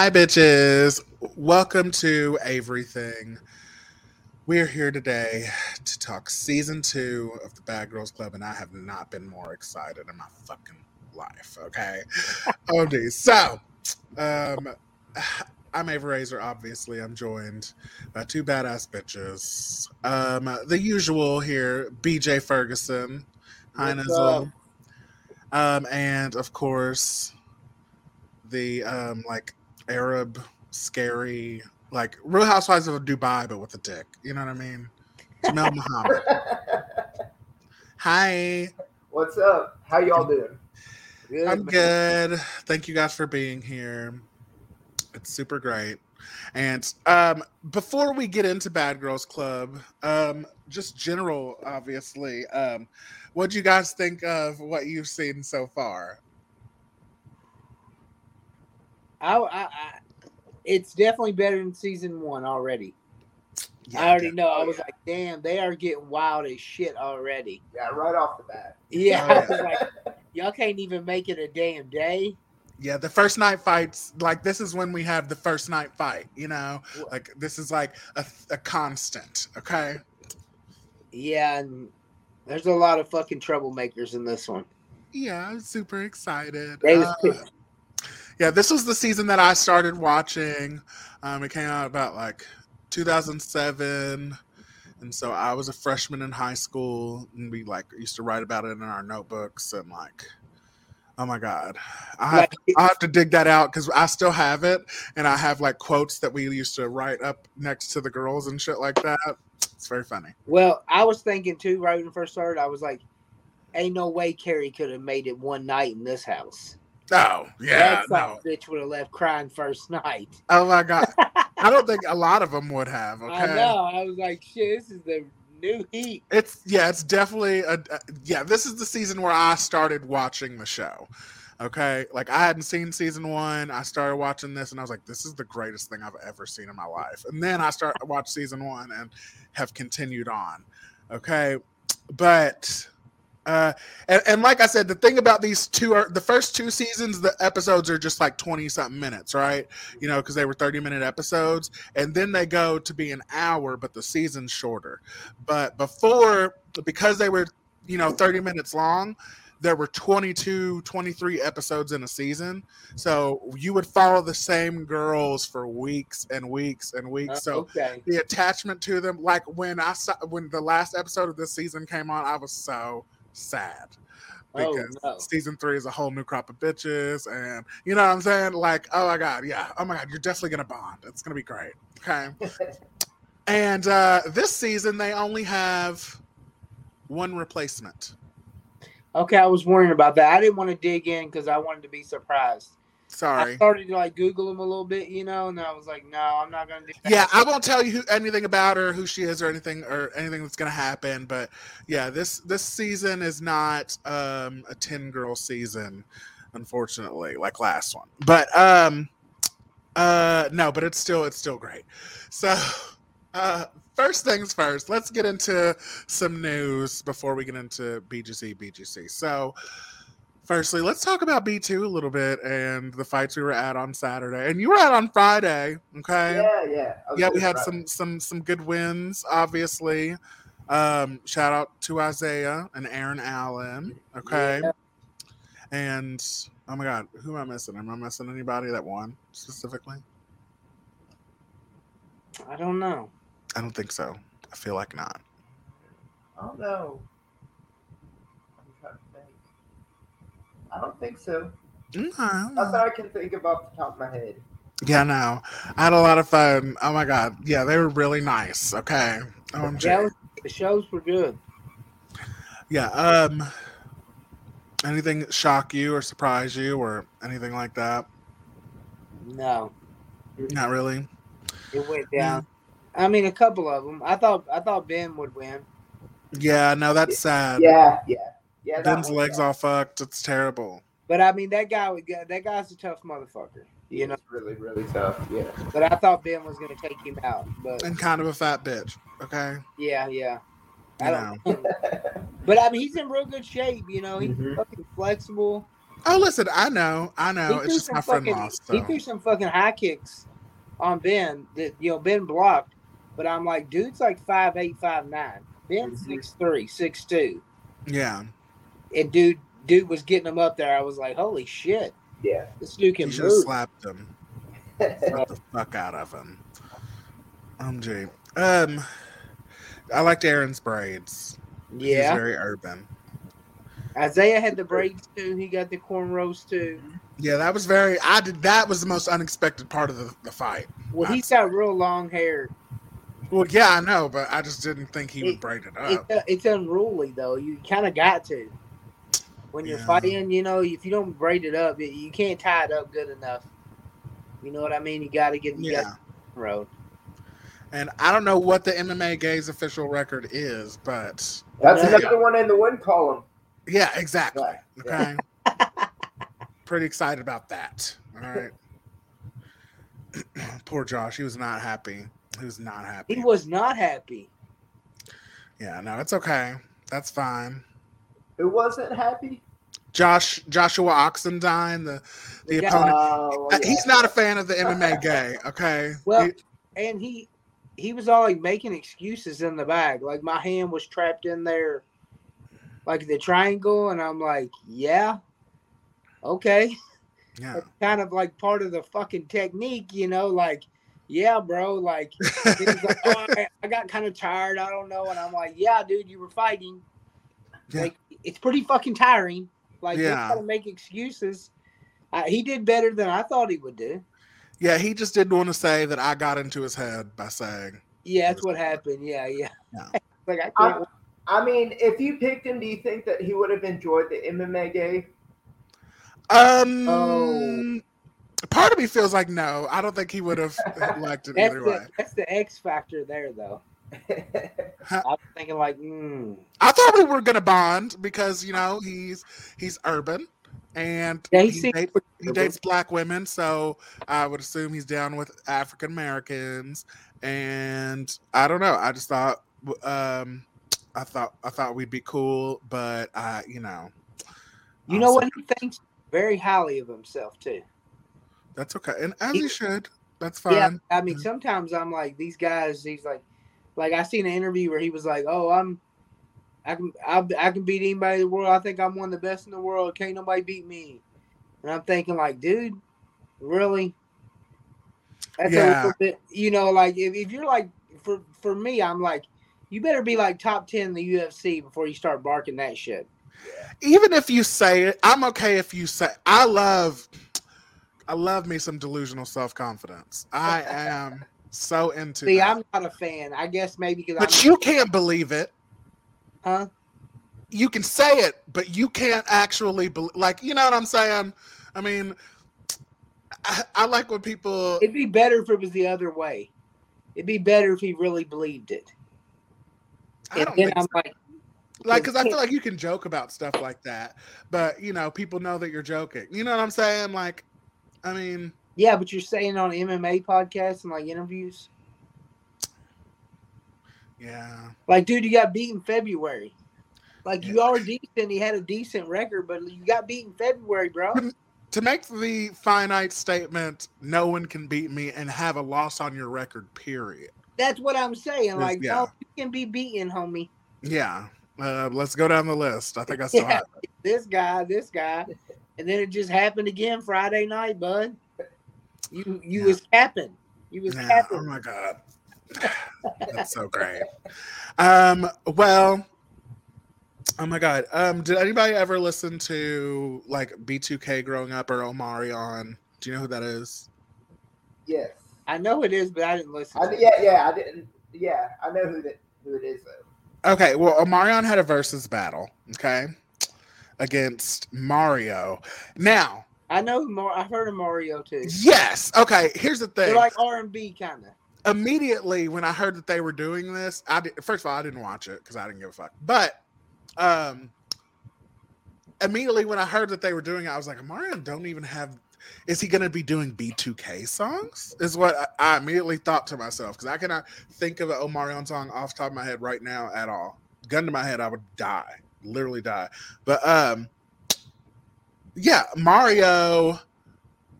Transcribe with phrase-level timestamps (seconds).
[0.00, 0.98] Hi, bitches.
[1.36, 3.36] Welcome to Everything.
[4.46, 5.50] We're here today
[5.84, 9.52] to talk season two of the Bad Girls Club, and I have not been more
[9.52, 10.78] excited in my fucking
[11.12, 11.58] life.
[11.66, 12.00] Okay.
[12.70, 13.14] oh, geez.
[13.14, 13.60] So,
[14.16, 14.68] um,
[15.74, 16.98] I'm Avery Razor, obviously.
[17.02, 17.74] I'm joined
[18.14, 19.86] by two badass bitches.
[20.02, 23.26] Um, the usual here, BJ Ferguson.
[23.76, 24.50] Hi, Nizzle.
[25.52, 27.34] Um, and of course,
[28.48, 29.54] the um like
[29.90, 34.06] Arab scary like Real Housewives of Dubai, but with a dick.
[34.22, 34.88] You know what I mean?
[35.44, 36.22] Jamel Muhammad.
[37.98, 38.68] Hi,
[39.10, 39.80] What's up?
[39.84, 40.56] How y'all doing?
[41.28, 41.66] Good, I'm man.
[41.66, 42.38] good.
[42.64, 44.20] Thank you guys for being here.
[45.14, 45.98] It's super great.
[46.54, 52.86] And um, before we get into Bad Girls Club, um, just general, obviously, um,
[53.32, 56.20] what do you guys think of what you've seen so far?
[59.20, 59.68] I, I, I,
[60.64, 62.94] it's definitely better than season one already.
[63.96, 64.48] I already know.
[64.48, 67.60] I was like, damn, they are getting wild as shit already.
[67.74, 68.76] Yeah, right off the bat.
[68.90, 69.60] Yeah, Oh, I was
[70.06, 72.36] like, y'all can't even make it a damn day.
[72.78, 76.28] Yeah, the first night fights, like this is when we have the first night fight,
[76.36, 76.80] you know?
[77.10, 79.96] Like this is like a, a constant, okay?
[81.12, 81.88] Yeah, and
[82.46, 84.64] there's a lot of fucking troublemakers in this one.
[85.12, 86.78] Yeah, I'm super excited.
[86.80, 87.52] They was Uh, pissed.
[88.40, 90.80] Yeah, this was the season that I started watching.
[91.22, 92.46] Um, it came out about like
[92.88, 94.34] 2007.
[95.02, 98.42] And so I was a freshman in high school and we like used to write
[98.42, 100.26] about it in our notebooks and like
[101.18, 101.76] oh my god.
[102.18, 102.48] I have,
[102.78, 104.80] I have to dig that out because I still have it
[105.16, 108.46] and I have like quotes that we used to write up next to the girls
[108.46, 109.18] and shit like that.
[109.74, 110.30] It's very funny.
[110.46, 113.02] well, I was thinking too, right when it first started, I was like,
[113.74, 116.78] ain't no way Kerry could have made it one night in this house.
[117.12, 118.16] Oh, yeah, that no.
[118.16, 120.28] son of a bitch would have left crying first night.
[120.48, 121.06] Oh my god.
[121.58, 123.22] I don't think a lot of them would have.
[123.22, 123.34] Okay.
[123.34, 123.84] I know.
[123.92, 125.24] I was like, shit, this is the
[125.60, 126.22] new heat.
[126.30, 128.42] It's yeah, it's definitely a, a- yeah.
[128.42, 131.08] This is the season where I started watching the show.
[131.60, 133.70] Okay, like I hadn't seen season one.
[133.70, 136.46] I started watching this, and I was like, "This is the greatest thing I've ever
[136.46, 139.10] seen in my life." And then I start watch season one and
[139.52, 140.64] have continued on.
[141.10, 141.58] Okay,
[142.16, 142.88] but
[143.46, 143.72] uh,
[144.08, 147.20] and, and like I said, the thing about these two are the first two seasons,
[147.20, 149.66] the episodes are just like twenty something minutes, right?
[150.00, 153.22] You know, because they were thirty minute episodes, and then they go to be an
[153.32, 155.00] hour, but the season's shorter.
[155.46, 157.46] But before, because they were,
[157.86, 159.16] you know, 30 minutes long,
[159.60, 162.62] there were 22, 23 episodes in a season.
[162.96, 167.32] So you would follow the same girls for weeks and weeks and weeks.
[167.32, 168.02] Uh, so okay.
[168.06, 171.84] the attachment to them, like when I saw when the last episode of this season
[171.86, 173.96] came on, I was so sad.
[174.54, 175.18] Oh, Because no.
[175.18, 178.52] season three is a whole new crop of bitches, and you know what I'm saying?
[178.52, 180.98] Like, oh my god, yeah, oh my god, you're definitely gonna bond.
[181.06, 181.72] It's gonna be great.
[181.98, 182.30] Okay.
[183.46, 186.20] And uh, this season, they only have
[187.08, 188.14] one replacement.
[189.16, 190.32] Okay, I was worrying about that.
[190.32, 192.76] I didn't want to dig in because I wanted to be surprised.
[193.52, 196.06] I started to like Google them a little bit, you know, and I was like,
[196.08, 197.10] no, I'm not gonna do that.
[197.10, 200.10] Yeah, I won't tell you who, anything about her, who she is, or anything, or
[200.16, 201.26] anything that's gonna happen.
[201.26, 201.50] But
[201.86, 206.04] yeah, this this season is not um, a ten girl season,
[206.54, 208.08] unfortunately, like last one.
[208.24, 209.08] But um,
[209.96, 211.82] uh, no, but it's still it's still great.
[212.30, 212.56] So,
[213.34, 213.66] uh,
[213.96, 219.10] first things first, let's get into some news before we get into BGC BGC.
[219.10, 219.54] So.
[220.50, 223.94] Firstly, let's talk about B2 a little bit and the fights we were at on
[223.94, 224.50] Saturday.
[224.50, 226.42] And you were at on Friday, okay?
[226.42, 226.94] Yeah, yeah.
[227.16, 230.16] Yeah, we had about some some some good wins, obviously.
[230.68, 233.96] Um, shout out to Isaiah and Aaron Allen.
[234.16, 234.60] Okay.
[234.64, 234.72] Yeah.
[235.70, 236.20] And
[236.68, 237.76] oh my god, who am I missing?
[237.76, 239.98] Am I missing anybody that won specifically?
[242.48, 243.08] I don't know.
[243.54, 244.16] I don't think so.
[244.52, 245.20] I feel like not.
[246.36, 247.00] I don't know.
[248.58, 249.30] I'm trying to think.
[250.72, 251.50] I don't think so.
[251.92, 254.36] That I can think of off the top of my head.
[254.86, 255.42] Yeah, no.
[255.76, 256.76] I had a lot of fun.
[256.80, 257.36] Oh my god.
[257.44, 258.72] Yeah, they were really nice.
[258.72, 259.20] Okay.
[259.52, 259.84] OMG.
[259.84, 260.12] Yeah, it
[260.42, 261.36] the shows were good.
[262.70, 262.86] Yeah.
[262.88, 263.42] Um.
[264.84, 268.06] Anything shock you or surprise you or anything like that?
[269.26, 269.70] No,
[270.38, 271.06] Not really.
[271.74, 272.46] it went down.
[272.94, 274.02] I mean, a couple of them.
[274.04, 275.60] I thought I thought Ben would win.
[276.32, 276.72] Yeah.
[276.74, 277.60] No, that's sad.
[277.60, 278.16] Yeah, yeah,
[278.64, 278.82] yeah.
[278.82, 280.00] Ben's legs all fucked.
[280.00, 280.82] It's terrible.
[281.08, 284.14] But I mean, that guy, would get- that guy's a tough motherfucker, you know.
[284.14, 285.18] It's really, really tough.
[285.32, 285.44] Yeah.
[285.72, 287.46] But I thought Ben was gonna take him out.
[287.64, 288.96] But And kind of a fat bitch.
[289.22, 289.56] Okay.
[289.78, 290.38] yeah, yeah.
[291.00, 291.36] You I know.
[291.44, 291.66] don't.
[292.46, 293.84] but I mean, he's in real good shape.
[293.88, 294.56] You know, he's Mhm.
[294.56, 295.66] fucking flexible.
[296.06, 297.48] Oh, listen, I know, I know.
[297.48, 298.62] He It's threw just some my friend fucking- lost.
[298.70, 300.26] He threw some fucking high kicks
[300.78, 302.74] on Ben that you know Ben blocked,
[303.16, 305.40] but I'm like, dude's like five eight, five nine.
[305.68, 306.06] Ben's Mhm.
[306.06, 307.42] six three, six two,
[307.86, 308.22] Yeah,
[308.96, 310.76] and dude, dude was getting him up there.
[310.76, 312.46] I was like, holy shit, Yeah.
[312.60, 313.42] this dude you can should have move.
[313.44, 314.16] slapped him.
[314.80, 316.42] Slap the fuck out of him.
[317.58, 318.08] MG.
[318.36, 318.82] Um,
[319.94, 321.38] I liked Aaron's braids.
[321.76, 322.10] Yeah.
[322.12, 322.86] He's very urban.
[323.96, 325.36] Isaiah had the braids too.
[325.36, 326.80] He got the cornrows too.
[327.18, 327.98] Yeah, that was very.
[328.02, 328.40] I did.
[328.42, 330.66] That was the most unexpected part of the, the fight.
[330.92, 332.48] Well, he's got real long hair.
[333.30, 335.96] Well, yeah, I know, but I just didn't think he would It- braid it It's,
[336.10, 336.24] up.
[336.26, 337.36] it's unruly though.
[337.36, 338.50] You kind of got to.
[339.52, 339.86] When you're Yeah.
[339.86, 342.92] fighting, you know, if you don't braid it up, you- you can't tie it up
[342.92, 343.44] good enough.
[344.42, 345.02] You know what I mean?
[345.02, 345.98] You got to get you Yeah, got
[346.34, 346.66] the road.
[347.72, 351.96] and I don't know what the MMA Gays official record is, but That's Yeah.
[351.96, 353.24] another one in the win column.
[353.66, 354.42] yeah, exactly.
[354.86, 355.14] Yeah.
[355.14, 355.16] Okay.
[356.64, 357.96] Pretty excited about that.
[358.14, 358.50] All right.
[360.64, 361.16] Poor Josh.
[361.16, 362.06] He was not happy.
[362.38, 363.14] He was not happy.
[363.16, 364.30] He was not happy.
[365.58, 366.54] Yeah, no, it's okay.
[366.90, 367.62] That's fine.
[368.40, 369.42] Who wasn't happy?
[369.92, 372.00] Josh Joshua Oxendine, the
[372.46, 372.96] the The opponent.
[372.96, 373.68] Oh, uh, yeah.
[373.68, 375.36] He's not a fan of the MMA gay.
[375.44, 375.92] Okay.
[376.04, 376.32] Well, He-
[376.76, 377.28] and he
[377.76, 380.02] he was all like making excuses in the bag.
[380.02, 381.82] Like my hand was trapped in there,
[382.86, 385.18] like the triangle, and I'm like, yeah,
[386.24, 386.74] okay.
[387.40, 387.54] yeah.
[387.54, 390.64] That's kind of like part of the fucking technique, you know, like,
[391.08, 392.12] yeah, bro, like,
[392.44, 392.60] like,
[393.06, 396.08] oh, I, I got kind of tired, I don't know, and I'm like, yeah, dude,
[396.08, 396.80] you were fighting,
[397.70, 397.82] Yeah.
[397.82, 399.48] like, it's pretty fucking tiring,
[399.80, 400.28] like, you Yeah.
[400.28, 401.50] gotta make excuses.
[402.12, 404.02] Uh, he did better than I thought he would do.
[404.58, 407.80] Yeah, he just didn't want to say that I got into his head by saying,
[408.04, 409.06] Yeah, that's what happened.
[409.06, 409.48] Yeah, yeah.
[409.72, 409.88] Yeah.
[410.26, 410.88] like I I, can't.
[411.28, 414.20] I mean, if you picked him, do you think that he would have enjoyed the
[414.26, 415.06] MMA game?
[416.30, 417.80] um, Oh.
[418.50, 419.66] part of me feels like no.
[419.70, 420.56] I don't think he would have
[420.98, 423.60] liked it that's either the that's the X factor there, though.
[423.92, 429.24] I was thinking like, mm, I thought we were gonna bond because you know he's
[429.58, 430.26] he's urban
[430.74, 433.78] and Yeah, he he, seems dates, he dates black women, so
[434.08, 436.84] I would assume he's down with African Americans.
[437.22, 438.74] And I don't know.
[438.74, 439.38] I just thought,
[439.82, 440.44] um,
[440.94, 443.90] I thought I thought we'd be cool, but I, you know,
[444.86, 445.80] you know what he thinks
[446.12, 447.62] very highly of himself too.
[448.54, 449.88] That's okay, and as He- he should.
[450.20, 450.54] That's fine.
[450.54, 452.84] Yeah, I mean, sometimes I'm like these guys.
[452.84, 453.22] He's like,
[453.76, 455.80] like I seen an interview where he was like, "Oh, I'm,
[456.64, 458.48] I can, I, I can beat anybody in the world.
[458.48, 459.96] I think I'm one of the best in the world.
[459.96, 461.00] Can't nobody beat me."
[461.62, 462.80] And I'm thinking, like, dude,
[463.40, 463.94] really?
[465.38, 465.74] That's a Yeah.
[465.74, 467.70] little bit, you know, like if, if you're like,
[468.02, 469.24] for for me, I'm like,
[469.70, 473.08] you better be like top ten in the UFC before you start barking that shit.
[473.82, 476.08] Even if you say it, I'm okay if you say.
[476.26, 477.08] I love,
[478.06, 480.26] I love me some delusional self confidence.
[480.32, 482.26] I am so into.
[482.26, 482.56] See, that.
[482.56, 483.32] I'm not a fan.
[483.32, 485.52] I guess maybe because but I'm, you can't believe it.
[486.44, 486.66] huh?
[487.50, 490.14] You can say it, but you can't actually believe.
[490.14, 491.32] Like, you know what I'm saying?
[491.74, 492.14] I mean,
[493.44, 494.78] I, I like when people.
[494.82, 496.50] It'd be better if it was the other way.
[497.14, 498.92] It'd be better if he really believed it.
[500.30, 500.88] I And don't then think I'm so.
[500.94, 501.14] like,
[501.84, 504.16] like because I feel like you can joke about stuff like that,
[504.50, 506.26] but you know, people know that you're joking.
[506.30, 507.12] You know what I'm saying?
[507.12, 507.44] Like,
[508.04, 511.68] I mean, yeah, but you're saying on MMA podcasts and like interviews,
[514.20, 516.52] yeah, like, dude, you got beat in February.
[517.24, 518.30] Like, you are decent.
[518.30, 521.14] He had a decent record, but you got beat in February, bro.
[521.70, 526.14] to make the finite statement, no one can beat me, and have a loss on
[526.14, 526.72] your record.
[526.74, 527.30] Period.
[527.56, 528.58] That's what I'm saying.
[528.58, 528.94] Like, yeah.
[528.94, 530.48] no, you can be beaten, homie.
[530.82, 531.28] Yeah.
[531.58, 532.98] Uh, let's go down the list.
[532.98, 533.60] I think I still Yeah.
[534.02, 535.26] This guy, this guy,
[535.78, 538.16] and then it just happened again Friday night, bud.
[539.10, 539.66] You you Yeah.
[539.66, 540.36] was capping.
[540.70, 541.06] You was Yeah.
[541.08, 541.38] capping.
[541.38, 541.96] Oh my god,
[543.32, 544.02] that's so great.
[544.78, 545.28] Um.
[545.46, 546.06] Well.
[547.38, 547.84] Oh my god.
[547.92, 548.22] Um.
[548.22, 552.76] Did anybody ever listen to like B2K growing up or Omarion?
[553.00, 553.88] Do you know who that is?
[554.86, 555.10] yes.
[555.46, 556.80] I know who it is, but I didn't listen.
[556.80, 557.00] I, to it.
[557.00, 557.88] yeah, yeah, I didn't.
[558.12, 560.52] Yeah, I know who that who it is though.
[560.52, 560.76] Okay.
[560.76, 562.48] Well, Omarion had a versus battle.
[562.76, 563.06] Okay.
[563.98, 565.60] Against Mario.
[565.96, 567.36] Now, I know more.
[567.36, 568.44] I've heard of Mario too.
[568.60, 569.12] yes.
[569.16, 569.50] Okay.
[569.56, 570.06] Here's the thing.
[570.06, 571.70] They're like R and B kind of.
[571.76, 574.82] immediately when I heard that they were doing this, I did, first of all I
[574.82, 576.12] didn't watch it because I didn't give a fuck.
[576.24, 576.62] But
[577.16, 577.70] um,
[579.20, 581.82] immediately when I heard that they were doing it, I was like, Mario don't even
[581.82, 582.16] have.
[582.66, 584.94] Is he going to be doing B2K songs?
[585.00, 588.66] Is what I, I immediately thought to myself because I cannot think of an Omarion
[588.66, 590.58] song off the top of my head right now at all.
[590.88, 593.08] Gun to my head, I would die, literally die.
[593.44, 594.08] But um,
[595.54, 596.98] yeah, Mario.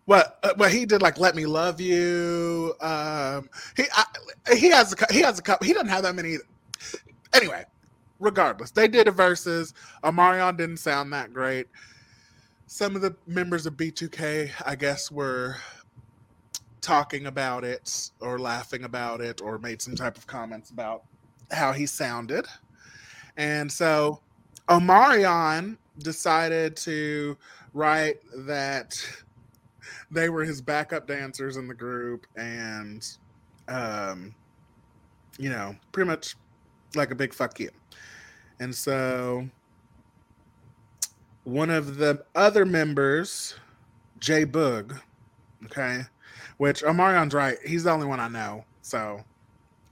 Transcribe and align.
What? 0.05 0.39
Uh, 0.43 0.53
what 0.55 0.71
he 0.71 0.85
did 0.85 1.01
like 1.01 1.17
"Let 1.17 1.35
Me 1.35 1.45
Love 1.45 1.79
You." 1.79 2.73
Um, 2.81 3.49
he 3.75 3.83
I, 3.93 4.05
he 4.55 4.69
has 4.69 4.93
a 4.93 5.13
he 5.13 5.21
has 5.21 5.39
a 5.39 5.41
couple. 5.41 5.67
He 5.67 5.73
doesn't 5.73 5.89
have 5.89 6.03
that 6.03 6.15
many. 6.15 6.37
Anyway, 7.33 7.63
regardless, 8.19 8.71
they 8.71 8.87
did 8.87 9.07
a 9.07 9.11
verses. 9.11 9.73
Omarion 10.03 10.57
didn't 10.57 10.77
sound 10.77 11.13
that 11.13 11.33
great. 11.33 11.67
Some 12.67 12.95
of 12.95 13.01
the 13.01 13.15
members 13.27 13.65
of 13.65 13.75
B2K, 13.75 14.51
I 14.65 14.75
guess, 14.75 15.11
were 15.11 15.57
talking 16.79 17.27
about 17.27 17.63
it 17.63 18.11
or 18.19 18.39
laughing 18.39 18.83
about 18.83 19.21
it 19.21 19.41
or 19.41 19.59
made 19.59 19.81
some 19.81 19.95
type 19.95 20.17
of 20.17 20.25
comments 20.25 20.71
about 20.71 21.03
how 21.51 21.71
he 21.73 21.85
sounded. 21.85 22.45
And 23.37 23.71
so 23.71 24.21
Omarion 24.67 25.77
decided 25.99 26.75
to 26.77 27.37
write 27.73 28.17
that 28.45 28.97
they 30.11 30.29
were 30.29 30.43
his 30.43 30.61
backup 30.61 31.07
dancers 31.07 31.57
in 31.57 31.67
the 31.67 31.73
group 31.73 32.27
and 32.35 33.17
um 33.67 34.33
you 35.37 35.49
know 35.49 35.75
pretty 35.91 36.09
much 36.09 36.35
like 36.95 37.11
a 37.11 37.15
big 37.15 37.33
fuck 37.33 37.59
you 37.59 37.69
and 38.59 38.73
so 38.73 39.47
one 41.45 41.69
of 41.69 41.97
the 41.97 42.23
other 42.35 42.65
members 42.65 43.55
jay 44.19 44.45
boog 44.45 44.99
okay 45.65 46.01
which 46.57 46.83
omarion's 46.83 47.33
right 47.33 47.57
he's 47.65 47.85
the 47.85 47.91
only 47.91 48.05
one 48.05 48.19
i 48.19 48.27
know 48.27 48.63
so 48.81 49.23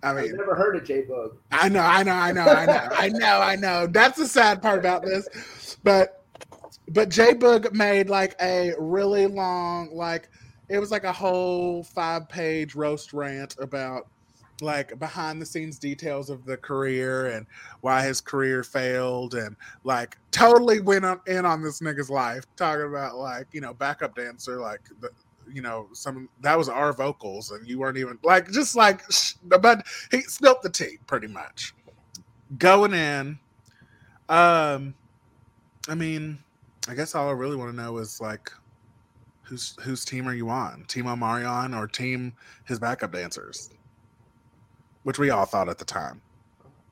i 0.04 0.10
I've 0.10 0.18
mean 0.18 0.36
never 0.36 0.56
heard 0.56 0.78
of 0.78 0.86
J 0.86 1.04
Boog. 1.04 1.36
I 1.52 1.68
know, 1.68 1.82
I 1.82 2.04
know, 2.04 2.14
I 2.14 2.32
know, 2.32 2.44
I 2.44 2.66
know, 2.66 2.88
I 2.92 3.10
know, 3.10 3.42
I 3.42 3.56
know. 3.58 3.86
That's 3.86 4.18
the 4.18 4.28
sad 4.28 4.62
part 4.62 4.80
about 4.80 5.04
this. 5.04 5.28
But 5.84 6.19
but 6.92 7.10
J 7.10 7.34
Boog 7.34 7.72
made 7.74 8.10
like 8.10 8.36
a 8.42 8.74
really 8.78 9.28
long, 9.28 9.90
like 9.94 10.30
it 10.70 10.80
was 10.80 10.92
like 10.92 11.04
a 11.04 11.14
whole 11.14 11.84
five 11.84 12.30
page 12.30 12.76
roast 12.76 13.14
rant 13.14 13.56
about 13.60 14.08
like 14.62 14.98
behind 15.00 15.42
the 15.42 15.46
scenes 15.46 15.80
details 15.80 16.30
of 16.30 16.46
the 16.46 16.58
career 16.58 17.28
and 17.28 17.46
why 17.82 18.04
his 18.04 18.22
career 18.22 18.64
failed 18.64 19.34
and 19.34 19.56
like 19.84 20.18
totally 20.32 20.82
went 20.82 21.06
in 21.28 21.46
on 21.46 21.62
this 21.64 21.80
nigga's 21.80 22.10
life 22.10 22.44
talking 22.56 22.86
about 22.86 23.16
like 23.16 23.48
you 23.54 23.62
know 23.62 23.74
backup 23.74 24.16
dancer 24.16 24.60
like 24.60 24.82
the 25.00 25.10
you 25.52 25.62
know 25.62 25.88
some 25.94 26.28
that 26.42 26.58
was 26.58 26.70
our 26.70 26.94
vocals 26.94 27.52
and 27.52 27.68
you 27.68 27.80
weren't 27.80 27.98
even 27.98 28.18
like 28.24 28.52
just 28.52 28.76
like 28.76 29.02
but 29.46 29.86
he 30.12 30.22
spilled 30.22 30.58
the 30.62 30.70
tea 30.70 30.98
pretty 31.08 31.28
much. 31.28 31.74
Going 32.58 32.94
in 32.94 33.40
um 34.28 34.94
i 35.88 35.96
mean 35.96 36.38
i 36.90 36.94
guess 36.94 37.16
all 37.16 37.30
i 37.30 37.32
really 37.32 37.56
want 37.56 37.72
to 37.72 37.76
know 37.76 37.98
is 37.98 38.20
like 38.20 38.52
whose 39.44 39.78
whose 39.82 40.04
team 40.04 40.28
are 40.28 40.34
you 40.34 40.50
on 40.50 40.84
team 40.88 41.06
omarion 41.06 41.78
or 41.78 41.88
team 41.88 42.34
his 42.66 42.80
backup 42.80 43.14
dancers 43.14 43.70
which 45.04 45.18
we 45.18 45.30
all 45.30 45.46
thought 45.46 45.70
at 45.70 45.78
the 45.78 45.86
time 45.86 46.22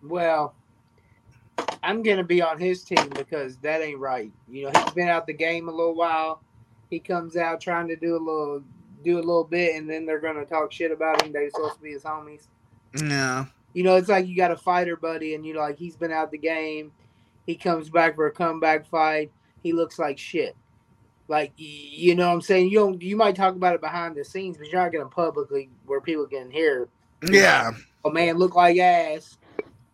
Well, 0.02 0.56
I'm 1.84 2.04
gonna 2.04 2.24
be 2.24 2.42
on 2.42 2.60
his 2.60 2.84
team 2.84 3.10
because 3.10 3.58
that 3.58 3.82
ain't 3.82 4.00
right. 4.00 4.32
You 4.48 4.66
know, 4.66 4.80
he's 4.80 4.94
been 4.94 5.08
out 5.08 5.28
the 5.28 5.34
game 5.34 5.68
a 5.68 5.72
little 5.72 5.96
while. 5.96 6.42
He 6.90 7.00
comes 7.00 7.36
out 7.36 7.60
trying 7.62 7.88
to 7.90 7.96
do 7.96 8.16
a 8.16 8.18
little 8.18 8.64
do 9.04 9.18
a 9.18 9.20
little 9.20 9.44
bit 9.44 9.76
and 9.76 9.90
then 9.90 10.06
they're 10.06 10.20
gonna 10.20 10.46
talk 10.46 10.72
shit 10.72 10.92
about 10.92 11.24
him. 11.24 11.32
They're 11.32 11.50
supposed 11.50 11.76
to 11.76 11.82
be 11.82 11.92
his 11.92 12.04
homies. 12.04 12.48
yeah 13.04 13.46
You 13.74 13.84
know, 13.84 13.96
it's 13.96 14.10
like 14.10 14.28
you 14.28 14.36
got 14.36 14.52
a 14.52 14.58
fighter 14.58 14.96
buddy 14.96 15.36
and 15.36 15.46
you 15.46 15.54
know, 15.54 15.62
like 15.62 15.78
he's 15.78 15.96
been 15.96 16.12
out 16.12 16.32
the 16.32 16.38
game. 16.38 16.92
He 17.46 17.56
comes 17.56 17.90
back 17.90 18.16
for 18.16 18.28
a 18.28 18.32
comeback 18.32 18.86
fight. 18.86 19.32
He 19.68 19.74
looks 19.74 20.00
like 20.00 20.18
shit. 20.18 20.56
Like 21.28 21.52
you 21.58 22.16
know 22.16 22.30
what 22.30 22.36
I'm 22.36 22.42
saying? 22.42 22.70
You 22.70 22.80
don't 22.80 23.02
you 23.02 23.18
might 23.18 23.36
talk 23.36 23.54
about 23.54 23.76
it 23.76 23.82
behind 23.82 24.16
the 24.16 24.24
scenes, 24.24 24.58
but 24.58 24.68
you're 24.68 24.82
not 24.82 24.94
gonna 24.94 25.08
publicly 25.08 25.70
where 25.86 26.00
people 26.00 26.26
can 26.26 26.50
hear 26.50 26.88
yeah 27.30 27.72
a 28.06 28.10
man 28.10 28.38
look 28.38 28.56
like 28.56 28.78
ass. 28.78 29.38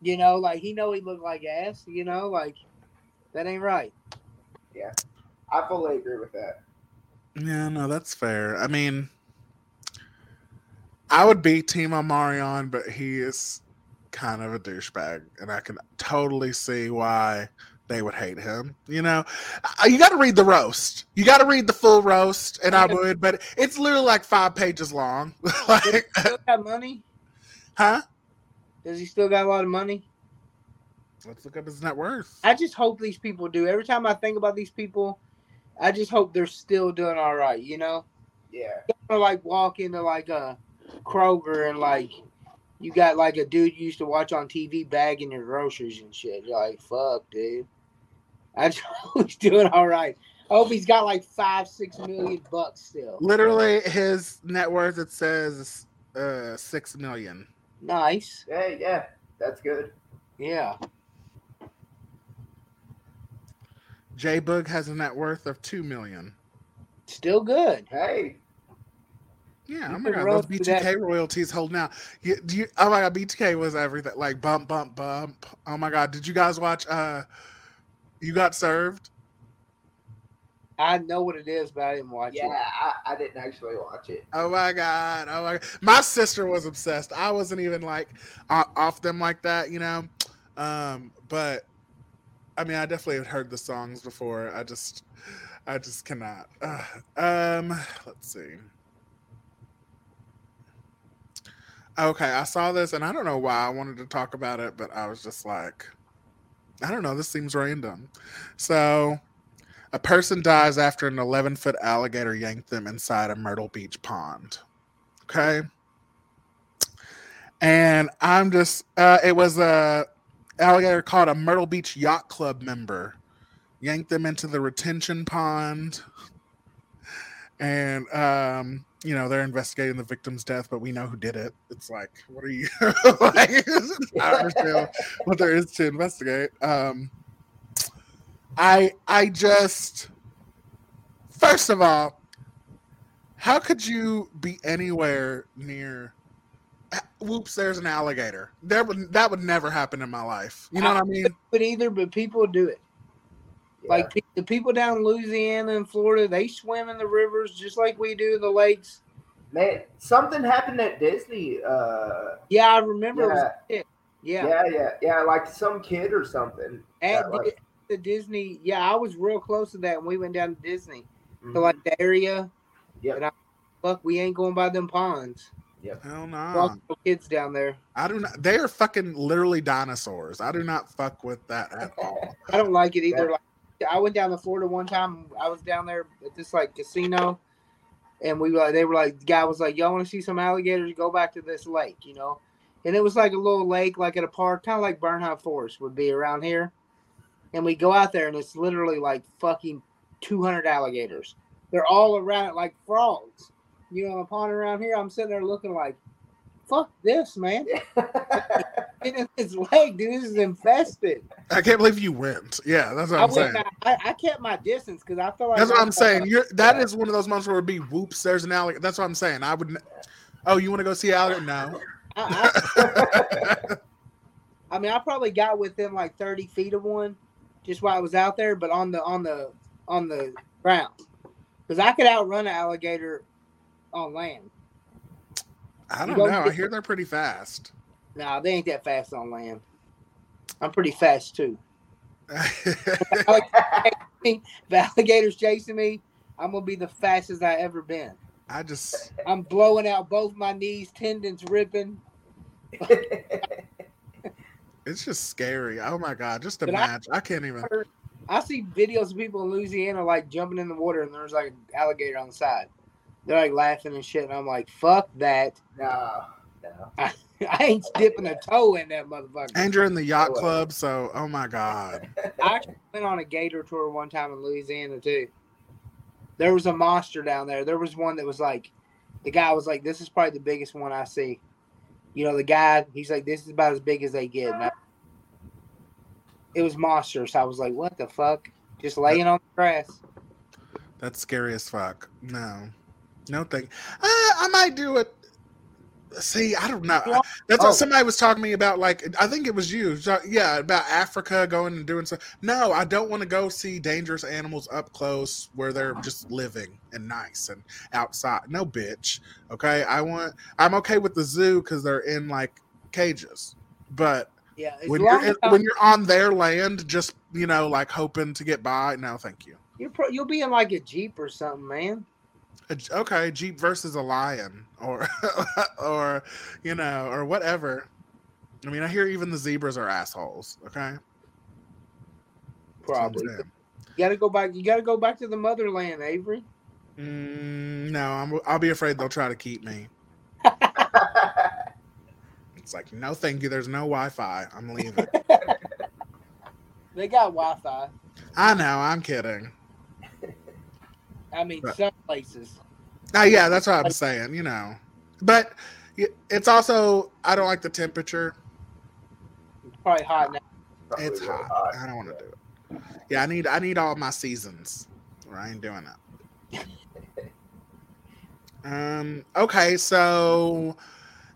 You 0.03 0.15
know, 0.15 0.36
like 0.36 0.60
he 0.60 0.74
know 0.74 0.92
he 0.92 1.01
look 1.01 1.24
like 1.24 1.44
ass. 1.44 1.84
You 1.88 2.03
know, 2.03 2.30
like 2.30 2.58
that 3.34 3.48
ain't 3.48 3.63
right. 3.63 3.92
Yeah. 4.75 4.92
I 5.51 5.68
fully 5.68 5.98
agree 5.98 6.20
with 6.20 6.32
that. 6.34 6.62
Yeah, 7.36 7.68
no, 7.70 7.88
that's 7.88 8.13
fair. 8.13 8.56
I 8.58 8.68
mean, 8.68 9.10
I 11.10 11.25
would 11.25 11.42
be 11.42 11.63
Team 11.63 11.92
Omarion, 11.92 12.70
but 12.70 12.88
he 12.88 13.20
is 13.20 13.62
kind 14.12 14.44
of 14.44 14.53
a 14.53 14.60
douchebag, 14.60 15.24
and 15.39 15.51
I 15.51 15.60
can 15.62 15.80
totally 15.98 16.53
see 16.53 16.92
why 16.92 17.50
they 17.87 18.01
would 18.01 18.13
hate 18.15 18.37
him. 18.39 18.75
You 18.87 19.01
know, 19.01 19.23
you 19.85 19.97
got 19.97 20.09
to 20.09 20.17
read 20.17 20.35
the 20.35 20.43
roast. 20.43 21.05
You 21.15 21.25
got 21.25 21.39
to 21.39 21.45
read 21.45 21.67
the 21.67 21.73
full 21.73 22.01
roast, 22.01 22.59
and 22.63 22.73
I 22.75 22.85
would, 22.85 23.19
but 23.19 23.41
it's 23.57 23.77
literally 23.77 24.05
like 24.05 24.23
five 24.23 24.55
pages 24.55 24.91
long. 24.93 25.33
like, 25.67 26.09
Still 26.17 26.37
got 26.47 26.63
money? 26.63 27.03
huh? 27.77 28.01
Does 28.85 28.99
he 28.99 29.05
still 29.05 29.29
got 29.29 29.45
a 29.45 29.49
lot 29.49 29.63
of 29.63 29.69
money? 29.69 30.05
Let's 31.25 31.45
look 31.45 31.55
up 31.55 31.65
his 31.65 31.81
net 31.81 31.95
worth. 31.95 32.39
I 32.43 32.53
just 32.53 32.73
hope 32.73 32.99
these 32.99 33.17
people 33.17 33.47
do. 33.47 33.67
Every 33.67 33.85
time 33.85 34.05
I 34.05 34.13
think 34.13 34.37
about 34.37 34.55
these 34.57 34.71
people, 34.71 35.19
I 35.79 35.91
just 35.91 36.11
hope 36.11 36.33
they're 36.33 36.45
still 36.45 36.91
doing 36.91 37.17
all 37.17 37.35
right. 37.35 37.61
You 37.61 37.77
know, 37.77 38.03
Yeah. 38.51 38.81
or 39.09 39.17
like 39.17 39.43
walk 39.45 39.79
into 39.79 40.01
like 40.01 40.27
a 40.29 40.57
Kroger 41.05 41.69
and 41.69 41.79
like 41.79 42.11
you 42.83 42.91
got 42.91 43.15
like 43.15 43.37
a 43.37 43.45
dude 43.45 43.77
you 43.77 43.85
used 43.85 43.99
to 43.99 44.05
watch 44.05 44.33
on 44.33 44.47
TV 44.47 44.87
bagging 44.87 45.31
your 45.31 45.43
groceries 45.43 46.01
and 46.01 46.13
shit. 46.13 46.45
You're 46.45 46.59
like, 46.59 46.81
fuck, 46.81 47.23
dude. 47.31 47.65
I 48.55 48.69
just 48.69 48.81
hope 48.81 49.27
he's 49.27 49.35
doing 49.37 49.67
all 49.67 49.87
right. 49.87 50.17
I 50.51 50.53
hope 50.55 50.69
he's 50.69 50.85
got 50.85 51.05
like 51.05 51.23
five, 51.23 51.67
six 51.67 51.97
million 51.97 52.41
bucks 52.51 52.81
still. 52.81 53.17
Literally, 53.21 53.79
his 53.81 54.39
net 54.43 54.69
worth 54.71 54.97
it 54.97 55.11
says 55.11 55.87
uh 56.15 56.57
six 56.57 56.97
million. 56.97 57.47
Nice. 57.81 58.45
Yeah, 58.49 58.67
yeah. 58.67 59.05
That's 59.39 59.61
good. 59.61 59.93
Yeah. 60.37 60.75
J 64.15 64.39
Boog 64.41 64.67
has 64.67 64.89
a 64.89 64.95
net 64.95 65.15
worth 65.15 65.47
of 65.47 65.61
two 65.61 65.83
million. 65.83 66.33
Still 67.05 67.41
good. 67.41 67.87
Hey. 67.89 68.37
Yeah, 69.74 69.89
You 69.89 69.96
oh 69.96 70.00
my 70.00 70.12
god, 70.12 70.30
roll 70.30 70.44
those 70.44 70.46
through 70.56 70.65
B2K 70.75 70.84
that. 70.84 70.98
royalties 71.00 71.51
holding 71.51 71.77
out. 71.77 71.92
You, 72.22 72.38
do 72.46 72.58
you, 72.58 72.68
oh 72.77 72.89
my 72.89 73.01
god, 73.01 73.13
B2K 73.15 73.58
was 73.58 73.75
everything. 73.75 74.13
Like 74.15 74.42
bump, 74.42 74.68
bump, 74.68 74.96
bump. 74.96 75.46
Oh 75.68 75.77
my 75.77 75.89
god, 75.89 76.12
did 76.12 76.27
you 76.27 76.34
guys 76.34 76.60
watch? 76.60 76.86
uh 76.88 77.24
You 78.22 78.34
got 78.34 78.56
served. 78.56 79.10
I 80.80 80.98
know 81.00 81.22
what 81.24 81.36
it 81.36 81.48
is, 81.48 81.72
but 81.72 81.84
I 81.84 81.96
didn't 81.96 82.12
watch 82.12 82.34
Yeah, 82.34 82.44
it. 82.44 82.58
I, 82.82 82.94
I 83.13 83.15
didn't 83.15 83.38
actually 83.38 83.75
watch 83.77 84.10
it. 84.10 84.25
Oh 84.34 84.50
my 84.50 84.74
god, 84.74 85.27
oh 85.30 85.44
my. 85.44 85.53
God. 85.53 85.63
My 85.82 86.01
sister 86.01 86.46
was 86.48 86.65
obsessed. 86.65 87.13
I 87.13 87.32
wasn't 87.32 87.62
even 87.62 87.82
like 87.82 88.10
off 88.50 89.01
them 89.01 89.20
like 89.20 89.42
that, 89.44 89.72
you 89.72 89.80
know. 89.80 90.08
Um, 90.58 91.12
but 91.30 91.65
I 92.58 92.63
mean, 92.63 92.77
I 92.77 92.86
definitely 92.86 93.18
had 93.18 93.27
heard 93.27 93.50
the 93.50 93.58
songs 93.58 94.01
before. 94.01 94.53
I 94.56 94.63
just, 94.63 95.03
I 95.68 95.77
just 95.77 96.06
cannot. 96.06 96.48
Ugh. 96.62 97.03
Um, 97.18 97.70
let's 98.06 98.27
see. 98.34 98.56
Okay, 101.97 102.25
I 102.25 102.43
saw 102.43 102.71
this 102.71 102.93
and 102.93 103.05
I 103.05 103.12
don't 103.12 103.25
know 103.25 103.38
why 103.38 103.67
I 103.67 103.69
wanted 103.69 103.97
to 103.97 104.05
talk 104.05 104.33
about 104.33 104.59
it, 104.59 104.75
but 104.77 104.91
I 104.95 105.07
was 105.07 105.21
just 105.21 105.45
like, 105.45 105.88
I 106.81 106.89
don't 106.89 107.03
know, 107.03 107.15
this 107.15 107.29
seems 107.29 107.53
random. 107.53 108.09
So, 108.57 109.19
a 109.93 110.00
person 110.00 110.41
dies 110.41 110.79
after 110.79 111.07
an 111.07 111.19
11 111.19 111.55
foot 111.55 111.75
alligator 111.81 112.35
yanked 112.35 112.69
them 112.69 112.88
inside 112.88 113.29
a 113.29 113.35
Myrtle 113.35 113.67
Beach 113.67 114.01
pond. 114.01 114.57
Okay. 115.23 115.62
And 117.62 118.09
I'm 118.21 118.50
just, 118.50 118.85
uh, 118.97 119.19
it 119.23 119.35
was 119.35 119.59
a 119.59 120.07
alligator 120.57 121.03
called 121.03 121.29
a 121.29 121.35
Myrtle 121.35 121.67
Beach 121.67 121.95
Yacht 121.95 122.27
Club 122.27 122.63
member, 122.63 123.15
yanked 123.81 124.09
them 124.09 124.25
into 124.25 124.47
the 124.47 124.59
retention 124.59 125.25
pond. 125.25 126.01
And, 127.59 128.12
um, 128.12 128.83
you 129.03 129.15
know, 129.15 129.27
they're 129.27 129.43
investigating 129.43 129.98
the 129.98 130.03
victim's 130.03 130.43
death, 130.43 130.69
but 130.69 130.79
we 130.79 130.91
know 130.91 131.07
who 131.07 131.17
did 131.17 131.36
it. 131.36 131.53
It's 131.69 131.89
like, 131.89 132.12
what 132.27 132.43
are 132.43 132.50
you 132.50 132.67
like? 133.22 133.67
I 134.19 134.33
understand 134.33 134.89
what 135.25 135.38
there 135.38 135.55
is 135.55 135.72
to 135.74 135.88
investigate. 135.88 136.51
Um, 136.62 137.12
I 138.57 138.93
I 139.07 139.27
just 139.27 140.10
first 141.29 141.69
of 141.69 141.81
all, 141.81 142.19
how 143.36 143.60
could 143.60 143.86
you 143.86 144.29
be 144.39 144.60
anywhere 144.63 145.45
near? 145.55 146.13
Whoops! 147.19 147.55
There's 147.55 147.79
an 147.79 147.88
alligator. 147.88 148.51
There 148.62 148.83
would 148.83 149.12
that 149.12 149.29
would 149.31 149.43
never 149.43 149.69
happen 149.69 150.01
in 150.01 150.10
my 150.10 150.22
life. 150.22 150.69
You 150.72 150.81
know 150.81 150.93
what 150.93 151.03
I 151.03 151.05
mean? 151.05 151.25
But 151.51 151.62
either, 151.62 151.89
but 151.89 152.12
people 152.12 152.45
do 152.45 152.67
it. 152.67 152.79
Yeah. 153.83 153.89
Like 153.89 154.13
pe- 154.13 154.21
the 154.35 154.43
people 154.43 154.71
down 154.71 154.97
in 154.97 155.03
Louisiana 155.03 155.75
and 155.75 155.87
Florida, 155.87 156.27
they 156.27 156.47
swim 156.47 156.89
in 156.89 156.97
the 156.97 157.07
rivers 157.07 157.53
just 157.53 157.77
like 157.77 157.99
we 157.99 158.15
do 158.15 158.35
in 158.35 158.41
the 158.41 158.49
lakes. 158.49 159.01
man, 159.51 159.81
something 159.99 160.43
happened 160.43 160.79
at 160.81 160.99
Disney. 160.99 161.59
Uh, 161.63 162.37
Yeah, 162.49 162.67
I 162.73 162.79
remember. 162.79 163.23
It 163.23 163.27
was 163.27 163.37
yeah, 163.37 163.47
a 163.47 163.77
kid. 163.79 163.85
Yeah, 164.23 164.47
yeah, 164.47 164.63
yeah, 164.71 164.89
yeah, 165.01 165.21
like 165.21 165.45
some 165.47 165.81
kid 165.81 166.13
or 166.13 166.23
something. 166.25 166.81
At 167.01 167.23
that, 167.23 167.31
like- 167.31 167.61
to 167.89 167.97
Disney. 167.97 168.59
Yeah, 168.63 168.79
I 168.89 168.95
was 168.95 169.17
real 169.17 169.39
close 169.39 169.71
to 169.71 169.77
that 169.79 169.97
when 169.97 170.05
we 170.07 170.17
went 170.17 170.33
down 170.33 170.55
to 170.55 170.61
Disney. 170.61 171.03
Mhm. 171.43 171.53
To 171.53 171.59
like 171.59 171.83
the 171.83 172.01
area. 172.01 172.49
Yeah. 173.01 173.29
Fuck, 173.81 173.99
we 174.03 174.17
ain't 174.19 174.33
going 174.35 174.53
by 174.53 174.69
them 174.69 174.87
ponds. 174.87 175.51
Hell 175.83 175.99
We're 176.05 176.15
all 176.15 176.27
no. 176.69 176.75
little 176.87 176.99
kids 177.03 177.27
down 177.27 177.51
there. 177.51 177.75
I 177.97 178.07
do 178.07 178.17
not. 178.21 178.41
They 178.41 178.55
are 178.57 178.69
fucking 178.69 179.15
literally 179.15 179.59
dinosaurs. 179.59 180.39
I 180.39 180.53
do 180.53 180.63
not 180.63 180.89
fuck 180.89 181.25
with 181.25 181.45
that 181.49 181.73
at 181.73 181.91
all. 181.97 182.33
I 182.53 182.55
don't 182.57 182.71
like 182.71 182.95
it 182.95 183.03
either. 183.03 183.25
Yeah. 183.25 183.31
Like, 183.31 183.41
I 183.89 183.99
went 183.99 184.15
down 184.15 184.29
to 184.31 184.37
Florida 184.37 184.67
one 184.67 184.85
time. 184.85 185.25
I 185.39 185.49
was 185.49 185.61
down 185.61 185.85
there 185.85 186.05
at 186.25 186.35
this 186.35 186.53
like 186.53 186.75
casino, 186.75 187.39
and 188.21 188.39
we 188.39 188.51
were. 188.51 188.71
They 188.71 188.85
were 188.85 188.93
like, 188.93 189.19
the 189.19 189.25
guy 189.25 189.43
was 189.43 189.59
like, 189.59 189.77
"Y'all 189.77 189.93
want 189.93 190.05
to 190.05 190.09
see 190.09 190.21
some 190.21 190.39
alligators? 190.39 190.91
Go 190.95 191.11
back 191.11 191.33
to 191.33 191.41
this 191.41 191.65
lake," 191.65 191.97
you 192.03 192.13
know. 192.13 192.39
And 192.85 192.95
it 192.95 193.03
was 193.03 193.15
like 193.15 193.33
a 193.33 193.37
little 193.37 193.67
lake, 193.67 193.97
like 193.97 194.17
at 194.17 194.23
a 194.23 194.27
park, 194.27 194.65
kind 194.65 194.75
of 194.75 194.81
like 194.81 194.99
Bernheim 194.99 195.37
Forest 195.37 195.79
would 195.79 195.95
be 195.95 196.11
around 196.11 196.43
here. 196.43 196.71
And 197.53 197.63
we 197.63 197.75
go 197.75 197.93
out 197.93 198.11
there, 198.11 198.27
and 198.27 198.35
it's 198.35 198.55
literally 198.55 198.99
like 198.99 199.23
fucking 199.39 199.81
two 200.21 200.43
hundred 200.43 200.65
alligators. 200.65 201.35
They're 201.71 201.85
all 201.85 202.17
around 202.17 202.49
it 202.49 202.55
like 202.55 202.75
frogs. 202.85 203.51
You 203.91 204.09
know, 204.09 204.19
upon 204.19 204.49
around 204.49 204.81
here, 204.81 204.95
I'm 204.95 205.09
sitting 205.09 205.29
there 205.29 205.43
looking 205.43 205.73
like, 205.73 205.95
"Fuck 206.67 206.89
this, 207.03 207.37
man!" 207.37 207.65
in 209.05 209.27
his 209.38 209.55
leg, 209.55 209.98
dude. 209.98 210.13
This 210.13 210.24
is 210.24 210.36
infested. 210.36 211.24
I 211.51 211.62
can't 211.62 211.77
believe 211.77 212.00
you 212.00 212.12
went. 212.12 212.60
Yeah, 212.65 212.93
that's 212.93 213.12
what 213.12 213.19
I 213.19 213.24
I'm 213.24 213.31
saying. 213.31 213.53
I, 213.83 213.98
I 214.05 214.13
kept 214.13 214.39
my 214.39 214.57
distance 214.57 215.01
because 215.05 215.19
I 215.19 215.31
felt 215.31 215.51
like 215.51 215.60
That's 215.60 215.72
what 215.72 215.79
I'm 215.79 215.91
saying. 215.91 216.25
You're 216.25 216.45
that 216.51 216.77
is 216.79 216.95
one 216.95 217.07
of 217.07 217.13
those 217.13 217.27
moments 217.27 217.48
where 217.48 217.57
it'd 217.57 217.65
be 217.65 217.77
whoops. 217.77 218.24
There's 218.24 218.43
an 218.43 218.51
alligator. 218.51 218.81
That's 218.81 218.98
what 218.98 219.05
I'm 219.05 219.15
saying. 219.15 219.43
I 219.43 219.53
would. 219.53 219.77
Oh, 220.45 220.57
you 220.57 220.69
want 220.69 220.79
to 220.79 220.83
go 220.83 220.93
see 220.93 221.13
alligator? 221.13 221.45
No. 221.45 221.79
I, 222.15 222.51
I, 222.75 223.77
I 224.75 224.79
mean, 224.79 224.91
I 224.91 225.00
probably 225.00 225.31
got 225.31 225.60
within 225.60 225.93
like 225.93 226.17
30 226.17 226.48
feet 226.48 226.74
of 226.74 226.83
one, 226.83 227.15
just 227.63 227.81
while 227.81 227.95
I 227.95 228.00
was 228.00 228.15
out 228.15 228.36
there, 228.36 228.55
but 228.55 228.72
on 228.72 228.91
the 228.91 229.03
on 229.03 229.24
the 229.24 229.51
on 229.88 230.07
the 230.07 230.33
ground, 230.62 230.93
because 231.67 231.79
I 231.79 231.91
could 231.91 232.07
outrun 232.07 232.48
an 232.48 232.53
alligator 232.53 233.24
on 233.93 234.13
land. 234.13 234.50
I 235.89 236.05
don't 236.05 236.17
You 236.17 236.25
know. 236.25 236.43
I 236.43 236.51
hear 236.51 236.67
they're 236.69 236.81
pretty 236.81 237.05
fast. 237.05 237.72
Nah, 238.15 238.39
they 238.39 238.51
ain't 238.51 238.65
that 238.67 238.84
fast 238.84 239.13
on 239.13 239.32
land. 239.32 239.62
I'm 240.62 240.72
pretty 240.72 240.91
fast 240.91 241.36
too. 241.36 241.58
If 244.25 244.39
alligators 244.72 245.36
chasing 245.36 245.75
me, 245.75 246.00
I'm 246.39 246.51
gonna 246.51 246.65
be 246.65 246.77
the 246.77 246.88
fastest 246.88 247.43
I 247.43 247.55
ever 247.55 247.82
been. 247.82 248.13
I 248.48 248.63
just 248.63 249.12
I'm 249.27 249.41
blowing 249.41 249.86
out 249.86 250.10
both 250.10 250.34
my 250.36 250.53
knees, 250.53 250.91
tendons 250.91 251.43
ripping. 251.50 252.00
it's 254.86 255.03
just 255.03 255.25
scary. 255.25 255.82
Oh 255.82 255.98
my 255.98 256.13
god, 256.13 256.41
just 256.41 256.62
But 256.62 256.70
I- 256.70 256.86
imagine. 256.86 257.13
I, 257.13 257.20
can't 257.20 257.43
even. 257.43 257.65
I 258.29 258.39
see 258.39 258.63
videos 258.63 259.12
of 259.12 259.17
people 259.17 259.43
in 259.43 259.50
Louisiana 259.51 260.03
like 260.05 260.29
jumping 260.29 260.59
in 260.59 260.70
the 260.70 260.75
water 260.75 261.01
and 261.01 261.14
there's 261.14 261.33
like 261.33 261.48
an 261.48 261.57
alligator 261.74 262.18
on 262.18 262.27
the 262.27 262.33
side. 262.33 262.68
They're 263.25 263.37
like 263.37 263.51
laughing 263.51 263.96
and 263.96 264.05
shit, 264.05 264.24
and 264.24 264.31
I'm 264.33 264.48
like, 264.48 264.70
fuck 264.70 265.09
that. 265.18 265.59
no, 265.77 266.24
no. 266.63 266.91
I 266.97 267.63
ain't 267.63 267.85
dipping 267.95 268.27
a 268.27 268.39
toe 268.39 268.75
in 268.75 268.89
that 268.89 269.07
motherfucker. 269.07 269.51
And 269.55 269.73
you're 269.73 269.83
in 269.83 269.93
the 269.93 270.03
yacht 270.03 270.33
club, 270.33 270.71
so 270.71 271.11
oh 271.13 271.27
my 271.27 271.47
god. 271.47 272.07
I 272.43 272.55
actually 272.55 272.75
went 272.93 273.05
on 273.05 273.19
a 273.19 273.23
gator 273.23 273.63
tour 273.63 273.89
one 273.89 274.09
time 274.09 274.31
in 274.31 274.41
Louisiana 274.41 274.99
too. 274.99 275.27
There 276.37 276.53
was 276.53 276.65
a 276.65 276.73
monster 276.73 277.21
down 277.21 277.47
there. 277.47 277.65
There 277.65 277.77
was 277.77 277.95
one 277.95 278.15
that 278.15 278.25
was 278.25 278.39
like, 278.39 278.71
the 279.23 279.31
guy 279.31 279.51
was 279.53 279.67
like, 279.67 279.83
"This 279.83 280.01
is 280.01 280.09
probably 280.09 280.31
the 280.31 280.43
biggest 280.43 280.73
one 280.73 280.91
I 280.91 281.03
see." 281.03 281.39
You 282.13 282.25
know, 282.25 282.35
the 282.35 282.43
guy, 282.43 282.85
he's 282.93 283.09
like, 283.11 283.25
"This 283.25 283.43
is 283.43 283.49
about 283.49 283.73
as 283.73 283.79
big 283.79 284.03
as 284.03 284.11
they 284.11 284.27
get." 284.27 284.53
I- 284.53 284.71
it 286.55 286.61
was 286.61 286.77
monstrous. 286.77 287.35
I 287.35 287.43
was 287.43 287.59
like, 287.59 287.73
"What 287.73 287.97
the 287.97 288.07
fuck?" 288.07 288.49
Just 288.81 288.97
laying 288.97 289.27
on 289.27 289.39
the 289.39 289.55
grass. 289.55 290.01
That's 290.99 291.19
scary 291.19 291.53
as 291.53 291.69
fuck. 291.69 292.09
No, 292.21 292.69
no 293.29 293.43
thing. 293.43 293.69
Uh, 294.01 294.07
I 294.07 294.49
might 294.51 294.75
do 294.75 294.97
it. 294.97 295.13
See, 296.19 296.55
I 296.55 296.67
don't 296.67 296.83
know. 296.83 297.21
That's 297.47 297.63
Oh. 297.63 297.67
what 297.69 297.75
somebody 297.75 298.03
was 298.03 298.17
talking 298.17 298.41
to 298.43 298.47
me 298.47 298.53
about. 298.53 298.79
Like, 298.79 299.03
I 299.19 299.27
think 299.27 299.47
it 299.47 299.55
was 299.55 299.71
you. 299.71 299.97
Yeah, 300.25 300.57
about 300.57 300.85
Africa 300.89 301.47
going 301.47 301.75
and 301.77 301.85
doing 301.85 302.05
stuff. 302.05 302.37
No, 302.41 302.71
I 302.71 302.85
don't 302.85 303.09
want 303.09 303.21
to 303.21 303.27
go 303.27 303.49
see 303.49 303.79
dangerous 303.79 304.23
animals 304.23 304.67
up 304.71 304.91
close 304.93 305.49
where 305.55 305.73
they're 305.73 305.95
just 305.95 306.29
living 306.31 306.77
and 306.91 307.07
nice 307.07 307.49
and 307.49 307.63
outside. 307.93 308.41
No, 308.47 308.65
bitch. 308.65 309.19
Okay, 309.51 309.83
I 309.83 310.01
want. 310.01 310.33
I'm 310.59 310.73
okay 310.75 310.97
with 310.97 311.13
the 311.15 311.23
zoo 311.23 311.61
because 311.61 311.83
they're 311.83 311.99
in 311.99 312.27
like 312.27 312.59
cages, 312.91 313.55
but 313.91 314.29
Yeah, 314.55 314.75
when 314.87 315.01
you're 315.01 315.25
in, 315.25 315.35
when 315.49 315.61
you're 315.61 315.79
on 315.81 316.03
their 316.03 316.31
land, 316.31 316.87
just 316.87 317.15
you 317.33 317.47
know, 317.47 317.67
like 317.67 317.89
hoping 317.89 318.33
to 318.35 318.43
get 318.43 318.61
by. 318.61 318.95
No, 318.95 319.17
thank 319.17 319.45
you. 319.47 319.57
You're 319.79 319.89
pro- 319.89 320.09
you'll 320.09 320.25
be 320.25 320.41
in 320.41 320.51
like 320.51 320.71
a 320.71 320.79
jeep 320.79 321.17
or 321.17 321.27
something, 321.29 321.67
man. 321.67 322.05
Okay 322.91 323.31
jeep 323.31 323.59
versus 323.59 323.95
a 323.95 324.01
lion 324.01 324.65
or 324.81 325.07
or 325.81 326.23
you 326.63 326.75
know 326.75 327.07
or 327.11 327.25
whatever 327.25 327.87
i 328.65 328.69
mean 328.69 328.83
i 328.83 328.87
hear 328.87 329.07
even 329.07 329.29
the 329.29 329.37
zebras 329.37 329.77
are 329.77 329.89
assholes 329.89 330.57
okay 330.65 330.91
That's 330.91 331.01
what 332.85 332.95
I'm 332.97 333.11
Probably. 333.13 333.33
You 333.33 333.43
gotta 333.97 334.17
go 334.17 334.29
back. 334.29 334.55
You 334.55 334.63
gotta 334.63 334.81
go 334.81 334.97
back 334.97 335.19
to 335.19 335.27
the 335.27 335.37
motherland, 335.37 336.01
Avery. 336.01 336.43
Mm, 336.97 337.89
no 337.89 338.11
I'm, 338.11 338.39
i'll 338.45 338.59
be 338.59 338.69
afraid 338.69 338.99
they'll 338.99 339.09
try 339.09 339.27
to 339.27 339.35
keep 339.35 339.63
me 339.63 339.87
it's 342.55 342.71
like 342.71 342.93
no 342.93 343.15
thank 343.15 343.41
you 343.41 343.49
there's 343.49 343.67
no 343.67 343.79
wi-fi 343.79 344.45
i'm 344.55 344.69
leaving 344.69 345.07
They 346.95 347.07
got 347.07 347.33
Wi-Fi. 347.33 347.89
i 348.37 348.53
know 348.53 348.77
i'm 348.77 349.01
kidding 349.01 349.51
I 351.33 351.43
mean, 351.43 351.61
Right. 351.63 351.75
some 351.75 351.91
places. 352.07 352.59
Ah, 353.15 353.24
yeah 353.24 353.48
that's 353.50 353.67
what 353.67 353.85
i'm 353.85 353.91
saying 353.91 354.33
you 354.33 354.41
know 354.41 354.74
but 355.22 355.53
it's 356.29 356.48
also 356.48 357.11
i 357.24 357.35
don't 357.35 357.46
like 357.46 357.61
the 357.61 357.69
temperature 357.69 358.33
It's 359.67 359.77
probably 359.83 360.03
hot 360.03 360.33
now. 360.33 360.39
Probably 360.89 361.05
it's 361.05 361.22
really 361.22 361.33
hot. 361.43 361.75
I 361.75 361.85
don't 361.85 361.96
want 361.98 362.09
to 362.17 362.25
do 362.25 362.31
it. 362.31 362.81
Yeah, 363.09 363.22
I 363.22 363.25
need 363.27 363.46
I 363.46 363.59
need 363.59 363.77
all 363.77 363.96
my 363.96 364.09
seasons. 364.09 364.87
Or 365.29 365.37
I 365.37 365.50
ain't 365.51 365.61
doing 365.61 365.85
that. 366.53 366.65
um. 369.00 369.24
Okay, 369.35 369.77
so 369.77 370.75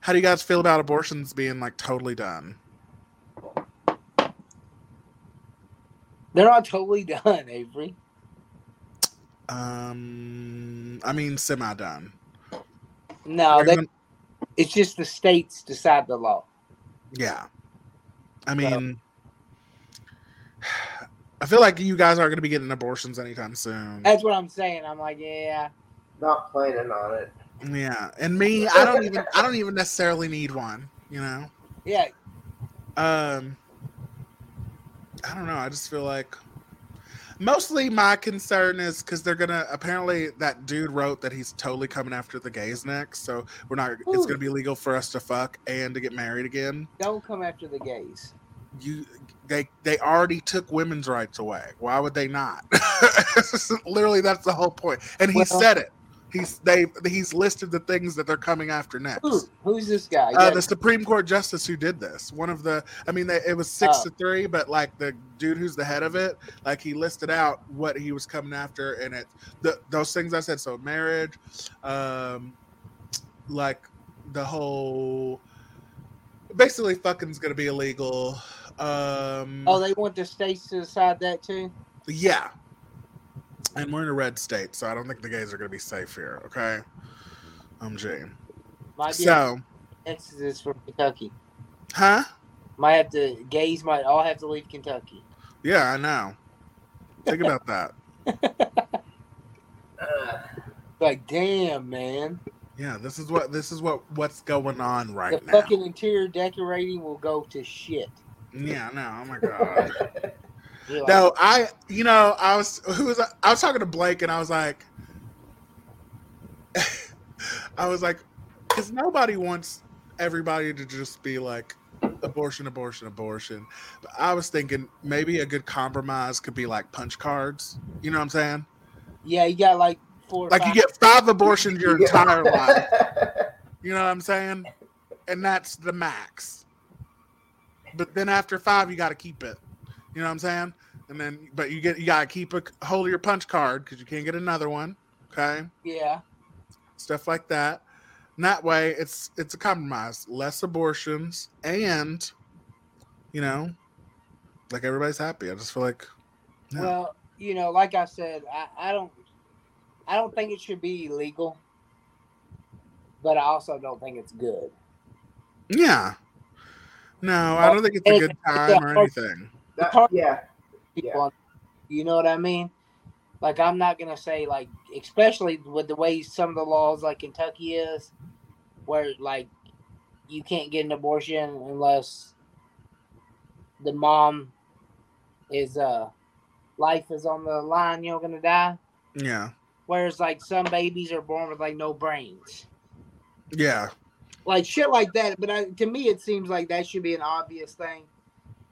how 0.01 0.13
do 0.13 0.17
you 0.19 0.23
guys 0.23 0.41
feel 0.41 0.59
about 0.59 0.79
abortions 0.79 1.33
being 1.33 1.59
like 1.59 1.77
totally 1.77 2.15
done? 2.15 2.55
They're 6.33 6.45
not 6.45 6.65
totally 6.65 7.03
done, 7.23 7.49
Avery. 7.49 7.95
Um. 9.49 10.99
I 11.03 11.13
mean, 11.13 11.37
semi 11.37 11.73
done. 11.73 12.11
No, 13.25 13.63
they, 13.63 13.77
it's 14.55 14.73
just 14.73 14.97
the 14.97 15.05
states 15.05 15.63
decide 15.63 16.07
the 16.07 16.17
law. 16.17 16.43
Yeah. 17.13 17.45
I 18.45 18.55
mean, 18.55 18.99
I 21.41 21.45
feel 21.45 21.59
like 21.59 21.79
you 21.79 21.95
guys 21.95 22.17
aren't 22.17 22.31
going 22.31 22.37
to 22.37 22.41
be 22.41 22.49
getting 22.49 22.71
abortions 22.71 23.19
anytime 23.19 23.53
soon. 23.53 24.01
That's 24.03 24.23
what 24.23 24.33
I'm 24.33 24.49
saying. 24.49 24.83
I'm 24.85 24.97
like, 24.97 25.19
yeah, 25.19 25.69
Not 26.19 26.51
planning 26.51 26.89
on 26.89 27.13
it. 27.15 27.31
Yeah, 27.71 28.11
and 28.19 28.37
me, 28.37 28.67
I 28.67 28.85
don't 28.85 29.03
even 29.03 29.25
I 29.33 29.41
don't 29.41 29.55
even 29.55 29.73
necessarily 29.73 30.27
need 30.27 30.51
one. 30.51 30.89
You 31.09 31.21
know. 31.21 31.45
yeah. 31.85 32.05
Um, 32.97 33.57
I 35.23 35.35
don't 35.35 35.47
know. 35.47 35.55
I 35.55 35.69
just 35.69 35.89
feel 35.89 36.03
like 36.03 36.35
mostly 37.39 37.89
my 37.89 38.15
concern 38.15 38.79
is 38.79 39.01
because 39.01 39.23
they're 39.23 39.35
gonna 39.35 39.65
apparently 39.71 40.29
that 40.39 40.65
dude 40.65 40.91
wrote 40.91 41.21
that 41.21 41.31
he's 41.31 41.53
totally 41.53 41.87
coming 41.87 42.13
after 42.13 42.39
the 42.39 42.49
gays 42.49 42.85
next, 42.85 43.23
so 43.23 43.45
we're 43.69 43.75
not. 43.75 43.91
It's 44.07 44.25
gonna 44.25 44.37
be 44.37 44.49
legal 44.49 44.75
for 44.75 44.95
us 44.95 45.09
to 45.11 45.19
fuck 45.19 45.57
and 45.67 45.93
to 45.93 45.99
get 45.99 46.13
married 46.13 46.45
again. 46.45 46.87
Don't 46.99 47.23
come 47.23 47.43
after 47.43 47.67
the 47.67 47.79
gays. 47.79 48.33
You, 48.79 49.05
they, 49.47 49.67
they 49.83 49.97
already 49.99 50.39
took 50.41 50.71
women's 50.71 51.07
rights 51.07 51.39
away. 51.39 51.63
Why 51.79 51.99
would 51.99 52.13
they 52.13 52.27
not? 52.27 52.63
Literally, 53.87 54.21
that's 54.21 54.45
the 54.45 54.53
whole 54.53 54.69
point. 54.69 54.99
And 55.19 55.31
he 55.31 55.37
Well- 55.37 55.45
said 55.45 55.77
it. 55.77 55.91
He's 56.31 56.59
they 56.59 56.87
he's 57.05 57.33
listed 57.33 57.71
the 57.71 57.79
things 57.79 58.13
that 58.15 58.27
they're 58.27 58.35
coming 58.35 58.69
after 58.69 58.99
next. 58.99 59.21
Who? 59.21 59.39
Who's 59.63 59.87
this 59.87 60.07
guy? 60.07 60.33
Uh, 60.33 60.43
Yeah, 60.45 60.49
the 60.49 60.61
Supreme 60.61 61.05
Court 61.05 61.25
justice 61.25 61.65
who 61.65 61.77
did 61.77 62.01
this. 62.01 62.33
One 62.33 62.49
of 62.49 62.63
the, 62.63 62.83
I 63.07 63.13
mean, 63.13 63.27
they, 63.27 63.39
it 63.47 63.55
was 63.55 63.71
six 63.71 63.99
Oh. 64.01 64.03
to 64.05 64.09
three, 64.17 64.45
but 64.45 64.69
like 64.69 64.97
the 64.97 65.13
dude 65.37 65.57
who's 65.57 65.75
the 65.75 65.85
head 65.85 66.03
of 66.03 66.15
it, 66.15 66.37
like 66.65 66.81
he 66.81 66.93
listed 66.93 67.29
out 67.29 67.61
what 67.71 67.97
he 67.97 68.11
was 68.11 68.25
coming 68.25 68.51
after, 68.53 68.93
and 68.95 69.13
it, 69.15 69.27
the 69.61 69.79
those 69.89 70.13
things 70.13 70.33
I 70.33 70.41
said. 70.41 70.59
So 70.59 70.77
marriage, 70.79 71.33
um, 71.83 72.51
like 73.47 73.83
the 74.33 74.43
whole, 74.43 75.39
basically, 76.57 76.95
fucking's 76.95 77.39
gonna 77.39 77.55
be 77.55 77.67
illegal. 77.67 78.37
Um, 78.79 79.63
oh, 79.65 79.79
they 79.79 79.93
want 79.93 80.13
the 80.15 80.25
states 80.25 80.67
to 80.67 80.81
decide 80.81 81.19
that 81.21 81.41
too. 81.41 81.71
yeah, 82.05 82.49
and 83.77 83.93
we're 83.93 84.03
in 84.03 84.07
a 84.09 84.13
red 84.13 84.37
state, 84.39 84.75
so 84.75 84.87
I 84.87 84.93
don't 84.93 85.07
think 85.07 85.21
the 85.21 85.29
gays 85.29 85.53
are 85.53 85.57
gonna 85.57 85.69
be 85.69 85.79
safe 85.79 86.13
here. 86.15 86.41
Okay, 86.45 86.79
um, 87.81 87.95
G. 87.97 88.09
Might 88.97 89.17
be 89.17 89.23
So, 89.23 89.59
exodus 90.05 90.59
from 90.61 90.75
Kentucky. 90.85 91.31
huh? 91.93 92.23
Might 92.77 92.93
have 92.93 93.09
to 93.11 93.43
gays 93.49 93.83
might 93.83 94.03
all 94.03 94.23
have 94.23 94.37
to 94.39 94.47
leave 94.47 94.67
Kentucky. 94.69 95.23
Yeah, 95.63 95.91
I 95.91 95.97
know. 95.97 96.35
Think 97.25 97.41
about 97.41 97.65
that. 97.67 97.93
Uh, 99.99 100.37
Like, 100.99 101.27
damn, 101.27 101.87
man. 101.91 102.39
Yeah, 102.75 102.97
this 102.99 103.19
is 103.19 103.29
what 103.31 103.51
this 103.51 103.71
is 103.71 103.83
what 103.83 104.01
what's 104.13 104.41
going 104.41 104.81
on 104.81 105.13
right 105.13 105.39
the 105.39 105.45
now. 105.45 105.51
fucking 105.61 105.83
interior 105.85 106.27
decorating 106.27 107.03
will 107.03 107.17
go 107.19 107.41
to 107.51 107.63
shit. 107.63 108.09
Yeah, 108.51 108.89
no, 108.93 109.19
oh 109.21 109.25
my 109.25 109.37
god. 109.39 109.91
You're 110.87 111.05
No, 111.07 111.33
I 111.37 111.69
you 111.89 112.03
know, 112.03 112.35
I 112.39 112.57
was 112.57 112.81
who 112.95 113.05
was 113.05 113.19
I, 113.19 113.27
I 113.43 113.51
was 113.51 113.61
talking 113.61 113.79
to 113.79 113.85
Blake 113.85 114.21
and 114.21 114.31
I 114.31 114.39
was 114.39 114.49
like 114.49 114.85
I 117.77 117.87
was 117.87 118.01
like 118.01 118.19
cuz 118.69 118.91
nobody 118.91 119.37
wants 119.37 119.83
everybody 120.19 120.73
to 120.73 120.85
just 120.85 121.23
be 121.23 121.39
like 121.39 121.75
abortion 122.23 122.67
abortion 122.67 123.07
abortion. 123.07 123.67
But 124.01 124.11
I 124.17 124.33
was 124.33 124.49
thinking 124.49 124.89
maybe 125.03 125.39
a 125.39 125.45
good 125.45 125.65
compromise 125.65 126.39
could 126.39 126.55
be 126.55 126.65
like 126.65 126.91
punch 126.91 127.19
cards. 127.19 127.79
You 128.01 128.11
know 128.11 128.17
what 128.17 128.23
I'm 128.23 128.29
saying? 128.29 128.65
Yeah, 129.23 129.45
you 129.45 129.57
got 129.57 129.77
like 129.77 129.99
four. 130.29 130.47
or 130.47 130.51
Like 130.51 130.65
you 130.65 130.73
get 130.73 130.91
5 131.01 131.27
abortions 131.27 131.81
your 131.81 131.97
entire 131.97 132.45
life. 132.45 132.85
You 133.81 133.93
know 133.93 134.03
what 134.03 134.09
I'm 134.11 134.21
saying? 134.21 134.67
And 135.27 135.43
that's 135.43 135.75
the 135.77 135.93
max. 135.93 136.65
But 137.93 138.13
then 138.15 138.29
after 138.29 138.59
5 138.59 138.91
you 138.91 138.97
got 138.97 139.09
to 139.09 139.15
keep 139.15 139.43
it. 139.43 139.57
You 140.17 140.23
know 140.23 140.29
what 140.29 140.31
I'm 140.31 140.39
saying? 140.39 140.73
And 141.09 141.21
then, 141.21 141.47
but 141.53 141.69
you 141.69 141.79
get 141.79 141.99
you 141.99 142.05
gotta 142.07 142.25
keep 142.25 142.55
a 142.55 142.63
hold 142.83 143.05
of 143.05 143.11
your 143.11 143.19
punch 143.19 143.47
card 143.47 143.85
because 143.85 143.99
you 143.99 144.05
can't 144.07 144.25
get 144.25 144.33
another 144.33 144.67
one. 144.67 144.97
Okay, 145.31 145.63
Yeah, 145.83 146.21
stuff 146.95 147.27
like 147.27 147.47
that. 147.49 147.83
And 148.35 148.43
that 148.43 148.63
way, 148.63 148.95
it's 148.97 149.29
it's 149.37 149.53
a 149.53 149.59
compromise. 149.59 150.25
Less 150.27 150.63
abortions, 150.63 151.49
and 151.63 152.27
you 153.31 153.41
know, 153.41 153.69
like 154.71 154.83
everybody's 154.83 155.19
happy. 155.19 155.51
I 155.51 155.53
just 155.53 155.71
feel 155.71 155.83
like, 155.83 156.03
Yeah. 156.71 156.81
Well, 156.81 157.15
you 157.37 157.53
know, 157.53 157.69
like 157.69 157.93
I 157.93 158.05
said, 158.05 158.41
I, 158.51 158.89
I 158.89 158.91
don't, 158.91 159.11
I 160.07 160.15
don't 160.15 160.33
think 160.33 160.51
it 160.51 160.59
should 160.59 160.81
be 160.81 161.05
illegal, 161.05 161.59
but 163.21 163.37
I 163.37 163.41
also 163.41 163.77
don't 163.77 163.99
think 163.99 164.17
it's 164.17 164.31
good. 164.31 164.71
yeah, 165.69 166.15
no, 167.21 167.55
I 167.55 167.71
don't 167.71 167.83
think 167.83 167.97
it's 167.97 168.09
a 168.09 168.19
good 168.19 168.35
time 168.43 168.83
or 168.83 168.97
anything. 168.97 169.51
That- 169.77 169.91
part- 169.91 170.11
yeah. 170.11 170.41
People, 170.95 171.11
Yeah. 171.89 171.95
you 171.95 172.03
know 172.03 172.15
what 172.15 172.27
I 172.27 172.37
mean? 172.37 172.71
Like 173.41 173.59
I'm 173.59 173.77
not 173.77 173.99
gonna 173.99 174.17
say 174.17 174.45
like, 174.47 174.67
especially 174.99 175.57
with 175.57 175.87
the 175.87 175.95
way 175.95 176.21
some 176.23 176.49
of 176.49 176.55
the 176.55 176.63
laws 176.63 177.03
like 177.03 177.19
Kentucky 177.19 177.75
is, 177.75 178.11
where 178.85 179.13
like 179.19 179.47
you 180.27 180.43
can't 180.43 180.71
get 180.71 180.85
an 180.85 180.91
abortion 180.91 181.49
unless 181.51 182.33
the 183.83 183.93
mom 183.93 184.51
is 185.51 185.77
uh 185.77 186.09
life 186.77 187.11
is 187.11 187.25
on 187.27 187.43
the 187.45 187.61
line. 187.61 188.03
You're 188.03 188.19
gonna 188.19 188.41
die. 188.41 188.77
Yeah, 189.15 189.49
Whereas 189.85 190.19
like 190.19 190.43
some 190.43 190.65
babies 190.65 191.11
are 191.11 191.21
born 191.21 191.49
with 191.49 191.59
like 191.59 191.75
no 191.75 191.93
brains. 191.93 192.65
yeah, 193.51 193.89
like 194.45 194.65
shit 194.65 194.89
like 194.89 195.13
that. 195.13 195.39
But 195.39 195.49
I, 195.51 195.65
to 195.65 195.85
me, 195.85 196.07
it 196.07 196.21
seems 196.21 196.49
like 196.49 196.69
that 196.69 196.87
should 196.87 197.03
be 197.03 197.13
an 197.15 197.21
obvious 197.21 197.73
thing. 197.75 198.03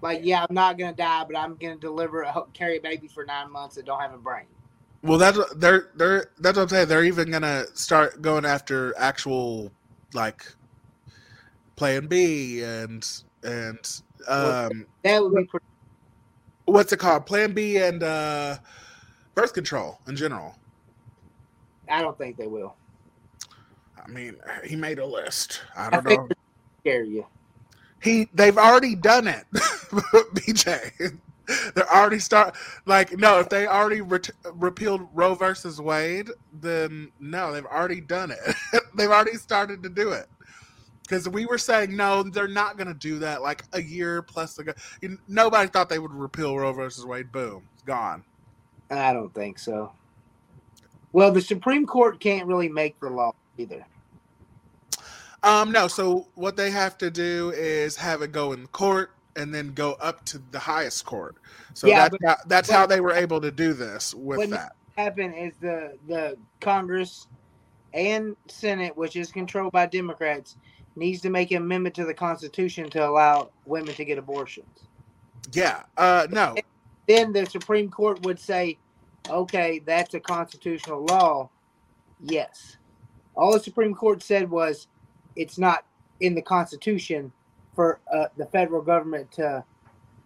Like, 0.01 0.21
yeah, 0.23 0.45
I'm 0.47 0.53
not 0.53 0.77
gonna 0.77 0.93
die, 0.93 1.23
but 1.23 1.37
I'm 1.37 1.55
gonna 1.55 1.77
deliver, 1.77 2.21
a, 2.23 2.43
carry 2.53 2.77
a 2.77 2.81
baby 2.81 3.07
for 3.07 3.25
nine 3.25 3.51
months 3.51 3.75
that 3.75 3.85
don't 3.85 3.99
have 3.99 4.13
a 4.13 4.17
brain. 4.17 4.45
Well, 5.01 5.17
that's 5.17 5.37
they're 5.55 5.89
they're 5.95 6.31
that's 6.39 6.57
what 6.57 6.63
I'm 6.63 6.69
saying. 6.69 6.87
They're 6.87 7.03
even 7.03 7.31
gonna 7.31 7.65
start 7.75 8.21
going 8.21 8.45
after 8.45 8.93
actual 8.97 9.71
like 10.13 10.45
Plan 11.75 12.07
B 12.07 12.61
and 12.63 13.05
and 13.43 13.77
um 14.27 14.87
That 15.03 15.21
would 15.23 15.35
be 15.35 15.45
pretty. 15.45 15.65
what's 16.65 16.91
it 16.91 16.97
called? 16.99 17.25
Plan 17.25 17.53
B 17.53 17.77
and 17.77 18.01
uh 18.01 18.57
birth 19.35 19.53
control 19.53 19.99
in 20.07 20.15
general. 20.15 20.55
I 21.89 22.01
don't 22.01 22.17
think 22.17 22.37
they 22.37 22.47
will 22.47 22.75
I 24.03 24.07
mean, 24.09 24.37
he 24.63 24.75
made 24.75 24.99
a 24.99 25.05
list. 25.05 25.61
I 25.75 25.89
I 25.91 25.97
don't 25.97 26.03
think 26.07 26.19
know. 26.19 26.29
scare 26.81 27.03
you. 27.03 27.25
He 28.05 28.29
they've 28.35 28.59
already 28.59 28.95
done 28.95 29.27
it, 29.27 29.45
BJ. 29.55 31.19
They're 31.75 31.93
already 31.93 32.19
start 32.19 32.55
like 32.87 33.13
no. 33.19 33.39
If 33.41 33.49
they 33.49 33.67
already 33.67 34.01
ret- 34.01 34.31
repealed 34.55 35.09
Roe 35.13 35.35
versus 35.35 35.81
Wade, 35.81 36.29
then 36.53 37.11
no, 37.19 37.53
they've 37.53 37.65
already 37.67 38.01
done 38.01 38.31
it. 38.31 38.83
they've 38.97 39.11
already 39.11 39.37
started 39.37 39.83
to 39.83 39.89
do 39.89 40.13
it. 40.13 40.27
Because 41.03 41.29
we 41.29 41.45
were 41.45 41.59
saying 41.59 41.95
no, 41.95 42.23
they're 42.23 42.47
not 42.49 42.77
going 42.77 42.87
to 42.89 42.95
do 42.95 43.19
that. 43.19 43.41
Like 43.43 43.65
a 43.73 43.81
year 43.81 44.23
plus 44.23 44.59
ago, 44.59 44.73
nobody 45.27 45.69
thought 45.69 45.89
they 45.89 45.99
would 45.99 46.13
repeal 46.13 46.57
Roe 46.57 46.73
versus 46.73 47.05
Wade. 47.05 47.31
Boom, 47.31 47.69
gone. 47.85 48.25
I 48.91 49.13
don't 49.13 49.33
think 49.33 49.59
so. 49.59 49.93
Well, 51.13 51.31
the 51.31 51.41
Supreme 51.41 51.85
Court 51.87 52.19
can't 52.19 52.47
really 52.47 52.69
make 52.69 52.99
the 53.01 53.09
law 53.09 53.33
either. 53.57 53.85
Um, 55.45 55.71
no. 55.71 55.87
So 55.87 56.27
what 56.33 56.57
they 56.57 56.71
have 56.71 56.97
to 56.97 57.11
do 57.11 57.53
is 57.55 57.95
have 57.95 58.21
it 58.23 58.31
go 58.31 58.51
in 58.53 58.65
court 58.67 59.11
and 59.35 59.53
then 59.53 59.73
go 59.73 59.93
up 60.01 60.25
to 60.25 60.41
the 60.51 60.59
highest 60.59 61.05
court. 61.05 61.35
So 61.73 61.87
Yeah, 61.87 62.09
that's 62.09 62.25
how, 62.25 62.35
that's 62.47 62.69
how 62.69 62.85
they 62.87 62.99
were 62.99 63.13
able 63.13 63.39
to 63.41 63.51
do 63.51 63.73
this 63.73 64.13
with 64.13 64.49
that. 64.49 64.73
Happen 64.97 65.33
is 65.33 65.53
the 65.61 65.97
the 66.07 66.37
Congress 66.61 67.27
and 67.93 68.35
Senate, 68.47 68.95
which 68.97 69.15
is 69.15 69.31
controlled 69.31 69.71
by 69.71 69.85
Democrats, 69.85 70.57
needs 70.95 71.21
to 71.21 71.29
make 71.29 71.51
an 71.51 71.57
amendment 71.57 71.95
to 71.95 72.05
the 72.05 72.13
Constitution 72.13 72.89
to 72.89 73.07
allow 73.07 73.49
women 73.65 73.93
to 73.95 74.05
get 74.05 74.17
abortions. 74.17 74.87
Yeah. 75.53 75.83
Uh, 75.97 76.27
no. 76.31 76.55
then 77.07 77.33
the 77.33 77.45
Supreme 77.45 77.89
Court 77.89 78.23
would 78.23 78.39
say, 78.39 78.77
okay, 79.29 79.79
that's 79.85 80.13
a 80.13 80.19
constitutional 80.19 81.05
law. 81.05 81.49
Yes. 82.21 82.77
All 83.35 83.53
the 83.53 83.59
Supreme 83.59 83.93
Court 83.93 84.23
said 84.23 84.49
was 84.49 84.87
it's 85.35 85.57
not 85.57 85.85
in 86.19 86.35
the 86.35 86.41
Constitution 86.41 87.31
for 87.75 87.99
uh, 88.13 88.27
the 88.37 88.45
federal 88.47 88.81
government 88.81 89.31
to 89.33 89.63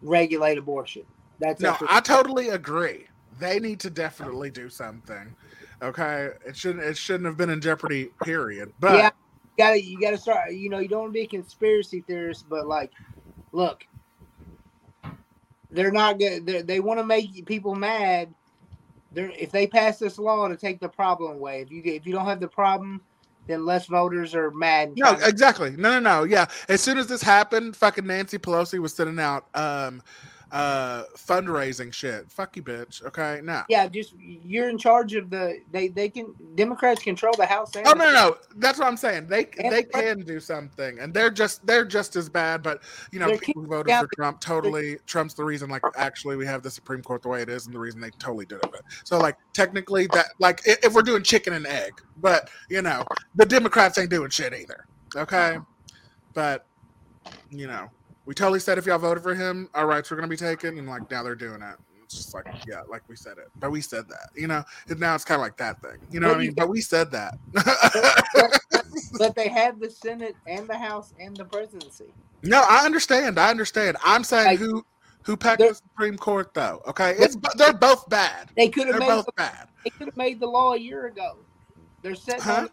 regulate 0.02 0.58
abortion. 0.58 1.04
That's 1.40 1.62
No, 1.62 1.78
I 1.88 2.00
totally 2.02 2.50
agree. 2.50 3.08
They 3.40 3.60
need 3.60 3.80
to 3.82 3.90
definitely 3.90 4.52
do 4.52 4.70
something. 4.70 5.36
Okay, 5.82 6.30
it 6.46 6.58
shouldn't. 6.58 6.84
It 6.84 6.98
shouldn't 6.98 7.26
have 7.26 7.38
been 7.38 7.50
in 7.50 7.62
jeopardy. 7.62 8.10
Period. 8.24 8.74
But 8.80 8.96
Yeah. 8.96 9.12
you 9.58 9.66
gotta 9.66 9.84
you 9.84 10.00
gotta 10.00 10.18
start. 10.18 10.52
You 10.54 10.70
know, 10.70 10.80
you 10.80 10.88
don't 10.90 11.02
want 11.02 11.10
to 11.14 11.20
be 11.20 11.22
a 11.22 11.28
conspiracy 11.28 12.02
theorist, 12.02 12.48
but 12.50 12.68
like, 12.68 12.92
look, 13.52 13.86
they're 15.72 15.92
not 15.92 16.20
good. 16.20 16.46
They 16.46 16.62
they 16.62 16.80
want 16.80 17.00
to 17.00 17.06
make 17.06 17.46
people 17.46 17.76
mad. 17.76 18.34
They're 19.12 19.32
if 19.32 19.52
they 19.52 19.68
pass 19.68 20.00
this 20.00 20.20
law 20.20 20.48
to 20.48 20.58
take 20.58 20.80
the 20.80 20.90
problem 20.90 21.34
away. 21.34 21.62
If 21.62 21.72
you 21.72 21.82
if 21.86 22.06
you 22.06 22.14
don't 22.14 22.26
have 22.26 22.40
the 22.42 22.48
problem, 22.48 23.02
then 23.50 23.66
less 23.66 23.88
voters 23.88 24.36
are 24.36 24.52
mad. 24.52 24.94
no, 24.96 25.14
exactly. 25.24 25.72
No, 25.72 26.00
no, 26.00 26.00
no. 26.00 26.24
Yeah. 26.24 26.46
As 26.68 26.82
soon 26.82 26.98
as 26.98 27.08
this 27.08 27.22
happened, 27.22 27.76
fucking 27.76 28.06
Nancy 28.06 28.38
Pelosi 28.38 28.80
was 28.80 28.94
sending 28.94 29.20
out 29.20 29.48
um, 29.56 30.02
uh, 30.52 31.04
fundraising 31.16 31.94
shit. 31.94 32.32
Fuck 32.32 32.56
you, 32.56 32.64
bitch. 32.64 33.04
Okay. 33.04 33.42
No. 33.44 33.64
yeah, 33.70 33.88
just 33.88 34.14
you're 34.20 34.70
in 34.70 34.78
charge 34.78 35.14
of 35.16 35.30
the. 35.30 35.60
They 35.72 35.90
they 35.90 36.10
can 36.10 36.34
Democrats 36.56 37.04
control 37.04 37.34
the 37.38 37.46
House. 37.46 37.72
Oh 37.76 37.84
the 37.84 37.94
no, 37.94 38.12
no, 38.12 38.38
that's 38.58 38.80
what 38.80 38.88
I'm 38.88 38.98
saying. 38.98 39.28
They 39.28 39.48
And 39.60 39.74
they 39.74 39.84
the 39.84 39.90
can 39.90 40.20
do 40.22 40.40
something, 40.40 41.00
and 41.00 41.14
they're 41.14 41.30
just 41.30 41.66
they're 41.66 41.86
just 41.86 42.16
as 42.16 42.30
bad. 42.30 42.64
But 42.64 42.82
you 43.12 43.20
know, 43.20 43.38
people 43.38 43.64
who 43.64 43.68
voted 43.68 43.94
for 43.94 44.08
Trump 44.16 44.40
totally 44.40 44.98
Trump's 45.06 45.34
the 45.34 45.44
reason. 45.44 45.70
Like, 45.70 45.84
actually, 45.96 46.36
we 46.36 46.46
have 46.46 46.64
the 46.64 46.72
Supreme 46.72 47.02
Court 47.02 47.22
the 47.22 47.30
way 47.30 47.42
it 47.42 47.50
is, 47.50 47.66
and 47.66 47.76
the 47.76 47.80
reason 47.80 48.02
they 48.02 48.12
totally 48.12 48.46
did 48.46 48.60
it. 48.64 48.82
So, 49.04 49.18
like, 49.18 49.38
technically, 49.54 50.08
that 50.08 50.28
like 50.40 50.62
if 50.66 50.94
we're 50.94 51.02
doing 51.02 51.24
chicken 51.24 51.54
and 51.54 51.68
egg, 51.68 51.94
but 52.18 52.50
you 52.70 52.82
know, 52.82 53.04
the 53.36 53.46
Democrats 53.46 53.98
ain't 53.98 54.10
doing 54.10 54.30
shit 54.30 54.54
either. 54.54 54.86
Okay, 55.16 55.58
but 56.34 56.66
you 57.52 57.68
know, 57.68 57.90
we 58.26 58.34
totally 58.34 58.60
said 58.60 58.78
if 58.78 58.86
y'all 58.86 58.98
voted 59.00 59.24
for 59.24 59.34
him, 59.36 59.70
our 59.74 59.88
rights 59.88 60.10
were 60.10 60.16
gonna 60.18 60.28
be 60.28 60.38
taken, 60.38 60.78
and 60.78 60.88
like 60.88 61.10
now 61.10 61.24
they're 61.24 61.36
doing 61.36 61.62
it. 61.62 61.76
It's 62.04 62.16
just 62.16 62.34
like, 62.34 62.46
yeah, 62.68 62.82
like 62.90 63.04
we 63.08 63.16
said 63.16 63.38
it, 63.38 63.50
but 63.60 63.70
we 63.72 63.82
said 63.82 64.08
that, 64.10 64.30
you 64.36 64.48
know. 64.48 64.64
And 64.90 65.00
now 65.00 65.14
it's 65.16 65.24
kind 65.24 65.40
of 65.40 65.44
like 65.44 65.58
that 65.58 65.82
thing, 65.82 65.98
you 66.12 66.20
know 66.20 66.28
what 66.28 66.38
I 66.38 66.38
But 66.38 66.44
mean? 66.44 66.54
But 66.56 66.70
we 66.70 66.82
said 66.82 67.12
that. 67.12 67.38
But 69.18 69.36
they 69.36 69.50
had 69.50 69.80
the 69.80 69.90
Senate 69.90 70.36
and 70.48 70.68
the 70.68 70.78
House 70.78 71.14
and 71.20 71.36
the 71.36 71.44
presidency. 71.46 72.06
No, 72.44 72.64
I 72.68 72.86
understand. 72.86 73.38
I 73.38 73.50
understand. 73.50 73.98
I'm 74.04 74.24
saying 74.24 74.48
Like, 74.48 74.60
who 74.60 74.84
who 75.24 75.36
packed 75.36 75.60
the 75.60 75.74
Supreme 75.74 76.18
Court 76.18 76.54
though. 76.54 76.82
Okay, 76.88 77.16
it's 77.20 77.38
they're 77.58 77.74
both 77.74 78.08
bad. 78.10 78.50
They 78.56 78.70
could 78.70 78.88
have 78.88 79.00
made 79.00 79.08
both 79.08 79.26
the, 79.26 79.34
bad. 79.36 79.68
they 79.84 79.90
could 79.92 80.08
have 80.08 80.18
made 80.18 80.40
the 80.40 80.48
law 80.48 80.74
a 80.74 80.80
year 80.80 81.08
ago. 81.08 81.38
They're 82.02 82.16
sitting 82.16 82.42
Huh? 82.44 82.54
on 82.54 82.70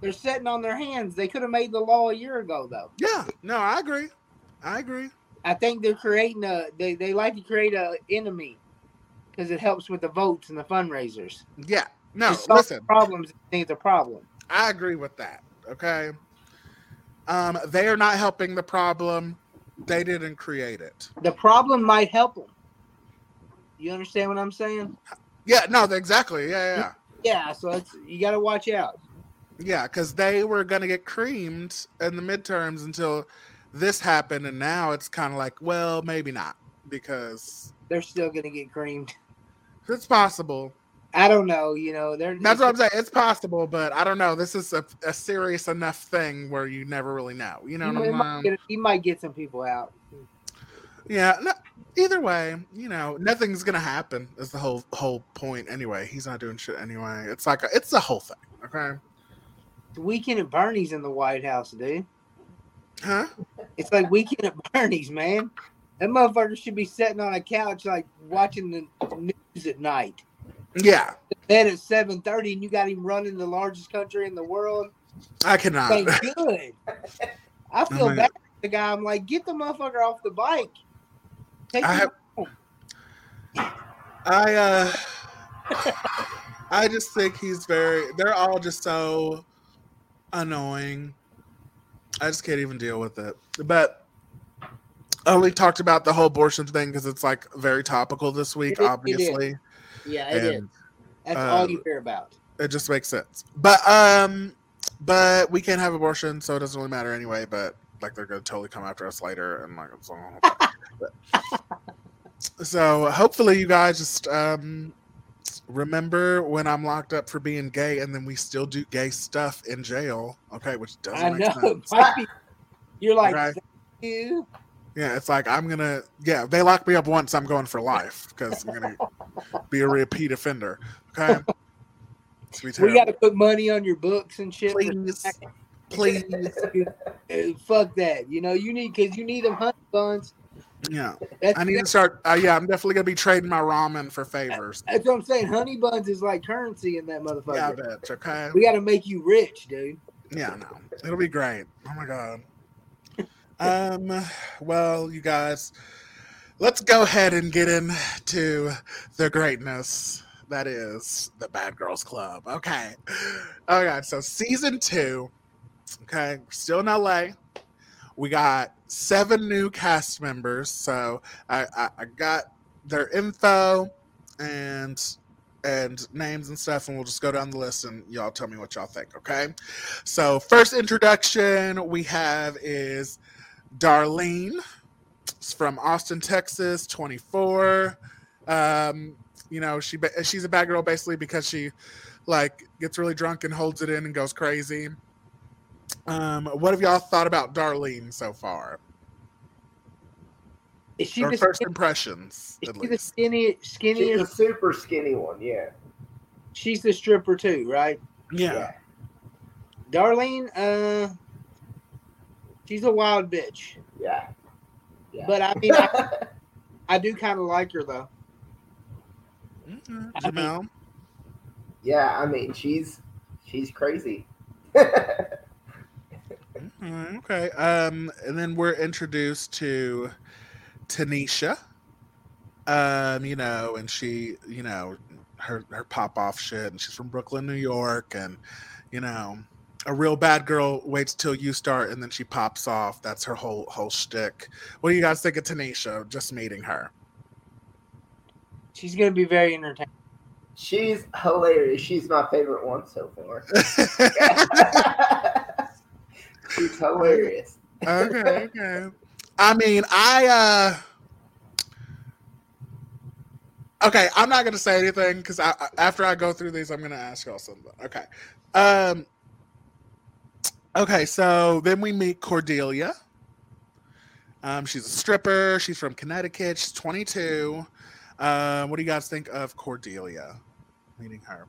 they're 0.00 0.12
sitting 0.12 0.46
on 0.46 0.62
their 0.62 0.76
hands. 0.76 1.16
They 1.16 1.26
could 1.26 1.42
have 1.42 1.50
made 1.50 1.72
the 1.72 1.80
law 1.80 2.10
a 2.10 2.14
year 2.14 2.38
ago 2.38 2.68
though. 2.70 2.92
Yeah. 2.98 3.24
No, 3.42 3.56
I 3.56 3.80
agree. 3.80 4.08
I 4.62 4.80
agree. 4.80 5.10
I 5.44 5.54
think 5.54 5.82
they're 5.82 5.94
creating 5.94 6.44
a 6.44 6.66
they, 6.78 6.94
they 6.94 7.12
like 7.12 7.36
to 7.36 7.42
create 7.42 7.74
a 7.74 7.96
enemy 8.10 8.58
because 9.30 9.50
it 9.50 9.60
helps 9.60 9.88
with 9.88 10.00
the 10.00 10.08
votes 10.08 10.48
and 10.48 10.58
the 10.58 10.64
fundraisers. 10.64 11.42
Yeah. 11.56 11.86
No, 12.14 12.36
listen. 12.48 12.84
problems 12.86 13.32
it's 13.52 13.70
a 13.70 13.76
problem. 13.76 14.22
I 14.50 14.70
agree 14.70 14.96
with 14.96 15.16
that. 15.18 15.42
Okay. 15.70 16.10
Um, 17.28 17.58
they 17.68 17.86
are 17.88 17.96
not 17.96 18.16
helping 18.16 18.54
the 18.54 18.62
problem. 18.62 19.38
They 19.86 20.02
didn't 20.02 20.36
create 20.36 20.80
it. 20.80 21.08
The 21.22 21.32
problem 21.32 21.82
might 21.82 22.10
help 22.10 22.34
them. 22.34 22.46
You 23.78 23.92
understand 23.92 24.30
what 24.30 24.38
I'm 24.38 24.50
saying? 24.50 24.96
Yeah, 25.44 25.66
no, 25.70 25.84
exactly. 25.84 26.50
Yeah, 26.50 26.76
yeah. 26.76 26.92
Yeah, 27.22 27.52
so 27.52 27.70
it's, 27.70 27.90
you 28.06 28.20
got 28.20 28.32
to 28.32 28.40
watch 28.40 28.68
out. 28.68 28.98
Yeah, 29.58 29.84
because 29.84 30.14
they 30.14 30.44
were 30.44 30.64
going 30.64 30.82
to 30.82 30.88
get 30.88 31.04
creamed 31.04 31.86
in 32.00 32.16
the 32.16 32.22
midterms 32.22 32.84
until 32.84 33.26
this 33.78 34.00
happened. 34.00 34.46
And 34.46 34.58
now 34.58 34.92
it's 34.92 35.08
kind 35.08 35.32
of 35.32 35.38
like, 35.38 35.60
well, 35.60 36.02
maybe 36.02 36.32
not 36.32 36.56
because 36.88 37.72
They're 37.88 38.02
still 38.02 38.30
to 38.30 38.50
get 38.50 38.72
creamed. 38.72 39.14
it's 39.88 40.06
possible. 40.06 40.72
I 41.14 41.26
don't 41.26 41.46
know. 41.46 41.74
You 41.74 41.92
know, 41.92 42.16
they're 42.16 42.38
That's 42.38 42.60
what 42.60 42.68
I'm 42.68 42.76
saying. 42.76 42.90
It's 42.94 43.10
possible, 43.10 43.66
but 43.66 43.92
I 43.92 44.04
don't 44.04 44.18
know. 44.18 44.34
This 44.34 44.54
is 44.54 44.72
a, 44.72 44.84
a 45.06 45.12
serious 45.12 45.68
enough 45.68 46.02
thing 46.04 46.50
where 46.50 46.66
you 46.66 46.84
never 46.84 47.14
really 47.14 47.34
know. 47.34 47.60
You 47.66 47.78
know 47.78 47.90
he, 47.90 47.96
what 47.96 48.08
I'm 48.08 48.16
might 48.16 48.42
get, 48.42 48.60
he 48.68 48.76
might 48.76 49.02
get 49.02 49.20
some 49.20 49.32
people 49.32 49.62
out. 49.62 49.92
Yeah. 51.08 51.36
No, 51.40 51.52
either 51.96 52.20
way, 52.20 52.56
you 52.74 52.90
know, 52.90 53.16
nothing's 53.18 53.62
gonna 53.62 53.78
happen. 53.78 54.28
Is 54.36 54.50
the 54.50 54.58
whole 54.58 54.84
whole 54.92 55.20
point 55.32 55.70
anyway? 55.70 56.06
He's 56.06 56.26
not 56.26 56.40
doing 56.40 56.58
shit 56.58 56.78
anyway. 56.78 57.24
It's 57.28 57.46
like 57.46 57.62
a, 57.62 57.68
it's 57.74 57.90
the 57.90 58.00
whole 58.00 58.20
thing. 58.20 58.36
Okay. 58.64 58.98
The 59.94 60.00
weekend 60.02 60.40
at 60.40 60.50
Bernie's 60.50 60.92
in 60.92 61.02
the 61.02 61.10
White 61.10 61.44
House, 61.44 61.70
dude. 61.70 62.04
Huh? 63.02 63.26
It's 63.76 63.92
like 63.92 64.10
weekend 64.10 64.44
at 64.44 64.72
Bernie's, 64.72 65.10
man. 65.10 65.50
That 66.00 66.08
motherfucker 66.10 66.56
should 66.56 66.74
be 66.74 66.84
sitting 66.84 67.20
on 67.20 67.34
a 67.34 67.40
couch 67.40 67.84
like 67.84 68.06
watching 68.28 68.70
the 68.70 69.16
news 69.16 69.66
at 69.66 69.80
night. 69.80 70.22
Yeah. 70.76 71.14
Then 71.48 71.66
at 71.66 71.78
seven 71.78 72.20
thirty, 72.22 72.52
and 72.52 72.62
you 72.62 72.68
got 72.68 72.88
him 72.88 73.04
running 73.04 73.36
the 73.36 73.46
largest 73.46 73.90
country 73.92 74.26
in 74.26 74.34
the 74.34 74.42
world. 74.44 74.88
I 75.44 75.56
cannot. 75.56 75.90
Ain't 75.90 76.08
good. 76.36 76.72
I 77.72 77.84
feel 77.86 78.08
Oh 78.10 78.14
bad 78.14 78.30
for 78.32 78.60
the 78.62 78.68
guy. 78.68 78.92
I'm 78.92 79.02
like, 79.02 79.26
get 79.26 79.44
the 79.44 79.52
motherfucker 79.52 80.02
off 80.04 80.22
the 80.22 80.30
bike. 80.30 80.70
Take 81.72 81.84
I 81.84 81.94
have- 81.94 82.10
home. 82.36 82.48
I 84.24 84.54
uh 84.54 84.92
I 86.70 86.86
just 86.88 87.12
think 87.14 87.38
he's 87.38 87.64
very 87.66 88.04
they're 88.16 88.34
all 88.34 88.58
just 88.58 88.82
so 88.82 89.44
annoying. 90.32 91.14
I 92.20 92.26
just 92.26 92.44
can't 92.44 92.58
even 92.60 92.78
deal 92.78 92.98
with 93.00 93.18
it. 93.18 93.36
But 93.64 94.06
I 95.26 95.32
only 95.34 95.50
talked 95.52 95.80
about 95.80 96.04
the 96.04 96.12
whole 96.12 96.26
abortion 96.26 96.66
thing 96.66 96.88
because 96.90 97.06
it's 97.06 97.22
like 97.22 97.46
very 97.54 97.84
topical 97.84 98.32
this 98.32 98.56
week, 98.56 98.72
It 98.72 98.80
is- 98.80 98.80
it 98.80 98.82
is. 98.84 98.88
obviously. 98.90 99.58
Yeah, 100.06 100.30
it 100.34 100.44
is. 100.44 100.54
And 100.60 100.68
That's 101.24 101.38
uh, 101.38 101.56
all 101.56 101.70
you 101.70 101.78
care 101.80 101.98
about. 101.98 102.32
it 102.58 102.68
just 102.68 102.88
makes 102.88 103.08
sense. 103.08 103.44
But 103.56 103.86
um 103.88 104.54
but 105.00 105.50
we 105.50 105.60
can't 105.60 105.80
have 105.80 105.94
abortion, 105.94 106.40
so 106.40 106.56
it 106.56 106.60
doesn't 106.60 106.78
really 106.78 106.90
matter 106.90 107.12
anyway, 107.12 107.44
but 107.48 107.76
like 108.00 108.14
they're 108.14 108.26
gonna 108.26 108.40
totally 108.40 108.68
come 108.68 108.84
after 108.84 109.06
us 109.06 109.20
later 109.22 109.64
and 109.64 109.76
like 109.76 109.90
so, 110.00 110.16
so 112.64 113.10
hopefully 113.10 113.58
you 113.58 113.66
guys 113.66 113.98
just 113.98 114.26
um 114.28 114.92
remember 115.68 116.42
when 116.42 116.66
I'm 116.66 116.84
locked 116.84 117.12
up 117.12 117.28
for 117.28 117.38
being 117.38 117.68
gay 117.70 118.00
and 118.00 118.14
then 118.14 118.24
we 118.24 118.34
still 118.34 118.66
do 118.66 118.84
gay 118.86 119.10
stuff 119.10 119.62
in 119.66 119.82
jail. 119.82 120.38
Okay, 120.52 120.76
which 120.76 121.00
doesn't 121.02 121.24
I 121.24 121.30
make 121.30 121.56
know. 121.62 121.80
Be- 122.16 122.26
You're 123.00 123.14
like, 123.14 123.34
Okay. 123.34 123.60
You. 124.00 124.46
Yeah, 124.94 125.14
it's 125.14 125.28
like 125.28 125.46
I'm 125.46 125.68
gonna 125.68 126.02
yeah, 126.24 126.46
they 126.46 126.62
lock 126.62 126.86
me 126.86 126.94
up 126.96 127.06
once, 127.06 127.34
I'm 127.34 127.46
going 127.46 127.66
for 127.66 127.80
life 127.80 128.26
because 128.30 128.64
I'm 128.64 128.74
gonna 128.74 128.96
be 129.70 129.80
a 129.80 129.88
repeat 129.88 130.32
offender. 130.32 130.80
Okay. 131.16 131.40
It's 132.48 132.60
gonna 132.60 132.72
be 132.72 132.92
We 132.92 132.98
gotta 132.98 133.12
put 133.12 133.34
money 133.36 133.70
on 133.70 133.84
your 133.84 133.96
books 133.96 134.38
and 134.40 134.52
shit. 134.52 134.72
please, 134.72 135.24
please. 135.90 136.24
Fuck 137.60 137.94
that. 137.96 138.28
You 138.28 138.40
know, 138.40 138.54
you 138.54 138.72
need 138.72 138.94
because 138.94 139.16
you 139.16 139.24
need 139.24 139.44
them 139.44 139.54
honey 139.54 139.72
buns. 139.92 140.34
Yeah. 140.90 141.14
That's, 141.42 141.58
I 141.58 141.64
need 141.64 141.78
to 141.78 141.86
start. 141.86 142.20
Uh, 142.24 142.38
yeah, 142.40 142.56
I'm 142.56 142.66
definitely 142.66 142.94
gonna 142.94 143.04
be 143.04 143.14
trading 143.14 143.48
my 143.48 143.60
ramen 143.60 144.10
for 144.10 144.24
favors. 144.24 144.82
that's 144.86 145.06
what 145.06 145.14
I'm 145.14 145.22
saying. 145.22 145.48
Honey 145.48 145.76
buns 145.76 146.08
is 146.08 146.22
like 146.22 146.44
currency 146.44 146.98
in 146.98 147.06
that 147.06 147.22
motherfucker. 147.22 147.56
Yeah, 147.56 147.72
bitch. 147.72 148.10
Okay. 148.10 148.50
we 148.54 148.62
got 148.62 148.72
to 148.72 148.80
make 148.80 149.06
you 149.06 149.22
rich, 149.24 149.66
dude. 149.68 149.98
Yeah, 150.30 150.56
no, 150.56 150.66
it'll 151.04 151.16
be 151.16 151.28
great. 151.28 151.64
Oh 151.88 151.94
my 151.94 152.06
god. 152.06 152.42
Um. 153.60 154.24
Well, 154.60 155.10
you 155.10 155.20
guys, 155.20 155.72
let's 156.60 156.80
go 156.80 157.02
ahead 157.02 157.34
and 157.34 157.50
get 157.50 157.68
into 157.68 158.70
the 159.16 159.30
greatness 159.30 160.22
that 160.48 160.66
is 160.66 161.30
the 161.38 161.48
Bad 161.48 161.76
Girls 161.76 162.04
Club. 162.04 162.42
Okay. 162.46 162.94
Oh 163.68 163.84
god. 163.84 164.04
So 164.04 164.20
season 164.20 164.78
two. 164.78 165.30
Okay, 166.02 166.38
we're 166.38 166.50
still 166.50 166.80
in 166.80 166.86
LA. 166.86 167.28
We 168.16 168.28
got 168.28 168.74
seven 168.88 169.48
new 169.48 169.70
cast 169.70 170.20
members. 170.20 170.70
So 170.70 171.22
I, 171.48 171.66
I, 171.76 171.88
I 171.98 172.04
got 172.04 172.44
their 172.84 173.08
info 173.10 173.88
and 174.40 175.00
and 175.64 176.12
names 176.14 176.48
and 176.48 176.58
stuff, 176.58 176.88
and 176.88 176.96
we'll 176.96 177.04
just 177.04 177.20
go 177.20 177.32
down 177.32 177.50
the 177.50 177.58
list 177.58 177.84
and 177.84 178.04
y'all 178.08 178.30
tell 178.30 178.46
me 178.46 178.56
what 178.56 178.74
y'all 178.74 178.86
think, 178.86 179.16
okay? 179.16 179.48
So 180.04 180.38
first 180.38 180.72
introduction 180.72 181.88
we 181.88 182.04
have 182.04 182.56
is 182.62 183.18
Darlene. 183.78 184.58
It's 185.36 185.52
from 185.52 185.78
Austin, 185.80 186.20
Texas, 186.20 186.86
24. 186.86 187.98
Um, 188.46 189.16
you 189.50 189.60
know, 189.60 189.80
she 189.80 189.98
she's 190.22 190.44
a 190.44 190.48
bad 190.48 190.68
girl 190.68 190.82
basically 190.82 191.16
because 191.16 191.48
she 191.48 191.70
like 192.26 192.64
gets 192.80 192.98
really 192.98 193.14
drunk 193.14 193.44
and 193.44 193.52
holds 193.52 193.82
it 193.82 193.90
in 193.90 194.04
and 194.04 194.14
goes 194.14 194.32
crazy. 194.32 194.88
Um, 196.06 196.46
what 196.46 196.72
have 196.72 196.80
y'all 196.80 196.98
thought 196.98 197.26
about 197.26 197.54
Darlene 197.54 198.12
so 198.12 198.32
far? 198.32 198.78
Is 200.98 201.08
she 201.08 201.22
Or 201.24 201.30
the 201.30 201.36
first 201.36 201.56
skin- 201.58 201.68
impressions, 201.68 202.58
is 202.62 202.68
at 202.70 202.74
she 202.74 202.80
the 202.82 202.88
least. 202.88 203.06
skinny 203.08 203.58
She's 203.62 203.78
skinniest? 203.78 204.20
a 204.22 204.26
super 204.26 204.72
skinny 204.72 205.14
one, 205.14 205.40
yeah. 205.40 205.70
She's 206.52 206.82
the 206.82 206.92
stripper 206.92 207.36
too, 207.36 207.68
right? 207.70 208.00
Yeah. 208.32 208.72
Darlene, 209.92 210.48
uh, 210.56 211.12
she's 212.66 212.82
a 212.84 212.90
wild 212.90 213.30
bitch. 213.30 213.76
Yeah. 214.00 214.28
Yeah. 215.12 215.24
But 215.26 215.40
I 215.42 215.54
mean, 215.60 215.72
I, 215.72 216.08
I 216.88 216.98
do 216.98 217.14
kind 217.14 217.38
of 217.38 217.44
like 217.46 217.72
her 217.72 217.84
though. 217.84 218.08
Mhm. 219.68 220.10
I 220.24 220.30
mean- 220.30 220.34
Jamel. 220.34 220.68
yeah, 221.82 222.18
I 222.18 222.26
mean 222.26 222.52
she's 222.52 223.00
she's 223.44 223.70
crazy. 223.70 224.26
Mhm, 226.82 227.18
Okay. 227.18 227.50
Um, 227.52 228.10
and 228.26 228.38
then 228.38 228.54
we're 228.54 228.74
introduced 228.74 229.52
to 229.54 230.10
Tanisha. 230.88 231.58
Um, 232.66 233.24
you 233.24 233.36
know, 233.36 233.76
and 233.76 233.88
she, 233.90 234.36
you 234.46 234.62
know, 234.62 234.96
her 235.38 235.64
her 235.70 235.84
pop 235.84 236.18
off 236.18 236.38
shit, 236.38 236.70
and 236.70 236.80
she's 236.80 236.94
from 236.94 237.08
Brooklyn, 237.08 237.46
New 237.46 237.54
York, 237.54 238.14
and 238.14 238.36
you 238.92 239.00
know, 239.00 239.38
a 239.86 239.94
real 239.94 240.16
bad 240.16 240.46
girl 240.46 240.82
waits 240.84 241.14
till 241.14 241.34
you 241.34 241.52
start, 241.52 241.90
and 241.90 242.02
then 242.02 242.10
she 242.10 242.24
pops 242.24 242.68
off. 242.68 243.00
That's 243.02 243.24
her 243.24 243.34
whole 243.34 243.66
whole 243.70 243.90
shtick. 243.90 244.48
What 244.80 244.90
do 244.90 244.96
you 244.96 245.02
guys 245.02 245.22
think 245.22 245.36
of 245.38 245.44
Tanisha? 245.44 246.06
Just 246.08 246.32
meeting 246.32 246.62
her. 246.62 246.90
She's 248.74 248.94
gonna 248.94 249.10
be 249.12 249.24
very 249.24 249.54
entertaining. 249.54 249.90
she's 250.54 251.06
hilarious. 251.22 251.80
She's 251.80 252.08
my 252.08 252.26
favorite 252.30 252.66
one 252.66 252.86
so 252.86 253.10
far. 253.16 253.44
she's 256.58 256.78
hilarious. 256.78 257.58
okay, 257.86 258.48
okay. 258.54 258.86
I 259.38 259.54
mean, 259.54 259.84
I 259.90 260.26
uh 260.26 260.76
Okay, 263.86 264.08
I'm 264.16 264.28
not 264.28 264.44
gonna 264.44 264.58
say 264.58 264.78
anything 264.80 265.18
because 265.18 265.38
I, 265.38 265.50
I- 265.60 265.68
after 265.78 266.04
I 266.04 266.14
go 266.16 266.32
through 266.32 266.50
these, 266.50 266.70
I'm 266.70 266.82
gonna 266.82 266.96
ask 266.96 267.26
y'all 267.26 267.38
something. 267.38 267.70
Okay. 267.84 268.04
Um 268.54 269.06
Okay, 270.76 271.06
so 271.06 271.60
then 271.60 271.80
we 271.80 271.92
meet 271.92 272.20
Cordelia. 272.20 272.94
Um, 274.44 274.64
she's 274.66 274.86
a 274.86 274.88
stripper, 274.88 275.58
she's 275.60 275.78
from 275.78 275.94
Connecticut, 275.94 276.58
she's 276.58 276.72
22. 276.72 277.66
Um, 278.20 278.70
what 278.70 278.76
do 278.76 278.82
you 278.82 278.86
guys 278.86 279.08
think 279.08 279.28
of 279.28 279.56
Cordelia? 279.56 280.36
Meeting 280.98 281.20
her. 281.26 281.48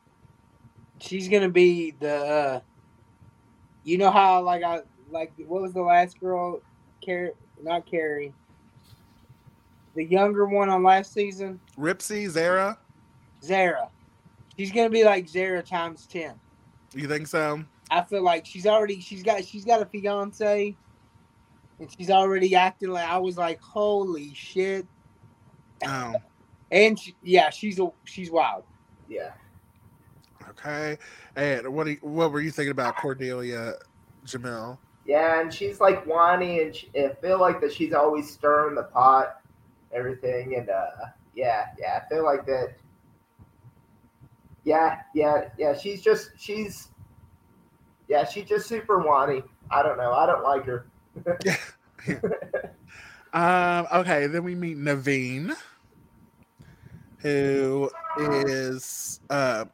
She's 0.99 1.27
gonna 1.27 1.49
be 1.49 1.91
the. 1.99 2.15
Uh, 2.15 2.59
you 3.83 3.97
know 3.97 4.11
how 4.11 4.41
like 4.41 4.63
I 4.63 4.81
like 5.11 5.31
what 5.47 5.61
was 5.61 5.73
the 5.73 5.81
last 5.81 6.19
girl? 6.19 6.61
Kerry, 7.01 7.31
not 7.63 7.85
Kerry. 7.85 8.33
The 9.95 10.05
younger 10.05 10.45
one 10.45 10.69
on 10.69 10.83
last 10.83 11.13
season, 11.13 11.59
Ripsy, 11.77 12.27
Zara, 12.29 12.77
Zara. 13.43 13.89
She's 14.57 14.71
gonna 14.71 14.89
be 14.89 15.03
like 15.03 15.27
Zara 15.27 15.63
times 15.63 16.05
ten. 16.05 16.35
you 16.93 17.07
think 17.07 17.27
so? 17.27 17.63
I 17.91 18.01
feel 18.03 18.23
like 18.23 18.45
she's 18.45 18.67
already 18.67 18.99
she's 18.99 19.23
got 19.23 19.43
she's 19.43 19.65
got 19.65 19.81
a 19.81 19.85
fiance, 19.85 20.75
and 21.79 21.91
she's 21.97 22.09
already 22.09 22.55
acting 22.55 22.89
like 22.89 23.07
I 23.07 23.17
was 23.17 23.37
like 23.37 23.59
holy 23.61 24.33
shit. 24.33 24.85
Oh, 25.85 26.13
And 26.71 26.99
she, 26.99 27.15
yeah, 27.23 27.49
she's 27.49 27.79
a 27.79 27.89
she's 28.03 28.29
wild. 28.29 28.63
Yeah. 29.07 29.31
okay. 30.49 30.97
And 31.35 31.67
what 31.73 31.85
do 31.85 31.91
you, 31.91 31.97
what 32.01 32.31
were 32.31 32.41
you 32.41 32.51
thinking 32.51 32.71
about 32.71 32.95
Cordelia, 32.97 33.73
Jamil? 34.25 34.77
Yeah, 35.09 35.41
and 35.41 35.51
she's 35.51 35.81
like 35.81 36.05
whiny, 36.05 36.61
and 36.61 36.75
she, 36.75 36.87
I 36.95 37.15
feel 37.19 37.39
like 37.39 37.59
that 37.61 37.73
she's 37.73 37.93
always 37.93 38.29
stirring 38.29 38.75
the 38.75 38.83
pot. 38.83 39.41
everything, 39.91 40.53
and 40.55 40.69
uh, 40.69 41.07
yeah, 41.35 41.65
yeah, 41.79 41.99
I 41.99 42.07
feel 42.07 42.23
like 42.23 42.45
that. 42.45 42.75
Yeah, 44.65 44.99
yeah, 45.15 45.49
yeah. 45.57 45.75
She's 45.75 46.03
just 46.03 46.29
she's 46.37 46.89
yeah, 48.07 48.23
she's 48.23 48.45
just 48.45 48.67
super 48.67 48.99
whiny. 48.99 49.41
I 49.71 49.81
don't 49.81 49.97
know. 49.97 50.13
I 50.13 50.27
don't 50.27 50.43
like 50.43 50.65
her. 50.65 50.85
Um, 53.31 53.85
okay, 53.93 54.25
then 54.25 54.43
we 54.43 54.55
meet 54.55 54.75
Neveen, 54.75 55.55
who 57.19 57.91
is 58.17 59.19
uh 59.29 59.65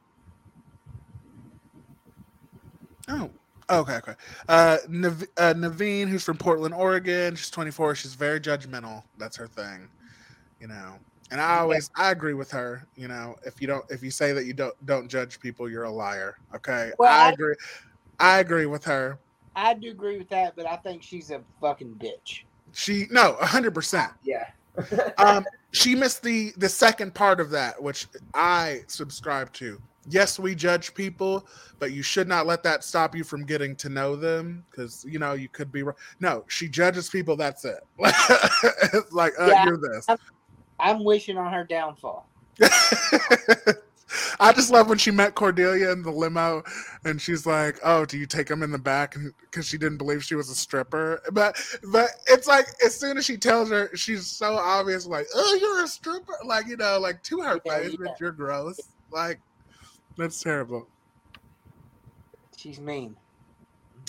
oh 3.07 3.29
okay 3.69 3.95
okay 3.97 4.13
uh, 4.49 4.77
Nav- 4.87 5.23
uh 5.37 5.53
Neveen, 5.55 6.07
who's 6.07 6.23
from 6.23 6.37
Portland, 6.37 6.73
Oregon. 6.73 7.35
She's 7.35 7.49
24. 7.49 7.95
She's 7.95 8.13
very 8.15 8.39
judgmental. 8.39 9.03
That's 9.17 9.35
her 9.37 9.47
thing, 9.47 9.87
you 10.59 10.67
know. 10.67 10.95
And 11.31 11.41
I 11.41 11.57
always 11.57 11.89
I 11.95 12.11
agree 12.11 12.35
with 12.35 12.51
her. 12.51 12.85
You 12.95 13.07
know, 13.07 13.35
if 13.45 13.59
you 13.59 13.67
don't 13.67 13.83
if 13.89 14.03
you 14.03 14.11
say 14.11 14.31
that 14.33 14.45
you 14.45 14.53
don't 14.53 14.75
don't 14.85 15.07
judge 15.07 15.39
people, 15.39 15.69
you're 15.69 15.85
a 15.85 15.91
liar. 15.91 16.37
Okay, 16.53 16.91
Well, 16.99 17.11
I 17.11 17.27
I- 17.27 17.31
agree. 17.31 17.55
I 18.19 18.39
agree 18.39 18.65
with 18.67 18.83
her. 18.85 19.17
I 19.57 19.73
do 19.73 19.89
agree 19.89 20.17
with 20.17 20.29
that, 20.29 20.55
but 20.55 20.65
I 20.67 20.75
think 20.77 21.01
she's 21.01 21.31
a 21.31 21.41
fucking 21.61 21.95
bitch. 21.95 22.43
She 22.73 23.07
no, 23.09 23.35
hundred 23.39 23.73
percent. 23.73 24.11
Yeah. 24.23 24.49
um, 25.17 25.45
she 25.71 25.95
missed 25.95 26.21
the 26.21 26.51
the 26.57 26.67
second 26.69 27.13
part 27.13 27.39
of 27.39 27.49
that, 27.51 27.81
which 27.81 28.07
I 28.33 28.83
subscribe 28.87 29.51
to. 29.53 29.81
Yes, 30.07 30.37
we 30.37 30.53
judge 30.55 30.93
people, 30.93 31.47
but 31.79 31.91
you 31.91 32.03
should 32.03 32.27
not 32.27 32.45
let 32.45 32.61
that 32.63 32.83
stop 32.83 33.15
you 33.15 33.23
from 33.23 33.45
getting 33.45 33.75
to 33.77 33.89
know 33.89 34.15
them 34.15 34.63
because 34.69 35.05
you 35.07 35.17
know 35.19 35.33
you 35.33 35.49
could 35.49 35.71
be 35.71 35.83
wrong. 35.83 35.95
No, 36.19 36.43
she 36.47 36.67
judges 36.69 37.09
people. 37.09 37.35
That's 37.35 37.65
it. 37.65 37.79
like 39.11 39.33
uh, 39.39 39.47
Yeah. 39.47 39.65
you're 39.65 39.77
this. 39.77 40.07
I'm 40.79 41.03
wishing 41.03 41.37
on 41.37 41.51
her 41.51 41.63
downfall. 41.63 42.27
I 44.39 44.53
just 44.53 44.71
love 44.71 44.87
when 44.87 44.97
she 44.97 45.11
met 45.11 45.35
Cordelia 45.35 45.91
in 45.91 46.01
the 46.03 46.11
limo, 46.11 46.63
and 47.05 47.19
she's 47.19 47.45
like, 47.45 47.79
"Oh, 47.83 48.05
do 48.05 48.17
you 48.17 48.25
take 48.25 48.49
him 48.49 48.61
in 48.63 48.71
the 48.71 48.77
back?" 48.77 49.15
Because 49.41 49.65
she 49.65 49.77
didn't 49.77 49.97
believe 49.97 50.23
she 50.23 50.35
was 50.35 50.49
a 50.49 50.55
stripper. 50.55 51.21
But 51.31 51.57
but 51.91 52.09
it's 52.27 52.47
like 52.47 52.67
as 52.85 52.97
soon 52.97 53.17
as 53.17 53.25
she 53.25 53.37
tells 53.37 53.69
her, 53.71 53.89
she's 53.95 54.27
so 54.27 54.55
obvious, 54.55 55.05
like, 55.05 55.25
"Oh, 55.33 55.57
you're 55.59 55.83
a 55.83 55.87
stripper," 55.87 56.35
like 56.45 56.67
you 56.67 56.77
know, 56.77 56.99
like 56.99 57.23
to 57.23 57.41
her 57.41 57.59
Yeah, 57.65 57.79
face, 57.79 57.95
yeah. 57.99 58.07
"Bitch, 58.07 58.19
you're 58.19 58.31
gross." 58.31 58.79
Like 59.11 59.39
that's 60.17 60.41
terrible. 60.41 60.87
She's 62.55 62.79
mean. 62.79 63.15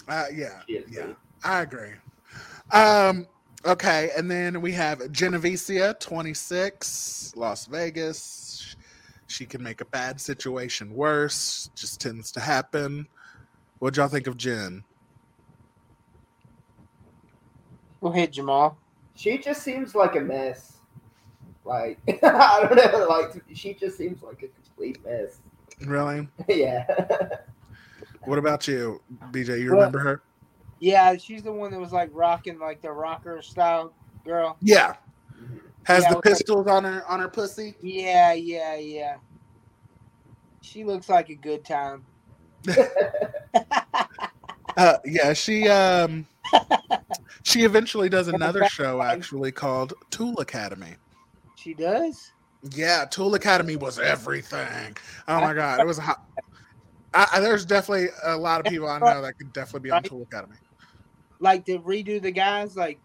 Uh, 0.08 0.26
yeah, 0.32 0.60
She 0.66 0.82
yeah, 0.90 1.06
mean. 1.06 1.16
I 1.44 1.62
agree. 1.62 1.92
Um, 2.72 3.26
okay, 3.64 4.10
and 4.16 4.30
then 4.30 4.60
we 4.60 4.72
have 4.72 4.98
Jennavecia, 4.98 5.98
26, 5.98 7.32
Las 7.36 7.66
Vegas. 7.66 8.76
She 9.26 9.44
can 9.44 9.62
make 9.62 9.80
a 9.80 9.86
bad 9.86 10.20
situation 10.20 10.94
worse. 10.94 11.70
Just 11.74 12.00
tends 12.00 12.30
to 12.32 12.40
happen. 12.40 13.06
What'd 13.78 13.96
y'all 13.96 14.08
think 14.08 14.26
of 14.26 14.36
Jen? 14.36 14.84
Go 18.00 18.08
ahead, 18.08 18.32
Jamal. 18.32 18.78
She 19.14 19.38
just 19.38 19.62
seems 19.62 19.94
like 19.94 20.14
a 20.16 20.20
mess. 20.20 20.76
Like 21.64 21.98
I 22.22 22.68
don't 22.68 22.92
know. 22.92 23.06
Like 23.08 23.42
she 23.52 23.74
just 23.74 23.96
seems 23.96 24.22
like 24.22 24.42
a 24.42 24.48
complete 24.48 25.04
mess. 25.04 25.38
Really? 25.84 26.28
yeah. 26.48 26.86
What 28.24 28.38
about 28.38 28.66
you, 28.66 29.00
BJ? 29.30 29.60
You 29.60 29.70
Well- 29.70 29.78
remember 29.78 29.98
her? 30.00 30.22
Yeah, 30.78 31.16
she's 31.16 31.42
the 31.42 31.52
one 31.52 31.70
that 31.70 31.80
was 31.80 31.92
like 31.92 32.10
rocking 32.12 32.58
like 32.58 32.82
the 32.82 32.90
rocker 32.90 33.40
style 33.40 33.94
girl. 34.26 34.58
Yeah. 34.60 34.96
Has 35.84 36.02
Yeah, 36.04 36.14
the 36.14 36.20
pistols 36.20 36.66
on 36.66 36.84
her 36.84 37.02
on 37.06 37.20
her 37.20 37.28
pussy? 37.28 37.74
Yeah, 37.80 38.34
yeah, 38.34 38.74
yeah. 38.76 39.16
She 40.60 40.84
looks 40.84 41.08
like 41.08 41.30
a 41.30 41.34
good 41.34 41.64
time. 41.64 42.04
Uh, 44.76 44.98
yeah, 45.06 45.32
she 45.32 45.66
um 45.68 46.26
she 47.44 47.62
eventually 47.62 48.10
does 48.10 48.28
another 48.34 48.68
show 48.68 49.00
actually 49.00 49.50
called 49.50 49.94
Tool 50.10 50.38
Academy. 50.38 50.96
She 51.56 51.72
does. 51.72 52.32
Yeah, 52.62 53.04
Tool 53.04 53.34
Academy 53.34 53.76
was 53.76 53.98
everything. 53.98 54.96
Oh 55.28 55.40
my 55.40 55.54
god, 55.54 55.80
it 55.80 55.86
was 55.86 55.98
hot. 55.98 56.22
I, 57.14 57.26
I, 57.34 57.40
there's 57.40 57.64
definitely 57.64 58.08
a 58.24 58.36
lot 58.36 58.60
of 58.60 58.66
people 58.66 58.88
I 58.88 58.98
know 58.98 59.22
that 59.22 59.38
could 59.38 59.52
definitely 59.52 59.88
be 59.88 59.90
on 59.90 60.02
Tool 60.02 60.22
Academy. 60.22 60.56
Like 61.38 61.64
to 61.66 61.78
redo 61.78 62.20
the 62.20 62.30
guys, 62.30 62.76
like 62.76 62.98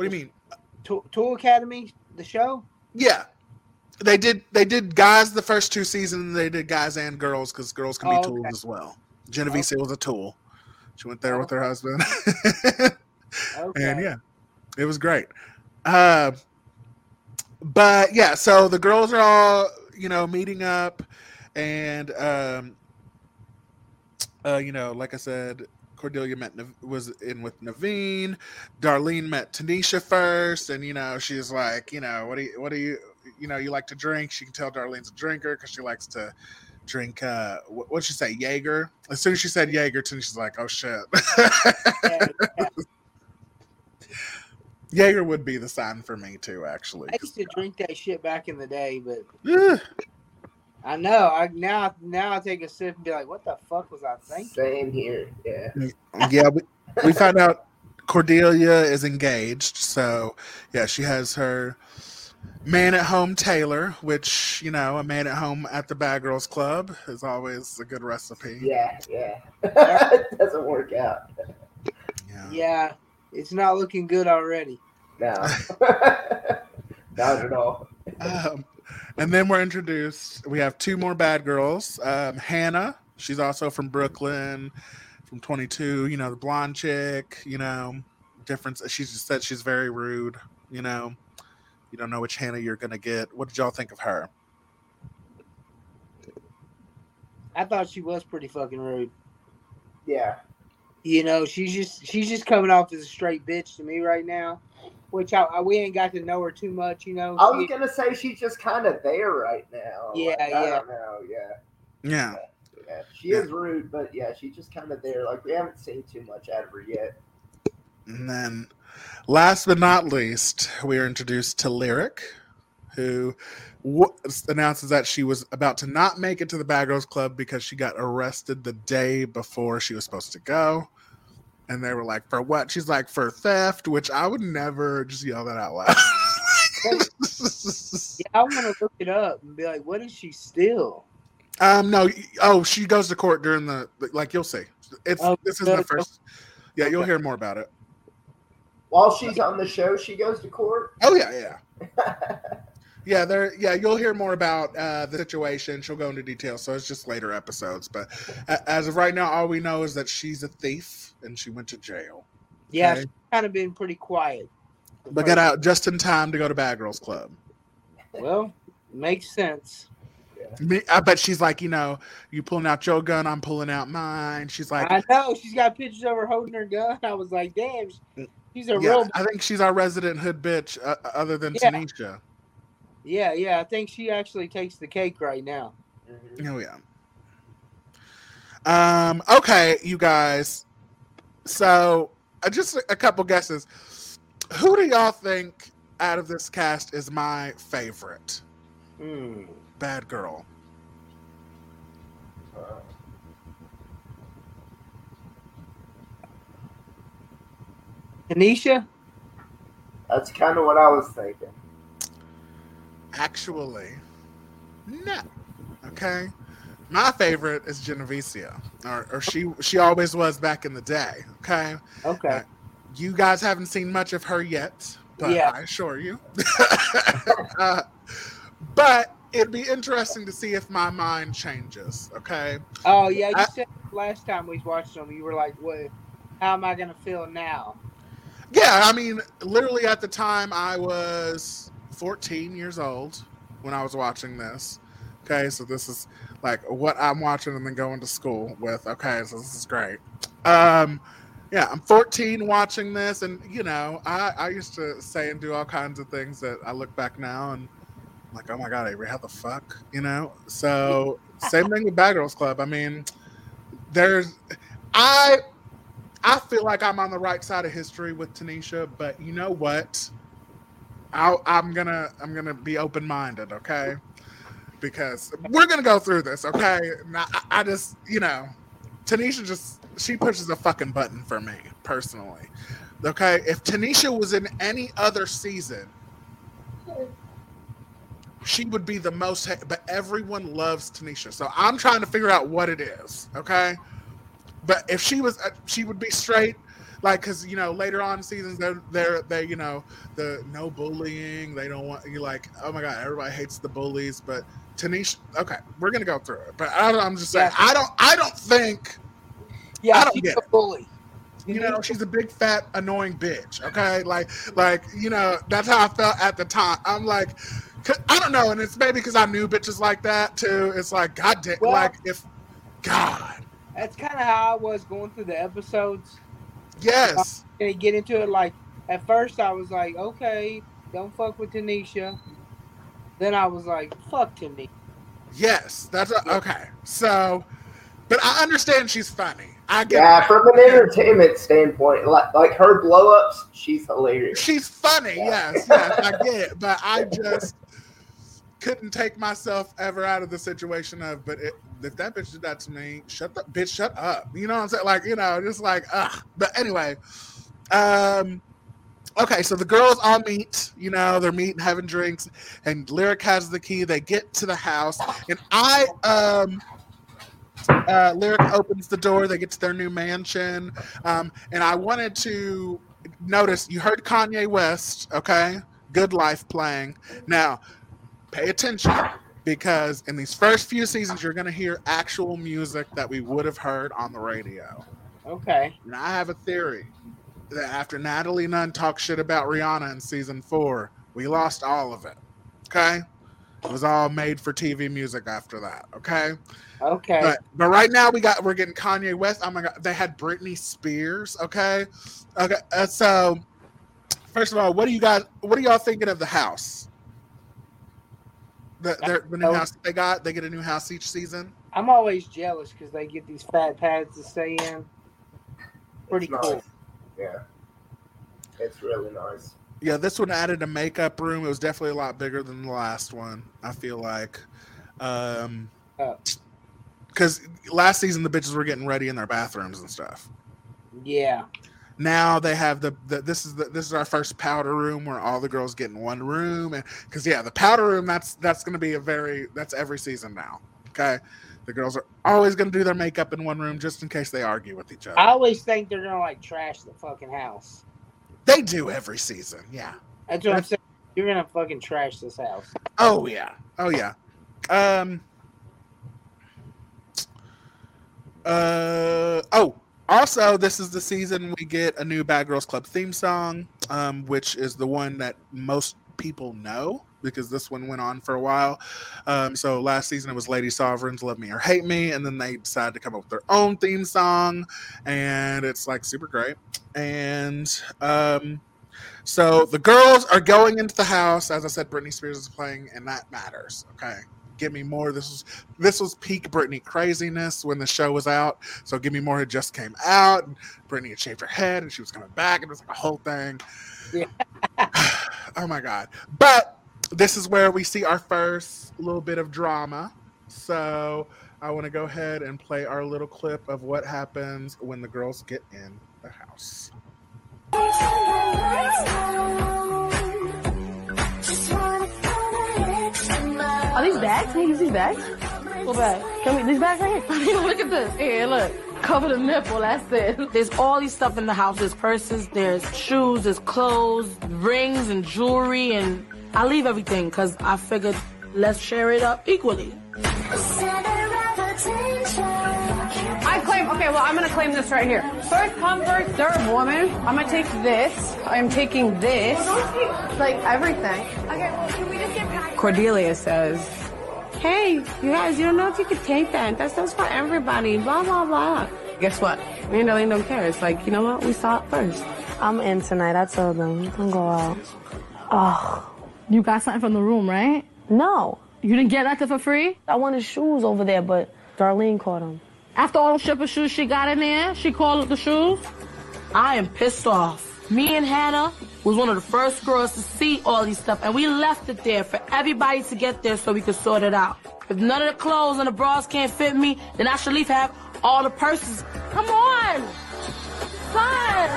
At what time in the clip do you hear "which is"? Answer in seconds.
464.26-464.74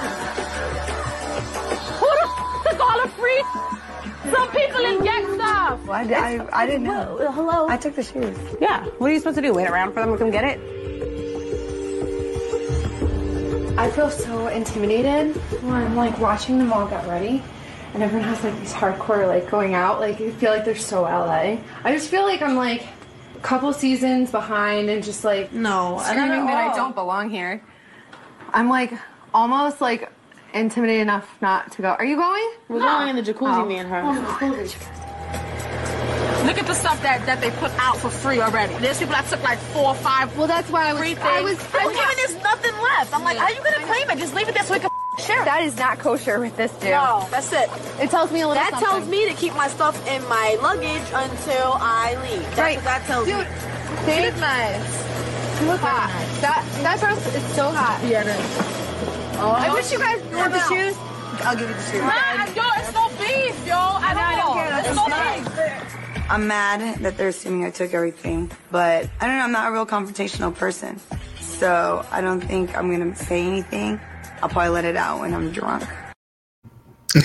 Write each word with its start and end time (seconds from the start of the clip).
Who 2.00 2.08
the 2.08 2.28
f- 2.28 2.64
took 2.70 2.80
all 2.80 3.02
the 3.02 3.10
free? 3.10 3.44
Some 4.32 4.50
people 4.52 4.80
didn't 4.80 5.04
get 5.04 5.24
stuff. 5.36 5.90
I, 5.90 6.04
I, 6.14 6.62
I 6.64 6.66
didn't 6.66 6.84
know. 6.84 7.18
Well, 7.20 7.32
hello. 7.32 7.68
I 7.70 7.78
took 7.78 7.96
the 7.96 8.04
shoes. 8.04 8.38
Yeah. 8.60 8.86
What 8.98 9.10
are 9.10 9.14
you 9.14 9.20
supposed 9.20 9.36
to 9.36 9.42
do? 9.42 9.54
Wait 9.54 9.68
around 9.70 9.94
for 9.94 10.00
them 10.02 10.12
to 10.12 10.18
come 10.18 10.32
get 10.32 10.44
it? 10.44 10.83
I 13.84 13.92
feel 13.92 14.10
so 14.10 14.48
intimidated 14.48 15.36
when 15.62 15.74
I'm 15.74 15.94
like 15.98 16.18
watching 16.18 16.58
them 16.58 16.72
all 16.72 16.88
get 16.88 17.06
ready 17.06 17.44
and 17.94 18.02
everyone 18.02 18.26
has 18.30 18.42
like 18.42 18.58
these 18.62 18.72
hardcore 18.72 19.28
like 19.28 19.52
going 19.52 19.74
out. 19.74 20.00
Like 20.00 20.22
I 20.22 20.32
feel 20.32 20.52
like 20.52 20.64
they're 20.64 20.74
so 20.78 21.02
LA. 21.02 21.58
I 21.84 21.92
just 21.94 22.08
feel 22.10 22.22
like 22.24 22.42
I'm 22.42 22.56
like 22.56 22.88
a 23.36 23.40
couple 23.42 23.74
seasons 23.74 24.32
behind 24.32 24.90
and 24.90 25.04
just 25.04 25.26
like 25.26 25.52
no, 25.52 26.00
screaming 26.02 26.46
that 26.46 26.72
I 26.72 26.74
don't 26.74 26.96
belong 26.96 27.30
here. 27.30 27.62
I'm 28.54 28.70
like 28.70 28.94
almost 29.34 29.82
like 29.82 30.10
intimidated 30.54 31.02
enough 31.02 31.38
not 31.42 31.74
to 31.74 31.82
go. 31.82 31.90
Are 31.90 32.06
you 32.06 32.16
going? 32.16 32.52
We're 32.70 32.80
going 32.80 33.10
in 33.10 33.18
the 33.18 33.34
jacuzzi, 33.34 33.64
Oh. 33.64 33.66
me 33.66 33.80
and 33.80 33.90
her. 33.90 35.03
Look 36.46 36.58
at 36.58 36.68
the 36.68 36.74
stuff 36.74 37.02
that, 37.04 37.26
that 37.26 37.40
they 37.42 37.52
put 37.52 37.72
out 37.80 37.98
for 37.98 38.10
free 38.10 38.42
already. 38.42 38.74
There's 38.76 39.00
people 39.00 39.14
that 39.14 39.28
took 39.28 39.42
like 39.44 39.60
four 39.72 39.90
or 39.90 39.96
five 39.96 40.36
Well, 40.38 40.48
that's 40.48 40.70
why 40.70 40.90
I 40.90 40.94
was. 40.94 41.02
free 41.02 41.16
I 41.22 41.42
was. 41.42 41.58
I'm 41.74 41.94
giving 41.94 42.18
this 42.18 42.36
nothing 42.44 42.74
left. 42.82 43.14
I'm 43.14 43.24
like, 43.24 43.38
how 43.38 43.48
you 43.50 43.64
gonna 43.64 43.86
claim 43.86 44.10
it? 44.10 44.18
Just 44.20 44.36
leave 44.36 44.48
it 44.50 44.54
there 44.56 44.64
so 44.64 44.74
we 44.74 44.80
can 44.82 44.90
share. 45.20 45.44
That 45.46 45.62
is 45.64 45.78
not 45.78 46.00
kosher 46.00 46.40
with 46.40 46.58
this 46.58 46.72
dude. 46.74 46.92
No, 46.92 47.26
that's 47.32 47.52
it. 47.54 47.70
It 48.02 48.10
tells 48.12 48.32
me 48.32 48.42
a 48.42 48.48
little. 48.48 48.62
Bit. 48.62 48.72
That 48.72 48.80
something. 48.82 48.90
tells 48.90 49.10
me 49.10 49.28
to 49.30 49.34
keep 49.36 49.54
my 49.56 49.68
stuff 49.70 49.96
in 50.08 50.22
my 50.28 50.58
luggage 50.62 51.08
until 51.14 51.78
I 51.80 52.16
leave. 52.28 52.44
That's 52.56 52.60
Right. 52.60 52.76
what 52.78 52.86
that 52.86 53.06
tells 53.08 53.26
Dude, 53.26 53.38
me. 53.40 54.06
they 54.06 54.26
look 54.28 54.38
nice. 54.40 55.62
Look 55.64 55.80
hot. 55.80 56.12
That 56.42 56.60
that 56.84 57.00
dress 57.00 57.36
is 57.36 57.44
so 57.56 57.72
hot. 57.72 58.04
Yeah, 58.04 58.22
it 58.22 58.28
is. 58.28 59.40
Oh, 59.40 59.52
I 59.56 59.72
wish 59.72 59.92
you 59.94 60.00
guys 60.00 60.20
want 60.34 60.52
the 60.52 60.60
shoes. 60.68 60.96
I'll 61.46 61.56
give 61.58 61.70
you 61.70 61.76
the 61.76 61.82
shoes. 61.88 62.02
Nah, 62.04 62.46
yo, 62.52 62.64
it's 62.78 62.94
no 62.94 63.08
beef, 63.18 63.56
yo. 63.68 63.74
At 64.04 64.16
I 64.18 64.36
don't 64.36 64.46
all. 64.46 64.54
care. 64.54 64.80
It's 64.80 64.88
It's 64.90 64.96
no 64.98 65.08
not. 65.08 65.36
beef. 65.40 65.46
I'm 66.30 66.48
mad 66.48 67.00
that 67.02 67.18
they're 67.18 67.28
assuming 67.28 67.66
I 67.66 67.70
took 67.70 67.94
everything, 67.94 68.50
but 68.72 69.10
I 69.20 69.28
don't 69.28 69.38
know, 69.38 69.44
I'm 69.44 69.52
not 69.52 69.70
a 69.70 69.72
real 69.72 69.86
confrontational 69.86 70.56
person. 70.56 71.00
So 71.40 72.06
I 72.12 72.22
don't 72.22 72.42
think 72.42 72.76
I'm 72.78 72.90
gonna 72.90 73.16
say 73.16 73.46
anything. 73.46 74.00
I'll 74.42 74.50
probably 74.50 74.70
let 74.70 74.86
it 74.86 74.96
out 74.96 75.20
when 75.20 75.34
I'm 75.34 75.52
drunk. 75.52 75.84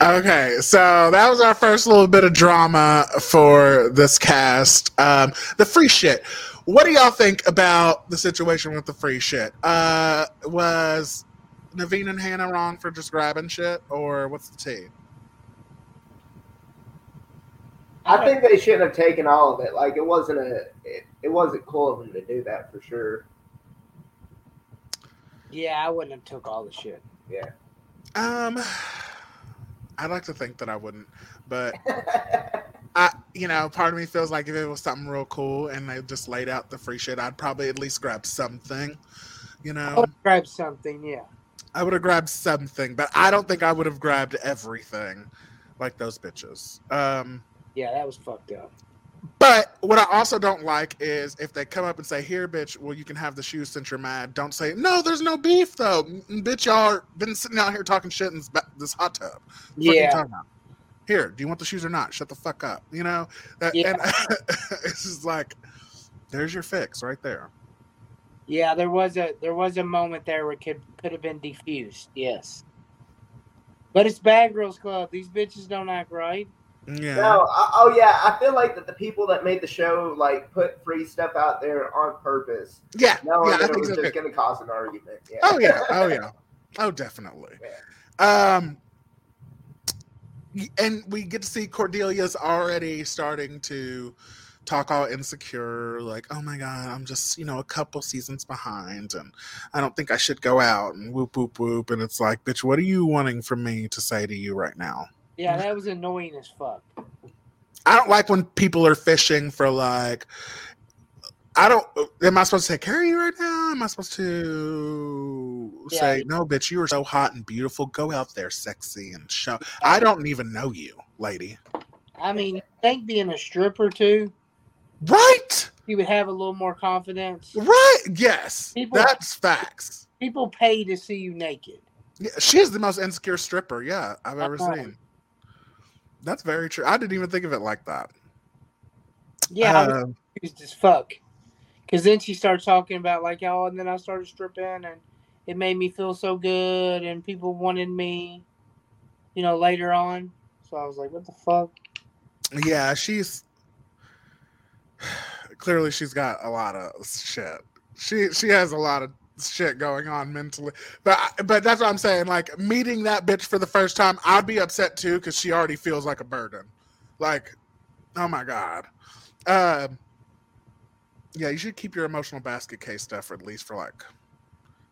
Okay, 0.00 0.56
so 0.60 1.10
that 1.12 1.28
was 1.28 1.40
our 1.40 1.54
first 1.54 1.86
little 1.86 2.08
bit 2.08 2.24
of 2.24 2.32
drama 2.32 3.06
for 3.20 3.90
this 3.92 4.18
cast. 4.18 4.98
Um, 4.98 5.32
the 5.58 5.64
free 5.64 5.88
shit. 5.88 6.24
What 6.64 6.86
do 6.86 6.90
y'all 6.90 7.10
think 7.10 7.46
about 7.46 8.08
the 8.10 8.16
situation 8.16 8.74
with 8.74 8.86
the 8.86 8.94
free 8.94 9.20
shit? 9.20 9.52
Uh, 9.62 10.26
was 10.44 11.24
Neveen 11.76 12.08
and 12.08 12.20
Hannah 12.20 12.50
wrong 12.50 12.78
for 12.78 12.90
just 12.90 13.12
grabbing 13.12 13.46
shit, 13.48 13.82
or 13.90 14.26
what's 14.26 14.48
the 14.48 14.56
tea? 14.56 14.86
I 18.04 18.24
think 18.24 18.42
they 18.42 18.58
shouldn't 18.58 18.82
have 18.82 18.92
taken 18.92 19.26
all 19.26 19.54
of 19.54 19.64
it. 19.64 19.74
Like 19.74 19.96
it 19.96 20.04
wasn't 20.04 20.38
a, 20.38 20.66
it, 20.84 21.04
it 21.22 21.28
wasn't 21.28 21.64
cool 21.66 21.92
of 21.92 21.98
them 22.00 22.12
to 22.12 22.20
do 22.20 22.42
that 22.44 22.72
for 22.72 22.80
sure. 22.80 23.26
Yeah, 25.50 25.84
I 25.86 25.90
wouldn't 25.90 26.12
have 26.12 26.24
took 26.24 26.48
all 26.48 26.64
the 26.64 26.72
shit. 26.72 27.02
Yeah. 27.30 27.50
Um, 28.14 28.58
I'd 29.98 30.10
like 30.10 30.24
to 30.24 30.32
think 30.32 30.56
that 30.58 30.68
I 30.68 30.76
wouldn't, 30.76 31.06
but 31.48 31.74
I, 32.96 33.10
you 33.34 33.48
know, 33.48 33.68
part 33.68 33.92
of 33.92 34.00
me 34.00 34.06
feels 34.06 34.30
like 34.30 34.48
if 34.48 34.54
it 34.54 34.66
was 34.66 34.80
something 34.80 35.06
real 35.06 35.26
cool 35.26 35.68
and 35.68 35.88
they 35.88 36.02
just 36.02 36.28
laid 36.28 36.48
out 36.48 36.70
the 36.70 36.78
free 36.78 36.98
shit, 36.98 37.18
I'd 37.18 37.38
probably 37.38 37.68
at 37.68 37.78
least 37.78 38.00
grab 38.00 38.26
something. 38.26 38.96
You 39.62 39.74
know, 39.74 40.04
grab 40.22 40.46
something, 40.46 41.04
yeah. 41.04 41.20
I 41.74 41.82
would 41.82 41.92
have 41.92 42.02
grabbed 42.02 42.28
something, 42.28 42.94
but 42.94 43.10
I 43.14 43.30
don't 43.30 43.46
think 43.46 43.62
I 43.62 43.72
would 43.72 43.86
have 43.86 44.00
grabbed 44.00 44.34
everything 44.42 45.30
like 45.78 45.96
those 45.96 46.18
bitches. 46.18 46.80
Um, 46.92 47.42
Yeah, 47.74 47.92
that 47.92 48.06
was 48.06 48.16
fucked 48.16 48.52
up. 48.52 48.70
but 49.38 49.76
what 49.80 49.98
I 49.98 50.04
also 50.12 50.38
don't 50.38 50.64
like 50.64 50.96
is 51.00 51.36
if 51.40 51.52
they 51.52 51.64
come 51.64 51.84
up 51.84 51.98
and 51.98 52.06
say, 52.06 52.22
"Here, 52.22 52.46
bitch, 52.48 52.76
well, 52.78 52.94
you 52.94 53.04
can 53.04 53.16
have 53.16 53.34
the 53.36 53.42
shoes 53.42 53.68
since 53.68 53.90
you're 53.90 53.98
mad." 53.98 54.34
Don't 54.34 54.52
say, 54.52 54.74
"No, 54.76 55.00
there's 55.02 55.20
no 55.22 55.36
beef 55.36 55.76
though." 55.76 56.02
Bitch, 56.28 56.66
y'all 56.66 56.76
are 56.94 57.04
been 57.18 57.34
sitting 57.34 57.58
out 57.58 57.72
here 57.72 57.82
talking 57.82 58.10
shit 58.10 58.32
in 58.32 58.38
this, 58.38 58.50
this 58.78 58.92
hot 58.94 59.14
tub. 59.14 59.40
What 59.76 59.96
Yeah. 59.96 60.24
Here, 61.08 61.30
do 61.30 61.42
you 61.42 61.48
want 61.48 61.58
the 61.58 61.64
shoes 61.64 61.84
or 61.84 61.88
not? 61.88 62.14
Shut 62.14 62.28
the 62.28 62.34
fuck 62.34 62.62
up. 62.62 62.82
You 62.92 63.02
know, 63.02 63.26
that, 63.58 63.74
Yeah. 63.74 63.90
and 63.92 64.00
it's 64.84 65.02
just 65.02 65.24
like, 65.24 65.54
there's 66.30 66.54
your 66.54 66.62
fix 66.62 67.02
right 67.02 67.20
there. 67.22 67.50
Yeah, 68.46 68.74
there 68.74 68.90
was 68.90 69.16
a 69.16 69.34
there 69.40 69.54
was 69.54 69.76
a 69.78 69.84
moment 69.84 70.24
there 70.26 70.44
where 70.44 70.52
it 70.54 70.60
could 70.60 70.80
could 70.98 71.12
have 71.12 71.22
been 71.22 71.40
defused. 71.40 72.08
Yes, 72.14 72.64
but 73.92 74.06
it's 74.06 74.18
Bad 74.18 74.52
Girls 74.54 74.78
Club. 74.78 75.10
These 75.10 75.28
bitches 75.28 75.68
don't 75.68 75.88
act 75.88 76.10
right. 76.10 76.48
Yeah. 76.86 77.14
No, 77.14 77.46
I, 77.48 77.70
oh 77.74 77.94
yeah, 77.96 78.18
I 78.24 78.36
feel 78.40 78.54
like 78.54 78.74
that 78.74 78.86
the 78.86 78.92
people 78.92 79.26
that 79.28 79.44
made 79.44 79.60
the 79.60 79.66
show 79.68 80.14
like 80.18 80.50
put 80.52 80.82
free 80.84 81.04
stuff 81.04 81.36
out 81.36 81.60
there 81.60 81.94
on 81.96 82.20
purpose, 82.22 82.80
Yeah. 82.96 83.18
no, 83.24 83.46
yeah, 83.46 83.54
I 83.54 83.58
that 83.58 83.70
it 83.70 83.78
was 83.78 83.88
so 83.90 84.02
just 84.02 84.14
going 84.14 84.26
to 84.26 84.32
cause 84.32 84.60
an 84.60 84.68
argument. 84.68 85.20
Yeah. 85.30 85.38
Oh 85.42 85.58
yeah. 85.60 85.80
Oh 85.90 86.06
yeah. 86.08 86.30
Oh, 86.78 86.90
definitely. 86.90 87.56
Um, 88.18 88.76
and 90.78 91.02
we 91.08 91.22
get 91.22 91.42
to 91.42 91.48
see 91.48 91.66
Cordelia's 91.66 92.36
already 92.36 93.04
starting 93.04 93.60
to 93.60 94.14
talk 94.64 94.90
all 94.90 95.06
insecure, 95.06 96.00
like, 96.00 96.26
"Oh 96.30 96.42
my 96.42 96.56
god, 96.56 96.88
I'm 96.88 97.04
just 97.04 97.38
you 97.38 97.44
know 97.44 97.58
a 97.58 97.64
couple 97.64 98.02
seasons 98.02 98.44
behind, 98.44 99.14
and 99.14 99.32
I 99.72 99.80
don't 99.80 99.94
think 99.96 100.10
I 100.10 100.16
should 100.16 100.40
go 100.40 100.60
out." 100.60 100.94
And 100.94 101.12
whoop 101.12 101.36
whoop 101.36 101.58
whoop. 101.58 101.90
And 101.90 102.02
it's 102.02 102.20
like, 102.20 102.44
bitch, 102.44 102.64
what 102.64 102.78
are 102.78 102.82
you 102.82 103.06
wanting 103.06 103.42
from 103.42 103.62
me 103.62 103.88
to 103.88 104.00
say 104.00 104.26
to 104.26 104.34
you 104.34 104.54
right 104.54 104.76
now? 104.76 105.06
Yeah, 105.42 105.56
that 105.56 105.74
was 105.74 105.86
annoying 105.88 106.34
as 106.38 106.46
fuck. 106.46 106.82
I 107.84 107.96
don't 107.96 108.08
like 108.08 108.28
when 108.28 108.44
people 108.44 108.86
are 108.86 108.94
fishing 108.94 109.50
for 109.50 109.68
like. 109.68 110.26
I 111.56 111.68
don't. 111.68 111.86
Am 112.22 112.38
I 112.38 112.44
supposed 112.44 112.66
to 112.68 112.72
say 112.74 112.78
carry 112.78 113.08
you 113.08 113.18
right 113.18 113.34
now? 113.38 113.72
Am 113.72 113.82
I 113.82 113.86
supposed 113.88 114.12
to 114.14 115.72
Yeah. 115.90 116.00
say 116.00 116.24
no, 116.26 116.46
bitch? 116.46 116.70
You 116.70 116.80
are 116.80 116.86
so 116.86 117.02
hot 117.04 117.34
and 117.34 117.44
beautiful. 117.44 117.86
Go 117.86 118.12
out 118.12 118.34
there, 118.34 118.50
sexy 118.50 119.12
and 119.12 119.30
show. 119.30 119.58
I 119.82 119.98
don't 120.00 120.26
even 120.26 120.52
know 120.52 120.72
you, 120.72 120.96
lady. 121.18 121.58
I 122.20 122.32
mean, 122.32 122.62
think 122.80 123.04
being 123.04 123.30
a 123.30 123.36
stripper 123.36 123.90
too, 123.90 124.32
Right? 125.06 125.70
you 125.86 125.96
would 125.96 126.06
have 126.06 126.28
a 126.28 126.30
little 126.32 126.54
more 126.54 126.74
confidence. 126.74 127.52
Right? 127.56 127.98
Yes, 128.14 128.72
People- 128.72 128.98
that's 128.98 129.34
facts. 129.34 130.06
People 130.20 130.48
pay 130.48 130.84
to 130.84 130.96
see 130.96 131.16
you 131.16 131.34
naked. 131.34 131.80
Yeah, 132.18 132.30
she 132.38 132.60
is 132.60 132.70
the 132.70 132.78
most 132.78 132.98
insecure 132.98 133.36
stripper. 133.36 133.82
Yeah, 133.82 134.14
I've 134.24 134.38
ever 134.38 134.56
seen. 134.56 134.96
That's 136.22 136.42
very 136.42 136.68
true. 136.68 136.84
I 136.86 136.96
didn't 136.96 137.12
even 137.14 137.30
think 137.30 137.44
of 137.44 137.52
it 137.52 137.60
like 137.60 137.84
that. 137.86 138.10
Yeah, 139.50 139.78
I 139.78 139.86
was 139.86 140.02
Um, 140.04 140.16
confused 140.34 140.62
as 140.62 140.72
fuck. 140.72 141.12
Because 141.84 142.04
then 142.04 142.18
she 142.20 142.34
started 142.34 142.64
talking 142.64 142.96
about 142.96 143.22
like, 143.22 143.42
oh, 143.42 143.66
and 143.66 143.78
then 143.78 143.88
I 143.88 143.96
started 143.96 144.26
stripping, 144.26 144.64
and 144.64 145.00
it 145.46 145.56
made 145.56 145.76
me 145.76 145.90
feel 145.90 146.14
so 146.14 146.36
good, 146.36 147.02
and 147.02 147.24
people 147.24 147.54
wanted 147.54 147.88
me, 147.88 148.42
you 149.34 149.42
know, 149.42 149.58
later 149.58 149.92
on. 149.92 150.32
So 150.70 150.76
I 150.78 150.86
was 150.86 150.96
like, 150.96 151.10
what 151.10 151.26
the 151.26 151.32
fuck? 151.32 151.70
yeah, 152.64 152.94
she's 152.94 153.44
clearly 155.58 155.90
she's 155.90 156.14
got 156.14 156.38
a 156.42 156.48
lot 156.48 156.74
of 156.74 157.06
shit. 157.06 157.60
She 157.96 158.30
she 158.32 158.48
has 158.48 158.72
a 158.72 158.76
lot 158.76 159.02
of 159.02 159.12
shit 159.40 159.78
going 159.78 160.08
on 160.08 160.32
mentally. 160.32 160.72
But 161.04 161.18
but 161.44 161.62
that's 161.64 161.80
what 161.80 161.88
I'm 161.88 161.98
saying. 161.98 162.26
Like 162.26 162.58
meeting 162.58 163.02
that 163.04 163.26
bitch 163.26 163.42
for 163.44 163.58
the 163.58 163.66
first 163.66 163.96
time, 163.96 164.18
I'd 164.24 164.46
be 164.46 164.58
upset 164.58 164.96
too 164.96 165.18
because 165.18 165.38
she 165.38 165.52
already 165.52 165.76
feels 165.76 166.04
like 166.06 166.20
a 166.20 166.24
burden. 166.24 166.66
Like, 167.18 167.54
oh 168.16 168.28
my 168.28 168.44
god. 168.44 168.86
Um. 169.46 169.98
Yeah, 171.34 171.48
you 171.48 171.56
should 171.56 171.76
keep 171.76 171.94
your 171.94 172.04
emotional 172.04 172.42
basket 172.42 172.78
case 172.80 173.02
stuff 173.02 173.24
for 173.24 173.34
at 173.34 173.46
least 173.46 173.64
for 173.64 173.74
like 173.74 174.04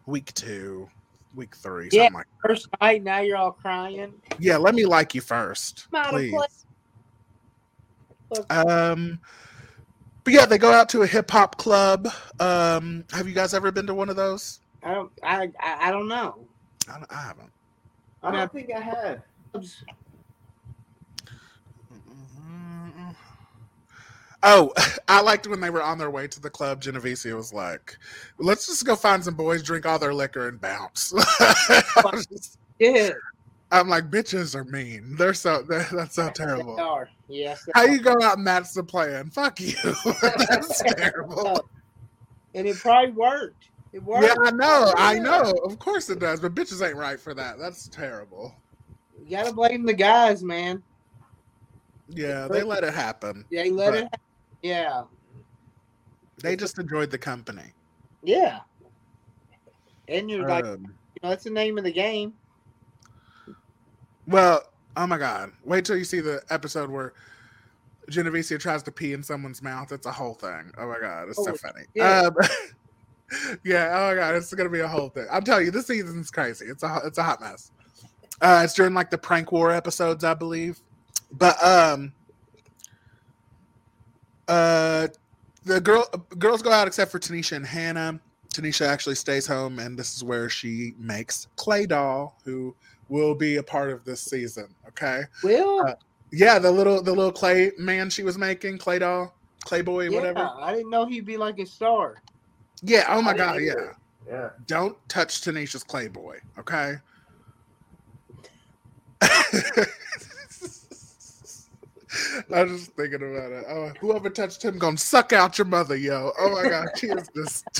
week 0.07 0.33
two, 0.33 0.89
week 1.35 1.55
three, 1.55 1.91
Yeah. 1.93 2.05
something 2.05 2.15
like. 2.15 2.27
First 2.43 2.69
night, 2.81 3.03
now 3.03 3.21
you're 3.21 3.37
all 3.37 3.53
crying. 3.53 4.15
Yeah, 4.39 4.57
let 4.57 4.75
me 4.75 4.87
like 4.87 5.15
you 5.15 5.21
first, 5.21 5.87
I'm 5.93 6.01
out 6.01 6.07
of 6.07 6.13
please. 6.13 6.33
place. 6.33 6.65
Um, 8.49 9.21
but 10.25 10.33
yeah, 10.33 10.47
they 10.47 10.59
go 10.59 10.73
out 10.73 10.89
to 10.91 11.03
a 11.03 11.07
hip 11.07 11.31
hop 11.31 11.57
club. 11.57 12.09
Um, 12.39 13.05
have 13.13 13.29
you 13.29 13.35
guys 13.35 13.55
ever 13.55 13.71
been 13.73 13.87
to 13.87 13.95
one 13.95 14.09
of 14.09 14.17
those? 14.17 14.61
I 14.83 14.95
don't, 14.95 15.13
I, 15.23 15.51
I, 15.61 15.89
I 15.89 15.91
don't 15.91 16.09
know. 16.09 16.47
I, 16.89 16.95
don't- 16.99 17.13
I 17.13 17.23
haven't. 17.23 17.53
I 18.23 18.31
don't 18.33 18.53
think 18.53 18.71
I 18.75 18.81
had. 18.81 19.23
Oh, 24.43 24.73
I 25.09 25.21
liked 25.23 25.47
when 25.47 25.61
they 25.61 25.71
were 25.71 25.83
on 25.83 25.99
their 25.99 26.11
way 26.11 26.29
to 26.29 26.41
the 26.41 26.51
club. 26.51 26.81
Genovese 26.83 27.25
was 27.27 27.53
like, 27.53 27.97
"Let's 28.39 28.67
just 28.67 28.85
go 28.87 28.97
find 28.97 29.25
some 29.25 29.35
boys, 29.35 29.63
drink 29.63 29.87
all 29.87 29.99
their 29.99 30.15
liquor, 30.15 30.49
and 30.49 30.61
bounce." 30.61 31.13
Yeah, 32.79 33.11
I'm 33.73 33.89
like, 33.89 34.11
bitches 34.11 34.55
are 34.55 34.65
mean. 34.65 35.15
They're 35.17 35.35
so 35.35 35.63
they're, 35.69 35.87
that's 35.93 36.15
so 36.17 36.27
they 36.27 36.33
terrible. 36.33 36.81
are. 36.81 37.09
Yes. 37.29 37.65
they 37.65 37.73
How 37.75 37.83
are. 37.83 37.89
you 37.89 38.01
go 38.01 38.17
out 38.23 38.39
and 38.39 38.47
that's 38.47 38.75
the 38.75 38.83
plan? 38.83 39.31
Fuck 39.31 39.61
you. 39.61 39.75
that's 40.23 40.83
terrible. 40.97 41.69
And 42.55 42.67
it 42.67 42.77
probably 42.79 43.13
worked. 43.13 43.69
It 43.93 44.03
worked. 44.03 44.25
Yeah, 44.25 44.35
I 44.41 44.51
know. 44.51 44.93
I 44.97 45.19
know. 45.19 45.53
Of 45.65 45.79
course 45.79 46.11
it 46.11 46.19
does. 46.19 46.41
But 46.41 46.55
bitches 46.55 46.85
ain't 46.87 46.97
right 46.97 47.19
for 47.21 47.35
that. 47.35 47.59
That's 47.59 47.89
terrible. 47.89 48.55
You 49.25 49.31
gotta 49.37 49.53
blame 49.53 49.85
the 49.85 49.95
guys, 49.95 50.43
man. 50.43 50.83
Yeah, 52.09 52.49
they 52.49 52.63
let 52.63 52.83
it 52.83 52.93
happen. 52.95 53.45
They 53.51 53.71
let 53.71 53.95
it. 53.95 54.09
Yeah. 54.63 55.05
They 56.43 56.57
just 56.57 56.79
enjoyed 56.79 57.11
the 57.11 57.19
company. 57.19 57.73
Yeah. 58.25 58.61
And 60.09 60.29
you're 60.29 60.49
like, 60.49 60.65
Um, 60.65 60.83
you 60.83 61.21
know, 61.23 61.29
that's 61.31 61.45
the 61.45 61.51
name 61.51 61.79
of 61.79 61.85
the 61.85 61.93
game. 61.93 62.33
Well, 64.31 64.63
oh 64.97 65.07
my 65.07 65.19
god! 65.19 65.53
Wait 65.65 65.85
till 65.85 65.97
you 65.97 66.05
see 66.05 66.21
the 66.21 66.43
episode 66.51 66.91
where 66.91 67.13
Genovese 68.09 68.53
tries 68.59 68.83
to 68.85 68.93
pee 68.93 69.13
in 69.13 69.23
someone's 69.23 69.63
mouth. 69.63 69.93
It's 69.93 70.07
a 70.07 70.13
whole 70.13 70.35
thing. 70.35 70.73
Oh 70.79 70.89
my 70.89 70.99
god, 71.01 71.29
it's 71.29 71.45
so 71.45 71.55
funny. 71.55 71.83
shit. 71.97 72.03
Um, 72.03 72.35
yeah. 73.65 73.91
Oh 73.93 74.09
my 74.09 74.15
god, 74.15 74.35
it's 74.37 74.53
gonna 74.55 74.71
be 74.71 74.81
a 74.81 74.89
whole 74.89 75.09
thing. 75.09 75.27
I'm 75.31 75.43
telling 75.43 75.67
you, 75.67 75.71
this 75.71 75.87
season's 75.87 76.31
crazy. 76.31 76.67
It's 76.67 76.83
a 76.83 77.01
it's 77.05 77.19
a 77.19 77.23
hot 77.23 77.41
mess. 77.41 77.73
Uh, 78.41 78.63
it's 78.65 78.75
during 78.75 78.95
like 78.95 79.11
the 79.11 79.19
prank 79.19 79.53
war 79.53 79.71
episodes, 79.71 80.25
I 80.25 80.35
believe. 80.35 80.81
But 81.33 81.63
um, 81.63 82.13
uh, 84.49 85.09
the 85.65 85.81
girl 85.81 86.07
girls 86.39 86.63
go 86.63 86.73
out 86.73 86.87
except 86.87 87.11
for 87.11 87.19
Tanisha 87.19 87.57
and 87.57 87.67
Hannah. 87.67 88.21
Tanisha 88.53 88.87
actually 88.87 89.15
stays 89.15 89.47
home, 89.47 89.79
and 89.79 89.97
this 89.97 90.17
is 90.17 90.25
where 90.25 90.49
she 90.49 90.95
makes 90.99 91.47
Clay 91.55 91.87
Doll, 91.87 92.37
who 92.45 92.75
will 93.11 93.35
be 93.35 93.57
a 93.57 93.63
part 93.63 93.91
of 93.91 94.05
this 94.05 94.23
season. 94.23 94.75
Okay, 94.89 95.23
Will? 95.45 95.87
Uh, 95.87 95.95
yeah, 96.33 96.59
the 96.59 96.71
little 96.71 97.03
the 97.03 97.13
little 97.13 97.33
clay 97.33 97.73
man 97.79 98.09
she 98.09 98.23
was 98.23 98.39
making, 98.39 98.79
Clay 98.79 99.01
Doll, 99.01 99.35
Clay 99.65 99.83
Boy, 99.83 100.09
yeah, 100.09 100.17
whatever. 100.17 100.51
I 100.61 100.73
didn't 100.73 100.91
know 100.91 101.05
he'd 101.05 101.27
be 101.27 101.37
like 101.37 101.59
a 101.59 101.67
star. 101.67 102.23
Yeah. 102.83 103.05
Oh 103.09 103.21
my 103.21 103.35
god. 103.35 103.61
Yeah. 103.61 103.73
either. 103.73 103.97
Yeah. 104.29 104.51
Don't 104.67 104.97
touch 105.09 105.43
Tanisha's 105.43 105.83
Clay 105.83 106.09
Boy. 106.09 106.39
Okay. 106.59 106.95
I 112.53 112.65
was 112.65 112.81
just 112.81 112.93
thinking 112.93 113.23
about 113.23 113.53
it. 113.53 113.65
Oh, 113.69 113.93
whoever 114.01 114.31
touched 114.31 114.65
him 114.65 114.79
gonna 114.79 114.97
suck 114.97 115.33
out 115.33 115.59
your 115.59 115.67
mother, 115.67 115.97
yo. 115.97 116.33
Oh 116.39 116.51
my 116.51 116.69
god, 116.69 116.89
she 116.97 117.09
is 117.09 117.29
just 117.35 117.65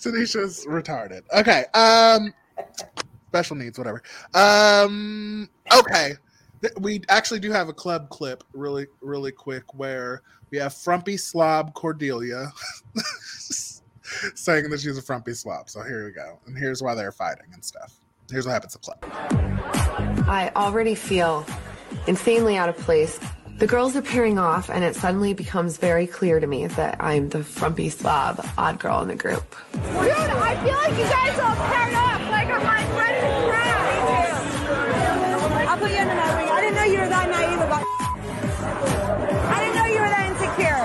Tanisha's 0.00 0.64
retarded. 0.66 1.22
Okay. 1.32 1.64
Um 1.74 2.32
special 3.34 3.56
needs, 3.56 3.78
whatever. 3.78 4.00
Um 4.32 5.48
okay. 5.76 6.14
We 6.78 7.02
actually 7.08 7.40
do 7.40 7.50
have 7.50 7.68
a 7.68 7.72
club 7.72 8.08
clip 8.08 8.44
really, 8.52 8.86
really 9.00 9.32
quick 9.32 9.74
where 9.74 10.22
we 10.50 10.58
have 10.58 10.72
Frumpy 10.72 11.16
Slob 11.16 11.74
Cordelia 11.74 12.52
saying 14.34 14.70
that 14.70 14.80
she's 14.80 14.96
a 14.96 15.02
frumpy 15.02 15.34
slob. 15.34 15.68
So 15.68 15.82
here 15.82 16.06
we 16.06 16.12
go. 16.12 16.38
And 16.46 16.56
here's 16.56 16.80
why 16.80 16.94
they're 16.94 17.12
fighting 17.12 17.46
and 17.52 17.62
stuff. 17.64 17.94
Here's 18.30 18.46
what 18.46 18.52
happens 18.52 18.72
to 18.74 18.78
Club. 18.78 18.98
I 20.26 20.50
already 20.56 20.94
feel 20.94 21.44
insanely 22.06 22.56
out 22.56 22.68
of 22.68 22.78
place. 22.78 23.18
The 23.58 23.66
girls 23.68 23.94
are 23.96 24.02
pairing 24.02 24.38
off, 24.38 24.68
and 24.68 24.82
it 24.82 24.96
suddenly 24.96 25.32
becomes 25.32 25.76
very 25.78 26.06
clear 26.08 26.40
to 26.40 26.46
me 26.46 26.66
that 26.66 26.96
I'm 27.00 27.28
the 27.28 27.44
frumpy 27.44 27.88
slob 27.88 28.44
odd 28.58 28.80
girl 28.80 29.00
in 29.00 29.08
the 29.08 29.14
group. 29.14 29.44
Dude, 29.72 29.82
I 29.82 30.56
feel 30.64 30.74
like 30.74 30.98
you 30.98 31.04
guys 31.04 31.38
all 31.38 31.54
paired 31.54 31.94
up. 31.94 32.20
Like 32.30 32.48
I'm 32.48 32.64
like 32.64 32.88
ready 32.98 33.20
to 33.22 33.30
crash. 33.48 33.94
I'll 35.68 35.78
put 35.78 35.90
you 35.90 35.96
in 35.96 36.08
another 36.08 36.36
ring. 36.36 36.48
I 36.48 36.60
didn't 36.60 36.76
know 36.76 36.84
you 36.84 36.98
were 36.98 37.08
that 37.08 37.28
naive 37.30 37.60
about. 37.62 37.84
I 39.54 39.58
didn't 39.62 39.76
know 39.76 39.86
you 39.86 40.00
were 40.02 40.10
that 40.10 40.26
insecure. 40.34 40.82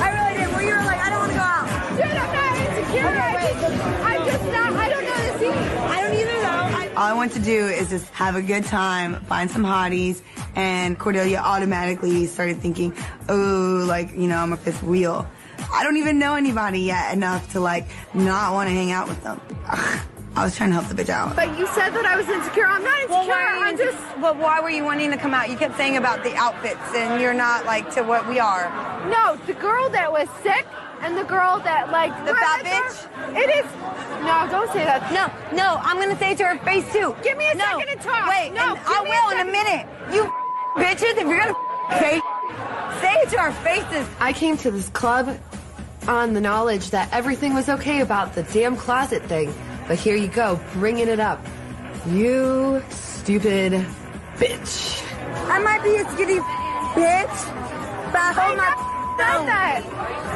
I 0.00 0.08
really 0.16 0.34
didn't. 0.40 0.52
Where 0.56 0.64
you 0.64 0.72
were 0.72 0.84
like, 0.88 1.00
I 1.00 1.10
don't 1.10 1.20
want 1.20 1.32
to 1.32 1.38
go 1.38 1.44
out. 1.44 1.68
Dude, 2.00 2.16
I'm 2.16 2.32
not 2.32 2.56
insecure. 2.64 3.12
I 3.12 3.44
just, 3.60 3.76
I'm 4.00 4.24
just 4.24 4.44
not. 4.50 4.72
I 4.72 4.88
don't 4.88 5.04
know 5.04 5.20
the 5.20 5.36
scene. 5.38 5.52
I 5.84 6.00
don't 6.00 6.14
either 6.16 6.38
though. 6.40 6.64
I, 6.80 6.88
All 6.96 7.06
I 7.06 7.12
want 7.12 7.32
to 7.32 7.40
do 7.40 7.66
is 7.68 7.90
just 7.90 8.08
have 8.14 8.36
a 8.36 8.42
good 8.42 8.64
time, 8.64 9.20
find 9.26 9.50
some 9.50 9.62
hotties, 9.64 10.22
and 10.56 10.98
Cordelia 10.98 11.38
automatically 11.38 12.26
started 12.26 12.58
thinking, 12.58 12.94
oh, 13.28 13.84
like, 13.88 14.12
you 14.12 14.26
know, 14.28 14.36
I'm 14.36 14.52
a 14.52 14.56
fifth 14.56 14.82
wheel. 14.82 15.28
I 15.72 15.84
don't 15.84 15.96
even 15.98 16.18
know 16.18 16.34
anybody 16.34 16.80
yet 16.80 17.12
enough 17.14 17.52
to 17.52 17.60
like 17.60 17.86
not 18.14 18.52
want 18.52 18.68
to 18.68 18.74
hang 18.74 18.92
out 18.92 19.08
with 19.08 19.22
them. 19.22 19.40
Ugh, 19.68 20.00
I 20.36 20.44
was 20.44 20.56
trying 20.56 20.70
to 20.70 20.80
help 20.80 20.88
the 20.88 21.00
bitch 21.00 21.10
out. 21.10 21.36
but 21.36 21.58
you 21.58 21.66
said 21.68 21.90
that 21.90 22.06
I 22.06 22.16
was 22.16 22.28
insecure. 22.28 22.66
I'm 22.66 22.82
not 22.82 22.98
insecure. 23.00 23.28
Well, 23.28 23.62
I'm 23.62 23.76
just. 23.76 23.98
But 24.20 24.36
why 24.36 24.60
were 24.60 24.70
you 24.70 24.84
wanting 24.84 25.10
to 25.10 25.16
come 25.16 25.34
out? 25.34 25.50
You 25.50 25.56
kept 25.56 25.76
saying 25.76 25.96
about 25.96 26.24
the 26.24 26.34
outfits, 26.34 26.80
and 26.94 27.20
you're 27.20 27.34
not 27.34 27.66
like 27.66 27.92
to 27.94 28.02
what 28.02 28.26
we 28.28 28.38
are. 28.38 28.70
No, 29.10 29.36
the 29.46 29.54
girl 29.54 29.90
that 29.90 30.10
was 30.10 30.28
sick 30.42 30.66
and 31.02 31.16
the 31.16 31.24
girl 31.24 31.60
that 31.60 31.90
like 31.90 32.12
The 32.26 32.34
fat 32.34 32.64
bitch. 32.64 33.36
It 33.36 33.64
is. 33.64 33.70
No, 34.24 34.46
don't 34.50 34.70
say 34.72 34.84
that. 34.84 35.12
No, 35.12 35.28
no, 35.56 35.78
I'm 35.82 35.98
gonna 35.98 36.18
say 36.18 36.32
it 36.32 36.38
to 36.38 36.46
her 36.46 36.58
face 36.64 36.90
too. 36.92 37.14
Give 37.22 37.36
me 37.38 37.50
a 37.50 37.54
no. 37.54 37.78
second 37.80 37.98
to 37.98 38.04
talk. 38.04 38.28
Wait, 38.28 38.52
No, 38.52 38.74
and 38.74 38.78
give 38.78 38.86
I 38.86 39.04
me 39.04 39.10
a 39.10 39.12
will 39.12 39.30
in 39.40 39.48
a 39.48 39.50
minute. 39.50 39.86
You 40.12 40.32
bitches, 40.74 41.16
if 41.16 41.26
you're 41.26 41.38
gonna 41.38 41.54
say, 41.98 42.20
say 43.00 43.14
it 43.22 43.30
to 43.30 43.38
our 43.38 43.52
faces. 43.52 44.08
I 44.20 44.32
came 44.32 44.56
to 44.58 44.70
this 44.70 44.88
club 44.90 45.38
on 46.08 46.32
the 46.32 46.40
knowledge 46.40 46.90
that 46.90 47.12
everything 47.12 47.54
was 47.54 47.68
okay 47.68 48.00
about 48.00 48.34
the 48.34 48.42
damn 48.44 48.76
closet 48.76 49.22
thing. 49.24 49.52
But 49.86 49.98
here 49.98 50.16
you 50.16 50.28
go, 50.28 50.60
bringing 50.74 51.08
it 51.08 51.20
up. 51.20 51.44
You 52.06 52.82
stupid 52.90 53.72
bitch. 54.36 55.04
I 55.48 55.58
might 55.58 55.82
be 55.82 55.96
a 55.96 56.08
skinny 56.12 56.38
bitch, 56.38 58.12
but 58.12 58.20
I 58.20 58.32
hold 58.34 58.56
my 58.56 58.89
said 59.20 59.44
that. 59.52 59.84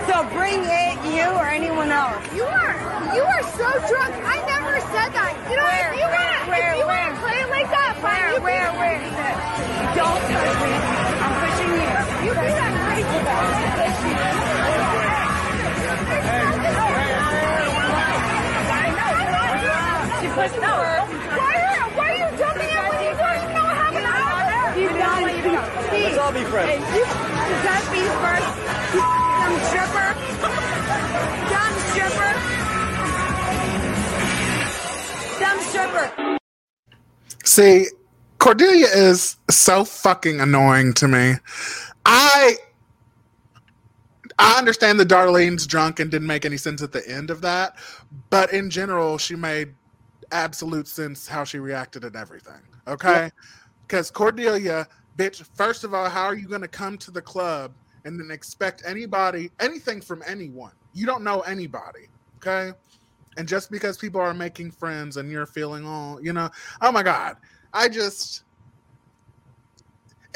So 0.05 0.17
bring 0.37 0.61
it, 0.61 0.95
you 1.09 1.25
or 1.25 1.49
anyone 1.49 1.89
else. 1.89 2.21
You 2.37 2.45
are 2.45 2.75
you 3.17 3.25
are 3.25 3.45
so 3.57 3.69
drunk. 3.89 4.13
I 4.21 4.37
never 4.45 4.77
said 4.93 5.11
that. 5.17 5.33
You 5.49 5.57
know 5.57 5.65
Where, 5.65 5.89
if 5.89 6.01
you 6.01 6.09
wanna 6.13 6.41
where, 6.53 6.69
if 6.69 6.79
you 6.81 6.87
where? 6.87 7.09
wanna 7.09 7.25
play 7.25 7.39
it 7.41 7.49
like 7.49 7.69
that, 7.73 7.97
fine. 8.05 8.21
Where, 8.21 8.37
You 8.37 8.45
where, 8.45 8.69
do 8.69 8.77
where? 8.77 9.01
Don't 9.97 10.21
touch 10.29 10.57
me. 10.61 10.73
I'm 11.25 11.33
pushing 11.41 11.73
you. 11.81 11.89
You 12.29 12.33
do 12.37 12.45
that 12.45 12.73
crazy 12.85 13.21
She 20.21 20.29
pushed 20.29 20.61
no. 20.61 20.75
Why 21.41 21.57
are 21.73 21.89
why 21.97 22.05
are 22.05 22.19
you 22.21 22.29
jumping 22.37 22.69
in 22.69 22.83
when 22.85 23.01
you 23.01 23.13
don't 23.17 23.37
even 23.41 23.53
know 23.57 23.65
what 23.65 23.77
happened? 23.81 24.77
You 24.77 24.89
done 24.93 25.25
Let's 26.05 26.19
all 26.21 26.33
be 26.33 26.45
friends. 26.53 26.85
You 26.93 27.05
touch 27.65 27.87
me 27.93 28.03
first. 28.21 28.64
You 28.95 29.01
dumb 29.01 29.59
stripper. 29.65 30.09
Dumb 31.51 31.75
stripper. 31.91 32.33
Dumb 35.41 35.61
stripper. 35.61 36.39
See, 37.45 37.89
Cordelia 38.39 38.87
is 38.87 39.37
so 39.51 39.85
fucking 39.85 40.41
annoying 40.41 40.95
to 40.95 41.09
me. 41.09 41.35
I 42.07 42.57
I 44.39 44.59
understand 44.59 45.01
that 45.01 45.09
Darlene's 45.09 45.67
drunk 45.67 45.99
and 45.99 46.11
didn't 46.11 46.29
make 46.29 46.45
any 46.45 46.57
sense 46.57 46.81
at 46.83 46.93
the 46.93 47.09
end 47.09 47.31
of 47.31 47.41
that, 47.41 47.77
but 48.31 48.53
in 48.53 48.71
general, 48.71 49.19
she 49.19 49.35
made 49.35 49.75
absolute 50.31 50.87
sense 50.87 51.27
how 51.27 51.43
she 51.43 51.59
reacted 51.59 52.05
and 52.05 52.15
everything. 52.15 52.61
Okay? 52.87 53.31
Because 53.87 54.11
Cordelia, 54.11 54.87
bitch, 55.17 55.45
first 55.55 55.85
of 55.85 55.95
all, 55.95 56.09
how 56.09 56.25
are 56.25 56.35
you 56.35 56.47
going 56.47 56.63
to 56.63 56.69
come 56.69 56.97
to 56.99 57.11
the 57.11 57.23
club 57.23 57.73
and 58.05 58.19
then 58.19 58.31
expect 58.31 58.83
anybody, 58.87 59.51
anything 59.61 60.01
from 60.01 60.23
anyone? 60.27 60.73
You 60.93 61.07
don't 61.07 61.25
know 61.25 61.41
anybody. 61.41 62.09
Okay? 62.37 62.77
And 63.37 63.49
just 63.49 63.71
because 63.71 63.97
people 63.97 64.21
are 64.21 64.35
making 64.35 64.71
friends 64.71 65.17
and 65.17 65.31
you're 65.31 65.47
feeling 65.47 65.87
all, 65.87 66.23
you 66.23 66.33
know, 66.33 66.51
oh 66.81 66.93
my 66.93 67.03
God, 67.03 67.37
I 67.73 67.89
just. 67.89 68.45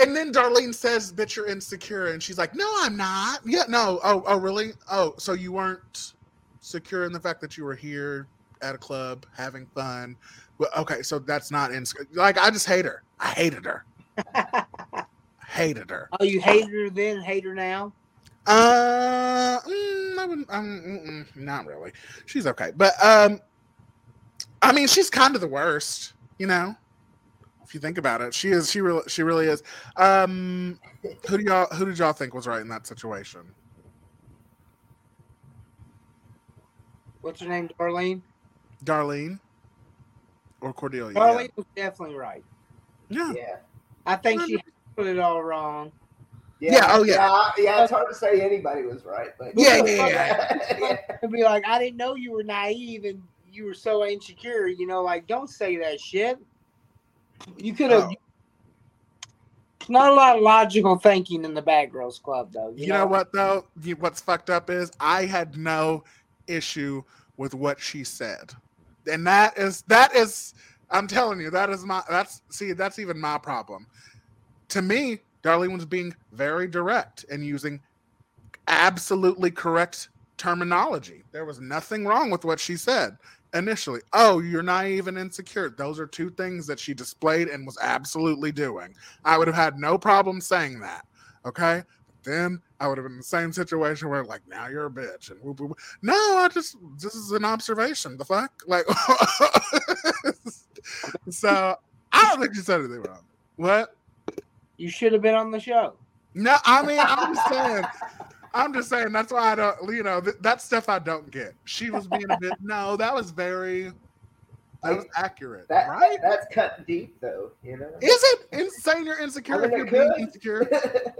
And 0.00 0.14
then 0.14 0.32
Darlene 0.32 0.74
says, 0.74 1.12
"Bitch, 1.12 1.34
you're 1.34 1.48
insecure," 1.48 2.08
and 2.08 2.22
she's 2.22 2.38
like, 2.38 2.54
"No, 2.54 2.68
I'm 2.80 2.96
not. 2.96 3.40
Yeah, 3.44 3.64
no. 3.68 3.98
Oh, 4.04 4.22
oh, 4.26 4.38
really? 4.38 4.72
Oh, 4.90 5.14
so 5.18 5.32
you 5.32 5.50
weren't 5.50 6.14
secure 6.60 7.04
in 7.04 7.12
the 7.12 7.18
fact 7.18 7.40
that 7.40 7.56
you 7.56 7.64
were 7.64 7.74
here 7.74 8.28
at 8.62 8.76
a 8.76 8.78
club 8.78 9.26
having 9.36 9.66
fun? 9.66 10.16
Well, 10.58 10.70
okay, 10.76 11.02
so 11.02 11.18
that's 11.18 11.50
not 11.50 11.72
insecure. 11.72 12.06
Like, 12.12 12.38
I 12.38 12.50
just 12.50 12.66
hate 12.66 12.84
her. 12.84 13.02
I 13.18 13.30
hated 13.30 13.64
her. 13.64 13.84
hated 15.48 15.90
her. 15.90 16.08
Oh, 16.20 16.24
you 16.24 16.40
hated 16.40 16.70
her 16.70 16.90
then, 16.90 17.20
hate 17.20 17.44
her 17.44 17.54
now? 17.54 17.92
Uh, 18.46 19.58
mm, 19.60 20.18
I 20.18 20.26
wouldn't, 20.26 20.46
um, 20.50 21.26
not 21.34 21.66
really. 21.66 21.92
She's 22.26 22.46
okay, 22.46 22.72
but 22.76 22.92
um, 23.04 23.40
I 24.62 24.72
mean, 24.72 24.86
she's 24.86 25.10
kind 25.10 25.34
of 25.34 25.40
the 25.40 25.48
worst, 25.48 26.14
you 26.38 26.46
know. 26.46 26.74
If 27.64 27.74
you 27.74 27.80
think 27.80 27.98
about 27.98 28.22
it, 28.22 28.32
she 28.32 28.48
is. 28.48 28.70
She 28.70 28.80
really, 28.80 29.02
she 29.08 29.22
really 29.22 29.46
is. 29.46 29.62
Um, 29.96 30.80
who 31.28 31.36
do 31.36 31.44
y'all? 31.44 31.66
Who 31.74 31.84
did 31.84 31.98
y'all 31.98 32.14
think 32.14 32.32
was 32.32 32.46
right 32.46 32.62
in 32.62 32.68
that 32.68 32.86
situation? 32.86 33.42
What's 37.20 37.42
her 37.42 37.48
name, 37.48 37.68
Darlene? 37.78 38.22
Darlene 38.86 39.38
or 40.62 40.72
Cordelia? 40.72 41.14
Darlene 41.14 41.50
was 41.56 41.66
definitely 41.76 42.16
right. 42.16 42.42
Yeah. 43.10 43.34
Yeah. 43.36 43.56
I 44.06 44.16
think 44.16 44.40
she 44.46 44.58
put 44.98 45.06
it 45.06 45.18
all 45.20 45.42
wrong. 45.42 45.92
Yeah, 46.58 46.88
oh, 46.90 47.04
yeah. 47.04 47.14
yeah. 47.14 47.50
Yeah, 47.56 47.82
it's 47.84 47.92
hard 47.92 48.08
to 48.08 48.14
say 48.14 48.40
anybody 48.40 48.82
was 48.82 49.04
right, 49.04 49.28
but 49.38 49.52
Yeah, 49.54 49.84
yeah, 49.84 50.58
yeah. 50.80 50.96
It'd 51.22 51.30
be 51.30 51.44
like, 51.44 51.62
I 51.64 51.78
didn't 51.78 51.96
know 51.96 52.16
you 52.16 52.32
were 52.32 52.42
naive 52.42 53.04
and 53.04 53.22
you 53.52 53.64
were 53.64 53.74
so 53.74 54.04
insecure. 54.04 54.66
You 54.66 54.88
know, 54.88 55.02
like, 55.02 55.28
don't 55.28 55.48
say 55.48 55.76
that 55.76 56.00
shit. 56.00 56.36
You 57.56 57.74
could 57.74 57.92
have. 57.92 58.10
Oh. 58.10 58.14
Not 59.88 60.10
a 60.10 60.14
lot 60.14 60.36
of 60.36 60.42
logical 60.42 60.98
thinking 60.98 61.44
in 61.44 61.54
the 61.54 61.62
Bad 61.62 61.92
Girls 61.92 62.18
Club, 62.18 62.52
though. 62.52 62.74
You 62.76 62.88
know 62.88 63.06
what 63.06 63.32
though? 63.32 63.66
You- 63.82 63.96
What's 63.96 64.20
fucked 64.20 64.50
up 64.50 64.68
is 64.68 64.90
I 65.00 65.26
had 65.26 65.56
no 65.56 66.02
issue 66.48 67.04
with 67.36 67.54
what 67.54 67.80
she 67.80 68.02
said, 68.02 68.52
and 69.10 69.24
that 69.28 69.56
is 69.56 69.82
that 69.82 70.14
is. 70.14 70.54
I'm 70.90 71.06
telling 71.06 71.40
you, 71.40 71.50
that 71.50 71.70
is 71.70 71.84
my. 71.84 72.02
That's 72.10 72.42
see, 72.50 72.72
that's 72.72 72.98
even 72.98 73.18
my 73.18 73.38
problem. 73.38 73.86
To 74.70 74.82
me, 74.82 75.20
Darlene 75.42 75.74
was 75.74 75.84
being 75.84 76.14
very 76.32 76.66
direct 76.66 77.24
and 77.30 77.44
using 77.44 77.80
absolutely 78.66 79.50
correct 79.50 80.08
terminology. 80.36 81.24
There 81.32 81.44
was 81.44 81.60
nothing 81.60 82.06
wrong 82.06 82.30
with 82.30 82.44
what 82.44 82.60
she 82.60 82.76
said 82.76 83.16
initially. 83.54 84.00
Oh, 84.12 84.40
you're 84.40 84.62
naive 84.62 85.08
and 85.08 85.18
insecure. 85.18 85.70
Those 85.70 85.98
are 85.98 86.06
two 86.06 86.30
things 86.30 86.66
that 86.66 86.78
she 86.78 86.94
displayed 86.94 87.48
and 87.48 87.66
was 87.66 87.78
absolutely 87.80 88.52
doing. 88.52 88.94
I 89.24 89.38
would 89.38 89.48
have 89.48 89.56
had 89.56 89.78
no 89.78 89.98
problem 89.98 90.40
saying 90.40 90.80
that. 90.80 91.06
Okay. 91.44 91.82
Then 92.24 92.60
I 92.80 92.88
would 92.88 92.98
have 92.98 93.04
been 93.04 93.12
in 93.12 93.18
the 93.18 93.24
same 93.24 93.52
situation 93.52 94.08
where, 94.08 94.24
like, 94.24 94.42
now 94.48 94.68
you're 94.68 94.86
a 94.86 94.90
bitch. 94.90 95.30
And 95.30 95.40
whoop, 95.40 95.60
whoop. 95.60 95.78
no, 96.02 96.14
I 96.14 96.48
just, 96.52 96.76
this 96.98 97.14
is 97.14 97.32
an 97.32 97.44
observation. 97.44 98.16
The 98.16 98.24
fuck? 98.24 98.52
Like, 98.66 98.84
so 101.30 101.76
I 102.12 102.28
don't 102.28 102.40
think 102.40 102.54
she 102.54 102.60
said 102.60 102.80
anything 102.80 103.02
wrong. 103.02 103.24
What? 103.56 103.94
You 104.78 104.88
should 104.88 105.12
have 105.12 105.22
been 105.22 105.34
on 105.34 105.50
the 105.50 105.60
show. 105.60 105.94
No, 106.34 106.56
I 106.64 106.82
mean, 106.82 107.00
I'm 107.00 107.34
just 107.34 107.48
saying. 107.48 107.84
I'm 108.54 108.72
just 108.72 108.88
saying 108.88 109.12
that's 109.12 109.32
why 109.32 109.52
I 109.52 109.54
don't, 109.54 109.94
you 109.94 110.02
know, 110.02 110.20
th- 110.20 110.36
that 110.40 110.62
stuff 110.62 110.88
I 110.88 110.98
don't 110.98 111.30
get. 111.30 111.54
She 111.64 111.90
was 111.90 112.06
being 112.06 112.30
a 112.30 112.38
bit, 112.40 112.54
no, 112.62 112.96
that 112.96 113.14
was 113.14 113.30
very, 113.30 113.92
that 114.82 114.96
was 114.96 115.04
accurate, 115.16 115.68
That, 115.68 115.88
right? 115.90 116.18
That's 116.22 116.46
cut 116.52 116.86
deep, 116.86 117.20
though. 117.20 117.50
You 117.62 117.76
know. 117.76 117.90
Is 118.00 118.22
it 118.24 118.48
insane 118.52 119.04
you're 119.04 119.20
insecure 119.20 119.56
I 119.56 119.68
mean, 119.68 119.70
if 119.72 119.76
you're 119.76 120.08
being 120.08 120.12
insecure? 120.18 120.68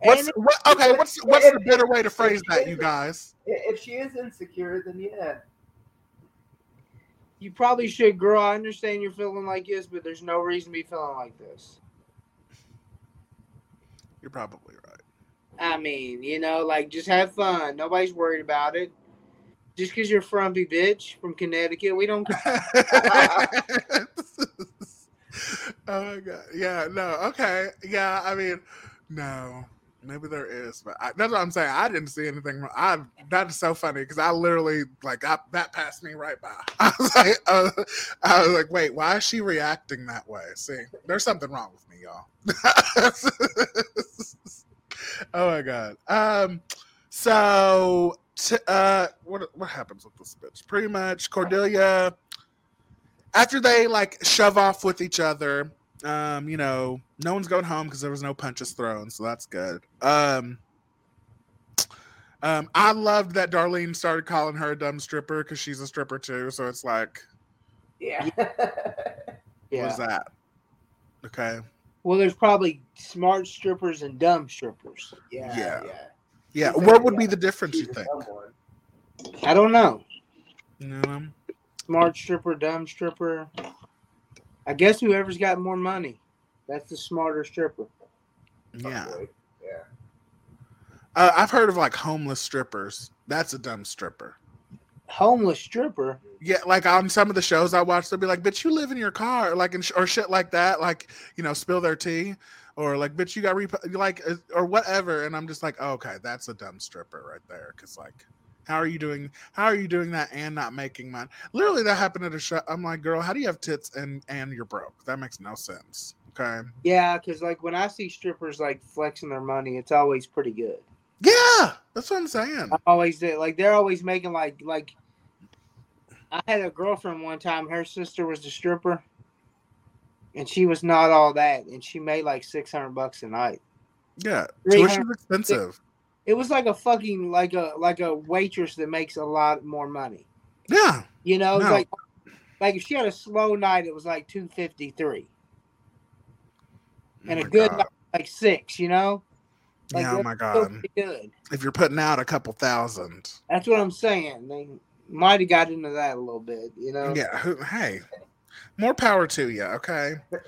What's, 0.00 0.28
what, 0.36 0.54
okay, 0.66 0.92
what's 0.92 1.16
what's 1.24 1.50
the 1.50 1.60
better 1.60 1.86
way 1.86 2.02
to 2.02 2.10
phrase 2.10 2.42
that, 2.50 2.68
you 2.68 2.76
guys? 2.76 3.36
If 3.46 3.80
she 3.80 3.92
is 3.92 4.14
insecure, 4.16 4.82
then 4.84 5.00
yeah. 5.00 5.36
You 7.38 7.50
probably 7.50 7.88
should, 7.88 8.18
girl. 8.18 8.42
I 8.42 8.54
understand 8.54 9.00
you're 9.00 9.12
feeling 9.12 9.46
like 9.46 9.66
this, 9.66 9.86
but 9.86 10.04
there's 10.04 10.22
no 10.22 10.40
reason 10.40 10.72
to 10.72 10.78
be 10.78 10.82
feeling 10.82 11.16
like 11.16 11.38
this. 11.38 11.80
You're 14.24 14.30
probably 14.30 14.74
right. 14.86 15.02
I 15.58 15.76
mean, 15.76 16.22
you 16.22 16.40
know, 16.40 16.64
like 16.64 16.88
just 16.88 17.06
have 17.08 17.34
fun. 17.34 17.76
Nobody's 17.76 18.14
worried 18.14 18.40
about 18.40 18.74
it. 18.74 18.90
Just 19.76 19.94
because 19.94 20.10
you're 20.10 20.20
a 20.20 20.22
frumpy 20.22 20.64
bitch 20.64 21.20
from 21.20 21.34
Connecticut, 21.34 21.94
we 21.94 22.06
don't. 22.06 22.26
oh 25.86 26.04
my 26.04 26.20
god. 26.20 26.44
Yeah, 26.54 26.88
no, 26.90 27.18
okay. 27.24 27.68
Yeah, 27.86 28.22
I 28.24 28.34
mean, 28.34 28.62
no. 29.10 29.66
Maybe 30.04 30.28
there 30.28 30.46
is, 30.46 30.82
but 30.84 30.96
I, 31.00 31.12
that's 31.16 31.32
what 31.32 31.40
I'm 31.40 31.50
saying. 31.50 31.70
I 31.70 31.88
didn't 31.88 32.08
see 32.08 32.26
anything. 32.26 32.60
wrong. 32.60 32.70
I 32.76 32.98
that 33.30 33.48
is 33.48 33.56
so 33.56 33.74
funny 33.74 34.02
because 34.02 34.18
I 34.18 34.30
literally 34.30 34.82
like 35.02 35.24
I, 35.24 35.38
that 35.52 35.72
passed 35.72 36.02
me 36.02 36.12
right 36.12 36.40
by. 36.40 36.54
I 36.80 36.92
was 36.98 37.16
like, 37.16 37.36
uh, 37.46 37.70
I 38.22 38.42
was 38.42 38.52
like, 38.52 38.70
wait, 38.70 38.94
why 38.94 39.16
is 39.16 39.24
she 39.24 39.40
reacting 39.40 40.06
that 40.06 40.28
way? 40.28 40.42
See, 40.56 40.78
there's 41.06 41.24
something 41.24 41.50
wrong 41.50 41.70
with 41.72 41.88
me, 41.88 42.02
y'all. 42.02 42.26
oh 45.34 45.50
my 45.50 45.62
god. 45.62 45.96
Um, 46.08 46.60
so 47.10 48.18
t- 48.36 48.56
uh, 48.68 49.08
what 49.24 49.56
what 49.56 49.70
happens 49.70 50.04
with 50.04 50.16
this 50.16 50.36
bitch? 50.42 50.66
Pretty 50.66 50.88
much, 50.88 51.30
Cordelia. 51.30 52.14
After 53.34 53.60
they 53.60 53.86
like 53.86 54.22
shove 54.24 54.58
off 54.58 54.84
with 54.84 55.00
each 55.00 55.18
other, 55.18 55.72
um, 56.04 56.48
you 56.48 56.56
know, 56.56 57.00
no 57.24 57.34
one's 57.34 57.48
going 57.48 57.64
home 57.64 57.86
because 57.86 58.00
there 58.00 58.10
was 58.10 58.22
no 58.22 58.34
punches 58.34 58.72
thrown, 58.72 59.10
so 59.10 59.24
that's 59.24 59.46
good. 59.46 59.82
Um, 60.02 60.58
um, 62.42 62.68
I 62.74 62.92
loved 62.92 63.32
that 63.34 63.50
Darlene 63.50 63.96
started 63.96 64.26
calling 64.26 64.54
her 64.56 64.72
a 64.72 64.78
dumb 64.78 65.00
stripper 65.00 65.42
because 65.42 65.58
she's 65.58 65.80
a 65.80 65.86
stripper 65.86 66.18
too. 66.18 66.50
So 66.50 66.66
it's 66.68 66.84
like, 66.84 67.20
Yeah. 68.00 68.28
yeah. 69.70 69.82
what's 69.82 69.96
that? 69.96 70.28
Okay. 71.24 71.60
Well, 72.02 72.18
there's 72.18 72.34
probably 72.34 72.82
smart 72.96 73.46
strippers 73.46 74.02
and 74.02 74.18
dumb 74.18 74.46
strippers. 74.48 75.14
yeah. 75.32 75.56
Yeah. 75.56 75.82
Yeah. 75.86 75.92
Yeah. 76.52 76.72
What 76.72 77.00
a- 77.00 77.02
would 77.02 77.16
be 77.16 77.24
the 77.26 77.34
difference, 77.36 77.76
you 77.76 77.86
she's 77.86 77.96
a 77.96 78.04
think? 78.04 79.42
I 79.44 79.54
don't 79.54 79.72
know. 79.72 80.04
You 80.78 80.88
know? 80.88 81.22
Smart 81.86 82.14
stripper, 82.14 82.54
dumb 82.56 82.86
stripper. 82.86 83.48
I 84.66 84.74
guess 84.74 85.00
whoever's 85.00 85.38
got 85.38 85.58
more 85.58 85.76
money, 85.76 86.20
that's 86.68 86.88
the 86.90 86.96
smarter 86.96 87.44
stripper. 87.44 87.86
Yeah. 88.76 89.04
Probably. 89.04 89.28
Yeah. 89.62 89.78
Uh, 91.16 91.30
I've 91.36 91.50
heard 91.50 91.68
of 91.68 91.76
like 91.76 91.94
homeless 91.94 92.40
strippers. 92.40 93.10
That's 93.28 93.54
a 93.54 93.58
dumb 93.58 93.84
stripper. 93.84 94.36
Homeless 95.06 95.60
stripper. 95.60 96.18
Yeah, 96.40 96.58
like 96.66 96.86
on 96.86 97.08
some 97.08 97.28
of 97.28 97.34
the 97.34 97.42
shows 97.42 97.72
I 97.72 97.82
watch, 97.82 98.10
they'll 98.10 98.18
be 98.18 98.26
like, 98.26 98.42
"Bitch, 98.42 98.64
you 98.64 98.70
live 98.70 98.90
in 98.90 98.96
your 98.96 99.10
car," 99.10 99.54
like, 99.54 99.74
and 99.74 99.84
sh- 99.84 99.92
or 99.96 100.06
shit 100.06 100.28
like 100.28 100.50
that, 100.50 100.80
like 100.80 101.10
you 101.36 101.44
know, 101.44 101.52
spill 101.52 101.80
their 101.80 101.94
tea, 101.94 102.34
or 102.76 102.96
like, 102.96 103.14
"Bitch, 103.14 103.36
you 103.36 103.42
got 103.42 103.54
rep-, 103.54 103.74
like," 103.92 104.22
uh, 104.28 104.34
or 104.54 104.66
whatever, 104.66 105.24
and 105.24 105.36
I'm 105.36 105.46
just 105.46 105.62
like, 105.62 105.76
oh, 105.78 105.92
"Okay, 105.92 106.16
that's 106.22 106.48
a 106.48 106.54
dumb 106.54 106.80
stripper 106.80 107.24
right 107.30 107.40
there," 107.48 107.74
because 107.76 107.96
like, 107.96 108.26
how 108.64 108.76
are 108.76 108.86
you 108.86 108.98
doing? 108.98 109.30
How 109.52 109.64
are 109.64 109.74
you 109.74 109.88
doing 109.88 110.10
that 110.10 110.30
and 110.32 110.54
not 110.54 110.72
making 110.72 111.10
money? 111.10 111.28
Literally, 111.52 111.82
that 111.82 111.96
happened 111.96 112.24
at 112.24 112.34
a 112.34 112.38
show. 112.38 112.60
I'm 112.68 112.82
like, 112.82 113.02
girl, 113.02 113.20
how 113.20 113.32
do 113.32 113.40
you 113.40 113.46
have 113.46 113.60
tits 113.60 113.94
and 113.96 114.24
and 114.28 114.52
you're 114.52 114.64
broke? 114.64 115.04
That 115.04 115.18
makes 115.18 115.40
no 115.40 115.54
sense. 115.54 116.14
Okay. 116.38 116.66
Yeah, 116.82 117.18
because 117.18 117.42
like 117.42 117.62
when 117.62 117.74
I 117.74 117.86
see 117.86 118.08
strippers 118.08 118.58
like 118.58 118.82
flexing 118.82 119.28
their 119.28 119.40
money, 119.40 119.76
it's 119.76 119.92
always 119.92 120.26
pretty 120.26 120.50
good. 120.50 120.78
Yeah, 121.20 121.74
that's 121.94 122.10
what 122.10 122.18
I'm 122.18 122.26
saying. 122.26 122.70
I 122.72 122.76
always 122.86 123.18
did. 123.18 123.38
Like 123.38 123.56
they're 123.56 123.74
always 123.74 124.02
making 124.02 124.32
like 124.32 124.60
like. 124.62 124.94
I 126.32 126.40
had 126.48 126.62
a 126.62 126.70
girlfriend 126.70 127.22
one 127.22 127.38
time. 127.38 127.68
Her 127.68 127.84
sister 127.84 128.26
was 128.26 128.40
the 128.40 128.50
stripper, 128.50 129.02
and 130.34 130.48
she 130.48 130.66
was 130.66 130.82
not 130.82 131.10
all 131.10 131.32
that, 131.34 131.66
and 131.66 131.82
she 131.82 132.00
made 132.00 132.24
like 132.24 132.42
six 132.42 132.72
hundred 132.72 132.90
bucks 132.90 133.22
a 133.22 133.28
night. 133.28 133.60
Yeah, 134.18 134.46
300 134.70 134.88
tuition's 134.88 135.10
expensive. 135.12 135.80
It 136.26 136.34
was 136.34 136.50
like 136.50 136.66
a 136.66 136.74
fucking 136.74 137.30
like 137.30 137.52
a 137.54 137.72
like 137.76 138.00
a 138.00 138.14
waitress 138.14 138.74
that 138.76 138.88
makes 138.88 139.16
a 139.16 139.24
lot 139.24 139.64
more 139.64 139.88
money. 139.88 140.26
Yeah, 140.68 141.02
You 141.22 141.38
know, 141.38 141.58
No. 141.58 141.70
like 141.70 141.88
like 142.60 142.76
if 142.76 142.82
she 142.82 142.94
had 142.94 143.06
a 143.06 143.12
slow 143.12 143.54
night, 143.54 143.86
it 143.86 143.94
was 143.94 144.06
like 144.06 144.26
two 144.26 144.48
fifty 144.48 144.90
three, 144.90 145.26
and 147.28 147.38
Oh 147.38 147.42
a 147.42 147.48
good 147.48 147.70
God. 147.70 147.78
night, 147.78 147.86
like 148.14 148.26
six. 148.28 148.78
You 148.78 148.88
know, 148.88 149.22
like 149.92 150.04
yeah, 150.04 150.16
oh 150.16 150.22
my 150.22 150.34
god. 150.34 150.82
good. 150.96 151.30
If 151.52 151.62
you're 151.62 151.72
putting 151.72 151.98
out 151.98 152.18
a 152.18 152.24
couple 152.24 152.54
thousand, 152.54 153.30
That's 153.50 153.66
what 153.68 153.80
I'm 153.80 153.90
saying. 153.90 154.48
They 154.48 154.68
might 155.10 155.40
have 155.40 155.48
got 155.50 155.70
into 155.70 155.90
that 155.90 156.16
a 156.16 156.20
little 156.20 156.40
bit. 156.40 156.72
You 156.78 156.92
know. 156.92 157.14
yeah. 157.14 157.36
Who, 157.38 157.56
hey, 157.62 158.00
more 158.78 158.94
power 158.94 159.26
to 159.26 159.50
you. 159.50 159.64
Okay. 159.64 160.14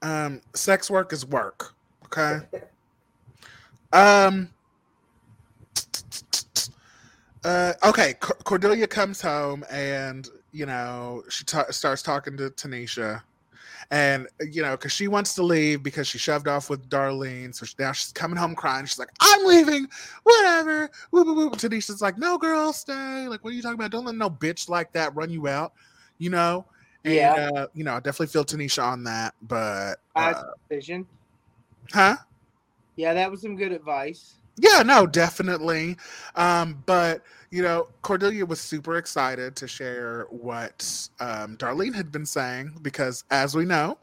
Um, 0.00 0.42
sex 0.54 0.88
work 0.88 1.12
is 1.12 1.26
work. 1.26 1.74
Okay. 2.04 2.38
Um. 3.92 4.48
Uh, 7.44 7.72
okay, 7.84 8.14
C- 8.22 8.32
Cordelia 8.44 8.86
comes 8.86 9.20
home 9.20 9.64
and 9.70 10.28
you 10.52 10.66
know 10.66 11.22
she 11.28 11.44
ta- 11.44 11.70
starts 11.70 12.02
talking 12.02 12.36
to 12.36 12.50
Tanisha, 12.50 13.22
and 13.90 14.26
you 14.50 14.62
know 14.62 14.72
because 14.72 14.92
she 14.92 15.08
wants 15.08 15.34
to 15.36 15.42
leave 15.42 15.82
because 15.82 16.08
she 16.08 16.18
shoved 16.18 16.48
off 16.48 16.68
with 16.68 16.88
Darlene, 16.88 17.54
so 17.54 17.64
she, 17.64 17.74
now 17.78 17.92
she's 17.92 18.12
coming 18.12 18.36
home 18.36 18.54
crying. 18.54 18.86
She's 18.86 18.98
like, 18.98 19.10
"I'm 19.20 19.46
leaving, 19.46 19.86
whatever." 20.24 20.90
Woo, 21.12 21.24
woo, 21.24 21.34
woo. 21.34 21.50
Tanisha's 21.50 22.02
like, 22.02 22.18
"No, 22.18 22.38
girl, 22.38 22.72
stay. 22.72 23.28
Like, 23.28 23.44
what 23.44 23.52
are 23.52 23.56
you 23.56 23.62
talking 23.62 23.76
about? 23.78 23.90
Don't 23.92 24.04
let 24.04 24.16
no 24.16 24.28
bitch 24.28 24.68
like 24.68 24.92
that 24.92 25.14
run 25.14 25.30
you 25.30 25.48
out." 25.48 25.72
You 26.18 26.30
know. 26.30 26.66
And, 27.04 27.14
Yeah. 27.14 27.50
Uh, 27.54 27.66
you 27.74 27.84
know, 27.84 27.94
I 27.94 28.00
definitely 28.00 28.26
feel 28.26 28.44
Tanisha 28.44 28.82
on 28.82 29.04
that, 29.04 29.34
but 29.42 30.00
uh, 30.16 30.34
decision. 30.68 31.06
huh? 31.92 32.16
Yeah, 32.96 33.14
that 33.14 33.30
was 33.30 33.40
some 33.40 33.54
good 33.54 33.70
advice. 33.70 34.34
Yeah, 34.58 34.82
no, 34.82 35.06
definitely. 35.06 35.96
Um, 36.34 36.82
but 36.86 37.22
you 37.50 37.62
know, 37.62 37.88
Cordelia 38.02 38.44
was 38.44 38.60
super 38.60 38.96
excited 38.96 39.56
to 39.56 39.68
share 39.68 40.26
what 40.30 41.08
um, 41.20 41.56
Darlene 41.56 41.94
had 41.94 42.12
been 42.12 42.26
saying 42.26 42.78
because, 42.82 43.24
as 43.30 43.54
we 43.54 43.64
know, 43.64 43.98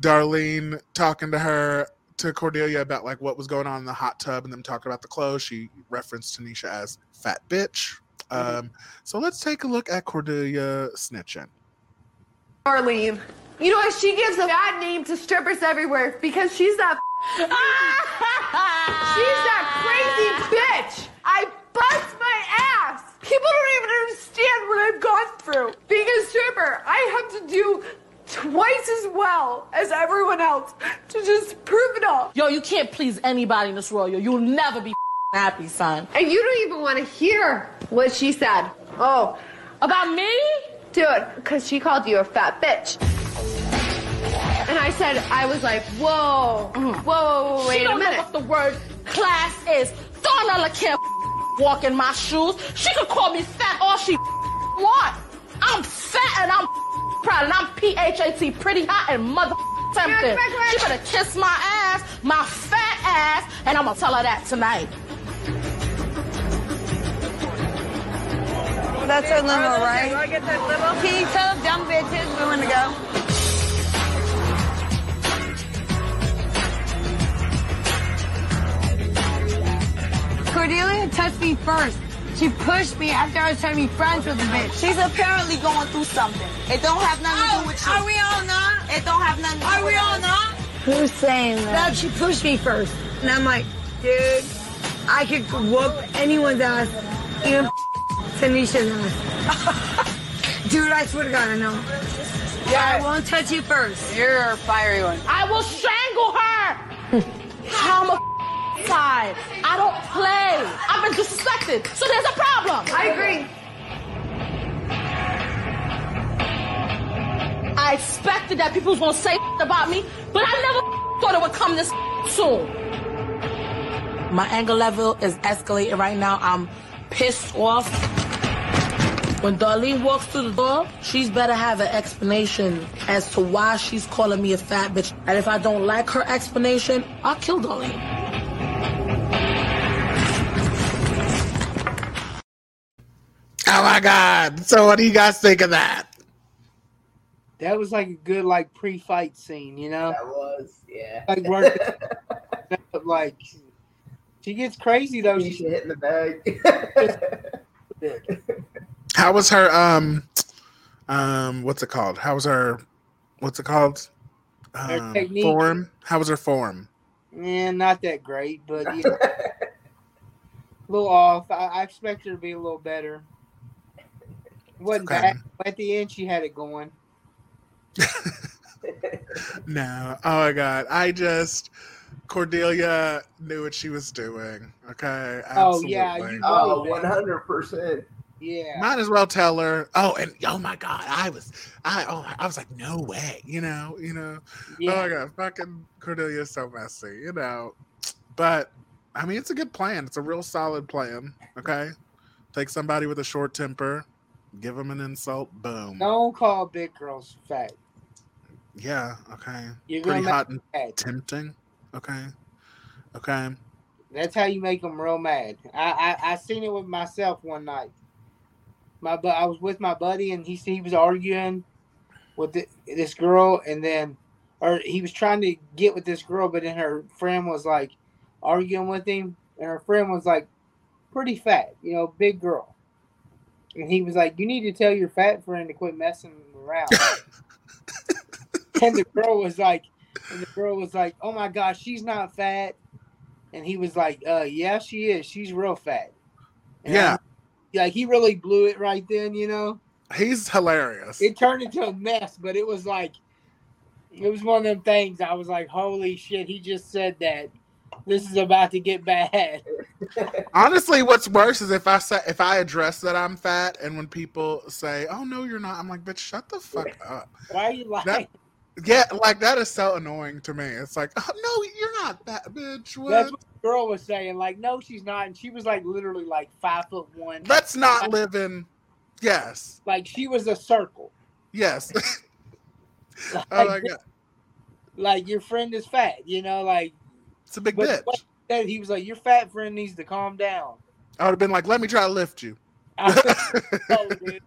Darlene 0.00 0.80
talking 0.94 1.30
to 1.30 1.38
her 1.38 1.86
to 2.16 2.32
Cordelia 2.32 2.80
about 2.80 3.04
like 3.04 3.20
what 3.20 3.38
was 3.38 3.46
going 3.46 3.66
on 3.66 3.78
in 3.80 3.84
the 3.84 3.92
hot 3.92 4.18
tub 4.18 4.44
and 4.44 4.52
them 4.52 4.62
talking 4.62 4.90
about 4.90 5.02
the 5.02 5.08
clothes. 5.08 5.42
She 5.42 5.70
referenced 5.88 6.38
Tanisha 6.38 6.68
as 6.68 6.98
fat 7.12 7.40
bitch. 7.48 7.98
Um, 8.30 8.70
so 9.04 9.18
let's 9.18 9.40
take 9.40 9.64
a 9.64 9.66
look 9.66 9.90
at 9.90 10.04
Cordelia 10.04 10.88
snitching. 10.96 11.46
Darlene. 12.66 13.18
You 13.58 13.70
know 13.70 13.76
what? 13.76 13.94
She 13.94 14.16
gives 14.16 14.38
a 14.38 14.46
bad 14.46 14.80
name 14.80 15.04
to 15.04 15.16
strippers 15.16 15.62
everywhere 15.62 16.18
because 16.20 16.54
she's 16.54 16.76
that. 16.76 16.98
Ah! 17.38 19.14
she's 19.14 19.40
that 19.46 19.64
crazy 19.84 20.28
bitch. 20.56 21.08
I 21.24 21.44
bust 21.72 22.16
my 22.18 22.38
ass. 22.58 23.02
People 23.20 23.46
don't 23.46 23.76
even 23.76 23.90
understand 24.02 24.68
what 24.68 24.78
I've 24.78 25.00
gone 25.00 25.38
through. 25.38 25.74
Being 25.88 26.06
a 26.06 26.26
stripper, 26.26 26.82
I 26.86 27.28
have 27.30 27.40
to 27.40 27.52
do 27.52 27.84
twice 28.26 28.90
as 29.00 29.08
well 29.12 29.68
as 29.72 29.90
everyone 29.90 30.40
else 30.40 30.72
to 31.08 31.24
just 31.24 31.62
prove 31.64 31.96
it 31.96 32.04
all. 32.04 32.30
Yo, 32.34 32.48
you 32.48 32.60
can't 32.60 32.90
please 32.90 33.20
anybody 33.24 33.70
in 33.70 33.76
this 33.76 33.90
world. 33.90 34.12
Yo, 34.12 34.18
you'll 34.18 34.38
never 34.38 34.80
be 34.80 34.94
happy, 35.32 35.68
son. 35.68 36.06
And 36.14 36.30
you 36.30 36.42
don't 36.42 36.66
even 36.66 36.80
want 36.80 36.98
to 36.98 37.04
hear 37.04 37.68
what 37.90 38.12
she 38.12 38.32
said. 38.32 38.68
Oh, 38.98 39.38
about 39.82 40.14
me? 40.14 40.30
Dude, 40.92 41.06
because 41.36 41.66
she 41.66 41.78
called 41.78 42.06
you 42.06 42.18
a 42.18 42.24
fat 42.24 42.60
bitch. 42.60 43.19
And 44.70 44.78
I 44.78 44.90
said, 44.90 45.16
I 45.32 45.46
was 45.46 45.64
like, 45.64 45.82
whoa, 45.98 46.70
mm. 46.74 46.94
whoa, 47.02 47.02
whoa, 47.02 47.56
whoa, 47.56 47.68
wait 47.68 47.78
she 47.78 47.84
a 47.84 47.88
don't 47.88 47.98
know 47.98 48.08
minute. 48.08 48.18
what 48.18 48.32
the 48.32 48.38
word 48.38 48.76
class 49.04 49.66
is. 49.68 49.92
Don't 50.22 50.46
let 50.46 50.60
her 50.60 50.74
can't 50.76 51.00
walk 51.58 51.82
in 51.82 51.96
my 51.96 52.12
shoes. 52.12 52.54
She 52.76 52.88
could 52.94 53.08
call 53.08 53.34
me 53.34 53.42
fat 53.42 53.78
all 53.80 53.98
she 53.98 54.14
want. 54.14 55.16
I'm 55.60 55.82
fat 55.82 56.42
and 56.42 56.52
I'm 56.52 56.68
proud 57.24 57.44
and 57.46 57.52
I'm 57.52 57.66
P-H-A-T, 57.74 58.52
pretty 58.62 58.84
hot 58.84 59.10
and 59.10 59.24
mother 59.24 59.56
tempted. 59.92 60.38
She 60.70 60.78
better 60.86 61.02
kiss 61.04 61.34
my 61.34 61.56
ass, 61.60 62.04
my 62.22 62.44
fat 62.44 63.00
ass, 63.02 63.52
and 63.66 63.76
I'm 63.76 63.86
gonna 63.86 63.98
tell 63.98 64.14
her 64.14 64.22
that 64.22 64.46
tonight. 64.46 64.86
That's 69.08 69.28
her 69.30 69.42
limo, 69.42 69.82
right? 69.82 70.10
Do 70.10 70.14
I 70.14 70.26
get 70.28 70.42
that 70.42 70.62
limo? 70.68 71.02
Can 71.02 71.18
you 71.18 71.26
tell 71.34 71.58
dumb 71.64 71.90
bitches 71.90 72.38
we 72.38 72.44
want 72.46 72.62
to 72.62 72.68
go? 72.68 73.19
Cordelia 80.52 81.08
touched 81.10 81.40
me 81.40 81.54
first. 81.54 81.98
She 82.36 82.48
pushed 82.48 82.98
me 82.98 83.10
after 83.10 83.38
I 83.38 83.50
was 83.50 83.60
trying 83.60 83.76
to 83.76 83.82
be 83.82 83.88
friends 83.88 84.26
with 84.26 84.36
the 84.36 84.44
bitch. 84.44 84.72
She's 84.80 84.98
apparently 84.98 85.56
going 85.56 85.86
through 85.88 86.04
something. 86.04 86.48
It 86.68 86.82
don't 86.82 87.00
have 87.02 87.22
nothing 87.22 87.42
to 87.42 87.56
do 87.56 87.62
oh, 87.62 87.66
with 87.66 87.86
you. 87.86 87.92
Are 87.92 88.06
we 88.06 88.14
all 88.18 88.44
not? 88.46 88.96
It 88.96 89.04
don't 89.04 89.20
have 89.20 89.40
nothing 89.40 89.60
to 89.60 89.66
do 89.66 89.70
with 89.70 89.74
Are 89.74 89.84
we 89.84 89.92
with 89.92 90.02
all 90.02 90.14
us. 90.14 90.20
not? 90.22 90.54
Who's 90.84 91.12
saying 91.12 91.56
that? 91.56 91.72
That 91.72 91.96
she 91.96 92.08
pushed 92.08 92.42
me 92.42 92.56
first. 92.56 92.94
And 93.20 93.30
I'm 93.30 93.44
like, 93.44 93.64
dude, 94.02 94.44
I 95.08 95.26
could 95.26 95.42
whoop 95.70 95.94
anyone's 96.16 96.60
ass, 96.60 96.88
even 97.46 97.66
Tanisha's 98.40 98.90
ass. 98.90 100.68
dude, 100.70 100.90
I 100.90 101.04
swear 101.06 101.24
to 101.24 101.30
God, 101.30 101.48
I 101.48 101.56
know. 101.58 101.72
Yeah, 102.70 102.98
I 102.98 103.00
won't 103.02 103.26
touch 103.26 103.50
you 103.50 103.62
first. 103.62 104.16
You're 104.16 104.50
a 104.50 104.56
fiery 104.56 105.02
one. 105.02 105.18
I 105.28 105.50
will 105.50 105.62
strangle 105.62 106.32
her. 106.32 106.80
I'm 107.82 108.10
a 108.10 108.29
I 108.92 109.76
don't 109.76 109.94
play. 110.10 110.56
I've 110.88 111.02
been 111.04 111.12
disrespected, 111.12 111.86
so 111.94 112.06
there's 112.06 112.24
a 112.24 112.32
problem. 112.32 112.86
I 112.94 113.06
agree. 113.06 113.46
I 117.76 117.94
expected 117.94 118.58
that 118.58 118.72
people 118.72 118.92
was 118.92 119.00
gonna 119.00 119.14
say 119.14 119.36
about 119.60 119.90
me, 119.90 120.04
but 120.32 120.42
I 120.46 120.52
never 120.62 120.80
thought 121.20 121.34
it 121.34 121.40
would 121.40 121.52
come 121.52 121.76
this 121.76 121.90
soon. 122.34 122.66
My 124.34 124.46
anger 124.50 124.74
level 124.74 125.16
is 125.20 125.36
escalating 125.38 125.98
right 125.98 126.16
now. 126.16 126.38
I'm 126.40 126.68
pissed 127.10 127.54
off. 127.56 127.88
When 129.42 129.58
Darlene 129.58 130.02
walks 130.02 130.26
through 130.26 130.50
the 130.50 130.56
door, 130.56 130.88
she's 131.00 131.30
better 131.30 131.54
have 131.54 131.80
an 131.80 131.88
explanation 131.88 132.86
as 133.08 133.30
to 133.32 133.40
why 133.40 133.76
she's 133.78 134.06
calling 134.06 134.42
me 134.42 134.52
a 134.52 134.58
fat 134.58 134.92
bitch. 134.92 135.14
And 135.26 135.38
if 135.38 135.48
I 135.48 135.56
don't 135.58 135.86
like 135.86 136.10
her 136.10 136.22
explanation, 136.28 137.02
I'll 137.24 137.36
kill 137.36 137.58
Darlene. 137.58 138.39
Oh 143.72 143.82
my 143.84 144.00
god! 144.00 144.66
So 144.66 144.86
what 144.86 144.98
do 144.98 145.04
you 145.04 145.12
guys 145.12 145.40
think 145.40 145.60
of 145.60 145.70
that? 145.70 146.08
That 147.58 147.78
was 147.78 147.92
like 147.92 148.08
a 148.08 148.14
good 148.14 148.44
like 148.44 148.72
pre-fight 148.74 149.36
scene, 149.36 149.78
you 149.78 149.90
know. 149.90 150.10
That 150.10 150.26
was, 150.26 150.80
yeah. 150.88 151.24
Like 151.28 151.44
working, 151.44 151.78
like 153.04 153.36
she 154.40 154.54
gets 154.54 154.76
crazy 154.76 155.20
though. 155.20 155.38
She 155.38 155.52
She's 155.52 155.68
hitting 155.68 155.88
the 155.88 155.96
bag. 155.96 156.60
How 159.14 159.32
was 159.32 159.50
her 159.50 159.70
um 159.70 160.24
um 161.08 161.62
what's 161.62 161.82
it 161.82 161.88
called? 161.90 162.18
How 162.18 162.34
was 162.34 162.44
her 162.46 162.80
what's 163.40 163.60
it 163.60 163.64
called? 163.64 164.08
Her 164.74 164.98
Um, 164.98 165.12
technique. 165.12 165.42
form. 165.44 165.90
How 166.04 166.18
was 166.18 166.28
her 166.28 166.36
form? 166.36 166.88
Yeah, 167.36 167.70
not 167.72 168.00
that 168.02 168.22
great, 168.24 168.62
but 168.66 168.96
you 168.96 169.02
know, 169.04 169.16
a 169.20 169.68
little 170.88 171.08
off. 171.08 171.50
I, 171.50 171.66
I 171.66 171.82
expect 171.82 172.24
her 172.24 172.30
to 172.32 172.36
be 172.38 172.52
a 172.52 172.58
little 172.58 172.78
better. 172.78 173.22
Wasn't 174.80 175.10
Okay. 175.10 175.20
bad. 175.20 175.36
At 175.66 175.76
the 175.76 175.96
end, 175.96 176.10
she 176.10 176.26
had 176.26 176.42
it 176.42 176.54
going. 176.54 176.90
No. 179.66 180.16
Oh 180.24 180.38
my 180.38 180.52
god. 180.52 180.86
I 180.90 181.12
just 181.12 181.70
Cordelia 182.26 183.22
knew 183.38 183.62
what 183.62 183.74
she 183.74 183.88
was 183.88 184.10
doing. 184.10 184.72
Okay. 184.90 185.42
Oh, 185.54 185.82
yeah, 185.82 186.16
you 186.16 186.40
oh, 186.44 186.84
100%. 186.88 188.04
Yeah. 188.40 188.80
Might 188.80 188.98
as 188.98 189.10
well 189.10 189.26
tell 189.26 189.58
her. 189.58 189.90
Oh, 189.94 190.14
and 190.14 190.32
oh 190.46 190.58
my 190.58 190.74
god, 190.76 191.04
I 191.06 191.28
was, 191.28 191.52
I 191.84 192.06
oh, 192.08 192.24
I 192.38 192.46
was 192.46 192.56
like, 192.56 192.70
no 192.76 192.98
way, 192.98 193.42
you 193.44 193.60
know, 193.60 193.96
you 194.00 194.14
know. 194.14 194.38
Yeah. 194.78 194.92
Oh 194.92 194.96
my 194.96 195.08
god, 195.08 195.30
fucking 195.36 195.86
Cordelia 196.00 196.40
is 196.40 196.50
so 196.50 196.70
messy, 196.70 197.18
you 197.22 197.34
know. 197.34 197.74
But 198.36 198.72
I 199.14 199.26
mean, 199.26 199.36
it's 199.36 199.50
a 199.50 199.54
good 199.54 199.74
plan. 199.74 200.06
It's 200.06 200.16
a 200.16 200.22
real 200.22 200.42
solid 200.42 200.88
plan. 200.88 201.34
Okay, 201.58 201.90
take 202.54 202.70
somebody 202.70 203.06
with 203.06 203.18
a 203.18 203.24
short 203.24 203.52
temper, 203.52 204.06
give 204.60 204.76
them 204.76 204.90
an 204.90 205.00
insult, 205.00 205.52
boom. 205.62 205.98
Don't 205.98 206.34
call 206.34 206.66
big 206.66 206.94
girls 206.94 207.36
fat. 207.46 207.72
Yeah. 208.74 209.16
Okay. 209.32 209.68
You're 209.88 210.02
Pretty 210.02 210.22
hot 210.24 210.48
and 210.48 210.60
mad. 210.72 210.96
tempting. 210.96 211.54
Okay. 211.94 212.26
Okay. 213.14 213.50
That's 214.12 214.34
how 214.34 214.44
you 214.46 214.60
make 214.60 214.82
them 214.82 215.00
real 215.00 215.18
mad. 215.18 215.56
I, 215.72 216.16
I 216.22 216.32
I 216.32 216.36
seen 216.36 216.64
it 216.64 216.72
with 216.72 216.86
myself 216.86 217.42
one 217.42 217.64
night. 217.64 217.90
My 219.00 219.16
but 219.16 219.30
I 219.36 219.46
was 219.46 219.60
with 219.60 219.80
my 219.80 219.94
buddy 219.94 220.32
and 220.32 220.44
he 220.44 220.54
he 220.56 220.80
was 220.80 220.94
arguing 220.94 221.64
with 222.36 222.52
thi- 222.52 222.66
this 222.86 223.14
girl 223.14 223.60
and 223.66 223.82
then 223.84 224.16
or 224.60 224.80
he 224.84 225.00
was 225.00 225.12
trying 225.12 225.40
to 225.40 225.56
get 225.76 225.94
with 225.94 226.04
this 226.04 226.22
girl, 226.22 226.48
but 226.48 226.62
then 226.62 226.76
her 226.76 227.04
friend 227.18 227.46
was 227.46 227.64
like 227.64 227.92
arguing 228.42 228.88
with 228.88 229.06
him, 229.06 229.36
and 229.58 229.66
her 229.66 229.80
friend 229.80 230.10
was 230.10 230.26
like 230.26 230.46
pretty 231.12 231.36
fat, 231.36 231.74
you 231.82 231.94
know, 231.94 232.14
big 232.18 232.40
girl. 232.40 232.74
And 233.74 233.90
he 233.90 234.02
was 234.02 234.16
like, 234.16 234.38
"You 234.38 234.46
need 234.46 234.62
to 234.62 234.72
tell 234.72 234.92
your 234.92 235.08
fat 235.08 235.44
friend 235.44 235.68
to 235.68 235.74
quit 235.74 235.96
messing 235.96 236.32
around." 236.56 236.90
and 238.82 238.96
the 238.96 239.04
girl 239.14 239.38
was 239.38 239.58
like, 239.58 239.84
and 240.30 240.42
the 240.42 240.46
girl 240.54 240.76
was 240.76 240.94
like, 240.94 241.14
"Oh 241.20 241.32
my 241.32 241.48
gosh, 241.48 241.80
she's 241.80 242.02
not 242.02 242.34
fat." 242.34 242.76
And 243.52 243.64
he 243.64 243.76
was 243.76 243.96
like, 243.96 244.22
"Uh, 244.26 244.42
yeah, 244.42 244.78
she 244.78 245.10
is. 245.10 245.26
She's 245.26 245.52
real 245.52 245.76
fat." 245.76 246.12
And 246.84 246.94
Yeah. 246.94 247.16
like 247.74 247.92
he 247.92 248.06
really 248.06 248.34
blew 248.34 248.66
it 248.66 248.78
right 248.78 249.04
then, 249.08 249.34
you 249.34 249.48
know. 249.48 249.80
He's 250.16 250.48
hilarious. 250.48 251.20
It 251.20 251.38
turned 251.38 251.62
into 251.62 251.84
a 251.84 251.92
mess, 251.92 252.36
but 252.36 252.56
it 252.56 252.66
was 252.66 252.84
like, 252.84 253.12
it 254.10 254.28
was 254.28 254.42
one 254.42 254.58
of 254.58 254.64
them 254.64 254.80
things. 254.80 255.20
I 255.20 255.34
was 255.34 255.48
like, 255.48 255.68
"Holy 255.68 256.16
shit!" 256.16 256.48
He 256.48 256.58
just 256.58 256.90
said 256.90 257.16
that. 257.20 257.50
This 258.06 258.30
is 258.30 258.36
about 258.36 258.70
to 258.72 258.80
get 258.80 259.04
bad. 259.04 259.62
Honestly, 260.54 261.02
what's 261.02 261.28
worse 261.28 261.60
is 261.60 261.70
if 261.70 261.86
I 261.86 261.98
say 261.98 262.20
if 262.26 262.40
I 262.40 262.56
address 262.56 263.00
that 263.02 263.14
I'm 263.16 263.36
fat, 263.36 263.78
and 263.82 263.96
when 263.96 264.06
people 264.06 264.62
say, 264.68 265.06
"Oh 265.10 265.24
no, 265.24 265.44
you're 265.44 265.60
not," 265.60 265.78
I'm 265.78 265.88
like, 265.88 266.04
"Bitch, 266.04 266.18
shut 266.18 266.48
the 266.48 266.58
fuck 266.60 266.96
up." 267.06 267.28
Why 267.50 267.64
are 267.64 267.72
you 267.72 267.84
lying? 267.84 268.04
That, 268.06 268.28
yeah, 268.84 269.04
like 269.22 269.40
that 269.40 269.58
is 269.58 269.70
so 269.70 269.96
annoying 269.96 270.40
to 270.42 270.54
me. 270.54 270.64
It's 270.64 270.96
like, 270.96 271.10
oh, 271.16 271.30
no, 271.34 271.72
you're 271.78 272.02
not 272.02 272.24
that 272.26 272.44
bitch. 272.54 272.96
What? 272.96 273.10
That's 273.10 273.30
what 273.30 273.40
the 273.40 273.68
girl 273.68 273.88
was 273.88 274.02
saying. 274.02 274.38
Like, 274.38 274.58
no, 274.58 274.80
she's 274.80 275.02
not. 275.04 275.26
And 275.26 275.36
she 275.36 275.50
was 275.50 275.66
like 275.66 275.84
literally 275.84 276.24
like 276.24 276.50
five 276.60 276.84
foot 276.88 277.06
one. 277.14 277.42
That's 277.44 277.76
not 277.76 278.10
living. 278.10 278.64
Yes, 279.20 279.82
Like 279.84 280.06
she 280.06 280.28
was 280.28 280.46
a 280.46 280.56
circle. 280.56 281.12
yes. 281.52 281.92
Oh 283.34 283.36
like, 283.36 283.46
oh 283.52 283.64
my 283.66 283.80
god, 283.80 283.98
like 284.96 285.28
your 285.28 285.40
friend 285.40 285.74
is 285.74 285.86
fat, 285.86 286.26
you 286.26 286.40
know, 286.40 286.62
like 286.62 286.94
it's 287.50 287.56
a 287.56 287.60
big 287.60 287.74
but 287.74 287.88
bitch. 287.88 288.02
what 288.04 288.66
he 288.68 288.78
was 288.78 288.88
like, 288.90 289.04
Your 289.04 289.16
fat 289.16 289.50
friend 289.50 289.74
needs 289.74 289.96
to 289.96 290.04
calm 290.04 290.36
down. 290.36 290.74
I 291.18 291.24
would 291.24 291.30
have 291.32 291.38
been 291.40 291.50
like, 291.50 291.66
"Let 291.66 291.80
me 291.80 291.88
try 291.88 292.06
to 292.06 292.12
lift 292.12 292.44
you." 292.44 292.56
Oh, 292.98 294.08
dude. 294.24 294.40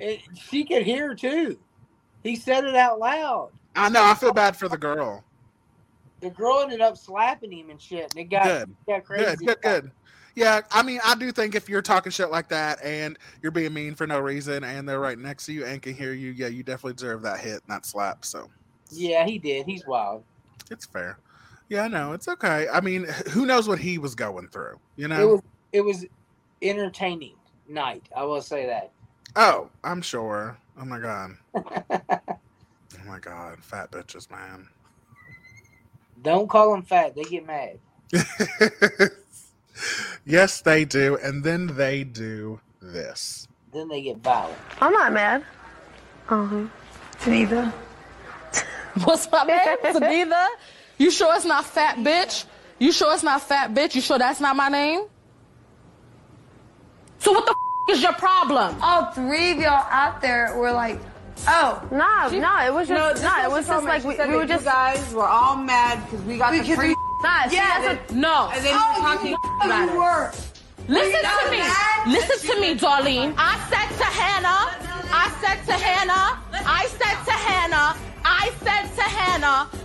And 0.00 0.18
she 0.34 0.64
could 0.64 0.82
hear 0.82 1.14
too. 1.14 1.58
He 2.22 2.36
said 2.36 2.64
it 2.64 2.74
out 2.74 2.98
loud. 2.98 3.50
I 3.76 3.90
know. 3.90 4.02
I 4.02 4.14
feel 4.14 4.32
bad 4.32 4.56
for 4.56 4.66
the 4.66 4.78
girl. 4.78 5.22
The 6.20 6.30
girl 6.30 6.60
ended 6.62 6.80
up 6.80 6.96
slapping 6.96 7.52
him 7.52 7.68
and 7.68 7.80
shit, 7.80 8.10
and 8.12 8.20
it 8.20 8.30
got, 8.30 8.44
Good. 8.44 8.76
got 8.88 9.04
crazy. 9.04 9.24
Good, 9.24 9.46
good, 9.46 9.62
good. 9.62 9.90
Yeah, 10.34 10.62
I 10.70 10.82
mean, 10.82 11.00
I 11.04 11.14
do 11.14 11.30
think 11.32 11.54
if 11.54 11.68
you're 11.68 11.82
talking 11.82 12.10
shit 12.10 12.30
like 12.30 12.48
that 12.48 12.82
and 12.82 13.18
you're 13.42 13.52
being 13.52 13.74
mean 13.74 13.94
for 13.94 14.06
no 14.06 14.18
reason, 14.18 14.64
and 14.64 14.88
they're 14.88 15.00
right 15.00 15.18
next 15.18 15.44
to 15.46 15.52
you 15.52 15.66
and 15.66 15.82
can 15.82 15.94
hear 15.94 16.14
you, 16.14 16.30
yeah, 16.30 16.46
you 16.46 16.62
definitely 16.62 16.94
deserve 16.94 17.20
that 17.22 17.40
hit, 17.40 17.54
and 17.54 17.68
that 17.68 17.84
slap. 17.84 18.24
So 18.24 18.48
Yeah, 18.90 19.26
he 19.26 19.38
did. 19.38 19.66
He's 19.66 19.86
wild. 19.86 20.24
it's 20.70 20.86
fair. 20.86 21.18
Yeah, 21.72 21.88
no, 21.88 22.12
it's 22.12 22.28
okay. 22.28 22.66
I 22.70 22.82
mean, 22.82 23.04
who 23.30 23.46
knows 23.46 23.66
what 23.66 23.78
he 23.78 23.96
was 23.96 24.14
going 24.14 24.46
through? 24.48 24.78
You 24.96 25.08
know, 25.08 25.14
It 25.14 25.18
know? 25.20 25.28
was 25.28 25.42
it 25.72 25.80
was 25.80 26.04
entertaining 26.60 27.32
night. 27.66 28.02
I 28.14 28.24
will 28.24 28.42
say 28.42 28.66
that. 28.66 28.90
Oh, 29.36 29.70
I'm 29.82 30.02
sure. 30.02 30.58
Oh 30.78 30.84
my 30.84 30.98
god. 30.98 31.30
oh 31.54 33.06
my 33.06 33.18
god, 33.20 33.64
fat 33.64 33.90
bitches, 33.90 34.30
man. 34.30 34.68
Don't 36.20 36.46
call 36.46 36.72
them 36.72 36.82
fat. 36.82 37.14
They 37.14 37.22
get 37.22 37.46
mad. 37.46 37.78
yes, 40.26 40.60
they 40.60 40.84
do, 40.84 41.16
and 41.22 41.42
then 41.42 41.68
they 41.68 42.04
do 42.04 42.60
this. 42.82 43.48
Then 43.72 43.88
they 43.88 44.02
get 44.02 44.18
violent. 44.18 44.58
I'm 44.82 44.92
not 44.92 45.14
mad. 45.14 45.42
Uh 46.28 46.44
huh. 46.44 46.64
Neither. 47.26 47.72
What's 49.04 49.32
my 49.32 49.44
name? 49.44 49.78
Sanita? 49.84 50.48
You 50.98 51.10
sure 51.10 51.34
it's 51.34 51.44
not 51.44 51.64
fat 51.64 51.96
bitch? 51.98 52.44
You 52.78 52.92
sure 52.92 53.12
it's 53.14 53.22
not 53.22 53.42
fat 53.42 53.72
bitch? 53.74 53.94
You 53.94 54.00
sure 54.00 54.18
that's 54.18 54.40
not 54.40 54.56
my 54.56 54.68
name? 54.68 55.02
So 57.18 57.32
what 57.32 57.46
the 57.46 57.52
f- 57.52 57.96
is 57.96 58.02
your 58.02 58.12
problem? 58.14 58.76
All 58.82 59.06
three 59.12 59.52
of 59.52 59.58
y'all 59.58 59.86
out 59.90 60.20
there 60.20 60.56
were 60.56 60.72
like, 60.72 60.98
oh. 61.46 61.82
Nah, 61.92 62.28
nah, 62.30 62.66
it 62.66 62.72
was 62.74 62.88
No, 62.88 62.96
just, 63.10 63.22
this 63.22 63.24
nah, 63.24 63.38
is 63.40 63.44
it 63.44 63.50
was 63.50 63.52
what 63.52 63.62
she 63.62 63.68
told 63.68 63.82
just 63.82 63.84
like 63.86 64.04
we, 64.04 64.16
said 64.16 64.28
we 64.28 64.36
were 64.36 64.46
just. 64.46 64.64
guys 64.64 65.14
were 65.14 65.26
all 65.28 65.56
mad 65.56 66.02
because 66.04 66.24
we 66.26 66.38
got 66.38 66.52
the 66.52 66.58
Because 66.60 66.76
free. 66.76 66.88
we- 66.88 66.96
Nah, 67.22 67.46
see, 67.48 67.54
yeah, 67.56 67.80
that's 67.80 68.10
then- 68.10 68.20
No. 68.20 68.48
Oh, 68.50 68.52
and 68.54 68.64
then 68.64 68.74
Oh, 68.74 68.94
talking 68.98 69.30
you 69.30 69.36
about 69.62 69.88
it. 69.88 69.94
were. 69.96 70.32
Listen 70.88 71.20
to 71.22 71.50
me. 71.52 71.58
that? 71.58 72.04
Listen 72.08 72.50
to 72.56 72.60
me, 72.60 72.74
Darlene. 72.74 73.34
I 73.38 73.54
said 73.70 73.88
to 73.98 74.04
Hannah, 74.10 74.74
I 75.14 75.30
said 75.40 75.62
to 75.66 75.72
Hannah, 75.78 76.40
I 76.66 76.88
said 76.98 77.22
to 77.26 77.30
Hannah, 77.30 77.91
I 77.91 77.91
said 77.91 77.91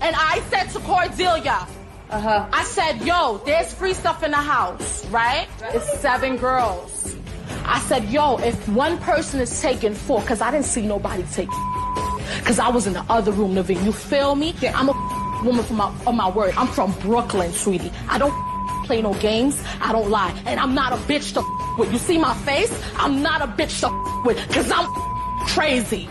and 0.01 0.15
I 0.15 0.41
said 0.49 0.65
to 0.73 0.79
Cordelia. 0.79 1.67
Uh-huh. 2.09 2.47
I 2.53 2.63
said, 2.63 3.01
yo, 3.01 3.41
there's 3.45 3.73
free 3.73 3.93
stuff 3.93 4.23
in 4.23 4.31
the 4.31 4.37
house, 4.37 5.05
right? 5.07 5.47
It's 5.73 5.99
seven 5.99 6.37
girls. 6.37 7.15
I 7.65 7.79
said, 7.81 8.05
yo, 8.05 8.37
if 8.37 8.67
one 8.69 8.97
person 8.99 9.41
is 9.41 9.61
taking 9.61 9.93
four, 9.93 10.21
because 10.21 10.39
I 10.39 10.51
didn't 10.51 10.65
see 10.65 10.85
nobody 10.85 11.23
take 11.33 11.49
because 12.39 12.59
I 12.59 12.69
was 12.69 12.87
in 12.87 12.93
the 12.93 13.03
other 13.09 13.31
room 13.31 13.55
living. 13.55 13.83
You 13.83 13.91
feel 13.91 14.35
me? 14.35 14.55
I'm 14.73 14.89
a 14.89 15.41
woman 15.43 15.63
from 15.65 15.77
my, 15.77 15.93
of 16.05 16.15
my 16.15 16.29
word. 16.29 16.53
I'm 16.55 16.67
from 16.67 16.93
Brooklyn, 16.99 17.51
sweetie. 17.51 17.91
I 18.07 18.17
don't 18.17 18.33
play 18.85 19.01
no 19.01 19.13
games. 19.15 19.61
I 19.81 19.91
don't 19.91 20.09
lie. 20.09 20.33
And 20.45 20.59
I'm 20.59 20.73
not 20.73 20.93
a 20.93 20.95
bitch 20.95 21.33
to 21.33 21.43
with. 21.77 21.91
You 21.91 21.99
see 21.99 22.17
my 22.17 22.33
face? 22.33 22.71
I'm 22.95 23.21
not 23.21 23.41
a 23.41 23.47
bitch 23.47 23.81
to 23.81 24.23
with 24.25 24.37
because 24.47 24.71
I'm 24.71 24.87
crazy. 25.47 26.07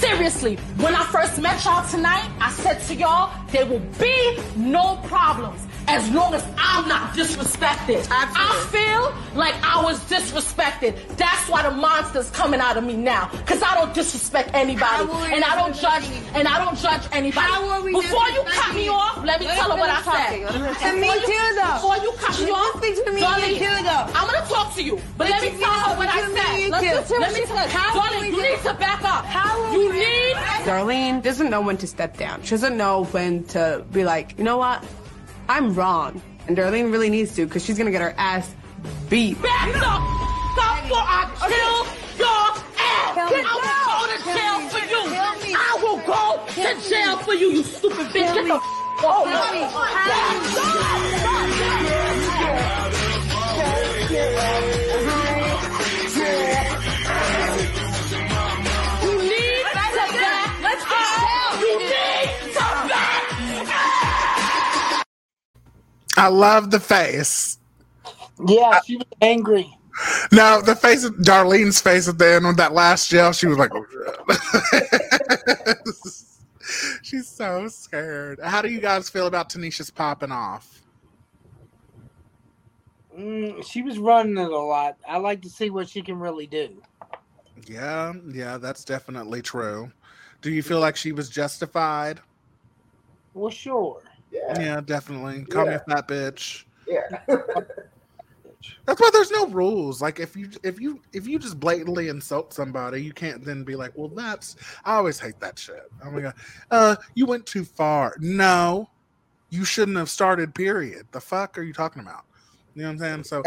Seriously, 0.00 0.56
when 0.76 0.94
I 0.94 1.04
first 1.06 1.40
met 1.40 1.64
y'all 1.64 1.86
tonight, 1.88 2.30
I 2.40 2.52
said 2.52 2.78
to 2.86 2.94
y'all, 2.94 3.32
there 3.50 3.66
will 3.66 3.82
be 3.98 4.38
no 4.56 4.96
problems 5.04 5.67
as 5.88 6.08
long 6.10 6.34
as 6.34 6.44
I'm 6.58 6.86
not 6.88 7.14
disrespected. 7.14 8.06
I 8.10 8.26
feel 8.70 9.12
like 9.38 9.54
I 9.64 9.82
was 9.82 9.98
disrespected. 10.10 10.94
That's 11.16 11.48
why 11.48 11.62
the 11.62 11.70
monster's 11.70 12.30
coming 12.30 12.60
out 12.60 12.76
of 12.76 12.84
me 12.84 12.94
now. 12.96 13.28
Cause 13.46 13.62
I 13.62 13.74
don't 13.74 13.94
disrespect 13.94 14.50
anybody. 14.54 14.84
How 14.84 15.04
were 15.06 15.20
we 15.26 15.32
And 15.34 15.44
I 15.44 15.56
don't 15.56 15.74
judge 15.74 16.04
and 16.34 16.46
I 16.46 16.62
don't 16.64 16.76
judge 16.78 17.02
anybody. 17.12 17.46
How 17.46 17.66
were 17.66 17.84
we 17.84 17.92
Before 17.92 18.28
you 18.30 18.42
cut 18.46 18.74
me 18.74 18.88
off, 18.88 19.24
let 19.24 19.40
me 19.40 19.46
Let 19.46 19.56
tell 19.56 19.70
her 19.70 19.76
her 19.76 19.80
what 19.80 19.90
I 19.90 20.02
finish 20.02 20.14
said. 20.14 20.46
talking. 20.46 20.62
Let 20.62 20.76
her 20.76 20.88
And 20.88 21.00
me 21.00 21.06
Before 21.08 21.16
you- 21.20 21.26
too, 21.26 21.54
though. 21.56 21.74
Before 21.78 21.96
you 22.04 22.12
cut 22.18 22.40
me 22.40 22.50
off, 22.50 22.76
Speak 22.78 23.04
to 23.04 23.12
me, 23.12 23.20
Darlene, 23.22 23.48
you 23.48 23.58
too, 23.58 23.82
though. 23.84 24.06
I'm 24.14 24.26
gonna 24.30 24.46
talk 24.46 24.74
to 24.76 24.82
you, 24.82 25.00
but 25.16 25.30
let 25.30 25.42
me 25.42 25.50
tell 25.58 25.72
her 25.72 25.96
what 25.96 26.08
I 26.08 26.20
said. 26.20 26.70
Let's 26.70 26.84
two. 26.84 26.94
listen 26.94 27.14
to 27.16 27.20
Let 27.20 27.32
me 27.34 27.40
me 27.40 27.46
tell 27.46 27.56
tell- 27.56 27.68
how 27.68 28.00
Darlene, 28.00 28.18
will 28.18 28.24
you 28.26 28.42
need 28.42 28.62
do- 28.62 28.68
to 28.68 28.74
back 28.74 29.02
up. 29.04 29.24
How 29.24 29.58
will 29.62 29.72
You 29.72 29.90
we 29.90 29.98
need 29.98 30.34
Darlene 30.64 31.22
doesn't 31.22 31.48
know 31.50 31.60
when 31.62 31.76
to 31.78 31.86
step 31.86 32.16
down. 32.18 32.42
She 32.42 32.50
doesn't 32.50 32.76
know 32.76 33.04
when 33.04 33.44
to 33.44 33.84
be 33.92 34.04
like, 34.04 34.34
you 34.38 34.44
know 34.44 34.58
what? 34.58 34.84
I'm 35.48 35.74
wrong. 35.74 36.20
And 36.46 36.56
Darlene 36.56 36.92
really 36.92 37.10
needs 37.10 37.34
to 37.36 37.46
because 37.46 37.64
she's 37.64 37.76
going 37.76 37.86
to 37.86 37.92
get 37.92 38.02
her 38.02 38.14
ass 38.16 38.54
beat. 39.08 39.40
Back 39.42 39.72
the 39.72 39.78
f- 39.78 39.84
up 39.84 39.96
I 41.00 41.30
kill 41.48 41.84
your 42.18 42.48
ass. 42.78 43.14
Kill 43.28 43.36
me. 43.36 43.44
I 43.44 43.54
will 43.62 43.88
go 43.88 44.06
to 44.12 44.18
jail 44.38 44.58
for 44.68 44.82
you. 44.88 45.02
I 45.56 45.78
will 45.82 46.00
go 46.06 46.22
to 46.54 46.88
jail 46.88 47.16
for 47.18 47.34
you, 47.34 47.48
you 47.52 47.62
stupid 47.62 48.06
bitch. 48.08 48.34
Get 48.34 48.46
the 48.46 48.54
f- 48.54 49.04
off 49.04 49.26
I 66.18 66.26
love 66.28 66.70
the 66.72 66.80
face. 66.80 67.58
Yeah, 68.44 68.80
she 68.84 68.96
was 68.96 69.06
angry. 69.20 69.72
No, 70.32 70.60
the 70.60 70.74
face 70.74 71.04
of 71.04 71.14
Darlene's 71.16 71.80
face 71.80 72.08
at 72.08 72.18
the 72.18 72.34
end 72.34 72.46
with 72.46 72.56
that 72.56 72.72
last 72.72 73.12
yell, 73.12 73.32
she 73.32 73.46
was 73.46 73.56
like, 73.56 73.70
oh. 73.72 73.84
She's 77.02 77.28
so 77.28 77.68
scared. 77.68 78.40
How 78.42 78.60
do 78.60 78.68
you 78.68 78.80
guys 78.80 79.08
feel 79.08 79.28
about 79.28 79.48
Tanisha's 79.48 79.90
popping 79.90 80.32
off? 80.32 80.82
Mm, 83.16 83.64
she 83.64 83.82
was 83.82 83.98
running 83.98 84.38
it 84.38 84.50
a 84.50 84.58
lot. 84.58 84.96
I 85.08 85.18
like 85.18 85.40
to 85.42 85.48
see 85.48 85.70
what 85.70 85.88
she 85.88 86.02
can 86.02 86.18
really 86.18 86.48
do. 86.48 86.82
Yeah, 87.66 88.12
yeah, 88.32 88.58
that's 88.58 88.84
definitely 88.84 89.42
true. 89.42 89.90
Do 90.42 90.50
you 90.50 90.62
feel 90.64 90.80
like 90.80 90.96
she 90.96 91.12
was 91.12 91.28
justified? 91.28 92.20
Well, 93.34 93.50
sure. 93.50 94.02
Yeah. 94.30 94.60
Yeah, 94.60 94.80
definitely. 94.80 95.44
Call 95.44 95.66
me 95.66 95.72
Yeah. 95.72 95.80
a 95.86 95.94
fat 95.96 96.08
bitch. 96.08 96.64
Yeah. 96.86 97.02
That's 98.86 99.00
why 99.00 99.10
there's 99.12 99.30
no 99.30 99.46
rules. 99.48 100.00
Like 100.02 100.18
if 100.18 100.34
you 100.36 100.50
if 100.62 100.80
you 100.80 101.00
if 101.12 101.26
you 101.26 101.38
just 101.38 101.60
blatantly 101.60 102.08
insult 102.08 102.52
somebody, 102.52 103.02
you 103.02 103.12
can't 103.12 103.44
then 103.44 103.62
be 103.62 103.76
like, 103.76 103.92
"Well, 103.94 104.08
that's." 104.08 104.56
I 104.84 104.94
always 104.96 105.20
hate 105.20 105.38
that 105.40 105.58
shit. 105.58 105.90
Oh 106.04 106.10
my 106.10 106.22
god, 106.22 106.34
uh, 106.70 106.96
you 107.14 107.26
went 107.26 107.46
too 107.46 107.64
far. 107.64 108.16
No, 108.18 108.88
you 109.50 109.64
shouldn't 109.64 109.96
have 109.96 110.10
started. 110.10 110.54
Period. 110.54 111.06
The 111.12 111.20
fuck 111.20 111.56
are 111.58 111.62
you 111.62 111.72
talking 111.72 112.02
about? 112.02 112.24
You 112.74 112.82
know 112.82 112.88
what 112.88 112.92
I'm 112.94 112.98
saying? 112.98 113.24
So 113.24 113.42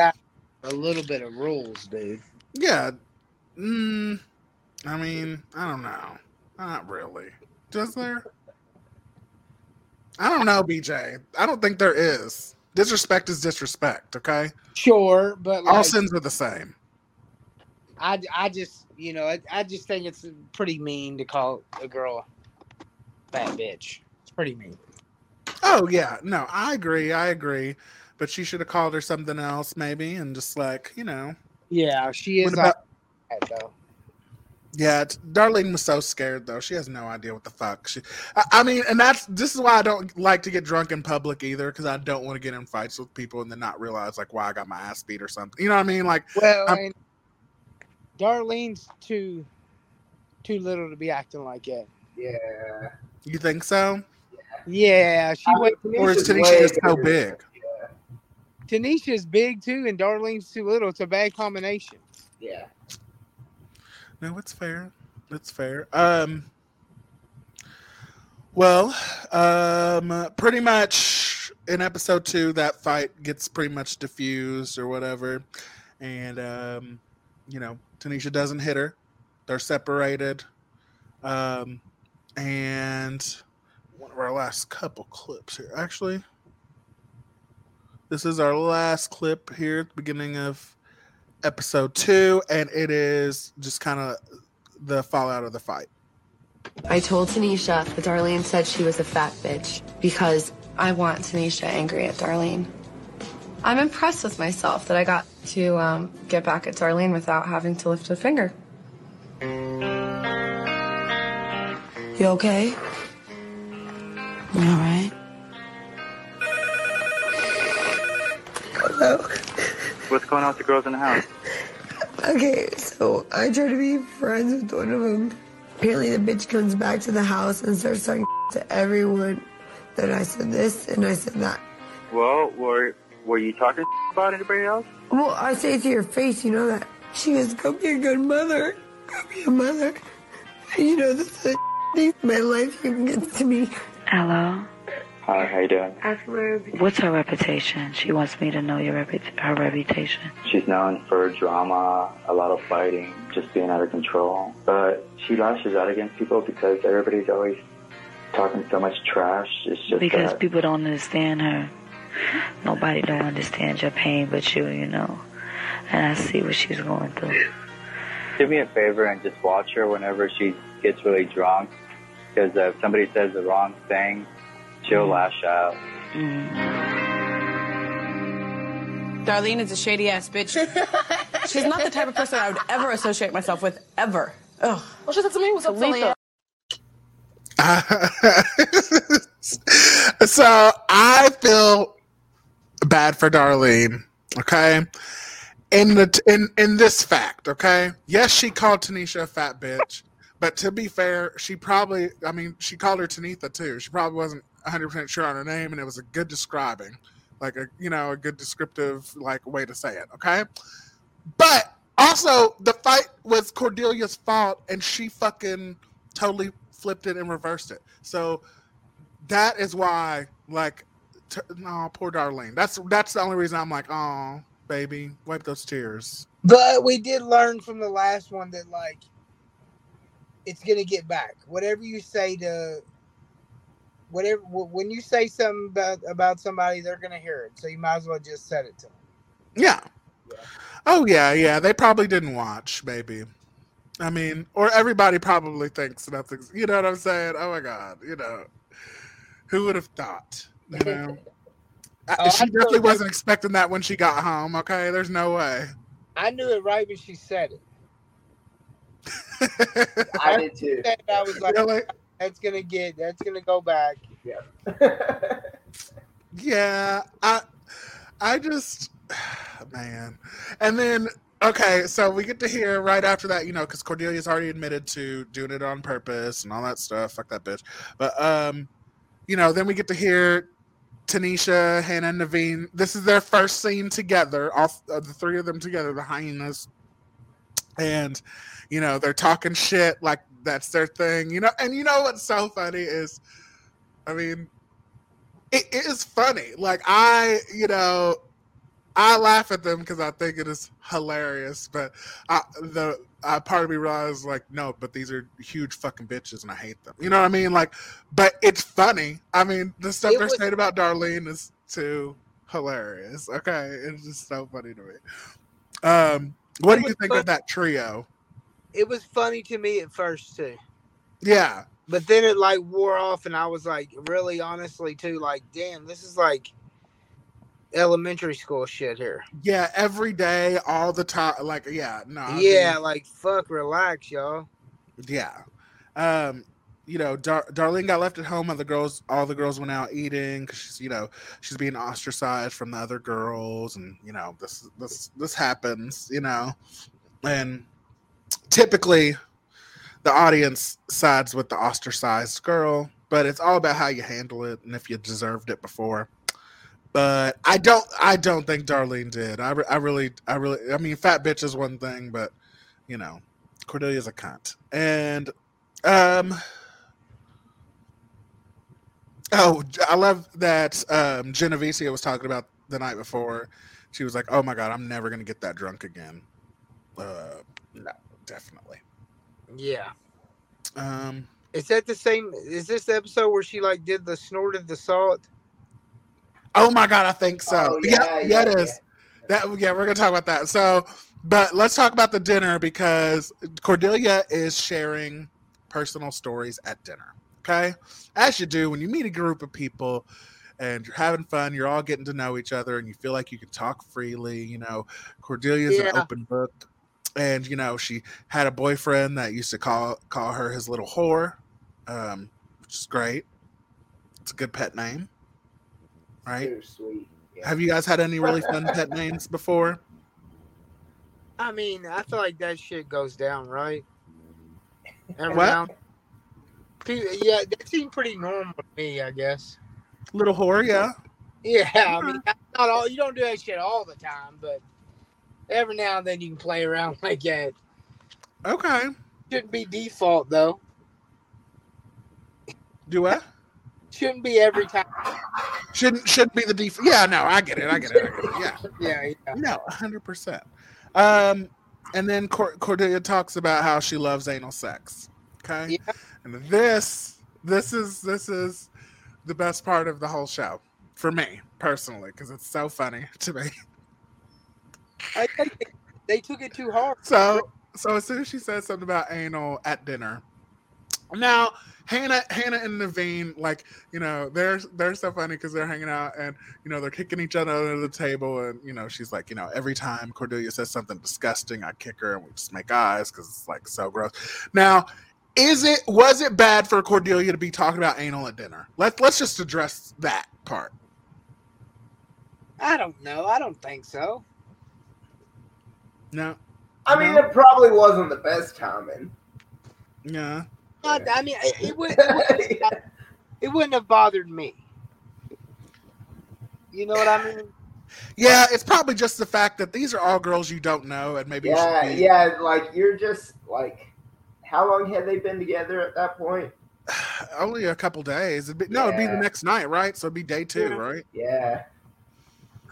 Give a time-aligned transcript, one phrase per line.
[0.63, 2.21] a little bit of rules, dude.
[2.53, 2.91] yeah,
[3.57, 4.19] mm,
[4.85, 6.17] I mean, I don't know.
[6.59, 7.29] Not really.
[7.71, 8.23] Does there?
[10.21, 11.19] I don't know, BJ.
[11.37, 12.55] I don't think there is.
[12.75, 14.15] Disrespect is disrespect.
[14.15, 14.51] Okay.
[14.75, 16.75] Sure, but All sins are the same.
[17.99, 21.87] I, I just you know I, I just think it's pretty mean to call a
[21.87, 22.25] girl
[22.79, 23.99] a fat bitch.
[24.21, 24.77] It's pretty mean.
[25.63, 27.75] Oh yeah, no, I agree, I agree.
[28.17, 31.35] But she should have called her something else, maybe, and just like you know.
[31.69, 32.85] Yeah, she is What about-
[33.31, 33.71] like that, though.
[34.73, 35.03] Yeah,
[35.33, 36.61] Darlene was so scared though.
[36.61, 37.87] She has no idea what the fuck.
[37.89, 38.01] She,
[38.37, 41.03] I, I mean, and that's this is why I don't like to get drunk in
[41.03, 43.79] public either, because I don't want to get in fights with people and then not
[43.81, 45.61] realize like why I got my ass beat or something.
[45.61, 46.05] You know what I mean?
[46.05, 46.93] Like, Well, I'm- and
[48.17, 49.45] Darlene's too
[50.43, 51.85] too little to be acting like that.
[52.17, 52.37] Yeah.
[53.25, 54.01] you think so?
[54.67, 55.75] Yeah, she I mean, went.
[55.97, 57.37] Or is Tanisha's Tanisha just so bigger.
[57.37, 57.43] big?
[58.67, 60.89] Tanisha's big too, and Darlene's too little.
[60.89, 61.97] It's a bad combination.
[62.39, 62.65] Yeah.
[64.21, 64.91] No, it's fair.
[65.31, 65.87] It's fair.
[65.93, 66.45] Um.
[68.53, 68.93] Well,
[69.31, 75.41] um, pretty much in episode two, that fight gets pretty much diffused or whatever,
[76.01, 76.99] and um,
[77.47, 78.95] you know, Tanisha doesn't hit her.
[79.45, 80.43] They're separated,
[81.23, 81.79] um,
[82.35, 83.35] and
[83.97, 86.21] one of our last couple clips here, actually.
[88.09, 90.75] This is our last clip here at the beginning of
[91.43, 94.17] episode two, and it is just kind of
[94.79, 95.87] the fallout of the fight.
[96.85, 101.63] I told Tanisha that Darlene said she was a fat bitch because I want Tanisha
[101.63, 102.65] angry at Darlene.
[103.63, 107.75] I'm impressed with myself that I got to um, get back at Darlene without having
[107.77, 108.53] to lift a finger.
[112.19, 112.73] You okay?
[114.53, 115.11] You alright?
[118.73, 119.25] Hello.
[120.11, 121.23] What's going on with the girls in the house?
[122.27, 125.31] Okay, so I try to be friends with one of them.
[125.77, 129.41] Apparently, the bitch comes back to the house and starts talking to everyone
[129.95, 131.61] that I said this and I said that.
[132.11, 132.93] Well, were
[133.25, 134.85] were you talking about anybody else?
[135.11, 136.85] Well, I say it to your face, you know that.
[137.13, 138.75] She goes, go be a good mother.
[139.07, 139.93] Go be a mother.
[140.77, 141.55] And you know, this is
[141.95, 143.69] the my life even gets to me.
[144.07, 144.65] Hello.
[145.31, 146.81] Hi, how you doing?
[146.81, 147.93] What's her reputation?
[147.93, 150.29] She wants me to know your repu- her reputation.
[150.51, 154.53] She's known for drama, a lot of fighting, just being out of control.
[154.65, 157.57] But she lashes out against people because everybody's always
[158.33, 159.47] talking so much trash.
[159.67, 161.69] It's just Because that people don't understand her.
[162.65, 165.17] Nobody don't understand your pain but you, you know.
[165.91, 167.49] And I see what she's going through.
[168.37, 170.53] do me a favor and just watch her whenever she
[170.83, 171.69] gets really drunk.
[172.35, 174.25] Because uh, if somebody says the wrong thing,
[174.91, 175.73] she'll lash out.
[176.13, 176.51] Mm.
[179.25, 180.51] Darlene is a shady ass bitch.
[181.47, 184.33] She's not the type of person I would ever associate myself with, ever.
[184.59, 184.81] Ugh.
[185.05, 186.13] Well, she said to me, what's up, Talitha?
[190.25, 191.95] so I feel
[192.87, 194.03] bad for Darlene.
[194.39, 194.81] Okay.
[195.71, 197.91] In the in in this fact, okay.
[198.07, 200.03] Yes, she called Tanisha a fat bitch,
[200.39, 203.79] but to be fair, she probably I mean she called her Tanitha too.
[203.79, 206.97] She probably wasn't 100 percent sure on her name, and it was a good describing,
[207.39, 210.05] like a you know a good descriptive like way to say it.
[210.13, 210.43] Okay.
[211.37, 215.75] But also, the fight was Cordelia's fault, and she fucking
[216.13, 217.81] totally flipped it and reversed it.
[218.01, 218.41] So
[219.27, 220.83] that is why, like,
[221.29, 222.55] t- no, poor Darlene.
[222.55, 226.27] That's that's the only reason I'm like, oh, baby, wipe those tears.
[226.43, 228.99] But we did learn from the last one that like
[230.45, 231.35] it's gonna get back.
[231.47, 232.81] Whatever you say to
[234.11, 237.59] whatever when you say something about about somebody, they're gonna hear it.
[237.59, 238.95] So you might as well just set it to them.
[239.55, 239.79] Yeah.
[240.85, 241.59] Oh yeah, yeah.
[241.59, 243.23] They probably didn't watch, maybe.
[243.99, 246.51] I mean, or everybody probably thinks nothing's.
[246.53, 247.35] You know what I'm saying?
[247.37, 248.45] Oh my god, you know,
[249.47, 250.47] who would have thought?
[250.69, 251.17] You know,
[252.19, 254.55] Oh, she feel definitely wasn't expecting that when she got home.
[254.55, 255.65] Okay, there's no way.
[256.17, 257.61] I knew it right when she said it.
[260.19, 260.83] I did too.
[261.09, 261.81] I was like, Really?
[262.21, 263.97] That's gonna get that's gonna go back.
[264.23, 264.41] Yeah,
[266.37, 267.01] yeah.
[267.23, 267.41] I,
[268.21, 268.91] I just,
[269.73, 270.19] man.
[270.59, 271.07] And then
[271.41, 274.85] okay, so we get to hear right after that, you know, because Cordelia's already admitted
[274.89, 277.13] to doing it on purpose and all that stuff.
[277.13, 277.63] Fuck that bitch.
[277.97, 278.67] But um,
[279.25, 280.49] you know, then we get to hear
[281.07, 282.67] Tanisha, Hannah, and Neveen.
[282.71, 286.67] This is their first scene together, all uh, the three of them together, the hyenas.
[287.79, 288.21] And,
[288.69, 291.49] you know, they're talking shit like that's their thing, you know.
[291.59, 293.19] And you know what's so funny is,
[294.07, 294.47] I mean,
[295.51, 296.51] it, it is funny.
[296.57, 298.15] Like I, you know,
[298.95, 301.69] I laugh at them because I think it is hilarious.
[301.71, 301.93] But
[302.29, 306.41] I, the uh, part of me realizes like, no, but these are huge fucking bitches,
[306.43, 306.95] and I hate them.
[306.99, 307.51] You know what I mean?
[307.53, 307.73] Like,
[308.13, 309.19] but it's funny.
[309.33, 312.15] I mean, the stuff It they're was- saying about Darlene is too
[312.49, 313.29] hilarious.
[313.29, 314.93] Okay, it's just so funny to me.
[315.83, 318.05] Um, what do you think of that trio?
[318.73, 320.55] It was funny to me at first too.
[321.21, 325.43] Yeah, But then it like wore off, and I was like, really, honestly, too, like,
[325.53, 326.51] damn, this is like
[327.73, 329.23] elementary school shit here.
[329.43, 331.35] yeah, every day, all the time.
[331.41, 334.47] Like, yeah, no, I yeah, mean- like fuck, relax, y'all.
[335.07, 335.41] Yeah.
[335.95, 336.43] Um,
[336.85, 339.71] you know, Dar- Darlene got left at home while the girls, all the girls went
[339.71, 344.11] out eating because she's, you know, she's being ostracized from the other girls, and you
[344.11, 346.51] know, this, this, this happens, you know,
[347.23, 347.63] and
[348.49, 349.15] typically,
[350.03, 354.59] the audience sides with the ostracized girl, but it's all about how you handle it
[354.63, 356.09] and if you deserved it before.
[356.93, 359.39] But I don't, I don't think Darlene did.
[359.39, 362.31] I, I really, I really, I mean, fat bitch is one thing, but
[362.87, 363.21] you know,
[363.67, 364.55] Cordelia's a cunt.
[364.71, 365.29] And
[365.83, 366.33] um
[369.31, 373.49] oh, I love that um Jennavecia was talking about the night before.
[373.91, 376.21] She was like, "Oh my god, I'm never going to get that drunk again."
[376.97, 377.35] Uh
[377.73, 377.91] no,
[378.25, 378.77] definitely.
[379.55, 379.91] Yeah.
[380.75, 382.31] Um Is that the same?
[382.33, 385.21] Is this the episode where she like did the snorted the salt?
[386.55, 387.75] Oh my god, I think so.
[387.75, 388.79] Oh, yeah, yeah, yeah, yeah, it is.
[389.29, 390.49] That yeah, we're gonna talk about that.
[390.49, 390.85] So,
[391.23, 393.31] but let's talk about the dinner because
[393.61, 395.29] Cordelia is sharing
[395.69, 397.15] personal stories at dinner.
[397.39, 397.73] Okay,
[398.15, 400.05] as you do when you meet a group of people
[400.59, 403.31] and you're having fun, you're all getting to know each other, and you feel like
[403.31, 404.43] you can talk freely.
[404.43, 404.85] You know,
[405.21, 406.69] Cordelia's an open book,
[407.15, 410.85] and you know she had a boyfriend that used to call call her his little
[410.87, 411.33] whore,
[411.87, 412.29] um,
[412.61, 413.25] which is great.
[414.21, 415.09] It's a good pet name,
[416.27, 416.47] right?
[416.49, 417.07] Too sweet.
[417.43, 419.79] Have you guys had any really fun pet names before?
[421.39, 423.83] I mean, I feel like that shit goes down, right?
[425.17, 425.45] Every What?
[425.45, 425.67] now-
[426.87, 429.57] Yeah, that seemed pretty normal to me, I guess.
[430.13, 430.91] Little whore, yeah.
[431.43, 434.61] Yeah, I mean, not all you don't do that shit all the time, but
[435.51, 437.53] every now and then you can play around like that.
[438.45, 438.87] Okay.
[439.31, 440.59] Shouldn't be default though.
[442.89, 443.19] Do I?
[443.91, 444.85] Shouldn't be every time.
[445.73, 446.87] Shouldn't shouldn't be the default.
[446.87, 447.69] Yeah, no, I get it.
[447.69, 448.11] I get it.
[448.13, 448.31] I get it.
[448.39, 448.57] Yeah.
[448.79, 449.33] Yeah, yeah.
[449.35, 450.43] No, hundred percent.
[450.95, 451.47] Um,
[451.93, 455.09] and then Cor- Cordelia talks about how she loves anal sex.
[455.43, 455.77] Okay,
[456.23, 458.69] and this, this is this is
[459.25, 460.61] the best part of the whole show
[460.95, 463.43] for me personally because it's so funny to me.
[465.15, 465.65] I think they,
[466.07, 466.97] they took it too hard.
[467.01, 470.21] So, so as soon as she says something about anal at dinner,
[471.13, 471.51] now
[471.85, 476.13] Hannah, Hannah and Neveen, like you know, they're they're so funny because they're hanging out
[476.17, 479.29] and you know they're kicking each other under the table, and you know she's like,
[479.29, 482.71] you know, every time Cordelia says something disgusting, I kick her and we just make
[482.71, 484.11] eyes because it's like so gross.
[484.53, 484.85] Now,
[485.35, 488.69] is it was it bad for Cordelia to be talking about anal at dinner?
[488.77, 490.71] Let's let's just address that part.
[492.59, 493.25] I don't know.
[493.25, 494.23] I don't think so.
[496.11, 496.35] No.
[496.85, 499.11] I mean, it probably wasn't the best timing.
[500.03, 500.43] Yeah.
[500.83, 501.91] Not, I mean, it, it would.
[501.91, 502.61] It wouldn't,
[503.41, 504.55] it wouldn't have bothered me.
[506.71, 507.47] You know what I mean?
[508.15, 511.27] Yeah, it's probably just the fact that these are all girls you don't know, and
[511.29, 513.87] maybe Yeah, should be yeah, like you're just like,
[514.43, 516.51] how long had they been together at that point?
[517.37, 518.49] only a couple days.
[518.49, 519.95] It'd be, no, it'd be the next night, right?
[519.95, 520.75] So it'd be day two, Yeah.
[520.75, 521.03] right?
[521.13, 521.63] Yeah.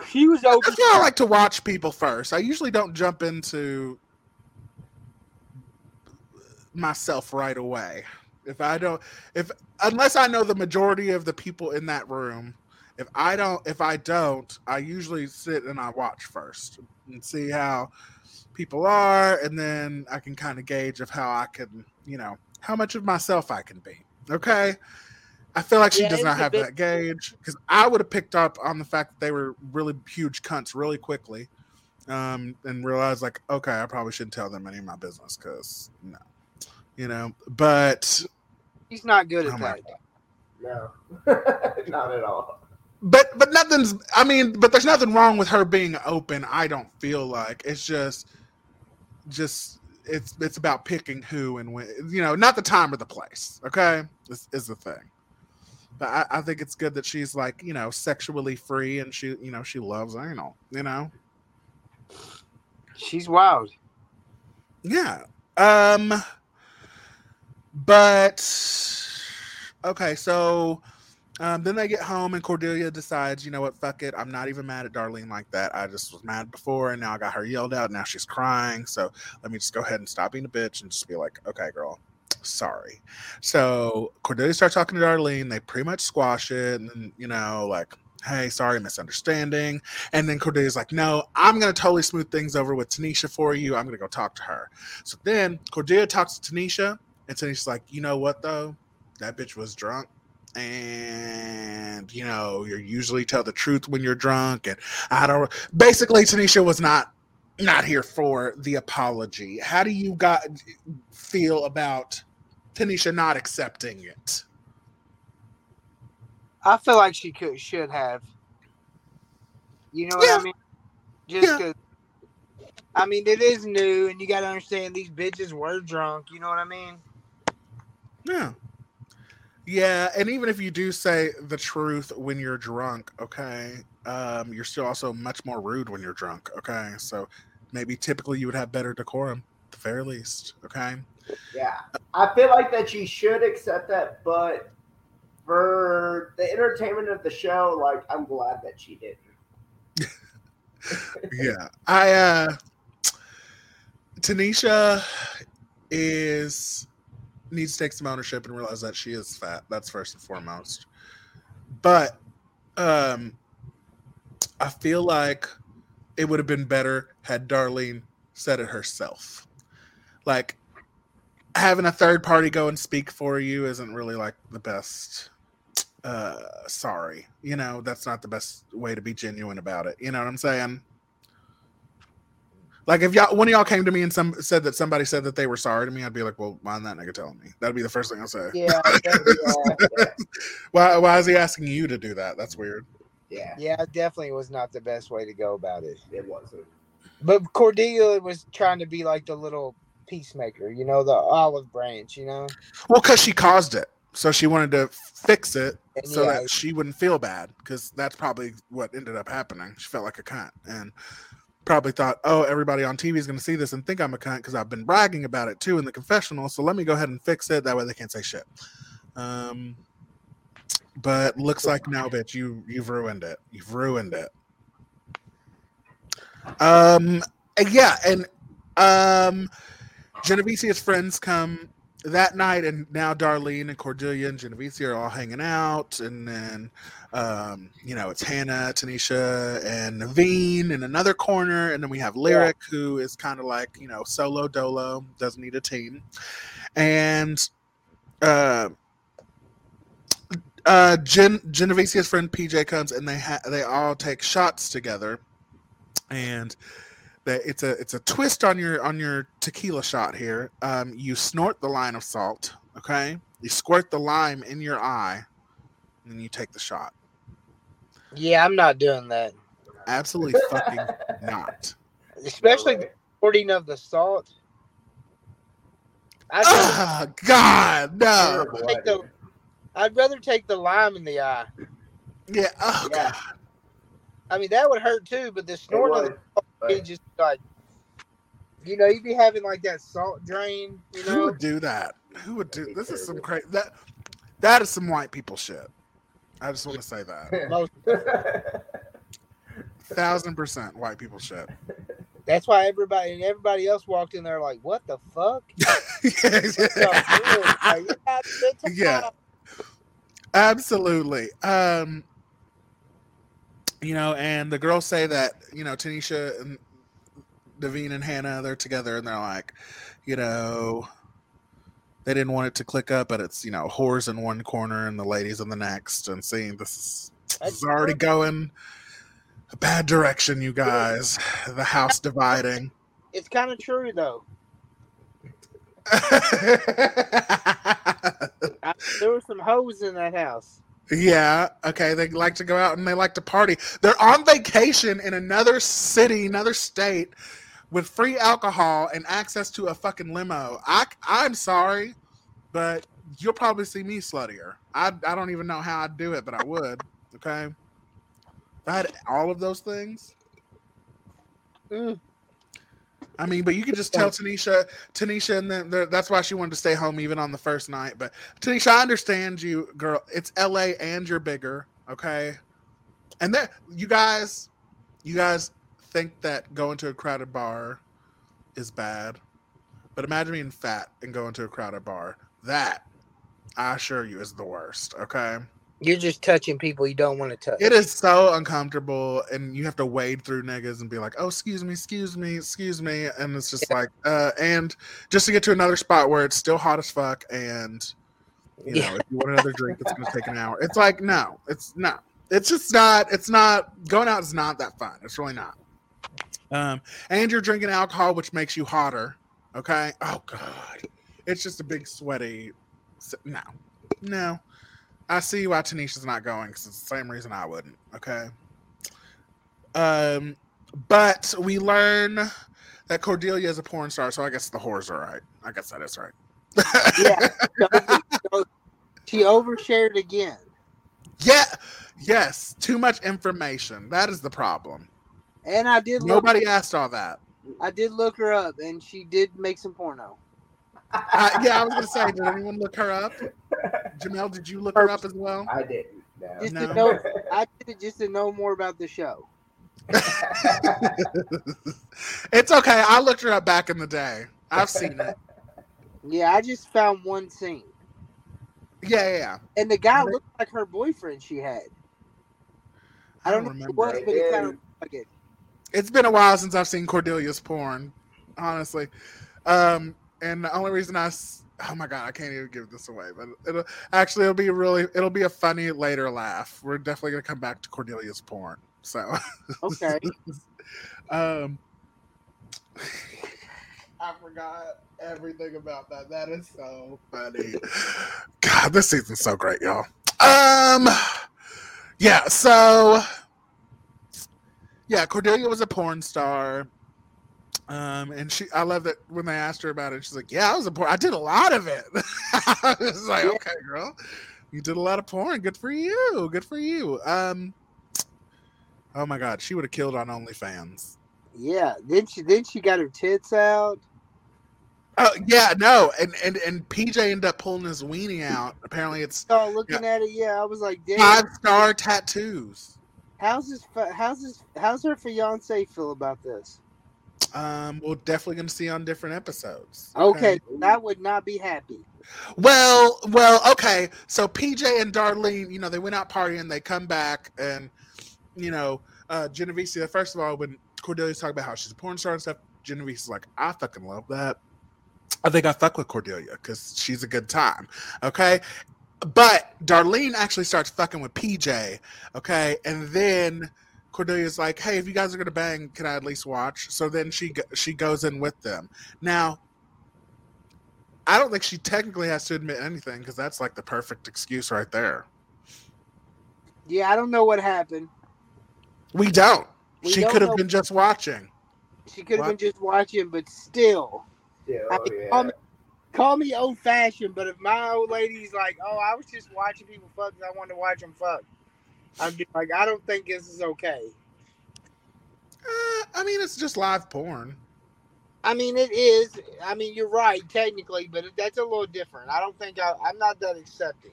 [0.08, 0.60] He was over.
[0.66, 2.34] That's why I like to watch people first.
[2.34, 4.00] I usually don't jump into
[6.74, 8.04] myself right away.
[8.46, 9.02] If I don't,
[9.36, 9.52] if
[9.84, 12.56] unless I know the majority of the people in that room,
[12.98, 17.50] if I don't, if I don't, I usually sit and I watch first and see
[17.50, 17.92] how
[18.54, 22.38] people are, and then I can kind of gauge of how I can, you know,
[22.60, 24.00] how much of myself I can be.
[24.30, 24.76] Okay.
[25.56, 28.10] I feel like she Yeah, does not have bit- that gauge because I would have
[28.10, 31.48] picked up on the fact that they were really huge cunts really quickly,
[32.08, 35.90] um, and realized like, okay, I probably shouldn't tell them any of my business because
[36.04, 36.18] no,
[36.96, 37.34] you know.
[37.48, 38.24] But
[38.90, 40.00] He's not good at Oh my that.
[40.62, 40.92] No,
[41.88, 42.60] not at all.
[43.02, 43.96] but but nothing's.
[44.16, 46.46] I mean, but there's nothing wrong with her being open.
[46.50, 48.28] I don't feel like it's just
[49.30, 51.88] just it's it's about picking who and when.
[52.10, 53.60] You know, not the time or the place.
[53.66, 55.10] Okay, this is the thing.
[56.00, 59.36] But I, I think it's good that she's like you know sexually free and she
[59.42, 60.56] you know she loves anal.
[60.72, 61.12] You know.
[62.96, 63.70] She's wild.
[64.84, 65.24] Yeah.
[65.58, 66.14] Um
[67.74, 68.40] but
[69.86, 70.82] okay, so
[71.40, 74.14] um, then they get home and Cordelia decides, you know what, fuck it.
[74.18, 75.74] I'm not even mad at Darlene like that.
[75.74, 77.92] I just was mad before and now I got her yelled out.
[77.92, 78.86] Now she's crying.
[78.86, 79.10] So
[79.42, 81.70] let me just go ahead and stop being a bitch and just be like, okay,
[81.74, 82.00] girl,
[82.42, 83.02] sorry.
[83.42, 85.50] So Cordelia starts talking to Darlene.
[85.50, 86.82] They pretty much squash it.
[86.82, 87.94] And, you know, like,
[88.26, 89.82] hey, sorry, misunderstanding.
[90.14, 93.76] And then Cordelia's like, no, I'm to totally smooth things over with Tanisha for you.
[93.76, 94.70] I'm to go talk to her.
[95.04, 96.98] So then Cordelia talks to Tanisha.
[97.28, 98.76] And Tanisha's like, you know what, though?
[99.20, 100.08] That bitch was drunk
[100.56, 104.78] and you know you usually tell the truth when you're drunk and
[105.12, 107.14] i don't basically tanisha was not
[107.60, 110.42] not here for the apology how do you got
[111.12, 112.22] feel about
[112.74, 114.46] tanisha not accepting it
[116.64, 118.22] I feel like she could should have.
[119.94, 120.54] You know what I mean?
[121.28, 121.74] Just 'cause-
[122.96, 126.32] I mean, it is new, and you got to understand these bitches were drunk.
[126.32, 126.98] You know what I mean?
[128.26, 128.52] yeah
[129.66, 134.66] yeah and even if you do say the truth when you're drunk okay um you're
[134.66, 137.28] still also much more rude when you're drunk okay so
[137.72, 140.96] maybe typically you would have better decorum at the very least okay?
[141.54, 141.78] Yeah,
[142.14, 144.72] I feel like that she should accept that, but
[145.46, 150.12] for the entertainment of the show, like I'm glad that she didn't.
[151.34, 151.68] yeah.
[151.88, 152.48] I uh
[154.22, 155.04] tanisha
[155.92, 156.88] is
[157.52, 159.64] needs to take some ownership and realize that she is fat.
[159.70, 160.86] That's first and foremost.
[161.82, 162.18] But
[162.78, 163.34] um
[164.62, 165.48] i feel like
[166.20, 168.02] it would have been better had darlene
[168.34, 169.48] said it herself.
[170.26, 170.58] Like
[171.56, 175.30] having a third party go and speak for you isn't really like the best
[176.04, 176.36] uh
[176.68, 177.26] sorry.
[177.42, 179.96] You know that's not the best way to be genuine about it.
[179.98, 180.82] You know what i'm saying?
[182.86, 185.24] Like if y'all one of y'all came to me and some said that somebody said
[185.24, 187.52] that they were sorry to me i'd be like well mind that nigga telling me?
[187.62, 188.50] That'd be the first thing i'll say.
[188.54, 188.82] Yeah.
[189.06, 189.16] yeah,
[190.72, 192.36] why, why is he asking you to do that?
[192.38, 192.86] That's weird
[193.30, 193.56] yeah.
[193.58, 195.98] yeah, definitely was not the best way to go about it.
[196.12, 196.66] It wasn't.
[197.22, 199.76] But Cordelia was trying to be like the little
[200.08, 202.48] peacemaker, you know, the olive branch, you know.
[202.90, 206.42] well because she caused it so she wanted to fix it And so yeah.
[206.42, 210.20] that she wouldn't feel bad because that's probably what ended up happening she felt like
[210.20, 210.92] a cunt and
[211.66, 214.18] probably thought oh everybody on tv is going to see this and think i'm a
[214.18, 216.94] cunt because i've been bragging about it too in the confessional so let me go
[216.94, 218.44] ahead and fix it that way they can't say shit
[219.16, 219.76] um
[221.02, 223.38] but looks like now bitch you you've ruined it.
[223.52, 224.30] You've ruined it.
[226.60, 227.22] Um
[227.70, 228.26] yeah and
[228.78, 229.50] um
[230.24, 231.70] Jennavecia's friends come
[232.06, 236.72] that night, and now Darlene and Cordelia and Jennavecia are all hanging out, and then
[237.14, 242.16] um, you know it's Hannah, Tanisha, and Naveen in another corner, and then we have
[242.16, 246.02] Lyric, who is kind of like you know solo dolo, doesn't need a team,
[246.76, 247.50] and
[248.22, 248.70] uh,
[250.70, 255.20] uh, Gen- Jennavecia's friend PJ comes, and they ha- they all take shots together,
[256.12, 256.56] and
[257.26, 260.52] that it's a it's a twist on your on your tequila shot here.
[260.62, 263.18] Um, you snort the line of salt, okay?
[263.42, 265.24] You squirt the lime in your eye,
[266.04, 266.94] and then you take the shot.
[268.14, 269.34] Yeah, I'm not doing that.
[269.88, 270.88] Absolutely fucking
[271.24, 271.74] not.
[272.24, 274.30] Especially the squirting of the salt.
[276.30, 278.46] I'd Ah, God, no.
[279.76, 281.46] Rather take the, I'd rather take the lime in the eye.
[282.28, 282.50] Yeah.
[282.62, 283.12] Oh Yeah.
[283.12, 283.16] God.
[284.32, 286.20] I mean, that would hurt too, but the snorting of the
[286.62, 287.40] would, salt just like,
[288.64, 291.12] you know, you'd be having like that salt drain, you know?
[291.12, 291.26] Who know.
[291.26, 291.96] would do that?
[292.26, 292.90] Who would do this?
[292.92, 293.74] Is some crazy that
[294.40, 295.68] that is some white people shit.
[296.42, 297.50] I just want to say that.
[297.50, 297.72] Most,
[299.84, 301.50] Thousand percent white people shit.
[302.26, 305.44] that's why everybody and everybody else walked in there like, what the fuck?
[306.02, 308.20] Like, yeah,
[308.72, 309.10] Yeah.
[310.34, 311.30] Absolutely.
[311.44, 312.04] Um
[313.82, 316.58] you know, and the girls say that, you know, Tanisha and
[317.60, 319.54] Davine and Hannah, they're together and they're like,
[320.06, 320.88] you know,
[322.04, 324.88] they didn't want it to click up, but it's, you know, whores in one corner
[324.88, 328.52] and the ladies in the next and seeing this is, this is already going
[329.52, 331.18] a bad direction, you guys.
[331.48, 332.72] The house dividing.
[333.14, 334.24] It's kind of true though.
[338.64, 340.62] I, there were some hoes in that house.
[340.92, 341.94] Yeah, okay.
[341.94, 343.58] They like to go out and they like to party.
[343.82, 347.14] They're on vacation in another city, another state,
[347.72, 350.60] with free alcohol and access to a fucking limo.
[350.66, 351.94] I, I'm sorry,
[352.52, 352.88] but
[353.20, 354.56] you'll probably see me sluttier.
[354.74, 356.82] I, I don't even know how I'd do it, but I would.
[357.16, 357.46] Okay.
[357.46, 360.16] If I had all of those things.
[361.72, 362.00] Mm.
[363.20, 366.52] I mean, but you could just tell Tanisha, Tanisha, and then that's why she wanted
[366.52, 367.96] to stay home even on the first night.
[367.98, 370.02] But Tanisha, I understand you, girl.
[370.12, 370.78] It's L.A.
[370.78, 372.36] and you're bigger, okay?
[373.20, 374.50] And that you guys,
[375.04, 375.52] you guys
[375.92, 377.82] think that going to a crowded bar
[378.56, 379.18] is bad,
[379.96, 382.18] but imagine being fat and going to a crowded bar.
[382.44, 382.88] That,
[383.58, 384.94] I assure you, is the worst.
[384.98, 385.40] Okay.
[385.82, 387.62] You're just touching people you don't want to touch.
[387.62, 391.28] It is so uncomfortable, and you have to wade through niggas and be like, "Oh,
[391.28, 394.76] excuse me, excuse me, excuse me," and it's just like, uh, and
[395.10, 397.94] just to get to another spot where it's still hot as fuck, and
[398.66, 398.96] you know, Yeah.
[398.96, 400.58] if you want another drink, it's gonna take an hour.
[400.62, 401.98] It's like, no, it's no,
[402.30, 403.12] it's just not.
[403.14, 405.00] It's not going out is not that fun.
[405.02, 405.58] It's really not.
[406.52, 409.16] Um, and you're drinking alcohol, which makes you hotter.
[409.56, 409.94] Okay.
[410.02, 410.82] Oh God,
[411.26, 412.52] it's just a big sweaty.
[413.24, 413.40] No,
[414.02, 414.40] no.
[415.10, 417.76] I see why Tanisha's not going because it's the same reason I wouldn't.
[417.96, 418.28] Okay.
[419.76, 420.36] Um,
[420.88, 422.20] but we learn
[422.88, 425.22] that Cordelia is a porn star, so I guess the whores are right.
[425.44, 426.12] I guess that is right.
[427.00, 427.30] yeah.
[427.60, 428.00] So-
[428.34, 428.44] so
[429.06, 430.38] she overshared again.
[431.20, 431.46] Yeah.
[432.00, 432.56] Yes.
[432.60, 433.90] Too much information.
[433.90, 434.88] That is the problem.
[435.46, 437.20] And I did look, Nobody asked all that.
[437.60, 440.18] I did look her up and she did make some porno.
[440.92, 443.14] Uh, yeah, I was gonna say, did anyone look her up?
[444.00, 445.46] Jamel, did you look her up as well?
[445.52, 446.04] I didn't.
[446.20, 446.28] No.
[446.42, 446.68] Just No.
[446.68, 447.00] to know
[447.32, 449.28] I did it just to know more about the show.
[452.34, 452.84] it's okay.
[452.88, 454.26] I looked her up back in the day.
[454.52, 455.18] I've seen it.
[456.04, 457.64] Yeah, I just found one scene.
[458.84, 459.38] Yeah, yeah, yeah.
[459.58, 461.64] And the guy looked like her boyfriend she had.
[463.26, 465.08] I don't, know who it was, but it kind of looked like it.
[465.74, 467.92] It's been a while since I've seen Cordelia's porn,
[468.38, 468.88] honestly.
[469.46, 471.10] Um, and the only reason I
[471.70, 473.64] oh my god, I can't even give this away, but it'll
[473.94, 476.60] actually it'll be really it'll be a funny later laugh.
[476.64, 478.58] We're definitely gonna come back to Cordelia's porn.
[478.82, 479.14] So,
[479.64, 480.00] Okay.
[481.10, 481.58] um,
[484.02, 484.66] I forgot
[485.02, 486.10] everything about that.
[486.10, 487.54] That is so funny.
[488.42, 489.86] God, this season's so great, y'all.
[490.22, 490.88] Um,
[491.98, 492.26] yeah.
[492.30, 493.02] So,
[494.88, 496.68] yeah, Cordelia was a porn star.
[497.70, 500.52] Um, and she, I love that when they asked her about it, she's like, "Yeah,
[500.52, 500.90] I was a porn.
[500.92, 501.86] I did a lot of it."
[502.34, 503.96] I was like, "Okay, girl,
[504.52, 505.40] you did a lot of porn.
[505.42, 506.30] Good for you.
[506.32, 507.54] Good for you." Um,
[508.96, 510.98] oh my God, she would have killed on OnlyFans.
[511.38, 511.76] Yeah.
[511.86, 513.80] Then she then she got her tits out.
[514.98, 518.56] Oh yeah, no, and and and PJ ended up pulling his weenie out.
[518.64, 520.98] Apparently, it's Oh, looking at it, yeah, I was like, damn.
[520.98, 522.78] five star tattoos.
[523.18, 523.64] How's this?
[523.74, 524.44] fi- How's this?
[524.58, 526.60] How's her fiance feel about this?
[527.34, 529.92] Um, we're definitely going to see on different episodes.
[529.96, 531.80] Okay, I would not be happy.
[532.38, 533.90] Well, well, okay.
[534.08, 536.50] So PJ and Darlene, you know, they went out partying.
[536.50, 537.70] They come back, and
[538.36, 539.90] you know, uh, Jennavecia.
[539.90, 542.94] First of all, when Cordelia's talking about how she's a porn star and stuff, Jennavecia
[542.94, 544.38] is like, "I fucking love that."
[545.24, 547.68] I think I fuck with Cordelia because she's a good time.
[548.04, 548.40] Okay.
[549.14, 551.80] But Darlene actually starts fucking with PJ.
[552.16, 552.58] Okay.
[552.66, 553.50] And then
[553.92, 556.70] Cordelia's like, hey, if you guys are going to bang, can I at least watch?
[556.70, 558.70] So then she, she goes in with them.
[559.02, 559.40] Now,
[561.08, 564.52] I don't think she technically has to admit anything because that's like the perfect excuse
[564.52, 565.08] right there.
[566.68, 567.90] Yeah, I don't know what happened.
[568.94, 569.48] We don't.
[569.84, 571.28] We she don't could have been just watching.
[571.92, 574.06] She could have been just watching, but still.
[574.46, 575.32] Yeah, I oh, mean, call me,
[575.94, 579.68] call me old fashioned, but if my old lady's like, "Oh, I was just watching
[579.68, 581.22] people fuck 'cause I wanted to watch them fuck,"
[582.00, 583.82] I'd be like, "I don't think this is okay."
[585.46, 587.36] Uh, I mean, it's just live porn.
[588.24, 589.20] I mean, it is.
[589.44, 592.10] I mean, you're right, technically, but that's a little different.
[592.10, 593.92] I don't think I, I'm not that accepting.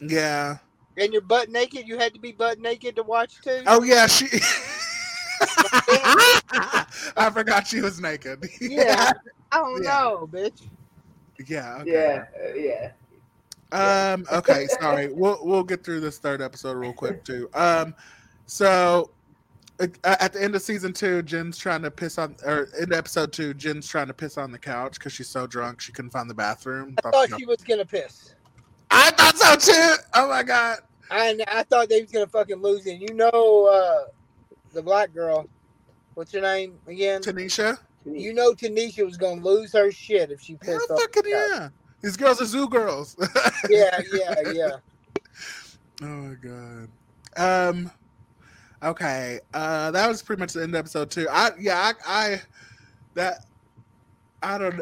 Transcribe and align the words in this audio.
Yeah. 0.00 0.58
And 0.98 1.12
you're 1.12 1.22
butt 1.22 1.48
naked. 1.50 1.86
You 1.86 1.98
had 1.98 2.14
to 2.14 2.20
be 2.20 2.32
butt 2.32 2.58
naked 2.58 2.96
to 2.96 3.02
watch 3.02 3.40
too. 3.42 3.62
Oh 3.66 3.82
yeah, 3.82 4.06
she. 4.06 4.26
I 7.16 7.30
forgot 7.32 7.66
she 7.66 7.80
was 7.80 8.00
naked. 8.00 8.44
yeah. 8.60 9.12
I 9.52 9.58
don't 9.58 9.82
Yeah. 9.82 9.90
know, 9.90 10.28
bitch. 10.30 10.62
Yeah. 11.46 11.78
Okay. 11.82 11.92
Yeah, 11.92 12.24
uh, 12.44 12.54
yeah. 12.54 12.90
Um. 13.72 14.26
Okay. 14.32 14.66
Sorry. 14.80 15.12
We'll 15.12 15.38
we'll 15.42 15.64
get 15.64 15.84
through 15.84 16.00
this 16.00 16.18
third 16.18 16.40
episode 16.40 16.76
real 16.76 16.92
quick 16.92 17.24
too. 17.24 17.48
Um. 17.54 17.94
So, 18.46 19.10
uh, 19.80 19.86
at 20.04 20.32
the 20.32 20.42
end 20.42 20.54
of 20.54 20.62
season 20.62 20.92
two, 20.92 21.22
Jen's 21.22 21.58
trying 21.58 21.82
to 21.82 21.90
piss 21.90 22.18
on, 22.18 22.36
or 22.44 22.68
in 22.80 22.92
episode 22.92 23.32
two, 23.32 23.54
Jen's 23.54 23.88
trying 23.88 24.06
to 24.06 24.14
piss 24.14 24.38
on 24.38 24.52
the 24.52 24.58
couch 24.58 24.94
because 24.94 25.12
she's 25.12 25.28
so 25.28 25.46
drunk 25.46 25.80
she 25.80 25.92
couldn't 25.92 26.12
find 26.12 26.30
the 26.30 26.34
bathroom. 26.34 26.94
I 27.04 27.10
thought 27.10 27.38
she 27.38 27.44
was 27.44 27.62
gonna 27.62 27.84
piss. 27.84 28.34
I 28.90 29.10
thought 29.10 29.36
so 29.36 29.72
too. 29.72 29.94
Oh 30.14 30.28
my 30.28 30.42
god. 30.42 30.78
I 31.10 31.38
I 31.48 31.62
thought 31.64 31.88
they 31.88 32.00
was 32.00 32.10
gonna 32.10 32.26
fucking 32.26 32.62
lose 32.62 32.86
it. 32.86 33.00
You 33.00 33.14
know, 33.14 33.66
uh, 33.66 34.10
the 34.72 34.82
black 34.82 35.12
girl. 35.12 35.48
What's 36.14 36.32
her 36.32 36.40
name 36.40 36.78
again? 36.86 37.20
Tanisha. 37.20 37.78
You 38.04 38.32
know, 38.32 38.52
Tanisha 38.52 39.04
was 39.04 39.16
gonna 39.16 39.42
lose 39.42 39.72
her 39.72 39.90
shit 39.90 40.30
if 40.30 40.40
she 40.40 40.54
pissed 40.54 40.90
off. 40.90 41.00
Fucking 41.00 41.24
yeah. 41.26 41.68
These 42.02 42.16
girls 42.16 42.40
are 42.40 42.46
zoo 42.46 42.68
girls. 42.68 43.16
Yeah, 43.68 44.00
yeah, 44.12 44.34
yeah. 44.52 44.70
Oh 46.02 46.06
my 46.06 46.34
god. 46.34 46.88
Um. 47.36 47.90
Okay. 48.82 49.40
Uh, 49.52 49.90
that 49.90 50.06
was 50.08 50.22
pretty 50.22 50.40
much 50.40 50.52
the 50.52 50.62
end 50.62 50.74
of 50.74 50.78
episode 50.78 51.10
two. 51.10 51.26
I 51.30 51.50
yeah. 51.58 51.92
I, 52.06 52.32
I 52.32 52.42
that 53.14 53.46
I 54.42 54.58
don't. 54.58 54.80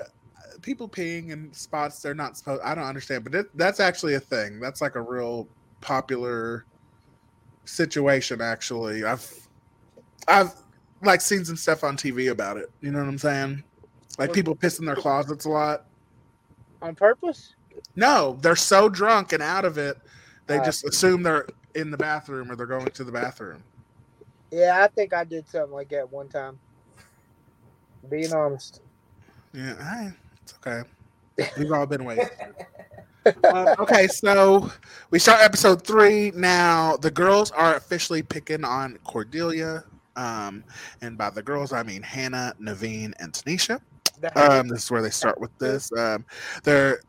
People 0.61 0.89
peeing 0.89 1.31
in 1.31 1.53
spots 1.53 2.03
they're 2.03 2.15
not 2.15 2.37
supposed. 2.37 2.63
I 2.63 2.75
don't 2.75 2.85
understand, 2.85 3.25
but 3.25 3.35
it, 3.35 3.57
that's 3.57 3.81
actually 3.81 4.15
a 4.15 4.21
thing. 4.21 4.61
That's 4.61 4.81
like 4.81 4.97
a 4.97 5.01
real 5.01 5.49
popular 5.81 6.65
situation. 7.65 8.41
Actually, 8.41 9.05
I've 9.05 9.49
I've 10.29 10.53
like 11.03 11.21
seen 11.21 11.45
some 11.45 11.57
stuff 11.57 11.85
on 11.85 11.97
TV 11.97 12.31
about 12.31 12.57
it. 12.57 12.71
You 12.81 12.91
know 12.91 12.99
what 12.99 13.09
I'm 13.09 13.19
saying? 13.19 13.63
Like 14.19 14.33
people 14.33 14.55
piss 14.55 14.79
in 14.79 14.85
their 14.85 14.97
closets 14.97 15.45
a 15.45 15.51
lot. 15.51 15.87
On 16.85 16.95
purpose? 16.95 17.55
No, 17.97 18.39
they're 18.43 18.55
so 18.55 18.91
drunk 18.91 19.33
and 19.33 19.43
out 19.43 19.65
of 19.65 19.79
it, 19.79 19.97
they 20.47 20.59
Uh, 20.59 20.65
just 20.65 20.85
assume 20.85 21.23
they're 21.23 21.47
in 21.75 21.91
the 21.91 21.97
bathroom 21.97 22.51
or 22.53 22.57
they're 22.57 22.67
going 22.67 22.85
to 22.85 23.05
the 23.05 23.11
bathroom. 23.11 23.65
Yeah, 24.51 24.83
I 24.85 24.89
think 24.89 25.15
I 25.15 25.25
did 25.25 25.49
something 25.49 25.73
like 25.73 25.89
that 25.89 26.13
one 26.13 26.29
time. 26.29 26.59
Being 28.11 28.35
honest. 28.35 28.83
Yeah, 29.55 29.75
hey, 29.95 30.13
it's 30.43 30.55
okay. 30.55 30.83
We've 31.59 31.73
all 31.73 31.87
been 31.87 32.05
waiting. 32.05 32.29
Uh, 33.43 33.75
okay, 33.79 34.07
so 34.07 34.71
we 35.09 35.19
start 35.19 35.41
episode 35.41 35.83
three 35.83 36.31
now. 36.35 36.95
The 36.99 37.11
girls 37.11 37.51
are 37.53 37.75
officially 37.75 38.23
picking 38.23 38.65
on 38.65 38.99
Cordelia, 39.03 39.83
um, 40.15 40.63
and 41.01 41.17
by 41.17 41.31
the 41.31 41.43
girls 41.43 41.73
I 41.73 41.85
mean 41.85 42.03
Hannah, 42.03 42.53
Neveen, 42.61 43.15
and 43.21 43.33
Tanisha. 43.33 43.81
Um, 44.37 44.69
this 44.69 44.85
is 44.85 44.91
where 44.91 45.03
they 45.03 45.11
start 45.11 45.41
with 45.41 45.57
this. 45.59 45.91
Um, 45.93 46.25
they're, 46.63 47.01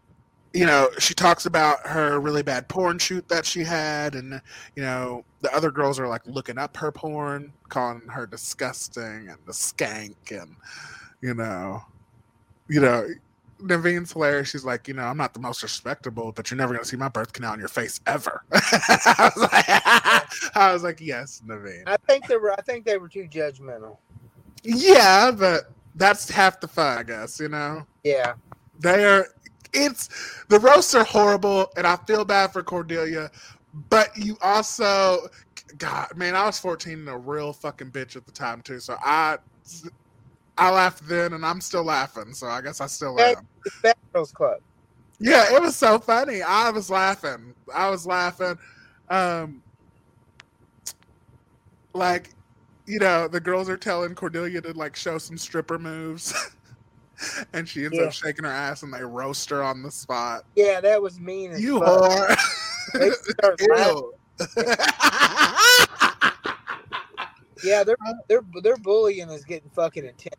you 0.53 0.65
know, 0.65 0.89
she 0.99 1.13
talks 1.13 1.45
about 1.45 1.85
her 1.85 2.19
really 2.19 2.43
bad 2.43 2.67
porn 2.67 2.97
shoot 2.97 3.27
that 3.27 3.45
she 3.45 3.63
had, 3.63 4.15
and 4.15 4.41
you 4.75 4.83
know, 4.83 5.25
the 5.41 5.53
other 5.53 5.71
girls 5.71 5.99
are 5.99 6.07
like 6.07 6.25
looking 6.25 6.57
up 6.57 6.75
her 6.77 6.91
porn, 6.91 7.51
calling 7.69 8.01
her 8.07 8.25
disgusting 8.25 9.27
and 9.29 9.37
the 9.45 9.51
skank, 9.51 10.15
and 10.29 10.55
you 11.21 11.33
know, 11.33 11.83
you 12.67 12.79
know, 12.79 13.07
Neveen's 13.61 14.11
hilarious. 14.13 14.49
She's 14.49 14.65
like, 14.65 14.87
you 14.87 14.93
know, 14.93 15.03
I'm 15.03 15.17
not 15.17 15.33
the 15.33 15.39
most 15.39 15.63
respectable, 15.63 16.31
but 16.31 16.49
you're 16.49 16.57
never 16.57 16.73
gonna 16.73 16.85
see 16.85 16.97
my 16.97 17.09
birth 17.09 17.33
canal 17.33 17.53
on 17.53 17.59
your 17.59 17.67
face 17.67 17.99
ever. 18.05 18.43
I, 18.53 19.31
was 19.35 19.49
like, 19.51 19.65
I 20.55 20.73
was 20.73 20.83
like, 20.83 21.01
yes, 21.01 21.41
Neveen. 21.45 21.83
I 21.87 21.97
think 22.07 22.27
they 22.27 22.37
were 22.37 22.53
I 22.53 22.61
think 22.61 22.85
they 22.85 22.97
were 22.97 23.09
too 23.09 23.27
judgmental. 23.29 23.97
Yeah, 24.63 25.31
but 25.31 25.71
that's 25.95 26.29
half 26.29 26.59
the 26.59 26.67
fun, 26.67 26.97
I 26.99 27.03
guess. 27.03 27.39
You 27.39 27.49
know. 27.49 27.85
Yeah. 28.03 28.33
They 28.79 29.05
are. 29.05 29.27
It's 29.73 30.43
the 30.47 30.59
roasts 30.59 30.95
are 30.95 31.03
horrible, 31.03 31.67
and 31.75 31.85
I 31.85 31.97
feel 32.07 32.23
bad 32.23 32.53
for 32.53 32.63
Cordelia. 32.63 33.29
But 33.89 34.15
you 34.17 34.37
also, 34.41 35.27
God, 35.77 36.15
man, 36.15 36.35
I 36.35 36.45
was 36.45 36.59
14 36.59 36.93
and 36.99 37.09
a 37.09 37.17
real 37.17 37.51
fucking 37.51 37.91
bitch 37.91 38.15
at 38.15 38.25
the 38.25 38.31
time 38.31 38.61
too. 38.61 38.79
So 38.79 38.95
I, 39.01 39.37
I 40.57 40.71
laughed 40.71 41.05
then, 41.07 41.33
and 41.33 41.45
I'm 41.45 41.59
still 41.59 41.83
laughing. 41.83 42.33
So 42.33 42.47
I 42.47 42.61
guess 42.61 42.79
I 42.79 42.87
still 42.87 43.19
am. 43.19 43.47
Bad 43.83 43.95
Girls 44.13 44.31
Club. 44.31 44.59
Yeah, 45.19 45.55
it 45.55 45.61
was 45.61 45.75
so 45.75 45.99
funny. 45.99 46.41
I 46.41 46.69
was 46.69 46.89
laughing. 46.89 47.53
I 47.73 47.89
was 47.89 48.05
laughing. 48.05 48.57
Um, 49.09 49.61
like, 51.93 52.29
you 52.85 52.99
know, 52.99 53.27
the 53.27 53.39
girls 53.39 53.69
are 53.69 53.77
telling 53.77 54.15
Cordelia 54.15 54.61
to 54.61 54.71
like 54.73 54.95
show 54.95 55.17
some 55.17 55.37
stripper 55.37 55.79
moves, 55.79 56.33
and 57.53 57.67
she 57.67 57.85
ends 57.85 57.97
Yeah. 57.97 58.05
up 58.05 58.13
shaking 58.13 58.45
her 58.45 58.51
ass, 58.51 58.83
and 58.83 58.93
they 58.93 59.03
roast 59.03 59.49
her 59.49 59.63
on 59.63 59.81
the 59.83 59.91
spot. 59.91 60.45
Yeah, 60.55 60.81
that 60.81 61.01
was 61.01 61.19
mean. 61.19 61.51
As 61.53 61.61
You 61.61 61.79
fuck. 61.79 61.87
whore. 61.89 62.37
They 62.93 63.09
start 63.11 63.61
laughing. 63.69 64.11
yeah, 67.63 67.83
their 67.83 67.95
their 68.27 68.41
their 68.61 68.77
bullying 68.77 69.29
is 69.29 69.43
getting 69.45 69.69
fucking 69.69 70.05
intense. 70.05 70.35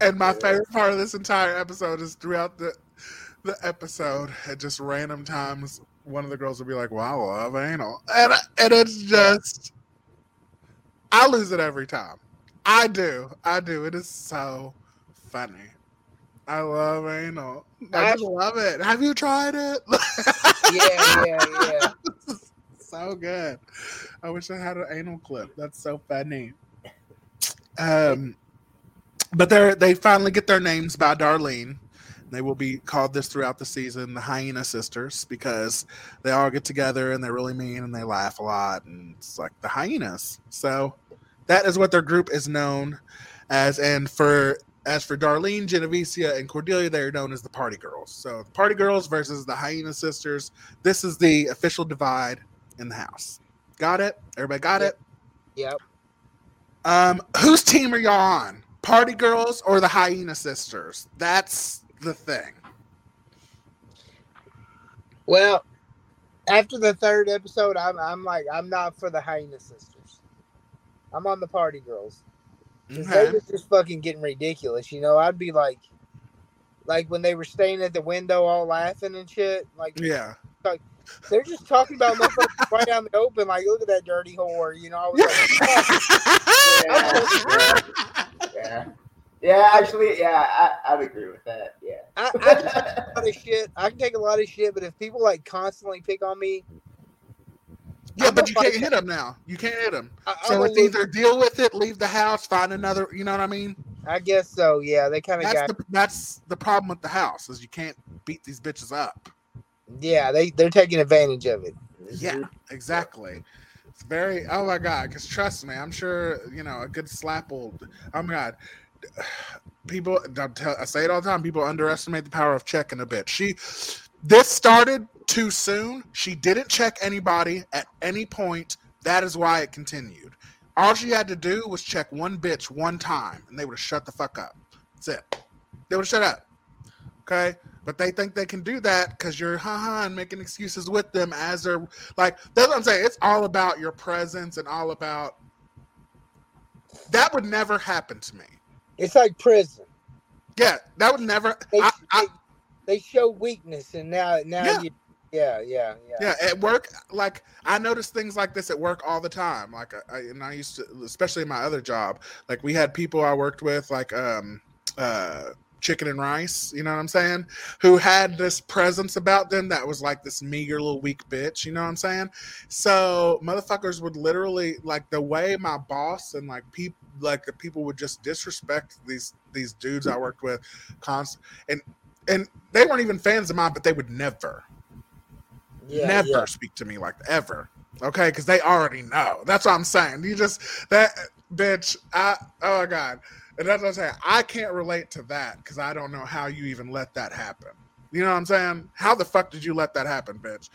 And 0.00 0.16
my 0.18 0.32
favorite 0.34 0.68
part 0.70 0.92
of 0.92 0.98
this 0.98 1.14
entire 1.14 1.56
episode 1.58 2.00
is 2.00 2.14
throughout 2.14 2.58
the 2.58 2.74
the 3.42 3.56
episode, 3.62 4.30
at 4.46 4.58
just 4.58 4.80
random 4.80 5.24
times, 5.24 5.80
one 6.04 6.24
of 6.24 6.30
the 6.30 6.36
girls 6.36 6.58
will 6.60 6.66
be 6.66 6.74
like, 6.74 6.90
"Wow, 6.90 7.20
I 7.28 7.44
love 7.44 7.56
anal," 7.56 8.02
and 8.14 8.32
and 8.58 8.72
it's 8.72 9.02
just, 9.02 9.72
I 11.12 11.26
lose 11.26 11.52
it 11.52 11.60
every 11.60 11.86
time. 11.86 12.16
I 12.64 12.86
do, 12.86 13.30
I 13.44 13.60
do. 13.60 13.84
It 13.84 13.94
is 13.94 14.08
so 14.08 14.74
funny. 15.28 15.54
I 16.46 16.60
love 16.60 17.06
anal. 17.06 17.64
I 17.92 18.12
just 18.12 18.24
love 18.24 18.56
it. 18.56 18.82
Have 18.82 19.02
you 19.02 19.14
tried 19.14 19.54
it? 19.54 19.80
Yeah, 20.72 21.24
yeah, 21.24 21.46
yeah. 21.50 22.34
so 22.78 23.14
good. 23.14 23.58
I 24.22 24.30
wish 24.30 24.50
I 24.50 24.56
had 24.56 24.76
an 24.76 24.86
anal 24.90 25.18
clip. 25.18 25.54
That's 25.56 25.80
so 25.80 26.00
funny. 26.08 26.52
Um, 27.78 28.36
but 29.32 29.48
they 29.48 29.74
they 29.74 29.94
finally 29.94 30.30
get 30.30 30.46
their 30.46 30.60
names 30.60 30.96
by 30.96 31.14
Darlene. 31.14 31.78
They 32.30 32.40
will 32.40 32.54
be 32.54 32.78
called 32.78 33.12
this 33.12 33.26
throughout 33.26 33.58
the 33.58 33.64
season, 33.64 34.14
the 34.14 34.20
Hyena 34.20 34.62
Sisters, 34.62 35.24
because 35.24 35.86
they 36.22 36.30
all 36.30 36.50
get 36.50 36.64
together 36.64 37.12
and 37.12 37.22
they're 37.22 37.32
really 37.32 37.54
mean 37.54 37.82
and 37.82 37.94
they 37.94 38.04
laugh 38.04 38.38
a 38.38 38.42
lot, 38.42 38.84
and 38.84 39.14
it's 39.18 39.38
like 39.38 39.52
the 39.60 39.68
hyenas. 39.68 40.40
So 40.50 40.94
that 41.50 41.66
is 41.66 41.76
what 41.76 41.90
their 41.90 42.00
group 42.00 42.30
is 42.32 42.46
known 42.46 43.00
as. 43.50 43.80
And 43.80 44.08
for 44.08 44.56
as 44.86 45.04
for 45.04 45.16
Darlene, 45.16 45.66
Jennavecia, 45.66 46.38
and 46.38 46.48
Cordelia, 46.48 46.88
they 46.88 47.00
are 47.00 47.10
known 47.10 47.32
as 47.32 47.42
the 47.42 47.48
Party 47.48 47.76
Girls. 47.76 48.12
So 48.12 48.44
the 48.44 48.50
Party 48.52 48.76
Girls 48.76 49.08
versus 49.08 49.44
the 49.44 49.54
Hyena 49.54 49.92
Sisters. 49.92 50.52
This 50.84 51.02
is 51.02 51.18
the 51.18 51.48
official 51.48 51.84
divide 51.84 52.38
in 52.78 52.88
the 52.88 52.94
house. 52.94 53.40
Got 53.78 54.00
it? 54.00 54.16
Everybody 54.36 54.60
got 54.60 54.80
it? 54.80 54.96
Yep. 55.56 55.78
Um, 56.84 57.20
whose 57.38 57.64
team 57.64 57.92
are 57.94 57.98
y'all 57.98 58.12
on? 58.12 58.62
Party 58.82 59.12
Girls 59.12 59.60
or 59.62 59.80
the 59.80 59.88
Hyena 59.88 60.36
Sisters? 60.36 61.08
That's 61.18 61.82
the 62.00 62.14
thing. 62.14 62.52
Well, 65.26 65.64
after 66.48 66.78
the 66.78 66.94
third 66.94 67.28
episode, 67.28 67.76
I'm 67.76 67.98
I'm 67.98 68.22
like 68.22 68.44
I'm 68.52 68.68
not 68.68 68.96
for 68.96 69.10
the 69.10 69.20
hyena 69.20 69.58
sisters. 69.58 69.89
I'm 71.12 71.26
on 71.26 71.40
the 71.40 71.48
party 71.48 71.80
girls. 71.80 72.22
Okay. 72.90 73.02
They 73.02 73.30
was 73.30 73.44
just 73.46 73.68
fucking 73.68 74.00
getting 74.00 74.20
ridiculous, 74.22 74.90
you 74.90 75.00
know. 75.00 75.16
I'd 75.18 75.38
be 75.38 75.52
like, 75.52 75.78
like 76.86 77.08
when 77.10 77.22
they 77.22 77.34
were 77.34 77.44
staying 77.44 77.82
at 77.82 77.92
the 77.92 78.00
window, 78.02 78.44
all 78.44 78.66
laughing 78.66 79.14
and 79.14 79.28
shit. 79.30 79.66
Like, 79.78 79.98
Yeah. 80.00 80.34
like 80.64 80.80
they're 81.30 81.42
just 81.42 81.66
talking 81.68 81.96
about 81.96 82.16
motherfuckers 82.16 82.70
right 82.70 82.88
out 82.88 82.98
in 83.04 83.08
the 83.12 83.16
open. 83.18 83.46
Like, 83.48 83.64
look 83.66 83.80
at 83.82 83.88
that 83.88 84.04
dirty 84.04 84.36
whore, 84.36 84.78
you 84.80 84.90
know. 84.90 84.98
I 84.98 85.08
was 85.08 85.20
like, 88.40 88.54
Yeah. 88.54 88.84
Yeah, 89.42 89.70
actually, 89.72 90.18
yeah, 90.18 90.44
I, 90.86 90.92
I'd 90.92 91.00
agree 91.02 91.30
with 91.30 91.42
that. 91.44 91.76
Yeah. 91.82 92.00
I, 92.14 92.30
I 92.34 92.54
can 92.54 92.62
take 92.62 92.74
a 92.76 93.12
lot 93.16 93.28
of 93.28 93.34
shit. 93.34 93.70
I 93.74 93.88
can 93.88 93.98
take 93.98 94.14
a 94.16 94.18
lot 94.18 94.38
of 94.40 94.46
shit, 94.48 94.74
but 94.74 94.82
if 94.82 94.98
people 94.98 95.22
like 95.22 95.46
constantly 95.46 96.02
pick 96.02 96.22
on 96.22 96.38
me, 96.38 96.62
Yeah, 98.20 98.30
but 98.30 98.48
you 98.48 98.54
can't 98.54 98.74
hit 98.74 98.90
them 98.90 99.06
now. 99.06 99.36
You 99.46 99.56
can't 99.56 99.74
hit 99.74 99.92
them. 99.92 100.10
I- 100.26 100.34
So 100.44 100.62
I'm 100.62 100.70
it's 100.70 100.78
either 100.78 101.06
deal 101.06 101.38
with 101.38 101.58
it, 101.58 101.74
leave 101.74 101.98
the 101.98 102.06
house, 102.06 102.46
find 102.46 102.72
another. 102.72 103.08
You 103.12 103.24
know 103.24 103.32
what 103.32 103.40
I 103.40 103.46
mean? 103.46 103.76
I 104.06 104.18
guess 104.18 104.48
so. 104.48 104.80
Yeah, 104.80 105.08
they 105.08 105.20
kind 105.20 105.42
of 105.42 105.52
got. 105.52 105.68
the 105.68 105.76
that's 105.90 106.40
the 106.48 106.56
problem 106.56 106.88
with 106.88 107.00
the 107.02 107.08
house 107.08 107.48
is 107.48 107.60
you 107.62 107.68
can't 107.68 107.96
beat 108.24 108.42
these 108.44 108.60
bitches 108.60 108.92
up. 108.96 109.28
yeah, 110.00 110.32
they 110.32 110.50
they're 110.50 110.70
taking 110.70 110.98
advantage 111.00 111.46
of 111.46 111.64
it. 111.64 111.74
Yeah, 112.18 112.42
exactly. 112.70 113.42
It's 113.88 114.02
very. 114.02 114.46
Oh 114.46 114.64
my 114.64 114.78
god! 114.78 115.08
Because 115.08 115.26
trust 115.26 115.66
me, 115.66 115.74
I'm 115.74 115.90
sure 115.92 116.40
you 116.52 116.62
know 116.62 116.82
a 116.82 116.88
good 116.88 117.08
slap 117.08 117.50
will. 117.50 117.74
Oh 118.14 118.22
my 118.22 118.32
god, 118.32 118.56
people. 119.86 120.18
I 120.78 120.84
say 120.84 121.04
it 121.04 121.10
all 121.10 121.20
the 121.20 121.28
time. 121.28 121.42
People 121.42 121.62
underestimate 121.62 122.24
the 122.24 122.30
power 122.30 122.54
of 122.54 122.64
checking 122.64 123.00
a 123.00 123.06
bitch. 123.06 123.28
She. 123.28 123.56
This 124.22 124.48
started 124.48 125.06
too 125.30 125.50
soon. 125.50 126.04
She 126.12 126.34
didn't 126.34 126.68
check 126.68 126.98
anybody 127.02 127.64
at 127.72 127.86
any 128.02 128.26
point. 128.26 128.76
That 129.04 129.24
is 129.24 129.36
why 129.36 129.62
it 129.62 129.72
continued. 129.72 130.34
All 130.76 130.94
she 130.94 131.10
had 131.10 131.28
to 131.28 131.36
do 131.36 131.64
was 131.68 131.82
check 131.82 132.12
one 132.12 132.38
bitch 132.38 132.70
one 132.70 132.98
time, 132.98 133.44
and 133.48 133.58
they 133.58 133.64
would 133.64 133.74
have 133.74 133.80
shut 133.80 134.06
the 134.06 134.12
fuck 134.12 134.38
up. 134.38 134.54
That's 134.96 135.08
it. 135.08 135.24
They 135.88 135.96
would 135.96 136.02
have 136.04 136.08
shut 136.08 136.22
up. 136.22 136.46
Okay. 137.22 137.56
But 137.84 137.98
they 137.98 138.12
think 138.12 138.34
they 138.34 138.46
can 138.46 138.62
do 138.62 138.80
that 138.80 139.10
because 139.18 139.40
you're 139.40 139.58
haha 139.58 140.06
and 140.06 140.16
making 140.16 140.40
excuses 140.40 140.90
with 140.90 141.12
them 141.12 141.32
as 141.34 141.64
they're 141.64 141.86
like 142.16 142.38
that's 142.54 142.68
what 142.68 142.76
I'm 142.76 142.82
saying. 142.82 143.06
It's 143.06 143.18
all 143.22 143.44
about 143.44 143.78
your 143.80 143.92
presence 143.92 144.58
and 144.58 144.68
all 144.68 144.90
about 144.92 145.36
that 147.10 147.32
would 147.34 147.44
never 147.44 147.78
happen 147.78 148.20
to 148.20 148.36
me. 148.36 148.44
It's 148.98 149.14
like 149.14 149.38
prison. 149.38 149.86
Yeah, 150.58 150.78
that 150.98 151.12
would 151.12 151.22
never 151.22 151.56
They, 151.72 151.80
I, 151.80 151.90
I, 152.12 152.26
they 152.86 152.98
show 152.98 153.30
weakness, 153.30 153.94
and 153.94 154.10
now 154.10 154.40
now 154.44 154.66
Yeah. 154.66 154.80
you, 154.80 154.90
yeah, 155.32 155.60
yeah, 155.60 155.94
yeah. 156.08 156.16
yeah, 156.20 156.34
at 156.42 156.58
work, 156.60 156.88
like 157.10 157.44
I 157.64 157.78
notice 157.78 158.10
things 158.10 158.36
like 158.36 158.54
this 158.54 158.70
at 158.70 158.78
work 158.78 159.02
all 159.06 159.20
the 159.20 159.28
time. 159.28 159.72
Like, 159.72 159.94
I, 160.12 160.18
and 160.18 160.42
I 160.42 160.54
used 160.54 160.76
to, 160.76 160.84
especially 161.04 161.42
in 161.42 161.48
my 161.48 161.58
other 161.62 161.80
job, 161.80 162.20
like 162.48 162.62
we 162.62 162.74
had 162.74 162.92
people 162.92 163.24
I 163.24 163.34
worked 163.34 163.62
with, 163.62 163.90
like 163.90 164.12
um, 164.12 164.60
uh, 164.98 165.50
chicken 165.80 166.08
and 166.08 166.18
rice, 166.18 166.72
you 166.74 166.82
know 166.82 166.92
what 166.92 167.00
I'm 167.00 167.08
saying? 167.08 167.46
Who 167.80 167.96
had 167.96 168.36
this 168.36 168.60
presence 168.60 169.16
about 169.16 169.50
them 169.50 169.68
that 169.68 169.86
was 169.86 170.02
like 170.02 170.22
this 170.22 170.42
meager 170.42 170.80
little 170.80 171.00
weak 171.00 171.26
bitch, 171.28 171.64
you 171.64 171.72
know 171.72 171.82
what 171.82 171.88
I'm 171.88 171.96
saying? 171.96 172.30
So 172.68 173.40
motherfuckers 173.42 174.00
would 174.00 174.16
literally 174.16 174.76
like 174.82 175.08
the 175.10 175.20
way 175.20 175.56
my 175.58 175.78
boss 175.78 176.34
and 176.34 176.48
like 176.48 176.70
people 176.72 176.98
like 177.20 177.44
the 177.44 177.52
people 177.52 177.84
would 177.84 177.98
just 177.98 178.22
disrespect 178.22 178.98
these 179.06 179.34
these 179.52 179.74
dudes 179.74 180.06
I 180.06 180.16
worked 180.16 180.42
with 180.42 180.60
constant 181.00 181.44
and 181.68 181.82
and 182.28 182.48
they 182.72 182.84
weren't 182.84 183.00
even 183.00 183.18
fans 183.18 183.50
of 183.50 183.56
mine, 183.56 183.72
but 183.72 183.82
they 183.82 183.92
would 183.92 184.10
never, 184.10 184.64
Yeah, 185.90 186.06
never 186.06 186.28
yeah. 186.28 186.44
speak 186.46 186.74
to 186.76 186.84
me 186.84 186.98
like 186.98 187.14
ever. 187.28 187.68
Okay, 188.02 188.28
because 188.28 188.46
they 188.46 188.60
already 188.60 189.02
know. 189.02 189.42
That's 189.44 189.66
what 189.66 189.72
I'm 189.72 189.84
saying. 189.84 190.24
You 190.24 190.34
just 190.34 190.88
that 190.90 191.18
bitch. 191.54 191.96
I 192.12 192.36
oh 192.62 192.80
my 192.80 192.86
god, 192.86 193.20
and 193.58 193.68
that's 193.68 193.82
what 193.82 193.88
I'm 193.88 193.94
saying. 193.94 194.14
I 194.24 194.42
can't 194.42 194.72
relate 194.72 195.10
to 195.12 195.22
that 195.24 195.58
because 195.58 195.78
I 195.78 195.92
don't 195.92 196.12
know 196.12 196.24
how 196.24 196.46
you 196.46 196.64
even 196.66 196.90
let 196.90 197.12
that 197.14 197.32
happen. 197.32 197.68
You 198.12 198.22
know 198.22 198.30
what 198.30 198.36
I'm 198.36 198.46
saying? 198.46 198.88
How 198.94 199.14
the 199.14 199.24
fuck 199.24 199.50
did 199.50 199.64
you 199.64 199.74
let 199.74 199.94
that 199.94 200.06
happen, 200.06 200.38
bitch? 200.38 200.70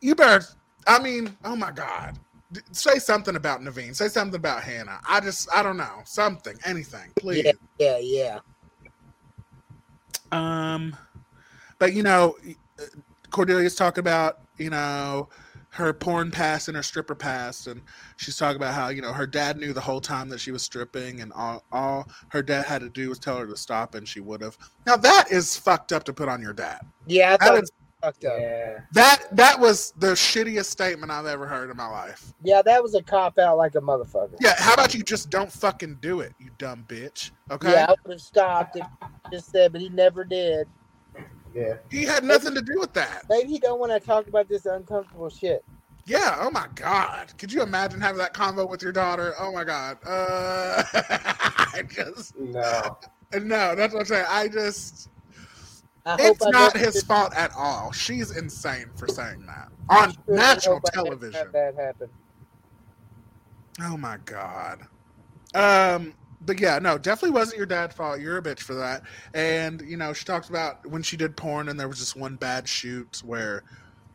You 0.00 0.14
better. 0.14 0.44
I 0.86 0.98
mean, 1.00 1.36
oh 1.44 1.56
my 1.56 1.70
god. 1.70 2.18
Say 2.72 2.98
something 2.98 3.36
about 3.36 3.60
Neveen. 3.60 3.94
Say 3.94 4.08
something 4.08 4.36
about 4.36 4.62
Hannah. 4.62 5.00
I 5.06 5.20
just, 5.20 5.52
I 5.54 5.62
don't 5.62 5.76
know. 5.76 6.00
Something, 6.04 6.56
anything, 6.64 7.10
please. 7.16 7.44
Yeah, 7.44 7.52
yeah, 7.78 7.98
yeah. 7.98 8.38
Um, 10.32 10.96
but 11.78 11.92
you 11.92 12.02
know, 12.02 12.36
Cordelia's 13.30 13.74
talking 13.74 14.00
about 14.00 14.40
you 14.58 14.70
know 14.70 15.28
her 15.70 15.92
porn 15.92 16.30
past 16.30 16.68
and 16.68 16.76
her 16.76 16.82
stripper 16.82 17.14
past, 17.14 17.66
and 17.66 17.80
she's 18.16 18.36
talking 18.36 18.56
about 18.56 18.74
how 18.74 18.88
you 18.88 19.02
know 19.02 19.12
her 19.12 19.26
dad 19.26 19.56
knew 19.58 19.72
the 19.72 19.80
whole 19.80 20.00
time 20.00 20.28
that 20.30 20.40
she 20.40 20.50
was 20.50 20.62
stripping, 20.62 21.20
and 21.20 21.32
all 21.34 21.62
all 21.72 22.08
her 22.28 22.42
dad 22.42 22.64
had 22.64 22.80
to 22.80 22.88
do 22.88 23.08
was 23.10 23.18
tell 23.18 23.38
her 23.38 23.46
to 23.46 23.56
stop, 23.56 23.94
and 23.94 24.08
she 24.08 24.20
would 24.20 24.40
have. 24.40 24.56
Now 24.86 24.96
that 24.96 25.30
is 25.30 25.56
fucked 25.56 25.92
up 25.92 26.04
to 26.04 26.12
put 26.12 26.28
on 26.28 26.40
your 26.42 26.52
dad. 26.54 26.80
Yeah, 27.06 27.28
I 27.28 27.30
That 27.32 27.40
thought 27.40 27.54
it 27.54 27.56
is- 27.56 27.60
was 27.62 27.72
fucked 28.02 28.24
up. 28.24 28.38
Yeah. 28.40 28.78
That 28.92 29.24
that 29.32 29.60
was 29.60 29.92
the 29.98 30.12
shittiest 30.12 30.66
statement 30.66 31.12
I've 31.12 31.26
ever 31.26 31.46
heard 31.46 31.68
in 31.70 31.76
my 31.76 31.88
life. 31.88 32.32
Yeah, 32.42 32.62
that 32.62 32.82
was 32.82 32.94
a 32.94 33.02
cop 33.02 33.38
out 33.38 33.58
like 33.58 33.74
a 33.74 33.80
motherfucker. 33.80 34.36
Yeah, 34.40 34.54
how 34.56 34.72
about 34.74 34.94
you 34.94 35.02
just 35.02 35.28
don't 35.30 35.52
fucking 35.52 35.98
do 36.00 36.20
it, 36.20 36.32
you 36.40 36.50
dumb 36.58 36.86
bitch? 36.88 37.30
Okay. 37.50 37.72
Yeah, 37.72 37.86
I 37.88 37.94
would 38.04 38.12
have 38.12 38.20
stopped 38.20 38.76
it. 38.76 38.84
Just 39.30 39.50
said, 39.50 39.72
but 39.72 39.80
he 39.82 39.90
never 39.90 40.24
did. 40.24 40.66
Yeah. 41.54 41.74
He 41.90 42.04
had 42.04 42.24
nothing 42.24 42.54
to 42.54 42.62
do 42.62 42.78
with 42.78 42.92
that. 42.94 43.24
Maybe 43.28 43.48
he 43.48 43.58
don't 43.58 43.80
want 43.80 43.92
to 43.92 44.00
talk 44.00 44.26
about 44.28 44.48
this 44.48 44.66
uncomfortable 44.66 45.30
shit. 45.30 45.64
Yeah. 46.06 46.36
Oh 46.40 46.50
my 46.50 46.66
God. 46.74 47.32
Could 47.38 47.52
you 47.52 47.62
imagine 47.62 48.00
having 48.00 48.18
that 48.18 48.34
convo 48.34 48.68
with 48.68 48.82
your 48.82 48.92
daughter? 48.92 49.34
Oh 49.38 49.52
my 49.52 49.64
God. 49.64 49.98
Uh, 50.06 50.82
I 50.94 51.82
just 51.90 52.36
No. 52.38 52.98
no. 53.34 53.74
That's 53.74 53.92
what 53.92 54.00
I'm 54.00 54.06
saying. 54.06 54.26
I 54.28 54.48
just. 54.48 55.10
I 56.06 56.16
It's 56.20 56.46
I 56.46 56.50
not 56.50 56.76
his 56.76 57.02
fault 57.02 57.34
at 57.36 57.50
all. 57.56 57.92
She's 57.92 58.36
insane 58.36 58.86
for 58.96 59.08
saying 59.08 59.44
that 59.46 59.68
on 59.90 60.10
I 60.10 60.12
national 60.28 60.74
hope 60.76 60.84
I 60.86 60.96
never 60.96 61.16
television. 61.16 61.48
That 61.52 61.74
happen. 61.74 62.08
Oh 63.82 63.96
my 63.96 64.16
god. 64.24 64.80
Um, 65.54 66.14
but 66.42 66.60
yeah, 66.60 66.78
no, 66.78 66.98
definitely 66.98 67.34
wasn't 67.34 67.58
your 67.58 67.66
dad's 67.66 67.94
fault. 67.94 68.20
You're 68.20 68.38
a 68.38 68.42
bitch 68.42 68.60
for 68.60 68.74
that. 68.74 69.02
And 69.34 69.80
you 69.82 69.96
know, 69.96 70.12
she 70.12 70.24
talked 70.24 70.48
about 70.48 70.86
when 70.86 71.02
she 71.02 71.16
did 71.16 71.36
porn, 71.36 71.68
and 71.68 71.78
there 71.78 71.88
was 71.88 71.98
just 71.98 72.16
one 72.16 72.36
bad 72.36 72.68
shoot 72.68 73.22
where, 73.24 73.64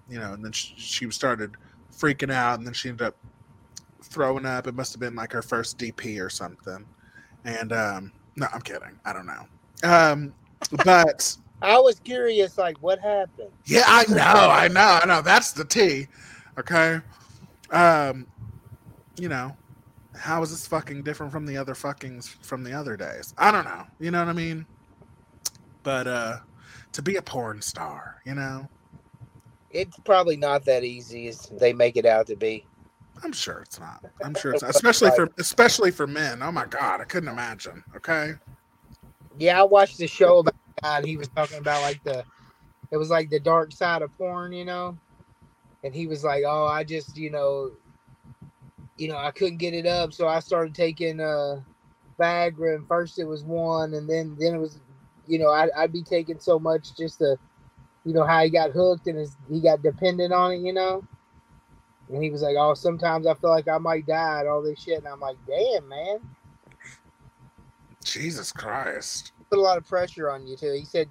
you 0.09 0.19
know, 0.19 0.33
and 0.33 0.43
then 0.43 0.51
she, 0.51 0.73
she 0.77 1.11
started 1.11 1.51
freaking 1.91 2.31
out, 2.31 2.59
and 2.59 2.67
then 2.67 2.73
she 2.73 2.89
ended 2.89 3.07
up 3.07 3.15
throwing 4.01 4.45
up. 4.45 4.67
It 4.67 4.75
must 4.75 4.93
have 4.93 4.99
been 4.99 5.15
like 5.15 5.31
her 5.33 5.41
first 5.41 5.77
DP 5.77 6.23
or 6.23 6.29
something. 6.29 6.85
And 7.45 7.73
um, 7.73 8.11
no, 8.35 8.47
I'm 8.53 8.61
kidding. 8.61 8.99
I 9.05 9.13
don't 9.13 9.25
know. 9.25 9.45
Um, 9.83 10.33
but 10.85 11.35
I 11.61 11.79
was 11.79 11.99
curious, 11.99 12.57
like, 12.57 12.77
what 12.81 12.99
happened? 12.99 13.51
yeah, 13.65 13.83
I 13.85 14.05
know, 14.09 14.23
I 14.23 14.67
know, 14.69 14.99
I 15.01 15.05
know. 15.05 15.21
That's 15.21 15.51
the 15.51 15.65
T. 15.65 16.07
Okay. 16.57 16.99
Um, 17.71 18.27
you 19.17 19.29
know, 19.29 19.55
how 20.15 20.41
is 20.43 20.51
this 20.51 20.67
fucking 20.67 21.03
different 21.03 21.31
from 21.31 21.45
the 21.45 21.57
other 21.57 21.73
fuckings 21.73 22.27
from 22.45 22.63
the 22.63 22.73
other 22.73 22.95
days? 22.97 23.33
I 23.37 23.51
don't 23.51 23.65
know. 23.65 23.83
You 23.99 24.11
know 24.11 24.19
what 24.19 24.29
I 24.29 24.33
mean? 24.33 24.65
But 25.83 26.07
uh 26.07 26.37
to 26.93 27.01
be 27.01 27.15
a 27.15 27.21
porn 27.21 27.61
star, 27.61 28.21
you 28.25 28.35
know, 28.35 28.67
It's 29.71 29.97
probably 30.05 30.37
not 30.37 30.63
that 30.65 30.83
easy 30.83 31.27
as 31.27 31.47
they 31.59 31.73
make 31.73 31.97
it 31.97 32.05
out 32.05 32.27
to 32.27 32.35
be. 32.35 32.65
I'm 33.23 33.31
sure 33.33 33.59
it's 33.59 33.79
not. 33.79 34.03
I'm 34.23 34.35
sure 34.35 34.53
it's 34.53 34.61
not. 34.63 34.71
especially 34.75 35.11
for 35.11 35.29
especially 35.39 35.91
for 35.91 36.07
men. 36.07 36.41
Oh 36.43 36.51
my 36.51 36.65
god, 36.65 37.01
I 37.01 37.05
couldn't 37.05 37.29
imagine. 37.29 37.83
Okay. 37.95 38.33
Yeah, 39.39 39.59
I 39.59 39.63
watched 39.63 39.97
the 39.97 40.07
show 40.07 40.39
about 40.39 40.55
that. 40.83 40.97
And 40.99 41.05
he 41.07 41.17
was 41.17 41.27
talking 41.29 41.57
about 41.57 41.81
like 41.81 42.03
the, 42.03 42.23
it 42.91 42.97
was 42.97 43.09
like 43.09 43.29
the 43.29 43.39
dark 43.39 43.71
side 43.71 44.01
of 44.03 44.15
porn, 44.17 44.51
you 44.53 44.65
know, 44.65 44.97
and 45.83 45.93
he 45.95 46.07
was 46.07 46.23
like, 46.23 46.43
"Oh, 46.45 46.65
I 46.65 46.83
just, 46.83 47.17
you 47.17 47.29
know, 47.31 47.71
you 48.97 49.07
know, 49.07 49.17
I 49.17 49.31
couldn't 49.31 49.57
get 49.57 49.73
it 49.73 49.85
up, 49.85 50.13
so 50.13 50.27
I 50.27 50.39
started 50.39 50.75
taking 50.75 51.19
uh 51.19 51.61
Viagra, 52.19 52.75
and 52.75 52.87
first 52.87 53.19
it 53.19 53.25
was 53.25 53.43
one, 53.43 53.93
and 53.93 54.09
then 54.09 54.35
then 54.39 54.55
it 54.55 54.59
was, 54.59 54.79
you 55.27 55.39
know, 55.39 55.49
I'd, 55.49 55.71
I'd 55.75 55.93
be 55.93 56.03
taking 56.03 56.39
so 56.39 56.59
much 56.59 56.95
just 56.95 57.19
to, 57.19 57.37
you 58.05 58.13
know, 58.13 58.23
how 58.23 58.43
he 58.43 58.49
got 58.49 58.71
hooked 58.71 59.07
and 59.07 59.17
his, 59.17 59.35
he 59.49 59.59
got 59.59 59.81
dependent 59.81 60.33
on 60.33 60.53
it, 60.53 60.59
you 60.59 60.73
know." 60.73 61.03
And 62.09 62.23
he 62.23 62.29
was 62.29 62.41
like, 62.41 62.55
"Oh, 62.57 62.73
sometimes 62.75 63.25
I 63.25 63.33
feel 63.33 63.49
like 63.49 63.67
I 63.67 63.77
might 63.77 64.05
die 64.05 64.41
and 64.41 64.49
all 64.49 64.61
this 64.61 64.81
shit," 64.81 64.99
and 64.99 65.07
I'm 65.07 65.19
like, 65.19 65.37
"Damn, 65.47 65.87
man." 65.87 66.19
Jesus 68.03 68.51
Christ. 68.51 69.31
put 69.49 69.59
a 69.59 69.61
lot 69.61 69.77
of 69.77 69.87
pressure 69.87 70.29
on 70.29 70.45
you 70.45 70.57
too. 70.57 70.73
He 70.73 70.85
said 70.85 71.07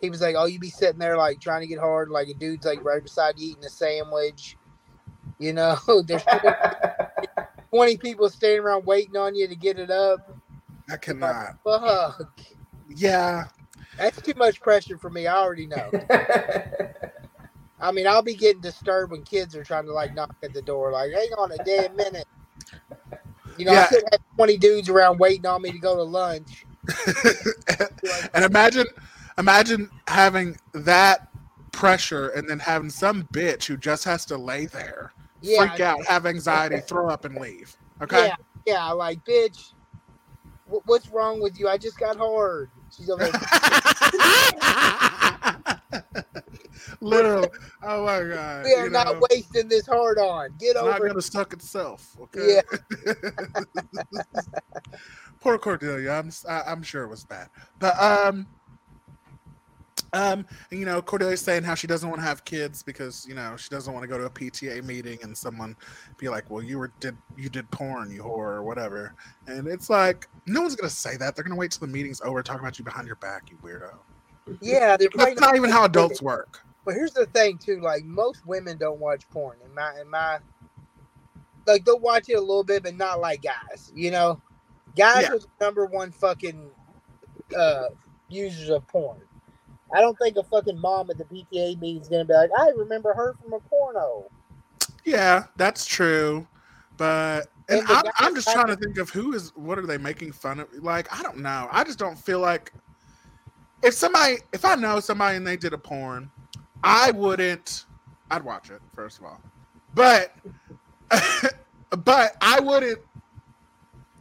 he 0.00 0.08
was 0.08 0.20
like, 0.20 0.36
"Oh, 0.38 0.46
you'd 0.46 0.60
be 0.60 0.70
sitting 0.70 0.98
there 0.98 1.16
like 1.16 1.40
trying 1.40 1.60
to 1.60 1.66
get 1.66 1.78
hard, 1.78 2.08
like 2.08 2.28
a 2.28 2.34
dude's 2.34 2.64
like 2.64 2.82
right 2.84 3.02
beside 3.02 3.38
you 3.38 3.50
eating 3.50 3.64
a 3.64 3.68
sandwich. 3.68 4.56
You 5.40 5.54
know, 5.54 5.76
there's 6.06 6.22
twenty 7.70 7.96
people 7.96 8.28
standing 8.28 8.60
around 8.60 8.84
waiting 8.86 9.16
on 9.16 9.34
you 9.34 9.48
to 9.48 9.56
get 9.56 9.78
it 9.80 9.90
up. 9.90 10.36
I 10.88 10.96
cannot. 10.96 11.56
Fuck, 11.64 12.30
Yeah. 12.88 13.46
that's 13.96 14.20
too 14.20 14.34
much 14.36 14.60
pressure 14.60 14.98
for 14.98 15.08
me. 15.10 15.26
I 15.26 15.36
already 15.36 15.66
know. 15.66 15.90
I 17.80 17.92
mean, 17.92 18.06
I'll 18.06 18.22
be 18.22 18.34
getting 18.34 18.60
disturbed 18.60 19.12
when 19.12 19.22
kids 19.22 19.56
are 19.56 19.64
trying 19.64 19.86
to 19.86 19.92
like 19.92 20.14
knock 20.14 20.34
at 20.44 20.52
the 20.52 20.60
door, 20.62 20.92
like, 20.92 21.10
"Hang 21.12 21.30
on 21.38 21.52
a 21.52 21.64
damn 21.64 21.96
minute." 21.96 22.26
You 23.56 23.64
know, 23.64 23.72
Yeah. 23.72 23.84
I 23.84 23.86
could 23.86 24.04
have 24.12 24.20
twenty 24.36 24.58
dudes 24.58 24.88
around 24.90 25.18
waiting 25.18 25.46
on 25.46 25.62
me 25.62 25.72
to 25.72 25.78
go 25.78 25.96
to 25.96 26.02
lunch. 26.02 26.66
and 28.34 28.44
imagine 28.44 28.86
imagine 29.38 29.88
having 30.08 30.58
that 30.74 31.28
pressure 31.72 32.28
and 32.30 32.48
then 32.48 32.58
having 32.58 32.90
some 32.90 33.22
bitch 33.32 33.64
who 33.64 33.76
just 33.78 34.04
has 34.04 34.24
to 34.26 34.36
lay 34.36 34.66
there, 34.66 35.12
Yeah, 35.42 35.68
freak 35.68 35.80
out, 35.80 36.04
have 36.06 36.26
anxiety, 36.26 36.80
throw 36.80 37.08
up 37.08 37.24
and 37.24 37.36
leave. 37.36 37.76
Okay. 38.02 38.26
Yeah, 38.26 38.36
yeah, 38.66 38.90
like, 38.92 39.24
bitch, 39.24 39.72
wh- 40.68 40.86
what's 40.86 41.08
wrong 41.08 41.40
with 41.40 41.58
you? 41.58 41.68
I 41.68 41.78
just 41.78 41.98
got 41.98 42.16
hard. 42.16 42.70
She's 42.94 43.08
over. 43.08 43.24
Literally. 47.00 47.48
Oh 47.82 48.04
my 48.04 48.22
god. 48.22 48.64
we 48.64 48.74
are 48.74 48.84
you 48.84 48.90
not 48.90 49.06
know, 49.06 49.20
wasting 49.30 49.68
this 49.68 49.86
hard 49.86 50.18
on. 50.18 50.50
Get 50.58 50.70
it's 50.70 50.82
not 50.82 50.96
over 50.96 51.06
gonna 51.08 51.18
it. 51.18 51.22
suck 51.22 51.52
itself. 51.52 52.16
Okay. 52.20 52.56
Yeah. 52.56 52.62
Poor 55.40 55.58
Cordelia. 55.58 56.12
I'm 56.12 56.28
s- 56.28 56.44
I, 56.48 56.70
am 56.70 56.82
sure 56.82 57.04
it 57.04 57.08
was 57.08 57.24
bad, 57.24 57.48
but 57.78 57.98
um, 58.00 58.46
um, 60.12 60.46
and, 60.70 60.80
you 60.80 60.86
know, 60.86 61.00
Cordelia's 61.00 61.40
saying 61.40 61.62
how 61.62 61.74
she 61.74 61.86
doesn't 61.86 62.08
want 62.08 62.20
to 62.20 62.26
have 62.26 62.44
kids 62.44 62.82
because 62.82 63.24
you 63.28 63.34
know 63.34 63.56
she 63.56 63.68
doesn't 63.68 63.92
want 63.92 64.02
to 64.02 64.08
go 64.08 64.18
to 64.18 64.24
a 64.24 64.30
PTA 64.30 64.84
meeting 64.84 65.18
and 65.22 65.36
someone 65.36 65.76
be 66.16 66.28
like, 66.28 66.50
"Well, 66.50 66.62
you 66.62 66.78
were 66.78 66.92
did 67.00 67.16
you 67.36 67.48
did 67.48 67.70
porn, 67.70 68.10
you 68.10 68.22
whore, 68.22 68.54
or 68.54 68.62
whatever." 68.62 69.14
And 69.46 69.68
it's 69.68 69.88
like 69.88 70.28
no 70.46 70.62
one's 70.62 70.76
gonna 70.76 70.90
say 70.90 71.16
that. 71.16 71.34
They're 71.36 71.44
gonna 71.44 71.56
wait 71.56 71.70
till 71.70 71.86
the 71.86 71.92
meeting's 71.92 72.20
over, 72.22 72.42
talk 72.42 72.60
about 72.60 72.78
you 72.78 72.84
behind 72.84 73.06
your 73.06 73.16
back, 73.16 73.50
you 73.50 73.58
weirdo. 73.62 73.94
Yeah, 74.60 74.96
they're 74.96 75.08
That's 75.14 75.40
not 75.40 75.56
even 75.56 75.70
how 75.70 75.84
adults 75.84 76.20
work. 76.20 76.60
But 76.84 76.94
here's 76.94 77.12
the 77.12 77.26
thing, 77.26 77.58
too. 77.58 77.80
Like 77.80 78.04
most 78.04 78.46
women 78.46 78.78
don't 78.78 78.98
watch 78.98 79.28
porn. 79.30 79.58
In 79.64 79.74
my, 79.74 79.92
in 80.00 80.08
my, 80.08 80.38
like 81.66 81.84
they'll 81.84 82.00
watch 82.00 82.28
it 82.28 82.34
a 82.34 82.40
little 82.40 82.64
bit, 82.64 82.82
but 82.82 82.96
not 82.96 83.20
like 83.20 83.42
guys. 83.42 83.92
You 83.94 84.10
know, 84.10 84.40
guys 84.96 85.22
Yeah. 85.22 85.34
are 85.34 85.38
the 85.38 85.46
number 85.60 85.86
one 85.86 86.10
fucking 86.10 86.70
uh 87.56 87.88
users 88.28 88.70
of 88.70 88.86
porn. 88.88 89.20
I 89.94 90.00
don't 90.00 90.16
think 90.18 90.36
a 90.36 90.42
fucking 90.44 90.78
mom 90.78 91.10
at 91.10 91.18
the 91.18 91.24
PTA 91.24 91.80
meeting 91.80 92.00
is 92.02 92.08
gonna 92.08 92.24
be 92.24 92.34
like, 92.34 92.50
I 92.58 92.70
remember 92.76 93.12
her 93.14 93.34
from 93.42 93.52
a 93.54 93.60
porno. 93.60 94.30
Yeah, 95.04 95.44
that's 95.56 95.84
true. 95.86 96.46
But 96.96 97.48
and 97.68 97.80
And 97.80 97.88
I'm, 97.88 98.04
I'm 98.18 98.34
just 98.34 98.50
trying 98.52 98.66
to 98.66 98.76
to- 98.76 98.82
think 98.82 98.98
of 98.98 99.10
who 99.10 99.32
is 99.34 99.54
what 99.56 99.78
are 99.78 99.86
they 99.86 99.98
making 99.98 100.32
fun 100.32 100.60
of? 100.60 100.68
Like, 100.74 101.12
I 101.16 101.22
don't 101.22 101.38
know. 101.38 101.68
I 101.70 101.84
just 101.84 101.98
don't 101.98 102.18
feel 102.18 102.40
like 102.40 102.72
if 103.82 103.94
somebody 103.94 104.36
if 104.52 104.64
I 104.64 104.74
know 104.74 105.00
somebody 105.00 105.36
and 105.36 105.46
they 105.46 105.56
did 105.56 105.72
a 105.72 105.78
porn, 105.78 106.30
I 106.84 107.10
wouldn't 107.12 107.86
I'd 108.30 108.44
watch 108.44 108.70
it, 108.70 108.80
first 108.94 109.18
of 109.18 109.24
all. 109.24 109.40
But 109.94 110.34
but 112.04 112.36
I 112.40 112.60
wouldn't 112.60 113.00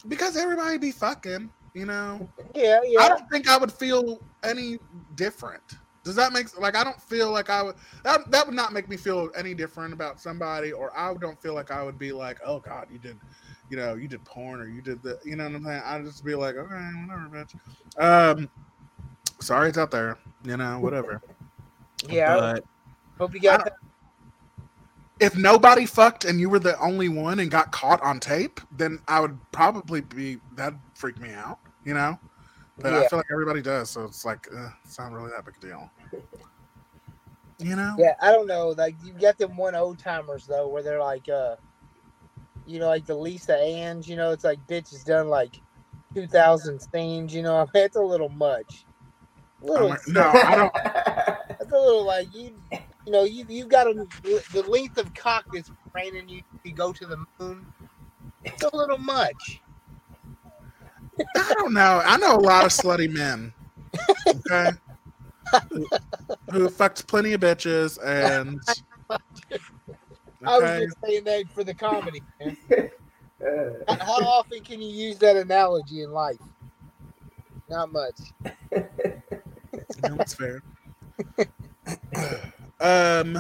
because 0.08 0.38
everybody 0.38 0.78
be 0.78 0.92
fucking. 0.92 1.50
You 1.74 1.86
know? 1.86 2.28
Yeah, 2.56 2.82
yeah. 2.86 3.02
I 3.02 3.10
don't 3.10 3.30
think 3.30 3.50
I 3.50 3.58
would 3.58 3.72
feel 3.72 4.20
any 4.44 4.80
different. 5.16 5.62
Does 6.04 6.16
that 6.16 6.34
make 6.34 6.60
like 6.60 6.76
I 6.76 6.84
don't 6.84 7.00
feel 7.02 7.32
like 7.32 7.50
I 7.50 7.62
would 7.62 7.76
that 8.04 8.32
that 8.32 8.46
would 8.46 8.56
not 8.56 8.74
make 8.74 8.90
me 8.90 8.98
feel 8.98 9.30
any 9.38 9.54
different 9.54 9.94
about 9.94 10.20
somebody, 10.20 10.72
or 10.72 10.98
I 10.98 11.14
don't 11.16 11.40
feel 11.42 11.54
like 11.54 11.72
I 11.72 11.84
would 11.84 12.00
be 12.00 12.12
like, 12.12 12.40
oh 12.46 12.60
God, 12.60 12.88
you 12.92 12.98
did, 12.98 13.18
you 13.70 13.78
know, 13.78 13.96
you 13.96 14.08
did 14.08 14.24
porn 14.26 14.62
or 14.62 14.68
you 14.68 14.82
did 14.82 15.04
the, 15.04 15.20
you 15.24 15.36
know 15.36 15.44
what 15.44 15.56
I'm 15.56 15.64
saying? 15.66 15.82
I'd 15.86 16.06
just 16.06 16.24
be 16.26 16.36
like, 16.36 16.56
okay, 16.56 16.92
whatever, 17.06 17.30
bitch. 17.30 17.56
Um, 18.02 18.50
sorry, 19.40 19.70
it's 19.70 19.78
out 19.78 19.92
there, 19.92 20.18
you 20.44 20.58
know, 20.58 20.80
whatever. 20.80 21.22
Yeah. 22.08 22.36
But 22.36 22.64
hope 23.18 23.34
you 23.34 23.42
got 23.42 23.66
that. 23.66 23.74
If 25.20 25.36
nobody 25.36 25.86
fucked 25.86 26.26
and 26.26 26.40
you 26.40 26.50
were 26.50 26.60
the 26.60 26.80
only 26.80 27.10
one 27.10 27.40
and 27.40 27.52
got 27.52 27.72
caught 27.72 28.02
on 28.02 28.20
tape, 28.20 28.62
then 28.72 29.00
I 29.08 29.20
would 29.20 29.38
probably 29.52 30.02
be 30.02 30.38
that'd 30.56 30.80
freak 30.94 31.20
me 31.20 31.34
out, 31.34 31.60
you 31.84 31.94
know. 31.94 32.18
But 32.82 32.94
I 32.94 33.08
feel 33.08 33.20
like 33.20 33.28
everybody 33.32 33.62
does, 33.62 33.90
so 33.90 34.06
it's 34.06 34.24
like 34.24 34.48
uh, 34.56 34.70
it's 34.86 34.98
not 34.98 35.12
really 35.12 35.32
that 35.32 35.46
big 35.46 35.56
a 35.58 35.60
deal. 35.60 35.92
You 37.58 37.76
know? 37.76 37.94
Yeah, 37.98 38.14
I 38.22 38.32
don't 38.32 38.48
know. 38.48 38.70
Like 38.70 38.96
you 39.04 39.12
get 39.12 39.38
them 39.38 39.58
one 39.58 39.76
old 39.76 40.00
timers 40.00 40.46
though, 40.48 40.68
where 40.70 40.82
they're 40.82 41.02
like, 41.02 41.28
uh, 41.28 41.58
you 42.66 42.80
know, 42.80 42.88
like 42.88 43.06
the 43.06 43.16
Lisa 43.16 43.58
Ann. 43.58 44.02
You 44.06 44.16
know, 44.16 44.32
it's 44.32 44.46
like 44.46 44.66
bitch 44.68 44.92
has 44.92 45.04
done 45.04 45.28
like 45.28 45.60
two 46.14 46.26
thousand 46.26 46.80
scenes. 46.80 47.36
You 47.36 47.42
know, 47.42 47.58
I 47.62 47.64
mean, 47.74 47.84
it's 47.84 47.98
a 47.98 48.02
little 48.02 48.30
much. 48.30 48.86
Little, 49.62 49.92
I'm- 49.92 50.00
no, 50.08 50.22
I 50.22 50.56
don't. 50.56 50.74
That's 51.60 51.72
a 51.72 51.78
little 51.78 52.06
like 52.06 52.34
you. 52.34 52.56
You 53.10 53.14
know, 53.14 53.24
you 53.24 53.44
you 53.50 53.66
got 53.66 53.88
a, 53.88 54.06
the 54.22 54.64
length 54.68 55.00
of 55.00 55.12
cock 55.16 55.46
that's 55.52 55.72
training 55.92 56.30
you 56.30 56.44
to 56.64 56.72
go 56.72 56.94
to 56.94 57.08
the 57.08 57.18
moon. 57.40 57.66
It's 58.44 58.62
a 58.62 58.76
little 58.76 59.00
much. 59.00 59.62
I 61.36 61.54
don't 61.56 61.74
know. 61.74 62.04
I 62.06 62.18
know 62.18 62.36
a 62.36 62.38
lot 62.38 62.66
of 62.66 62.72
slutty 62.72 63.12
men. 63.12 63.52
Okay. 64.28 64.70
who, 65.72 65.88
who 66.52 66.70
fucked 66.70 67.08
plenty 67.08 67.34
of 67.34 67.42
bitches 67.42 67.98
and 68.06 68.62
I 70.46 70.60
was 70.60 70.84
just 70.84 70.98
saying 71.04 71.24
that 71.24 71.46
for 71.52 71.64
the 71.64 71.74
comedy. 71.74 72.22
Man. 72.40 72.58
how, 73.88 74.06
how 74.06 74.24
often 74.24 74.64
can 74.64 74.84
you 74.84 74.96
use 75.08 75.18
that 75.18 75.36
analogy 75.36 76.04
in 76.04 76.12
life? 76.12 76.38
Not 77.72 77.92
much. 77.92 78.20
no, 78.72 80.16
that's 80.16 80.36
fair. 80.36 80.62
Um 82.80 83.38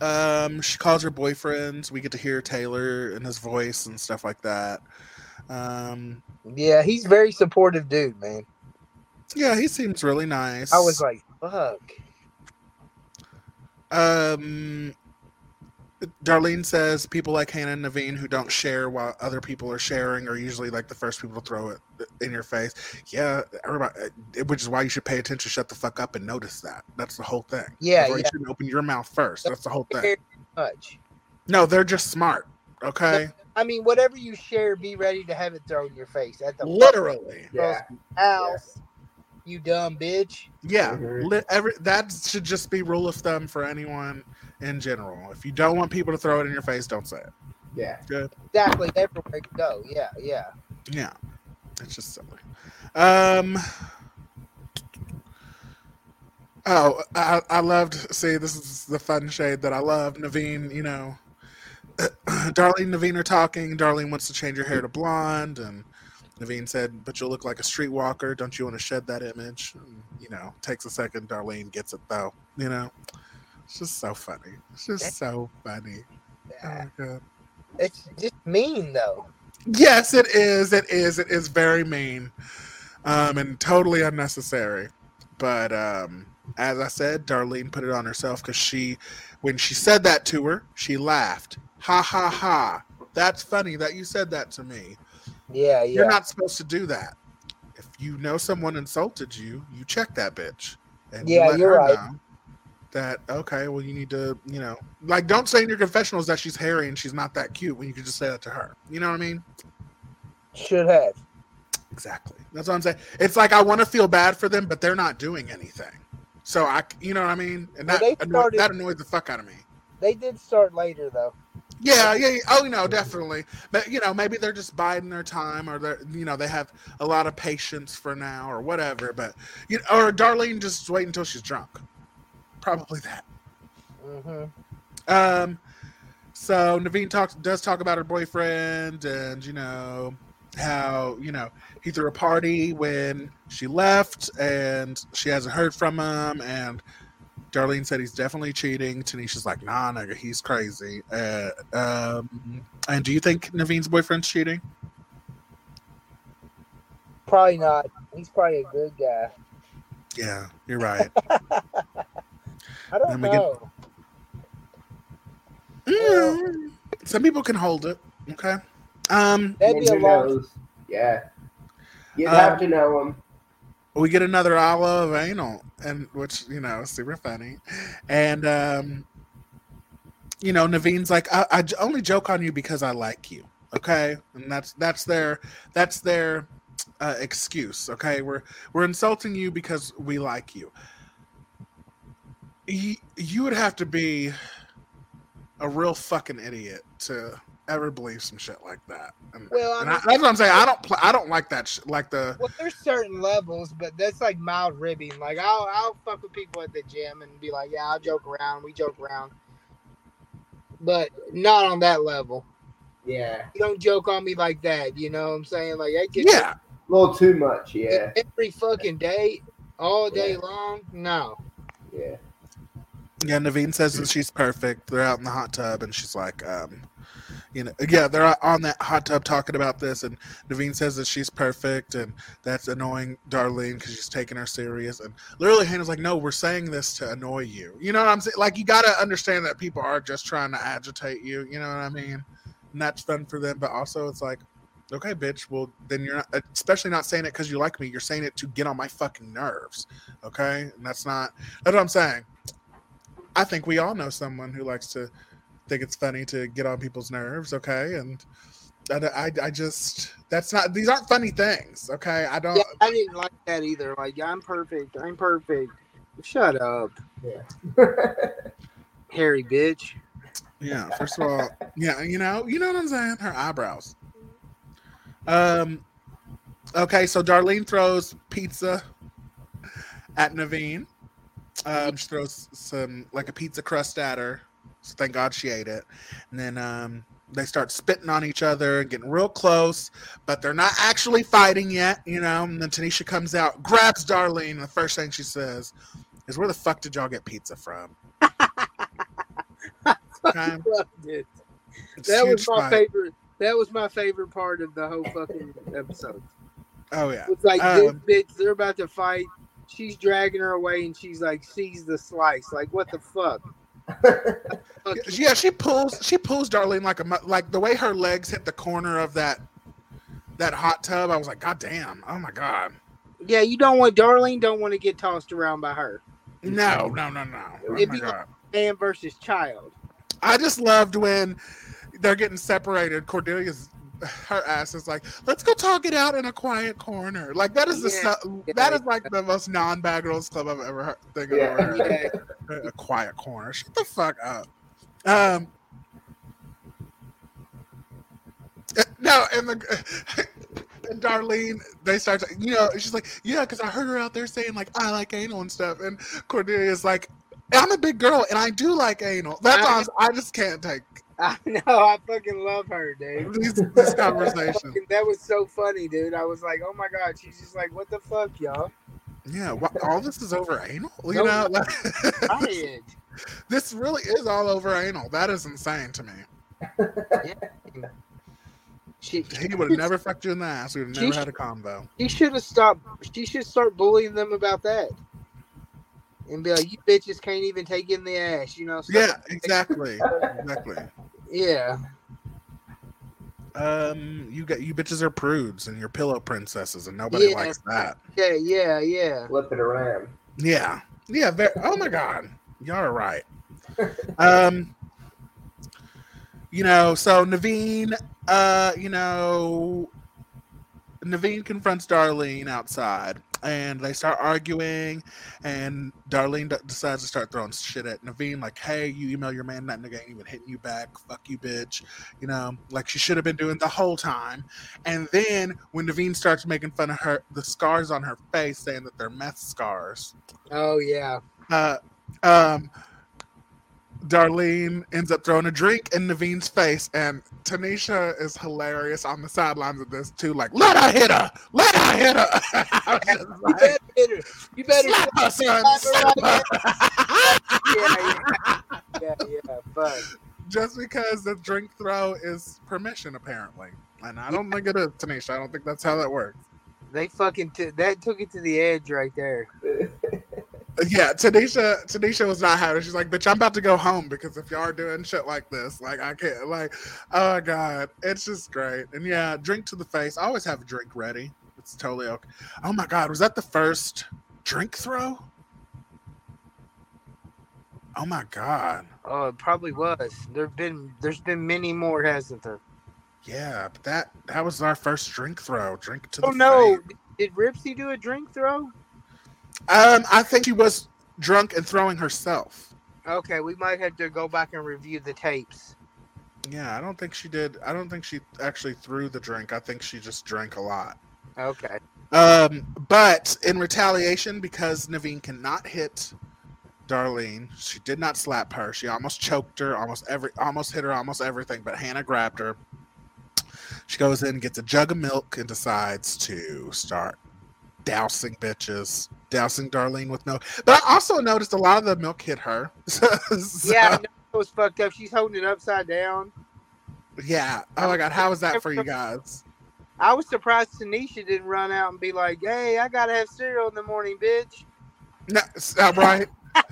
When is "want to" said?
68.66-68.82, 113.62-113.86, 324.60-324.78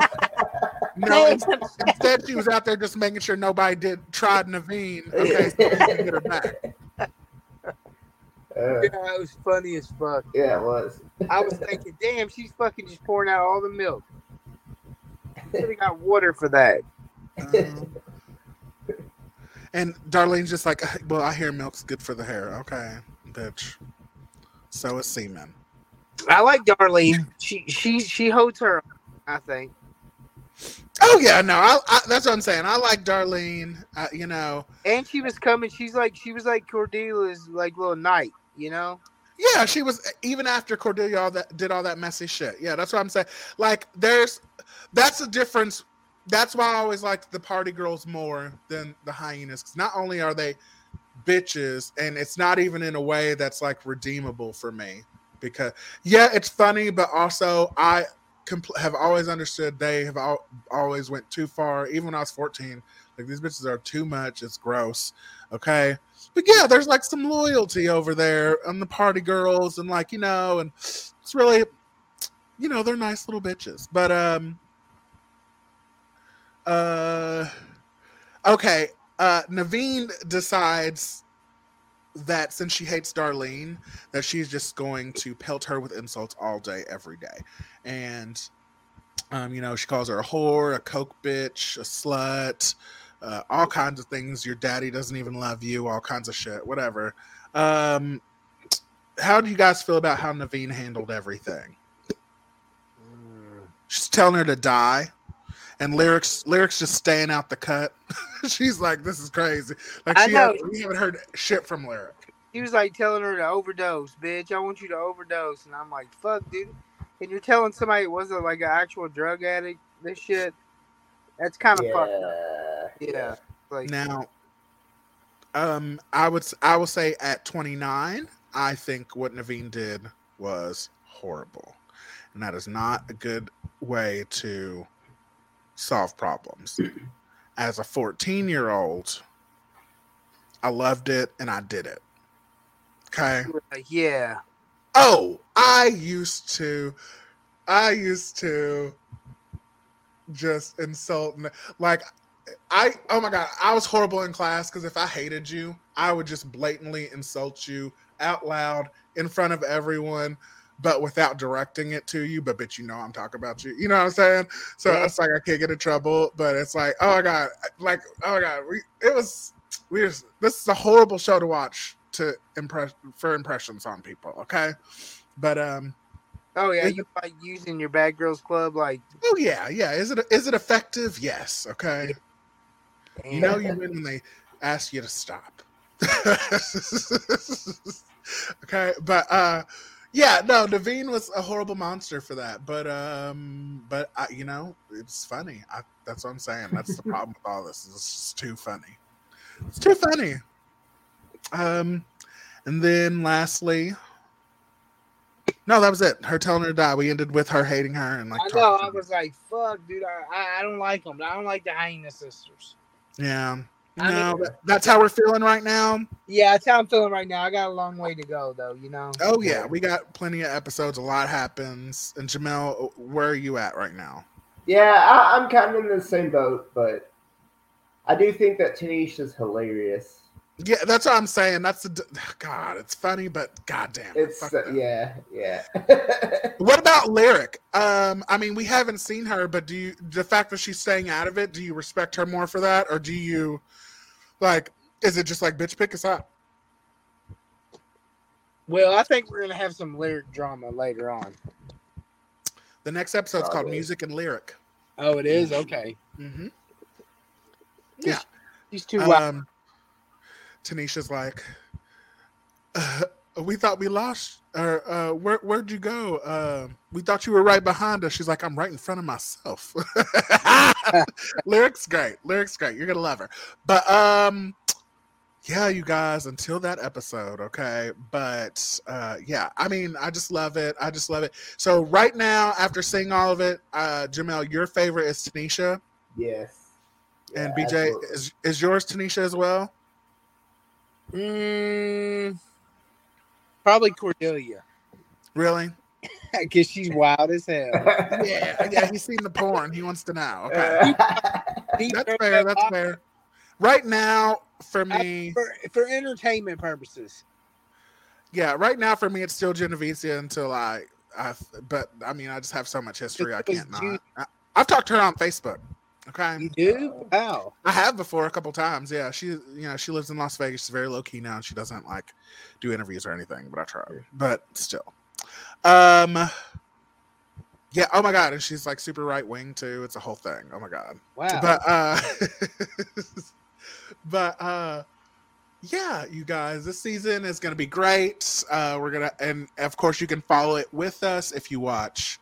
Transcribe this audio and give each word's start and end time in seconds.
No, 0.96 1.26
instead, 1.26 1.60
instead 1.86 2.26
she 2.26 2.34
was 2.34 2.48
out 2.48 2.64
there 2.64 2.76
just 2.76 2.96
making 2.96 3.20
sure 3.20 3.36
nobody 3.36 3.76
did 3.76 4.00
tried 4.12 4.46
Neveen. 4.48 5.12
Okay, 5.14 5.50
so 5.50 5.56
get 5.96 6.06
her 6.12 6.20
back. 6.20 6.74
Yeah, 8.58 8.80
it 8.82 9.20
was 9.20 9.36
funny 9.44 9.76
as 9.76 9.86
fuck. 9.98 10.24
yeah, 10.34 10.58
it 10.58 10.62
was. 10.62 11.00
I 11.30 11.40
was 11.40 11.54
thinking, 11.54 11.96
damn, 12.00 12.28
she's 12.28 12.52
fucking 12.58 12.88
just 12.88 13.04
pouring 13.04 13.30
out 13.30 13.40
all 13.40 13.60
the 13.60 13.68
milk. 13.68 14.02
Should 15.52 15.68
have 15.68 15.78
got 15.78 15.98
water 16.00 16.32
for 16.32 16.48
that. 16.48 16.80
Um, 17.40 17.96
and 19.72 19.94
Darlene's 20.10 20.50
just 20.50 20.66
like, 20.66 20.82
well, 21.08 21.22
I 21.22 21.32
hear 21.32 21.52
milk's 21.52 21.82
good 21.82 22.02
for 22.02 22.14
the 22.14 22.24
hair. 22.24 22.54
Okay, 22.60 22.96
bitch. 23.30 23.76
So 24.70 24.98
is 24.98 25.06
semen. 25.06 25.54
I 26.28 26.40
like 26.40 26.62
Darlene. 26.64 27.26
She 27.38 27.64
she 27.68 28.00
she 28.00 28.28
holds 28.28 28.58
her. 28.60 28.82
I 29.26 29.38
think. 29.38 29.72
Oh 31.00 31.20
yeah, 31.22 31.40
no, 31.40 31.54
I, 31.54 31.78
I, 31.86 32.00
that's 32.08 32.26
what 32.26 32.32
I'm 32.32 32.40
saying. 32.40 32.64
I 32.66 32.76
like 32.76 33.04
Darlene. 33.04 33.84
Uh, 33.96 34.08
you 34.12 34.26
know, 34.26 34.66
And 34.84 35.06
she 35.06 35.20
was 35.20 35.38
coming. 35.38 35.70
She's 35.70 35.94
like 35.94 36.16
she 36.16 36.32
was 36.32 36.44
like 36.44 36.66
Cordelia's 36.66 37.48
like 37.48 37.76
little 37.76 37.96
knight. 37.96 38.32
You 38.58 38.70
know. 38.70 39.00
yeah, 39.38 39.64
she 39.66 39.82
was 39.82 40.12
even 40.22 40.46
after 40.46 40.76
Cordelia 40.76 41.18
all 41.18 41.30
that 41.32 41.56
did 41.56 41.70
all 41.72 41.82
that 41.84 41.98
messy 41.98 42.26
shit. 42.26 42.56
Yeah, 42.60 42.76
that's 42.76 42.92
what 42.92 43.00
I'm 43.00 43.08
saying. 43.08 43.26
Like, 43.58 43.86
there's 43.96 44.40
that's 44.92 45.18
the 45.18 45.28
difference. 45.28 45.84
That's 46.28 46.56
why 46.56 46.72
I 46.74 46.76
always 46.76 47.02
liked 47.02 47.32
the 47.32 47.40
party 47.40 47.72
girls 47.72 48.06
more 48.06 48.52
than 48.68 48.94
the 49.06 49.12
hyenas. 49.12 49.62
'cause 49.62 49.76
not 49.76 49.92
only 49.94 50.20
are 50.20 50.34
they 50.34 50.56
bitches, 51.24 51.92
and 51.98 52.16
it's 52.16 52.38
not 52.38 52.58
even 52.58 52.82
in 52.82 52.94
a 52.94 53.00
way 53.00 53.34
that's 53.34 53.62
like 53.62 53.86
redeemable 53.86 54.52
for 54.52 54.72
me. 54.72 55.02
Because 55.40 55.72
yeah, 56.04 56.28
it's 56.32 56.48
funny, 56.48 56.90
but 56.90 57.10
also 57.14 57.72
I 57.76 58.04
compl- 58.46 58.76
have 58.78 58.94
always 58.94 59.28
understood 59.28 59.78
they 59.78 60.04
have 60.04 60.16
al- 60.16 60.46
always 60.70 61.10
went 61.10 61.30
too 61.30 61.46
far. 61.46 61.86
Even 61.88 62.06
when 62.06 62.14
I 62.14 62.20
was 62.20 62.30
14, 62.32 62.82
like 63.16 63.26
these 63.28 63.40
bitches 63.40 63.64
are 63.66 63.78
too 63.78 64.04
much. 64.04 64.42
It's 64.42 64.56
gross. 64.58 65.12
Okay, 65.52 65.96
but 66.38 66.46
yeah, 66.46 66.68
there's 66.68 66.86
like 66.86 67.02
some 67.02 67.28
loyalty 67.28 67.88
over 67.88 68.14
there 68.14 68.58
on 68.64 68.78
the 68.78 68.86
party 68.86 69.20
girls, 69.20 69.76
and 69.78 69.90
like 69.90 70.12
you 70.12 70.20
know, 70.20 70.60
and 70.60 70.70
it's 70.76 71.34
really, 71.34 71.64
you 72.60 72.68
know, 72.68 72.84
they're 72.84 72.96
nice 72.96 73.26
little 73.26 73.40
bitches. 73.40 73.88
But 73.90 74.12
um, 74.12 74.56
uh, 76.64 77.44
okay, 78.46 78.90
uh, 79.18 79.42
Neveen 79.50 80.12
decides 80.28 81.24
that 82.14 82.52
since 82.52 82.72
she 82.72 82.84
hates 82.84 83.12
Darlene, 83.12 83.76
that 84.12 84.24
she's 84.24 84.48
just 84.48 84.76
going 84.76 85.14
to 85.14 85.34
pelt 85.34 85.64
her 85.64 85.80
with 85.80 85.90
insults 85.90 86.36
all 86.40 86.60
day, 86.60 86.84
every 86.88 87.16
day, 87.16 87.40
and 87.84 88.40
um, 89.32 89.52
you 89.52 89.60
know, 89.60 89.74
she 89.74 89.88
calls 89.88 90.06
her 90.06 90.20
a 90.20 90.24
whore, 90.24 90.76
a 90.76 90.78
coke 90.78 91.20
bitch, 91.20 91.78
a 91.78 91.80
slut, 91.80 92.76
uh, 93.22 93.42
all 93.50 93.66
kinds 93.66 94.00
of 94.00 94.06
things. 94.06 94.44
Your 94.46 94.54
daddy 94.54 94.90
doesn't 94.90 95.16
even 95.16 95.34
love 95.34 95.62
you, 95.62 95.88
all 95.88 96.00
kinds 96.00 96.28
of 96.28 96.34
shit, 96.34 96.66
whatever. 96.66 97.14
Um, 97.54 98.20
how 99.18 99.40
do 99.40 99.50
you 99.50 99.56
guys 99.56 99.82
feel 99.82 99.96
about 99.96 100.18
how 100.18 100.32
Neveen 100.32 100.70
handled 100.70 101.10
everything? 101.10 101.76
She's 103.88 104.08
telling 104.08 104.34
her 104.34 104.44
to 104.44 104.56
die, 104.56 105.08
and 105.80 105.94
lyrics 105.94 106.46
lyrics 106.46 106.78
just 106.78 106.94
staying 106.94 107.30
out 107.30 107.48
the 107.48 107.56
cut. 107.56 107.94
She's 108.48 108.80
like, 108.80 109.02
"This 109.02 109.18
is 109.18 109.30
crazy." 109.30 109.74
Like 110.04 110.18
I 110.18 110.26
she 110.26 110.32
know. 110.32 110.52
had, 110.52 110.56
we 110.70 110.80
haven't 110.82 110.98
heard 110.98 111.16
shit 111.34 111.66
from 111.66 111.86
lyric. 111.86 112.34
He 112.52 112.60
was 112.60 112.72
like 112.72 112.94
telling 112.94 113.22
her 113.22 113.36
to 113.36 113.46
overdose, 113.46 114.14
bitch. 114.22 114.52
I 114.52 114.58
want 114.58 114.80
you 114.80 114.88
to 114.88 114.96
overdose, 114.96 115.66
and 115.66 115.74
I'm 115.74 115.90
like, 115.90 116.12
fuck, 116.20 116.48
dude. 116.50 116.74
And 117.20 117.30
you're 117.30 117.40
telling 117.40 117.72
somebody 117.72 118.04
it 118.04 118.10
wasn't 118.10 118.44
like 118.44 118.60
an 118.60 118.68
actual 118.70 119.08
drug 119.08 119.42
addict. 119.42 119.80
This 120.02 120.18
shit. 120.18 120.54
That's 121.38 121.56
kind 121.56 121.78
of 121.78 121.86
fucked 121.92 122.22
up. 122.22 122.87
Yeah. 123.00 123.36
Like 123.70 123.90
Now, 123.90 124.28
um, 125.54 126.00
I 126.12 126.28
would 126.28 126.42
s- 126.42 126.54
I 126.62 126.76
will 126.76 126.86
say 126.86 127.14
at 127.20 127.44
29, 127.44 128.28
I 128.54 128.74
think 128.74 129.16
what 129.16 129.34
Neveen 129.34 129.70
did 129.70 130.06
was 130.38 130.90
horrible, 131.04 131.74
and 132.34 132.42
that 132.42 132.54
is 132.54 132.68
not 132.68 133.04
a 133.10 133.14
good 133.14 133.50
way 133.80 134.24
to 134.30 134.86
solve 135.76 136.16
problems. 136.16 136.78
As 137.58 137.78
a 137.78 137.84
14 137.84 138.48
year 138.48 138.70
old, 138.70 139.22
I 140.62 140.68
loved 140.68 141.08
it 141.08 141.32
and 141.40 141.50
I 141.50 141.60
did 141.60 141.86
it. 141.86 142.00
Okay. 143.08 143.44
you 143.48 143.82
yeah. 143.88 144.36
Oh, 144.94 145.40
I 145.56 145.86
used 145.86 146.54
to, 146.56 146.94
I 147.66 147.90
used 147.92 148.36
to 148.38 148.94
just 150.32 150.78
insult, 150.78 151.38
like, 151.78 152.02
I, 152.70 152.94
oh 153.10 153.20
my 153.20 153.30
God, 153.30 153.48
I 153.62 153.74
was 153.74 153.86
horrible 153.86 154.22
in 154.22 154.32
class 154.32 154.70
because 154.70 154.84
if 154.84 154.96
I 154.96 155.06
hated 155.06 155.48
you, 155.48 155.76
I 155.96 156.12
would 156.12 156.26
just 156.26 156.50
blatantly 156.52 157.08
insult 157.12 157.66
you 157.66 157.92
out 158.20 158.46
loud 158.46 158.88
in 159.16 159.28
front 159.28 159.52
of 159.52 159.62
everyone, 159.62 160.36
but 160.80 161.02
without 161.02 161.38
directing 161.38 161.92
it 161.92 162.06
to 162.08 162.22
you. 162.24 162.42
But, 162.42 162.58
bitch, 162.58 162.78
you 162.78 162.86
know 162.86 162.94
I'm 162.94 163.12
talking 163.12 163.38
about 163.38 163.64
you. 163.64 163.74
You 163.78 163.88
know 163.88 163.96
what 163.96 164.04
I'm 164.04 164.10
saying? 164.10 164.46
So 164.76 164.92
Yeah. 164.92 165.04
it's 165.04 165.18
like 165.18 165.30
I 165.34 165.40
can't 165.44 165.60
get 165.60 165.70
in 165.70 165.78
trouble, 165.78 166.32
but 166.36 166.56
it's 166.56 166.74
like, 166.74 166.94
oh 167.00 167.16
my 167.16 167.22
God, 167.22 167.48
like, 167.78 168.00
oh 168.24 168.34
my 168.34 168.40
God, 168.40 168.62
we, 168.70 168.82
it 169.00 169.14
was, 169.14 169.52
we 169.90 170.00
just, 170.00 170.24
this 170.40 170.60
is 170.60 170.68
a 170.68 170.74
horrible 170.74 171.18
show 171.18 171.38
to 171.38 171.46
watch 171.46 171.96
to 172.12 172.34
impress 172.56 172.94
for 173.16 173.34
impressions 173.34 173.86
on 173.86 174.02
people. 174.02 174.32
Okay. 174.40 174.72
But, 175.36 175.58
um, 175.58 175.94
Oh 176.56 176.72
yeah, 176.72 176.88
you 176.88 177.04
like 177.22 177.34
using 177.40 177.78
your 177.78 177.88
bad 177.88 178.16
girls 178.16 178.40
club 178.40 178.74
like 178.74 179.00
Oh 179.24 179.36
yeah, 179.38 179.68
yeah. 179.68 179.92
Is 179.92 180.10
it 180.10 180.18
is 180.32 180.48
it 180.48 180.54
effective? 180.54 181.18
Yes. 181.20 181.68
Okay. 181.70 182.14
You 183.24 183.40
know 183.40 183.58
you 183.58 183.74
win 183.74 183.90
when 183.90 184.02
they 184.02 184.22
ask 184.62 184.92
you 184.92 185.00
to 185.00 185.08
stop. 185.08 185.62
okay, 188.64 188.92
but 189.04 189.26
uh 189.30 189.62
yeah, 190.12 190.40
no, 190.46 190.66
Neveen 190.66 191.10
was 191.10 191.30
a 191.36 191.42
horrible 191.42 191.74
monster 191.74 192.20
for 192.20 192.34
that. 192.36 192.64
But 192.64 192.86
um 192.86 193.84
but 193.88 194.10
I, 194.16 194.26
you 194.30 194.44
know, 194.44 194.76
it's 194.92 195.24
funny. 195.24 195.62
I, 195.72 195.80
that's 196.04 196.24
what 196.24 196.30
I'm 196.30 196.38
saying. 196.38 196.68
That's 196.72 196.96
the 196.96 197.02
problem 197.02 197.30
with 197.30 197.42
all 197.44 197.64
this. 197.64 197.88
It's 197.90 198.12
just 198.12 198.38
too 198.38 198.56
funny. 198.56 198.98
It's 199.66 199.78
too 199.78 199.94
funny. 199.94 200.34
Um 201.52 202.04
and 202.64 202.82
then 202.82 203.22
lastly 203.22 203.92
no, 205.66 205.82
that 205.82 205.90
was 205.90 206.00
it. 206.00 206.24
Her 206.24 206.38
telling 206.38 206.62
her 206.62 206.68
to 206.68 206.74
die. 206.74 206.94
We 206.94 207.10
ended 207.10 207.34
with 207.34 207.50
her 207.50 207.62
hating 207.62 207.92
her 207.92 208.18
and 208.18 208.30
like 208.30 208.40
I 208.42 208.56
know. 208.56 208.76
I 208.76 208.88
was 208.88 209.10
like, 209.10 209.34
"Fuck, 209.50 209.80
dude, 209.86 210.02
I, 210.02 210.34
I, 210.34 210.58
I 210.58 210.62
don't 210.62 210.78
like 210.78 211.04
them. 211.04 211.20
I 211.22 211.34
don't 211.34 211.44
like 211.44 211.64
the 211.64 211.72
hyena 211.72 212.10
sisters." 212.10 212.76
Yeah. 213.18 213.58
I 214.00 214.10
No, 214.12 214.36
mean- 214.36 214.46
that's 214.64 214.86
how 214.86 215.00
we're 215.00 215.08
feeling 215.08 215.42
right 215.42 215.62
now. 215.64 215.98
Yeah, 216.28 216.52
that's 216.52 216.66
how 216.66 216.78
I'm 216.78 216.86
feeling 216.86 217.10
right 217.10 217.26
now. 217.26 217.42
I 217.42 217.50
got 217.50 217.68
a 217.68 217.72
long 217.72 217.96
way 217.98 218.14
to 218.14 218.22
go, 218.22 218.54
though. 218.56 218.74
You 218.74 218.90
know. 218.90 219.10
Oh 219.20 219.40
yeah, 219.42 219.66
we 219.66 219.80
got 219.80 220.12
plenty 220.14 220.42
of 220.42 220.50
episodes. 220.50 220.98
A 220.98 221.02
lot 221.02 221.28
happens. 221.28 222.14
And 222.16 222.28
Jamel, 222.28 222.96
where 222.96 223.28
are 223.30 223.34
you 223.34 223.58
at 223.58 223.76
right 223.76 223.92
now? 223.94 224.24
Yeah, 224.66 225.04
I, 225.10 225.36
I'm 225.36 225.48
kind 225.50 225.74
of 225.74 225.84
in 225.84 225.88
the 225.88 226.02
same 226.02 226.30
boat, 226.30 226.70
but 226.74 227.10
I 228.06 228.14
do 228.14 228.32
think 228.32 228.58
that 228.58 228.78
Tanisha's 228.78 229.34
hilarious. 229.34 230.22
Yeah, 230.64 230.76
that's 230.86 231.06
what 231.06 231.14
I'm 231.14 231.26
saying. 231.26 231.62
That's 231.62 231.82
the 231.82 232.04
God. 232.38 232.76
It's 232.78 232.94
funny, 232.94 233.28
but 233.28 233.64
goddamn. 233.66 234.12
It's 234.16 234.42
uh, 234.42 234.72
yeah, 234.72 235.14
yeah. 235.32 235.62
What 236.58 236.80
about 236.80 237.10
lyric? 237.10 237.60
Um, 237.72 238.24
I 238.28 238.36
mean, 238.36 238.56
we 238.56 238.64
haven't 238.64 238.98
seen 238.98 239.24
her, 239.26 239.46
but 239.46 239.66
do 239.66 239.76
you 239.76 239.94
the 240.10 240.24
fact 240.24 240.50
that 240.50 240.58
she's 240.58 240.80
staying 240.80 241.08
out 241.08 241.28
of 241.28 241.38
it? 241.38 241.52
Do 241.52 241.62
you 241.62 241.74
respect 241.74 242.16
her 242.16 242.26
more 242.26 242.48
for 242.48 242.60
that, 242.60 242.88
or 242.90 242.98
do 242.98 243.14
you 243.14 243.60
like? 244.40 244.72
Is 245.02 245.16
it 245.16 245.24
just 245.24 245.40
like 245.40 245.56
bitch 245.56 245.76
pick 245.76 245.94
us 245.94 246.04
up? 246.04 246.28
Well, 248.66 248.92
I 248.92 249.04
think 249.04 249.30
we're 249.30 249.42
gonna 249.42 249.54
have 249.54 249.74
some 249.74 249.96
lyric 249.96 250.30
drama 250.32 250.70
later 250.70 251.10
on. 251.10 251.34
The 252.82 252.92
next 252.92 253.14
episode's 253.14 253.48
called 253.48 253.70
music 253.70 254.02
and 254.02 254.12
lyric. 254.12 254.56
Oh, 254.98 255.18
it 255.18 255.26
is 255.26 255.52
okay. 255.52 255.96
Mm-hmm. 256.18 256.48
Yeah. 258.00 258.18
She's 258.70 258.84
too 258.84 258.98
wild. 259.06 259.44
Tanisha's 260.68 261.10
like, 261.10 261.42
uh, 262.74 263.02
we 263.42 263.56
thought 263.56 263.78
we 263.78 263.88
lost. 263.88 264.38
Or 264.54 264.88
uh, 264.90 265.12
where 265.12 265.38
where'd 265.42 265.70
you 265.70 265.78
go? 265.78 266.16
Uh, 266.18 266.68
we 266.92 267.02
thought 267.02 267.26
you 267.26 267.32
were 267.32 267.42
right 267.42 267.62
behind 267.62 268.02
us. 268.04 268.12
She's 268.12 268.26
like, 268.28 268.42
I'm 268.42 268.58
right 268.58 268.70
in 268.70 268.78
front 268.78 268.98
of 268.98 269.04
myself. 269.04 269.74
Lyrics 271.46 271.86
great. 271.86 272.16
Lyrics 272.24 272.56
great. 272.56 272.76
You're 272.76 272.86
gonna 272.86 272.98
love 272.98 273.18
her. 273.20 273.30
But 273.66 273.88
um, 273.90 274.54
yeah, 275.44 275.68
you 275.68 275.82
guys, 275.82 276.26
until 276.26 276.58
that 276.60 276.78
episode, 276.82 277.40
okay. 277.40 277.92
But 278.10 278.80
uh 278.86 279.16
yeah, 279.26 279.50
I 279.56 279.68
mean, 279.68 279.94
I 280.00 280.10
just 280.10 280.30
love 280.32 280.56
it. 280.56 280.74
I 280.80 280.90
just 280.90 281.08
love 281.10 281.22
it. 281.22 281.32
So 281.56 281.82
right 281.84 282.16
now, 282.16 282.54
after 282.58 282.82
seeing 282.82 283.12
all 283.12 283.30
of 283.30 283.40
it, 283.40 283.60
uh 283.72 284.08
Jamel, 284.10 284.50
your 284.50 284.66
favorite 284.66 285.06
is 285.06 285.18
Tanisha. 285.18 285.80
Yes. 286.16 286.70
And 287.36 287.52
Yeah, 287.56 287.64
BJ 287.64 287.82
absolutely. 287.86 288.08
is 288.08 288.32
is 288.44 288.62
yours 288.62 288.84
Tanisha 288.86 289.18
as 289.18 289.36
well? 289.36 289.72
Mm, 291.12 292.38
probably 293.64 293.90
Cordelia, 293.90 294.62
Really? 295.34 295.70
because 296.38 296.68
she's 296.68 296.90
wild 296.90 297.30
as 297.30 297.46
hell. 297.46 297.70
Yeah, 298.24 298.68
yeah, 298.70 298.90
he's 298.90 299.04
seen 299.04 299.18
the 299.22 299.30
porn. 299.30 299.72
He 299.72 299.82
wants 299.82 300.02
to 300.04 300.12
know. 300.12 300.44
Okay. 300.46 300.94
That's 301.92 302.16
fair. 302.20 302.44
That's 302.44 302.64
fair. 302.70 303.00
Right 303.60 303.84
now, 303.84 304.38
for 304.62 304.84
me, 304.84 305.32
for, 305.32 305.52
for 305.72 305.88
entertainment 305.88 306.58
purposes. 306.58 307.24
yeah, 308.32 308.54
right 308.56 308.78
now 308.78 308.94
for 308.94 309.10
me, 309.10 309.22
it's 309.22 309.34
still 309.34 309.52
Jennavecia 309.52 310.18
until 310.18 310.52
I, 310.52 310.82
I, 311.16 311.34
but 311.68 311.90
I 312.04 312.12
mean, 312.12 312.28
I 312.28 312.38
just 312.38 312.52
have 312.52 312.68
so 312.68 312.80
much 312.80 312.98
history, 312.98 313.34
I 313.34 313.42
can't 313.42 313.70
not. 313.70 314.00
I, 314.16 314.24
I've 314.54 314.66
talked 314.66 314.88
to 314.88 314.94
her 314.94 315.00
on 315.00 315.14
Facebook. 315.14 315.58
Okay, 316.08 316.38
You 316.40 316.48
do? 316.50 317.06
Wow. 317.12 317.52
I 317.64 317.72
have 317.72 317.96
before 317.96 318.26
a 318.26 318.30
couple 318.30 318.50
times. 318.52 318.90
Yeah, 318.90 319.10
she, 319.10 319.26
you 319.26 319.42
know, 319.56 319.76
she 319.76 319.92
lives 319.92 320.10
in 320.10 320.16
Las 320.16 320.36
Vegas. 320.36 320.62
She's 320.62 320.70
very 320.70 320.88
low 320.88 321.02
key 321.02 321.20
now. 321.20 321.36
and 321.36 321.44
She 321.44 321.54
doesn't 321.54 321.86
like 321.86 322.14
do 322.60 322.72
interviews 322.72 323.04
or 323.04 323.12
anything, 323.12 323.48
but 323.50 323.60
I 323.60 323.64
try. 323.64 323.84
But 324.14 324.44
still, 324.54 324.92
um, 325.64 326.16
yeah. 327.72 327.86
Oh 327.92 328.00
my 328.02 328.12
god, 328.12 328.32
and 328.32 328.42
she's 328.42 328.66
like 328.66 328.80
super 328.80 329.04
right 329.04 329.26
wing 329.26 329.52
too. 329.54 329.84
It's 329.84 329.96
a 329.96 330.00
whole 330.00 330.14
thing. 330.14 330.44
Oh 330.52 330.58
my 330.58 330.68
god. 330.68 330.98
Wow. 331.14 331.40
But 331.42 331.60
uh, 331.66 332.00
but 334.06 334.40
uh, 334.40 334.82
yeah, 335.62 336.04
you 336.10 336.24
guys, 336.24 336.64
this 336.64 336.80
season 336.80 337.24
is 337.24 337.38
gonna 337.38 337.54
be 337.56 337.66
great. 337.66 338.44
Uh, 338.50 338.78
we're 338.80 338.90
gonna, 338.92 339.12
and 339.20 339.48
of 339.58 339.76
course, 339.76 340.00
you 340.00 340.06
can 340.06 340.22
follow 340.22 340.56
it 340.56 340.72
with 340.72 341.02
us 341.02 341.32
if 341.32 341.50
you 341.50 341.60
watch 341.60 342.18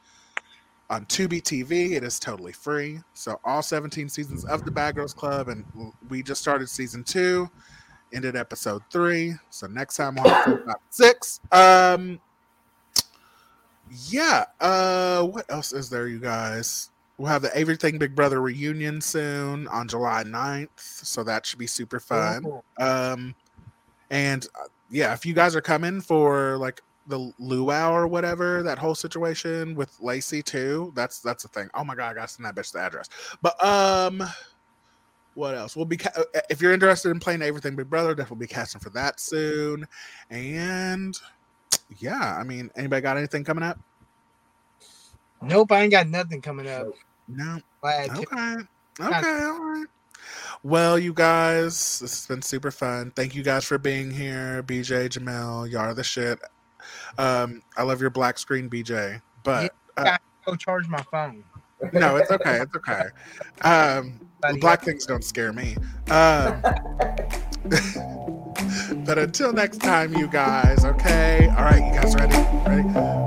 on 0.91 1.05
Tubi 1.07 1.43
TV. 1.43 1.93
It 1.93 2.05
is 2.05 2.19
totally 2.19 2.53
free. 2.53 3.01
So 3.15 3.41
all 3.45 3.63
17 3.63 4.09
seasons 4.09 4.45
of 4.45 4.65
the 4.65 4.71
Bad 4.71 4.95
Girls 4.97 5.15
Club, 5.15 5.49
and 5.49 5.65
we 6.09 6.23
just 6.23 6.41
started 6.41 6.69
season 6.69 7.05
two, 7.05 7.51
ended 8.13 8.37
episode 8.37 8.83
three. 8.91 9.35
So 9.51 9.67
next 9.67 9.97
time 9.97 10.17
we'll 10.17 10.33
have 10.33 10.45
four, 10.45 10.59
five, 10.67 10.77
six. 10.91 11.41
Um, 11.53 12.21
yeah. 14.09 14.45
Uh, 14.61 15.25
what 15.25 15.51
else 15.51 15.73
is 15.73 15.91
there, 15.91 16.09
you 16.09 16.21
guys? 16.21 16.91
We'll 17.19 17.29
have 17.29 17.43
the 17.43 17.57
Everything 17.57 17.99
Big 17.99 18.15
Brother 18.15 18.41
reunion 18.41 19.01
soon 19.01 19.69
on 19.69 19.89
July 19.89 20.23
9th. 20.25 20.69
So 20.79 21.25
that 21.25 21.47
should 21.47 21.59
be 21.59 21.67
super 21.67 21.99
fun. 21.99 22.45
Um, 22.79 23.35
and 24.11 24.47
uh, 24.55 24.67
yeah, 24.91 25.13
if 25.15 25.25
you 25.25 25.35
guys 25.35 25.57
are 25.57 25.63
coming 25.63 26.01
for 26.01 26.57
like 26.59 26.83
the 27.07 27.33
luau 27.39 27.93
or 27.93 28.07
whatever, 28.07 28.63
that 28.63 28.79
whole 28.79 28.95
situation 28.95 29.75
with 29.75 29.97
Lacey 30.01 30.43
too, 30.43 30.93
that's 30.95 31.21
that's 31.21 31.43
the 31.43 31.49
thing. 31.49 31.69
Oh 31.75 31.85
my 31.85 31.95
god, 31.95 32.11
I 32.11 32.15
gotta 32.15 32.29
send 32.29 32.47
that 32.47 32.55
bitch 32.55 32.73
the 32.73 32.81
address. 32.81 33.09
But 33.43 33.63
um, 33.65 34.23
what 35.35 35.55
else? 35.55 35.77
We'll 35.77 35.85
be 35.85 35.99
ca- 35.99 36.13
uh, 36.17 36.41
if 36.51 36.61
you're 36.61 36.73
interested 36.73 37.11
in 37.11 37.21
playing 37.21 37.43
Everything 37.43 37.77
Big 37.77 37.91
Brother, 37.91 38.15
definitely 38.15 38.47
be 38.47 38.53
casting 38.53 38.81
for 38.81 38.91
that 38.91 39.21
soon. 39.21 39.87
And 40.31 41.15
yeah, 41.99 42.37
I 42.39 42.45
mean, 42.45 42.71
anybody 42.77 43.03
got 43.03 43.17
anything 43.17 43.45
coming 43.45 43.65
up? 43.65 43.79
Nope, 45.43 45.73
I 45.73 45.83
ain't 45.83 45.93
got 45.93 46.09
nothing 46.09 46.41
coming 46.41 46.69
up. 46.69 46.89
No. 47.29 47.59
Okay. 48.11 48.57
Okay. 49.01 49.13
All 49.47 49.61
right. 49.61 49.87
Well, 50.63 50.99
you 50.99 51.13
guys, 51.13 52.01
this 52.01 52.13
has 52.13 52.27
been 52.27 52.43
super 52.43 52.71
fun. 52.71 53.13
Thank 53.15 53.35
you 53.35 53.43
guys 53.43 53.65
for 53.65 53.79
being 53.79 54.11
here. 54.11 54.63
BJ, 54.63 55.09
Jamel, 55.09 55.71
y'all 55.71 55.83
are 55.83 55.95
the 55.95 56.03
shit. 56.03 56.39
Um, 57.19 57.63
I 57.77 57.83
love 57.83 58.01
your 58.01 58.11
black 58.11 58.39
screen, 58.39 58.69
BJ. 58.69 59.21
But 59.43 59.75
uh, 59.97 60.19
go 60.45 60.55
charge 60.57 60.89
my 60.89 61.03
phone. 61.11 61.45
no, 61.93 62.17
it's 62.17 62.31
okay. 62.31 62.61
It's 62.61 62.77
okay. 62.77 63.05
Um, 63.63 64.21
black 64.61 64.83
things 64.83 65.07
don't 65.07 65.25
scare 65.25 65.53
me. 65.53 65.77
Um, 66.11 66.61
but 69.05 69.19
until 69.19 69.53
next 69.53 69.79
time, 69.79 70.15
you 70.15 70.29
guys. 70.29 70.85
Okay. 70.85 71.49
All 71.57 71.65
right, 71.65 71.85
you 71.85 72.01
guys 72.01 72.15
ready? 72.15 72.37
Ready? 72.69 72.83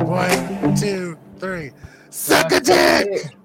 One, 0.06 0.76
two, 0.76 1.18
three. 1.40 1.72
Suck 2.12 2.52
a 2.52 2.60
dick. 2.60 3.36